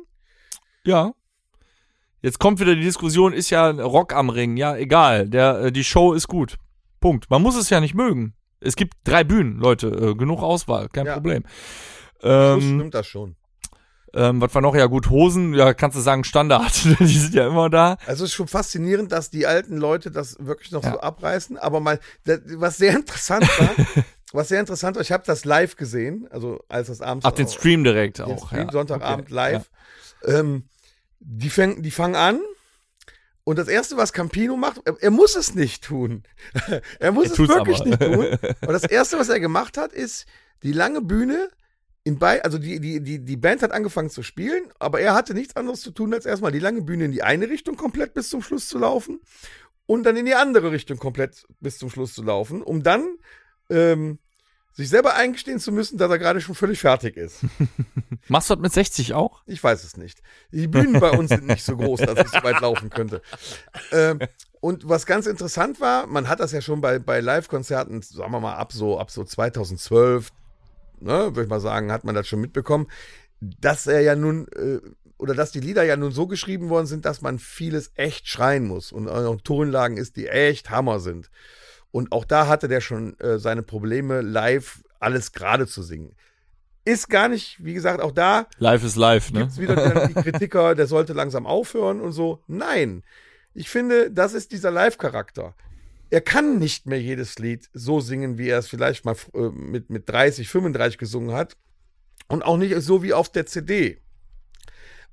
Ja. 0.85 1.13
Jetzt 2.23 2.39
kommt 2.39 2.59
wieder 2.61 2.75
die 2.75 2.81
Diskussion, 2.81 3.35
ist 3.35 3.51
ja 3.51 3.69
Rock 3.71 4.15
am 4.15 4.31
Ring. 4.31 4.57
Ja, 4.57 4.75
egal. 4.75 5.29
Der, 5.29 5.61
äh, 5.61 5.73
die 5.73 5.85
Show 5.85 6.15
ist 6.15 6.29
gut. 6.29 6.57
Punkt. 6.99 7.29
Man 7.29 7.43
muss 7.43 7.57
es 7.57 7.69
ja 7.69 7.79
nicht 7.81 7.95
mögen. 7.95 8.35
Es 8.61 8.77
gibt 8.77 8.95
drei 9.05 9.25
Bühnen, 9.25 9.59
Leute. 9.59 9.89
Äh, 9.89 10.15
genug 10.15 10.43
Auswahl, 10.43 10.89
kein 10.89 11.07
Ja. 11.07 11.15
Problem. 11.15 11.45
So 12.21 12.29
Ähm, 12.29 12.61
stimmt 12.61 12.95
das 12.95 13.07
schon. 13.07 13.37
ähm, 14.15 14.41
was 14.41 14.53
war 14.55 14.63
noch? 14.63 14.75
Ja 14.75 14.87
gut, 14.87 15.11
Hosen, 15.11 15.55
ja, 15.55 15.75
kannst 15.75 15.97
du 15.97 16.01
sagen 16.01 16.25
Standard. 16.25 16.85
die 17.01 17.07
sind 17.19 17.35
ja 17.35 17.47
immer 17.47 17.71
da. 17.71 17.97
Also 18.07 18.25
es 18.25 18.31
ist 18.31 18.35
schon 18.35 18.49
faszinierend, 18.49 19.13
dass 19.13 19.31
die 19.31 19.47
alten 19.47 19.77
Leute 19.77 20.11
das 20.11 20.37
wirklich 20.41 20.73
noch 20.73 20.83
Ja. 20.83 20.93
so 20.95 21.01
abreißen. 21.01 21.57
Aber 21.59 21.79
mal, 21.81 22.01
das, 22.25 22.41
was 22.55 22.77
sehr 22.79 22.97
interessant 22.97 23.47
war, 23.59 23.71
was 24.33 24.49
sehr 24.49 24.59
interessant 24.61 24.97
war, 24.97 25.03
ich 25.03 25.13
habe 25.13 25.23
das 25.27 25.45
live 25.45 25.77
gesehen, 25.77 26.27
also 26.31 26.65
als 26.69 26.89
das 26.89 27.01
abends 27.01 27.25
Ach, 27.27 27.31
den 27.33 27.47
Stream 27.49 27.85
direkt 27.85 28.19
den 28.19 28.25
auch. 28.27 28.49
Stream, 28.49 28.67
ja. 28.67 28.73
Sonntagabend 28.73 29.27
Okay, 29.27 29.35
live. 29.35 29.71
Ähm, 30.25 30.65
die, 31.21 31.51
fäng, 31.51 31.83
die 31.83 31.91
fangen 31.93 32.17
an 32.17 32.41
und 33.49 33.57
das 33.59 33.69
erste, 33.69 33.97
was 33.97 34.13
Campino 34.13 34.59
macht, 34.59 34.83
er, 34.85 34.95
er 35.01 35.11
muss 35.11 35.35
es 35.35 35.55
nicht 35.55 35.83
tun. 35.83 36.23
er 37.01 37.13
muss 37.13 37.29
Er 37.29 37.33
es 37.33 37.39
wirklich 37.39 37.81
aber. 37.81 37.89
nicht 37.89 38.01
tun. 38.03 38.27
Aber 38.61 38.75
das 38.75 38.85
erste, 38.85 39.19
was 39.19 39.31
er 39.31 39.41
gemacht 39.41 39.79
hat, 39.79 39.95
ist 39.95 40.27
die 40.63 40.73
lange 40.73 41.01
Bühne 41.01 41.49
in 42.05 42.19
bei, 42.19 42.45
also 42.45 42.59
die, 42.59 42.79
die, 42.79 43.03
die, 43.03 43.25
die 43.25 43.37
Band 43.39 43.63
hat 43.63 43.73
angefangen 43.73 44.11
zu 44.11 44.23
spielen, 44.23 44.65
aber 44.79 45.01
er 45.01 45.15
hatte 45.15 45.33
nichts 45.33 45.57
anderes 45.57 45.81
zu 45.81 45.93
tun, 45.93 46.13
als 46.13 46.27
erstmal 46.27 46.53
die 46.53 46.59
lange 46.59 46.83
Bühne 46.83 47.07
in 47.07 47.13
die 47.13 47.23
eine 47.23 47.49
Richtung 47.49 47.77
komplett 47.77 48.13
bis 48.13 48.29
zum 48.29 48.43
Schluss 48.43 48.69
zu 48.69 48.79
laufen 48.79 49.19
und 49.87 50.03
dann 50.05 50.19
in 50.19 50.27
die 50.27 50.35
andere 50.35 50.71
Richtung 50.71 50.99
komplett 50.99 51.47
bis 51.59 51.79
zum 51.79 51.89
Schluss 51.89 52.13
zu 52.13 52.23
laufen, 52.23 52.63
um 52.63 52.83
dann 52.83 53.17
ähm, 53.71 54.19
sich 54.79 54.91
selber 54.91 55.17
eingestehen 55.17 55.59
zu 55.59 55.73
müssen, 55.73 55.99
dass 55.99 56.09
er 56.09 56.21
gerade 56.21 56.41
schon 56.41 56.55
völlig 56.55 56.79
fertig 56.79 57.17
ist. 57.17 57.41
Machst 58.29 58.49
du 58.49 58.55
das 58.55 58.63
mit 58.63 58.73
60 58.73 59.13
auch? 59.13 59.43
Ich 59.45 59.63
weiß 59.63 59.83
es 59.83 59.97
nicht. 59.97 60.23
Die 60.53 60.69
Bühnen 60.69 61.01
bei 61.01 61.11
uns 61.11 61.31
sind 61.31 61.49
nicht 61.49 61.65
so 61.65 61.77
groß, 61.77 61.99
dass 61.99 62.21
ich 62.21 62.29
so 62.29 62.45
weit 62.45 62.61
laufen 62.61 62.89
könnte. 62.89 63.21
Ähm, 63.91 64.21
und 64.61 64.89
was 64.89 65.05
ganz 65.05 65.27
interessant 65.27 65.81
war, 65.81 66.07
man 66.07 66.29
hat 66.29 66.39
das 66.39 66.53
ja 66.53 66.61
schon 66.61 66.81
bei, 66.81 67.01
bei 67.01 67.19
Live-Konzerten, 67.19 68.03
sagen 68.03 68.31
wir 68.31 68.39
mal, 68.39 68.55
ab 68.55 68.73
so, 68.73 69.01
ab 69.01 69.11
so 69.11 69.25
2012, 69.25 70.31
ne, 71.01 71.11
würde 71.11 71.43
ich 71.43 71.49
mal 71.49 71.59
sagen, 71.59 71.91
hat 71.91 72.05
man 72.05 72.15
das 72.15 72.29
schon 72.29 72.41
mitbekommen, 72.41 72.87
dass 73.41 73.89
er 73.89 74.01
ja 74.03 74.15
nun, 74.15 74.47
äh, 74.55 74.79
oder 75.19 75.35
dass 75.35 75.51
die 75.51 75.61
Lieder 75.61 75.83
ja 75.83 75.97
nun 75.97 76.13
so 76.13 76.29
geschrieben 76.29 76.69
worden 76.69 76.87
sind, 76.87 77.05
dass 77.05 77.21
man 77.21 77.41
vieles 77.41 77.91
echt 77.97 78.29
schreien 78.29 78.69
muss 78.69 78.93
und 78.93 79.09
auch 79.09 79.41
Tonlagen 79.41 79.97
ist, 79.97 80.15
die 80.15 80.29
echt 80.29 80.71
Hammer 80.71 81.01
sind. 81.01 81.31
Und 81.91 82.13
auch 82.13 82.25
da 82.25 82.47
hatte 82.47 82.69
der 82.69 82.81
schon 82.81 83.19
äh, 83.21 83.39
seine 83.39 83.63
Probleme, 83.63 84.21
live 84.21 84.83
alles 85.01 85.33
gerade 85.33 85.67
zu 85.67 85.83
singen. 85.83 86.15
Ist 86.85 87.09
gar 87.09 87.29
nicht, 87.29 87.63
wie 87.63 87.75
gesagt, 87.75 88.01
auch 88.01 88.13
da 88.13 88.47
Live 88.59 88.85
ist 88.85 88.97
live, 88.97 89.33
ne? 89.33 89.41
gibt's 89.41 89.59
wieder 89.59 90.07
die, 90.07 90.15
Kritiker, 90.23 90.75
der 90.75 90.87
sollte 90.87 91.13
langsam 91.13 91.47
aufhören 91.47 92.01
und 92.01 92.13
so. 92.13 92.43
Nein, 92.47 93.03
ich 93.55 93.69
finde, 93.69 94.11
das 94.11 94.35
ist 94.35 94.53
dieser 94.53 94.71
Live-Charakter. 94.71 95.55
Er 96.11 96.21
kann 96.21 96.59
nicht 96.59 96.87
mehr 96.87 97.01
jedes 97.01 97.39
Lied 97.39 97.69
so 97.73 98.01
singen, 98.01 98.39
wie 98.39 98.49
er 98.49 98.59
es 98.59 98.69
vielleicht 98.69 99.05
mal 99.05 99.17
äh, 99.35 99.49
mit, 99.51 99.91
mit 99.91 100.09
30, 100.09 100.49
35 100.49 100.99
gesungen 100.99 101.35
hat. 101.35 101.57
Und 102.29 102.43
auch 102.43 102.57
nicht 102.57 102.75
so 102.83 103.03
wie 103.03 103.15
auf 103.15 103.31
der 103.31 103.47
CD. 103.47 104.01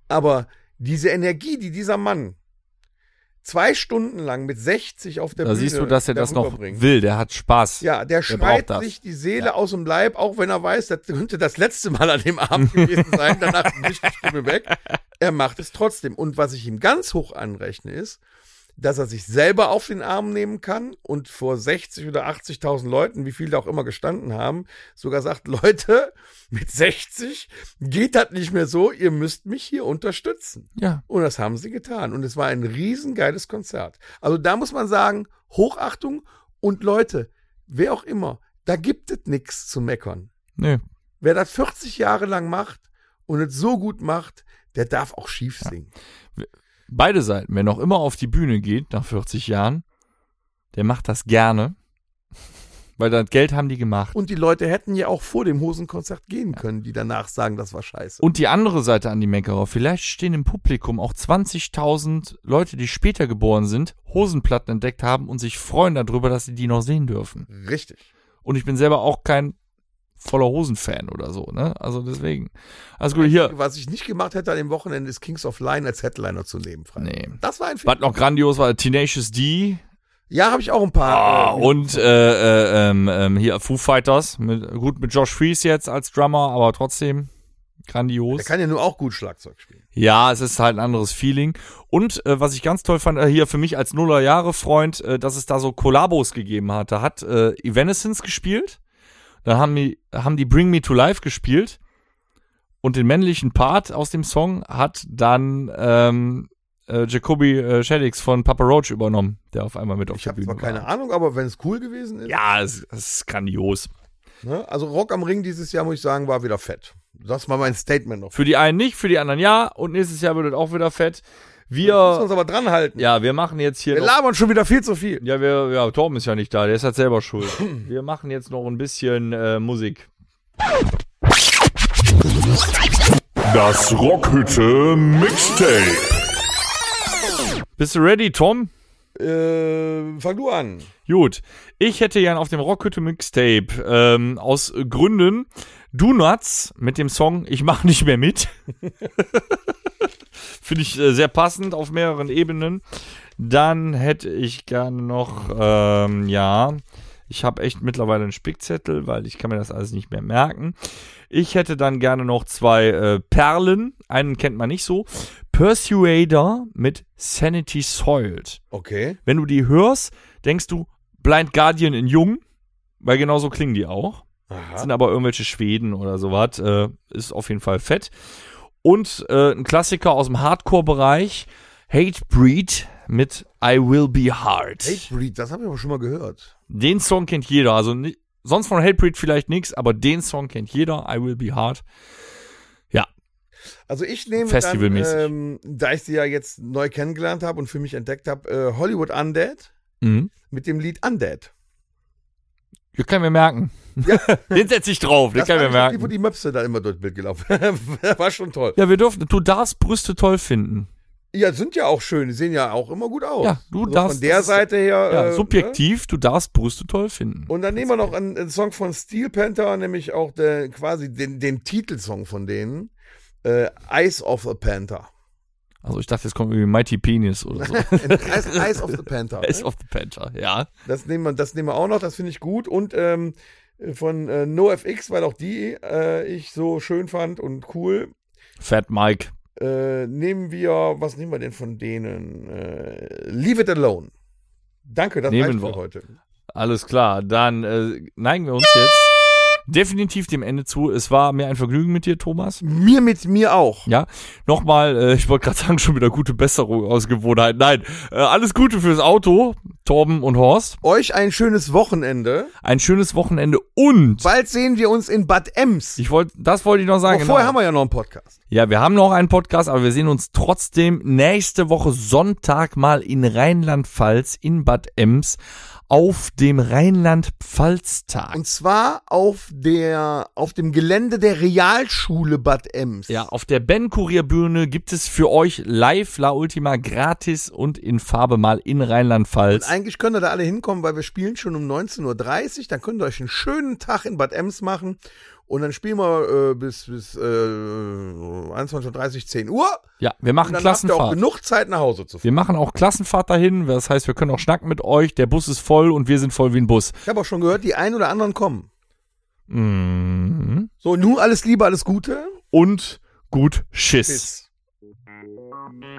Aber 0.07 0.47
diese 0.77 1.09
Energie, 1.09 1.57
die 1.57 1.71
dieser 1.71 1.97
Mann 1.97 2.35
zwei 3.45 3.73
Stunden 3.75 4.19
lang 4.19 4.45
mit 4.45 4.59
60 4.59 5.19
auf 5.19 5.35
der 5.35 5.45
Da 5.45 5.51
Bühne 5.51 5.61
siehst 5.61 5.77
du, 5.77 5.85
dass 5.85 6.07
er 6.07 6.15
das 6.15 6.31
noch 6.31 6.59
will. 6.59 6.99
Der 6.99 7.17
hat 7.17 7.31
Spaß. 7.31 7.81
Ja, 7.81 8.03
der 8.03 8.17
braucht 8.19 8.25
schreit 8.25 8.83
sich 8.83 8.99
die 8.99 9.13
Seele 9.13 9.53
aus 9.53 9.71
dem 9.71 9.85
Leib, 9.85 10.15
auch 10.15 10.37
wenn 10.37 10.49
er 10.49 10.61
weiß, 10.61 10.87
das 10.87 11.03
könnte 11.05 11.37
das 11.37 11.57
letzte 11.57 11.91
Mal 11.91 12.09
an 12.09 12.21
dem 12.21 12.39
Abend 12.39 12.73
gewesen 12.73 13.05
sein. 13.15 13.37
Danach 13.39 13.65
ist 13.65 14.01
die 14.03 14.09
Stimme 14.17 14.45
weg. 14.45 14.65
Er 15.19 15.31
macht 15.31 15.59
es 15.59 15.71
trotzdem. 15.71 16.15
Und 16.15 16.37
was 16.37 16.53
ich 16.53 16.67
ihm 16.67 16.79
ganz 16.79 17.13
hoch 17.13 17.31
anrechne, 17.31 17.91
ist, 17.91 18.19
dass 18.77 18.97
er 18.97 19.05
sich 19.05 19.25
selber 19.25 19.69
auf 19.69 19.87
den 19.87 20.01
Arm 20.01 20.33
nehmen 20.33 20.61
kann 20.61 20.95
und 21.01 21.27
vor 21.27 21.57
60 21.57 22.07
oder 22.07 22.27
80.000 22.27 22.89
Leuten, 22.89 23.25
wie 23.25 23.31
viele 23.31 23.51
da 23.51 23.57
auch 23.57 23.67
immer 23.67 23.83
gestanden 23.83 24.33
haben, 24.33 24.65
sogar 24.95 25.21
sagt, 25.21 25.47
Leute, 25.47 26.13
mit 26.49 26.69
60 26.69 27.49
geht 27.79 28.15
das 28.15 28.31
nicht 28.31 28.51
mehr 28.51 28.67
so, 28.67 28.91
ihr 28.91 29.11
müsst 29.11 29.45
mich 29.45 29.63
hier 29.63 29.85
unterstützen. 29.85 30.69
Ja. 30.75 31.03
Und 31.07 31.21
das 31.21 31.39
haben 31.39 31.57
sie 31.57 31.71
getan. 31.71 32.13
Und 32.13 32.23
es 32.23 32.35
war 32.35 32.47
ein 32.47 32.63
riesengeiles 32.63 33.47
Konzert. 33.47 33.97
Also 34.21 34.37
da 34.37 34.55
muss 34.57 34.71
man 34.71 34.87
sagen, 34.87 35.27
Hochachtung 35.51 36.27
und 36.59 36.83
Leute, 36.83 37.31
wer 37.67 37.93
auch 37.93 38.03
immer, 38.03 38.39
da 38.65 38.75
gibt 38.75 39.11
es 39.11 39.19
nichts 39.25 39.67
zu 39.67 39.79
meckern. 39.79 40.29
Nö. 40.55 40.79
Wer 41.19 41.33
das 41.33 41.51
40 41.51 41.97
Jahre 41.97 42.25
lang 42.25 42.49
macht 42.49 42.81
und 43.25 43.39
es 43.39 43.55
so 43.55 43.77
gut 43.77 44.01
macht, 44.01 44.45
der 44.75 44.85
darf 44.85 45.13
auch 45.13 45.27
schief 45.27 45.59
singen. 45.59 45.91
Beide 46.89 47.21
Seiten, 47.21 47.55
wer 47.55 47.63
noch 47.63 47.79
immer 47.79 47.97
auf 47.97 48.15
die 48.15 48.27
Bühne 48.27 48.61
geht 48.61 48.93
nach 48.93 49.05
40 49.05 49.47
Jahren, 49.47 49.83
der 50.75 50.83
macht 50.83 51.07
das 51.07 51.25
gerne. 51.25 51.75
Weil 52.97 53.09
das 53.09 53.29
Geld 53.29 53.51
haben 53.51 53.67
die 53.67 53.77
gemacht. 53.77 54.15
Und 54.15 54.29
die 54.29 54.35
Leute 54.35 54.69
hätten 54.69 54.95
ja 54.95 55.07
auch 55.09 55.21
vor 55.21 55.43
dem 55.43 55.59
Hosenkonzert 55.59 56.27
gehen 56.27 56.55
können, 56.55 56.81
die 56.81 56.93
danach 56.93 57.27
sagen, 57.27 57.57
das 57.57 57.73
war 57.73 57.83
scheiße. 57.83 58.21
Und 58.21 58.37
die 58.37 58.47
andere 58.47 58.83
Seite 58.83 59.09
an 59.09 59.19
die 59.19 59.27
Meckerer. 59.27 59.67
Vielleicht 59.67 60.05
stehen 60.05 60.33
im 60.33 60.45
Publikum 60.45 61.01
auch 61.01 61.11
20.000 61.11 62.37
Leute, 62.43 62.77
die 62.77 62.87
später 62.87 63.27
geboren 63.27 63.65
sind, 63.65 63.95
Hosenplatten 64.13 64.71
entdeckt 64.71 65.03
haben 65.03 65.27
und 65.27 65.39
sich 65.39 65.57
freuen 65.57 65.95
darüber, 65.95 66.29
dass 66.29 66.45
sie 66.45 66.55
die 66.55 66.67
noch 66.67 66.81
sehen 66.81 67.05
dürfen. 67.05 67.47
Richtig. 67.69 67.97
Und 68.43 68.55
ich 68.55 68.63
bin 68.63 68.77
selber 68.77 68.99
auch 69.01 69.25
kein 69.25 69.55
voller 70.17 70.45
Hosen-Fan 70.45 71.09
oder 71.09 71.31
so, 71.31 71.51
ne? 71.51 71.79
Also 71.79 72.01
deswegen. 72.01 72.49
Also 72.97 73.15
gut, 73.15 73.27
hier. 73.27 73.51
Was 73.53 73.77
ich 73.77 73.89
nicht 73.89 74.05
gemacht 74.05 74.35
hätte 74.35 74.51
an 74.51 74.57
dem 74.57 74.69
Wochenende, 74.69 75.09
ist 75.09 75.21
Kings 75.21 75.45
of 75.45 75.59
Line 75.59 75.85
als 75.87 76.03
Headliner 76.03 76.45
zu 76.45 76.57
nehmen. 76.57 76.85
Freitag. 76.85 77.13
Nee. 77.13 77.29
Das 77.41 77.59
war 77.59 77.67
ein 77.67 77.77
Film. 77.77 77.93
Was 77.93 77.99
noch 77.99 78.13
grandios 78.13 78.57
war, 78.57 78.75
Tenacious 78.75 79.31
D. 79.31 79.77
Ja, 80.27 80.51
habe 80.51 80.61
ich 80.61 80.71
auch 80.71 80.81
ein 80.81 80.91
paar. 80.91 81.15
Ah, 81.15 81.57
äh, 81.57 81.61
und 81.61 81.95
äh, 81.95 82.01
äh, 82.01 82.89
ähm, 82.89 83.09
ähm, 83.11 83.37
hier 83.37 83.59
Foo 83.59 83.77
Fighters. 83.77 84.39
Mit, 84.39 84.71
gut 84.73 84.99
mit 84.99 85.13
Josh 85.13 85.31
Fries 85.31 85.63
jetzt 85.63 85.87
als 85.87 86.11
Drummer, 86.11 86.49
aber 86.49 86.73
trotzdem 86.73 87.29
grandios. 87.87 88.37
der 88.37 88.45
kann 88.45 88.59
ja 88.59 88.67
nur 88.67 88.81
auch 88.81 88.97
gut 88.97 89.13
Schlagzeug 89.13 89.59
spielen. 89.61 89.83
Ja, 89.93 90.31
es 90.31 90.41
ist 90.41 90.59
halt 90.59 90.77
ein 90.77 90.79
anderes 90.79 91.11
Feeling. 91.11 91.57
Und 91.89 92.25
äh, 92.25 92.39
was 92.39 92.53
ich 92.53 92.61
ganz 92.61 92.83
toll 92.83 92.99
fand, 92.99 93.17
äh, 93.19 93.27
hier 93.27 93.47
für 93.47 93.57
mich 93.57 93.77
als 93.77 93.93
Nuller-Jahre-Freund, 93.93 95.01
äh, 95.01 95.19
dass 95.19 95.35
es 95.35 95.45
da 95.45 95.59
so 95.59 95.71
Kollabos 95.71 96.33
gegeben 96.33 96.71
hat. 96.71 96.91
Da 96.91 97.01
hat 97.01 97.21
äh, 97.21 97.51
Evanescence 97.63 98.21
gespielt, 98.21 98.79
dann 99.45 99.57
haben 99.57 99.75
die, 99.75 99.97
haben 100.13 100.35
die 100.35 100.45
Bring 100.45 100.69
Me 100.69 100.81
to 100.81 100.93
Life 100.93 101.21
gespielt 101.21 101.79
und 102.81 102.97
den 102.97 103.07
männlichen 103.07 103.51
Part 103.51 103.91
aus 103.91 104.09
dem 104.09 104.23
Song 104.23 104.63
hat 104.65 105.05
dann 105.09 105.71
ähm, 105.75 106.49
äh, 106.87 107.05
Jacoby 107.07 107.57
äh, 107.57 107.83
Shaddix 107.83 108.19
von 108.21 108.43
Papa 108.43 108.63
Roach 108.63 108.91
übernommen, 108.91 109.39
der 109.53 109.63
auf 109.63 109.77
einmal 109.77 109.97
mit 109.97 110.11
auf 110.11 110.17
Ich 110.17 110.23
der 110.23 110.31
habe 110.31 110.41
Bühne 110.41 110.53
zwar 110.53 110.61
keine 110.61 110.81
war. 110.81 110.89
Ahnung, 110.89 111.11
aber 111.11 111.35
wenn 111.35 111.45
es 111.45 111.57
cool 111.63 111.79
gewesen 111.79 112.19
ist. 112.19 112.29
Ja, 112.29 112.61
es, 112.61 112.85
es 112.91 113.13
ist 113.13 113.27
grandios. 113.27 113.89
Ne? 114.43 114.67
Also 114.69 114.87
Rock 114.87 115.11
am 115.11 115.23
Ring 115.23 115.41
dieses 115.41 115.71
Jahr, 115.71 115.85
muss 115.85 115.95
ich 115.95 116.01
sagen, 116.01 116.27
war 116.27 116.43
wieder 116.43 116.57
fett. 116.57 116.93
Das 117.13 117.49
war 117.49 117.57
mein 117.57 117.73
Statement 117.73 118.21
noch. 118.21 118.33
Für 118.33 118.45
die 118.45 118.57
einen 118.57 118.77
nicht, 118.77 118.95
für 118.95 119.07
die 119.07 119.17
anderen 119.17 119.39
ja. 119.39 119.67
Und 119.67 119.93
nächstes 119.93 120.21
Jahr 120.21 120.35
wird 120.35 120.47
es 120.47 120.53
auch 120.53 120.73
wieder 120.73 120.91
fett. 120.91 121.21
Wir 121.67 121.95
müssen 121.95 122.17
Wir, 122.17 122.21
uns 122.21 122.31
aber 122.31 122.45
dran 122.45 122.69
halten. 122.69 122.99
ja, 122.99 123.23
wir 123.23 123.33
machen 123.33 123.59
jetzt 123.59 123.81
hier 123.81 123.95
Wir 123.95 124.01
noch 124.01 124.07
labern 124.07 124.35
schon 124.35 124.49
wieder 124.49 124.65
viel 124.65 124.83
zu 124.83 124.95
viel. 124.95 125.19
Ja, 125.23 125.41
wir, 125.41 125.71
ja, 125.73 125.89
Torben 125.89 126.15
ist 126.17 126.25
ja 126.25 126.35
nicht 126.35 126.53
da, 126.53 126.67
der 126.67 126.75
ist 126.75 126.83
halt 126.83 126.95
selber 126.95 127.21
schuld. 127.23 127.49
Wir 127.87 128.03
machen 128.03 128.29
jetzt 128.29 128.51
noch 128.51 128.67
ein 128.67 128.77
bisschen 128.77 129.33
äh, 129.33 129.59
Musik. 129.59 130.07
Das 133.53 133.97
Rockhütte 133.97 134.95
Mixtape. 134.95 135.97
Bist 137.77 137.95
du 137.95 137.99
ready, 137.99 138.31
Tom? 138.31 138.69
Äh, 139.19 140.19
fang 140.19 140.35
du 140.37 140.49
an. 140.49 140.83
Gut. 141.07 141.41
Ich 141.79 141.99
hätte 142.01 142.19
gern 142.21 142.37
auf 142.37 142.49
dem 142.49 142.59
Rockhütte 142.59 143.01
Mixtape 143.01 143.67
ähm, 143.87 144.37
aus 144.37 144.71
Gründen 144.89 145.47
Donuts 145.93 146.73
mit 146.77 146.97
dem 146.97 147.09
Song 147.09 147.45
Ich 147.47 147.63
mach 147.63 147.83
nicht 147.83 148.05
mehr 148.05 148.17
mit. 148.17 148.49
Finde 150.65 150.81
ich 150.81 150.97
äh, 150.97 151.13
sehr 151.13 151.27
passend 151.27 151.75
auf 151.75 151.91
mehreren 151.91 152.27
Ebenen. 152.27 152.81
Dann 153.37 153.93
hätte 153.93 154.31
ich 154.31 154.65
gerne 154.65 154.99
noch, 154.99 155.55
ähm, 155.55 156.27
ja, 156.27 156.73
ich 157.27 157.43
habe 157.43 157.61
echt 157.61 157.83
mittlerweile 157.83 158.23
einen 158.23 158.31
Spickzettel, 158.31 159.05
weil 159.05 159.27
ich 159.27 159.37
kann 159.37 159.51
mir 159.51 159.57
das 159.57 159.69
alles 159.69 159.91
nicht 159.91 160.09
mehr 160.09 160.23
merken. 160.23 160.73
Ich 161.29 161.53
hätte 161.53 161.77
dann 161.77 161.99
gerne 161.99 162.25
noch 162.25 162.45
zwei 162.45 162.87
äh, 162.87 163.19
Perlen. 163.19 163.93
Einen 164.07 164.37
kennt 164.37 164.57
man 164.57 164.69
nicht 164.69 164.83
so. 164.83 165.05
Persuader 165.51 166.65
mit 166.73 167.05
Sanity 167.15 167.83
Soiled. 167.83 168.59
Okay. 168.71 169.19
Wenn 169.23 169.37
du 169.37 169.45
die 169.45 169.67
hörst, 169.67 170.13
denkst 170.45 170.65
du 170.65 170.87
Blind 171.19 171.53
Guardian 171.53 171.93
in 171.93 172.07
Jung, 172.07 172.39
weil 172.99 173.19
genauso 173.19 173.51
klingen 173.51 173.75
die 173.75 173.85
auch. 173.85 174.25
Aha. 174.49 174.79
Sind 174.79 174.89
aber 174.89 175.09
irgendwelche 175.09 175.45
Schweden 175.45 175.93
oder 175.93 176.17
sowas. 176.17 176.57
Äh, 176.57 176.89
ist 177.11 177.33
auf 177.33 177.49
jeden 177.49 177.61
Fall 177.61 177.77
fett. 177.77 178.09
Und 178.85 179.25
äh, 179.29 179.51
ein 179.51 179.63
Klassiker 179.63 180.11
aus 180.11 180.27
dem 180.27 180.41
Hardcore-Bereich, 180.41 181.47
Hatebreed 181.89 182.87
mit 183.07 183.47
I 183.59 183.79
Will 183.79 184.07
Be 184.07 184.31
Hard. 184.31 184.83
Hatebreed, 184.83 185.39
das 185.39 185.49
habe 185.49 185.63
ich 185.63 185.67
aber 185.67 185.79
schon 185.79 185.89
mal 185.89 185.97
gehört. 185.97 186.55
Den 186.67 186.99
Song 186.99 187.25
kennt 187.25 187.45
jeder. 187.45 187.73
Also 187.73 187.95
sonst 188.43 188.67
von 188.67 188.83
Hatebreed 188.83 189.17
vielleicht 189.17 189.49
nichts, 189.49 189.73
aber 189.73 189.95
den 189.95 190.21
Song 190.21 190.49
kennt 190.49 190.69
jeder. 190.69 191.07
I 191.09 191.19
Will 191.19 191.35
Be 191.35 191.55
Hard. 191.55 191.83
Ja, 192.91 193.07
Also 193.87 194.05
ich 194.05 194.27
nehme 194.27 194.51
dann, 194.51 194.95
ähm, 194.95 195.59
da 195.63 195.93
ich 195.93 196.03
sie 196.03 196.13
ja 196.13 196.23
jetzt 196.23 196.59
neu 196.59 196.87
kennengelernt 196.87 197.41
habe 197.41 197.57
und 197.57 197.65
für 197.65 197.79
mich 197.79 197.95
entdeckt 197.95 198.27
habe, 198.27 198.47
äh, 198.51 198.77
Hollywood 198.77 199.09
Undead 199.09 199.71
mhm. 200.01 200.29
mit 200.51 200.67
dem 200.67 200.79
Lied 200.79 201.03
Undead. 201.03 201.54
Den 202.97 203.05
können 203.05 203.23
wir 203.23 203.29
merken. 203.29 203.69
den 204.49 204.67
setze 204.67 204.91
ich 204.91 204.99
drauf, 204.99 205.31
den 205.31 205.39
Das 205.39 205.47
können 205.47 205.61
wir 205.61 205.73
war 205.73 205.89
die, 205.89 205.95
wo 205.95 205.99
merken. 206.01 206.11
die 206.11 206.17
Möpse 206.19 206.51
da 206.51 206.61
immer 206.63 206.81
durchs 206.81 206.99
Bild 206.99 207.15
gelaufen 207.15 207.45
War 208.17 208.31
schon 208.31 208.51
toll. 208.51 208.73
Ja, 208.77 208.89
wir 208.89 208.97
dürfen, 208.97 209.25
du 209.27 209.39
darfst 209.39 209.79
Brüste 209.79 210.15
toll 210.15 210.37
finden. 210.37 210.87
Ja, 211.33 211.51
sind 211.51 211.75
ja 211.75 211.85
auch 211.87 212.01
schön. 212.01 212.29
Die 212.29 212.33
sehen 212.33 212.53
ja 212.53 212.71
auch 212.71 212.89
immer 212.89 213.09
gut 213.09 213.23
aus. 213.25 213.43
Ja, 213.45 213.61
du 213.71 213.79
also 213.83 213.91
darfst- 213.93 214.15
Von 214.17 214.21
der 214.21 214.37
das 214.37 214.45
Seite 214.45 214.77
her. 214.77 215.09
Ja, 215.13 215.25
äh, 215.27 215.33
subjektiv, 215.33 216.07
du 216.07 216.15
darfst 216.17 216.53
Brüste 216.53 216.87
toll 216.87 217.09
finden. 217.09 217.41
Ne? 217.41 217.45
Und 217.49 217.61
dann 217.61 217.73
nehmen 217.73 217.89
wir 217.91 217.97
noch 217.97 218.13
einen, 218.13 218.37
einen 218.37 218.49
Song 218.49 218.71
von 218.71 218.93
Steel 218.93 219.29
Panther, 219.29 219.75
nämlich 219.77 220.13
auch 220.13 220.31
der, 220.31 220.69
quasi 220.69 221.11
den, 221.11 221.39
den 221.41 221.63
Titelsong 221.65 222.25
von 222.25 222.47
denen. 222.47 222.89
Äh, 223.43 223.67
Eyes 223.89 224.23
of 224.23 224.47
a 224.47 224.53
Panther. 224.53 225.09
Also 225.85 225.99
ich 225.99 226.07
dachte, 226.07 226.23
jetzt 226.23 226.33
kommt 226.33 226.51
irgendwie 226.51 226.65
Mighty 226.65 226.97
Penis 226.97 227.45
oder 227.45 227.65
so. 227.65 227.75
Eyes, 227.91 228.57
Eyes 228.57 228.81
of 228.81 228.89
the 228.89 229.03
Panther. 229.03 229.43
Eyes 229.43 229.59
ne? 229.59 229.65
of 229.67 229.75
the 229.79 229.85
Panther, 229.87 230.31
ja. 230.35 230.67
Das 230.87 231.05
nehmen 231.05 231.23
wir, 231.23 231.33
das 231.33 231.53
nehmen 231.53 231.67
wir 231.67 231.75
auch 231.75 231.87
noch, 231.87 231.99
das 231.99 232.15
finde 232.15 232.31
ich 232.31 232.39
gut. 232.39 232.67
Und 232.67 232.93
ähm, 232.95 233.33
von 233.93 234.27
äh, 234.27 234.47
NoFX, 234.47 235.11
weil 235.11 235.23
auch 235.23 235.33
die 235.33 235.77
äh, 235.83 236.25
ich 236.25 236.51
so 236.51 236.79
schön 236.79 237.07
fand 237.07 237.39
und 237.39 237.75
cool. 237.75 238.09
Fat 238.59 238.89
Mike. 238.89 239.27
Äh, 239.61 240.07
nehmen 240.07 240.49
wir, 240.49 240.95
was 240.97 241.17
nehmen 241.17 241.31
wir 241.31 241.39
denn 241.39 241.51
von 241.51 241.77
denen? 241.77 242.49
Äh, 242.49 243.29
Leave 243.29 243.61
It 243.61 243.69
Alone. 243.69 244.09
Danke, 244.83 245.21
das 245.21 245.31
Nehmen 245.31 245.61
wir. 245.61 245.69
für 245.69 245.75
heute. 245.75 246.03
Alles 246.47 246.87
klar, 246.87 247.21
dann 247.21 247.63
äh, 247.63 248.01
neigen 248.15 248.47
wir 248.47 248.55
uns 248.55 248.65
jetzt 248.73 249.14
definitiv 249.67 250.27
dem 250.27 250.43
Ende 250.43 250.65
zu. 250.65 250.91
Es 250.91 251.11
war 251.11 251.33
mir 251.33 251.47
ein 251.47 251.55
Vergnügen 251.55 251.91
mit 251.91 252.05
dir, 252.05 252.17
Thomas. 252.17 252.61
Mir 252.61 253.01
mit 253.01 253.25
mir 253.25 253.55
auch. 253.55 253.87
Ja, 253.87 254.07
nochmal, 254.45 254.97
äh, 254.97 255.13
ich 255.13 255.29
wollte 255.29 255.45
gerade 255.45 255.57
sagen, 255.57 255.79
schon 255.79 255.95
wieder 255.95 256.09
gute 256.09 256.33
Besserung 256.33 256.85
aus 256.85 257.07
Gewohnheit. 257.07 257.57
Nein, 257.57 257.83
äh, 258.11 258.15
alles 258.15 258.53
Gute 258.53 258.79
fürs 258.79 258.99
Auto, 258.99 259.55
Torben 259.85 260.23
und 260.23 260.37
Horst. 260.37 260.77
Euch 260.83 261.15
ein 261.15 261.31
schönes 261.31 261.73
Wochenende. 261.73 262.47
Ein 262.63 262.79
schönes 262.79 263.15
Wochenende 263.15 263.59
und 263.75 264.23
Bald 264.23 264.47
sehen 264.47 264.77
wir 264.77 264.89
uns 264.89 265.09
in 265.09 265.27
Bad 265.27 265.55
Ems. 265.55 265.97
ich 265.97 266.09
wollte, 266.11 266.33
das 266.37 266.65
wollte 266.65 266.81
ich 266.81 266.87
noch 266.87 266.99
sagen. 266.99 267.17
Aber 267.21 267.25
vorher 267.25 267.47
haben 267.47 267.55
wir 267.55 267.63
ja 267.63 267.71
noch 267.71 267.81
einen 267.81 267.89
Podcast. 267.89 268.41
Ja, 268.49 268.69
wir 268.69 268.79
haben 268.79 268.95
noch 268.95 269.11
einen 269.11 269.27
Podcast, 269.27 269.69
aber 269.69 269.83
wir 269.83 269.91
sehen 269.91 270.07
uns 270.07 270.31
trotzdem 270.31 271.01
nächste 271.03 271.69
Woche 271.69 271.91
Sonntag 271.91 272.77
mal 272.77 273.01
in 273.01 273.25
Rheinland-Pfalz 273.25 274.37
in 274.39 274.65
Bad 274.65 274.87
Ems 274.95 275.37
auf 275.87 276.31
dem 276.31 276.59
Rheinland-Pfalz-Tag. 276.59 278.35
Und 278.35 278.47
zwar 278.47 279.03
auf 279.05 279.49
der, 279.51 280.29
auf 280.35 280.53
dem 280.53 280.71
Gelände 280.71 281.19
der 281.19 281.41
Realschule 281.41 282.39
Bad 282.39 282.73
Ems. 282.73 283.07
Ja, 283.07 283.23
auf 283.23 283.45
der 283.45 283.59
Ben 283.59 283.89
Kurier 283.89 284.23
Bühne 284.23 284.67
gibt 284.67 284.93
es 284.93 285.07
für 285.07 285.29
euch 285.29 285.61
live 285.65 286.17
La 286.17 286.31
Ultima 286.31 286.77
gratis 286.77 287.49
und 287.49 287.77
in 287.77 287.99
Farbe 287.99 288.37
mal 288.37 288.59
in 288.63 288.81
Rheinland-Pfalz. 288.81 289.67
Eigentlich 289.67 289.97
könnt 289.97 290.15
ihr 290.15 290.21
da 290.21 290.29
alle 290.29 290.43
hinkommen, 290.43 290.83
weil 290.83 290.95
wir 290.95 291.03
spielen 291.03 291.35
schon 291.35 291.55
um 291.55 291.69
19.30 291.69 292.03
Uhr. 292.59 292.65
Dann 292.69 292.81
könnt 292.81 293.01
ihr 293.01 293.05
euch 293.05 293.19
einen 293.19 293.29
schönen 293.29 293.77
Tag 293.79 294.05
in 294.05 294.17
Bad 294.17 294.33
Ems 294.33 294.61
machen. 294.61 294.97
Und 295.47 295.61
dann 295.61 295.71
spielen 295.73 295.97
wir 295.97 296.51
äh, 296.51 296.55
bis, 296.55 296.85
bis 296.87 297.15
äh, 297.15 297.19
21.30 297.19 299.15
Uhr, 299.15 299.25
10 299.27 299.49
Uhr. 299.49 299.67
Ja, 299.99 300.13
wir 300.19 300.33
machen 300.33 300.53
dann 300.53 300.63
habt 300.63 300.65
ihr 300.65 300.69
auch 300.69 300.97
Klassenfahrt. 300.97 301.13
genug 301.13 301.43
Zeit 301.43 301.69
nach 301.69 301.79
Hause 301.79 302.07
zu 302.07 302.17
fahren. 302.17 302.23
Wir 302.23 302.31
machen 302.31 302.55
auch 302.55 302.73
Klassenfahrt 302.73 303.29
dahin. 303.29 303.67
Das 303.67 303.89
heißt, 303.89 304.07
wir 304.07 304.15
können 304.15 304.31
auch 304.31 304.39
schnacken 304.39 304.67
mit 304.67 304.83
euch. 304.83 305.13
Der 305.13 305.27
Bus 305.27 305.47
ist 305.47 305.59
voll 305.59 305.91
und 305.91 306.07
wir 306.07 306.17
sind 306.19 306.33
voll 306.33 306.53
wie 306.53 306.57
ein 306.57 306.67
Bus. 306.67 306.93
Ich 307.03 307.09
habe 307.09 307.19
auch 307.21 307.25
schon 307.25 307.41
gehört, 307.41 307.63
die 307.63 307.75
einen 307.75 307.93
oder 307.95 308.09
anderen 308.09 308.33
kommen. 308.33 308.71
Mhm. 309.47 310.69
So, 310.79 310.95
nun 310.95 311.19
alles 311.19 311.45
Liebe, 311.45 311.63
alles 311.65 311.85
Gute. 311.85 312.27
Und 312.49 312.99
gut 313.29 313.63
Schiss. 313.71 314.07
Bis. 314.07 314.44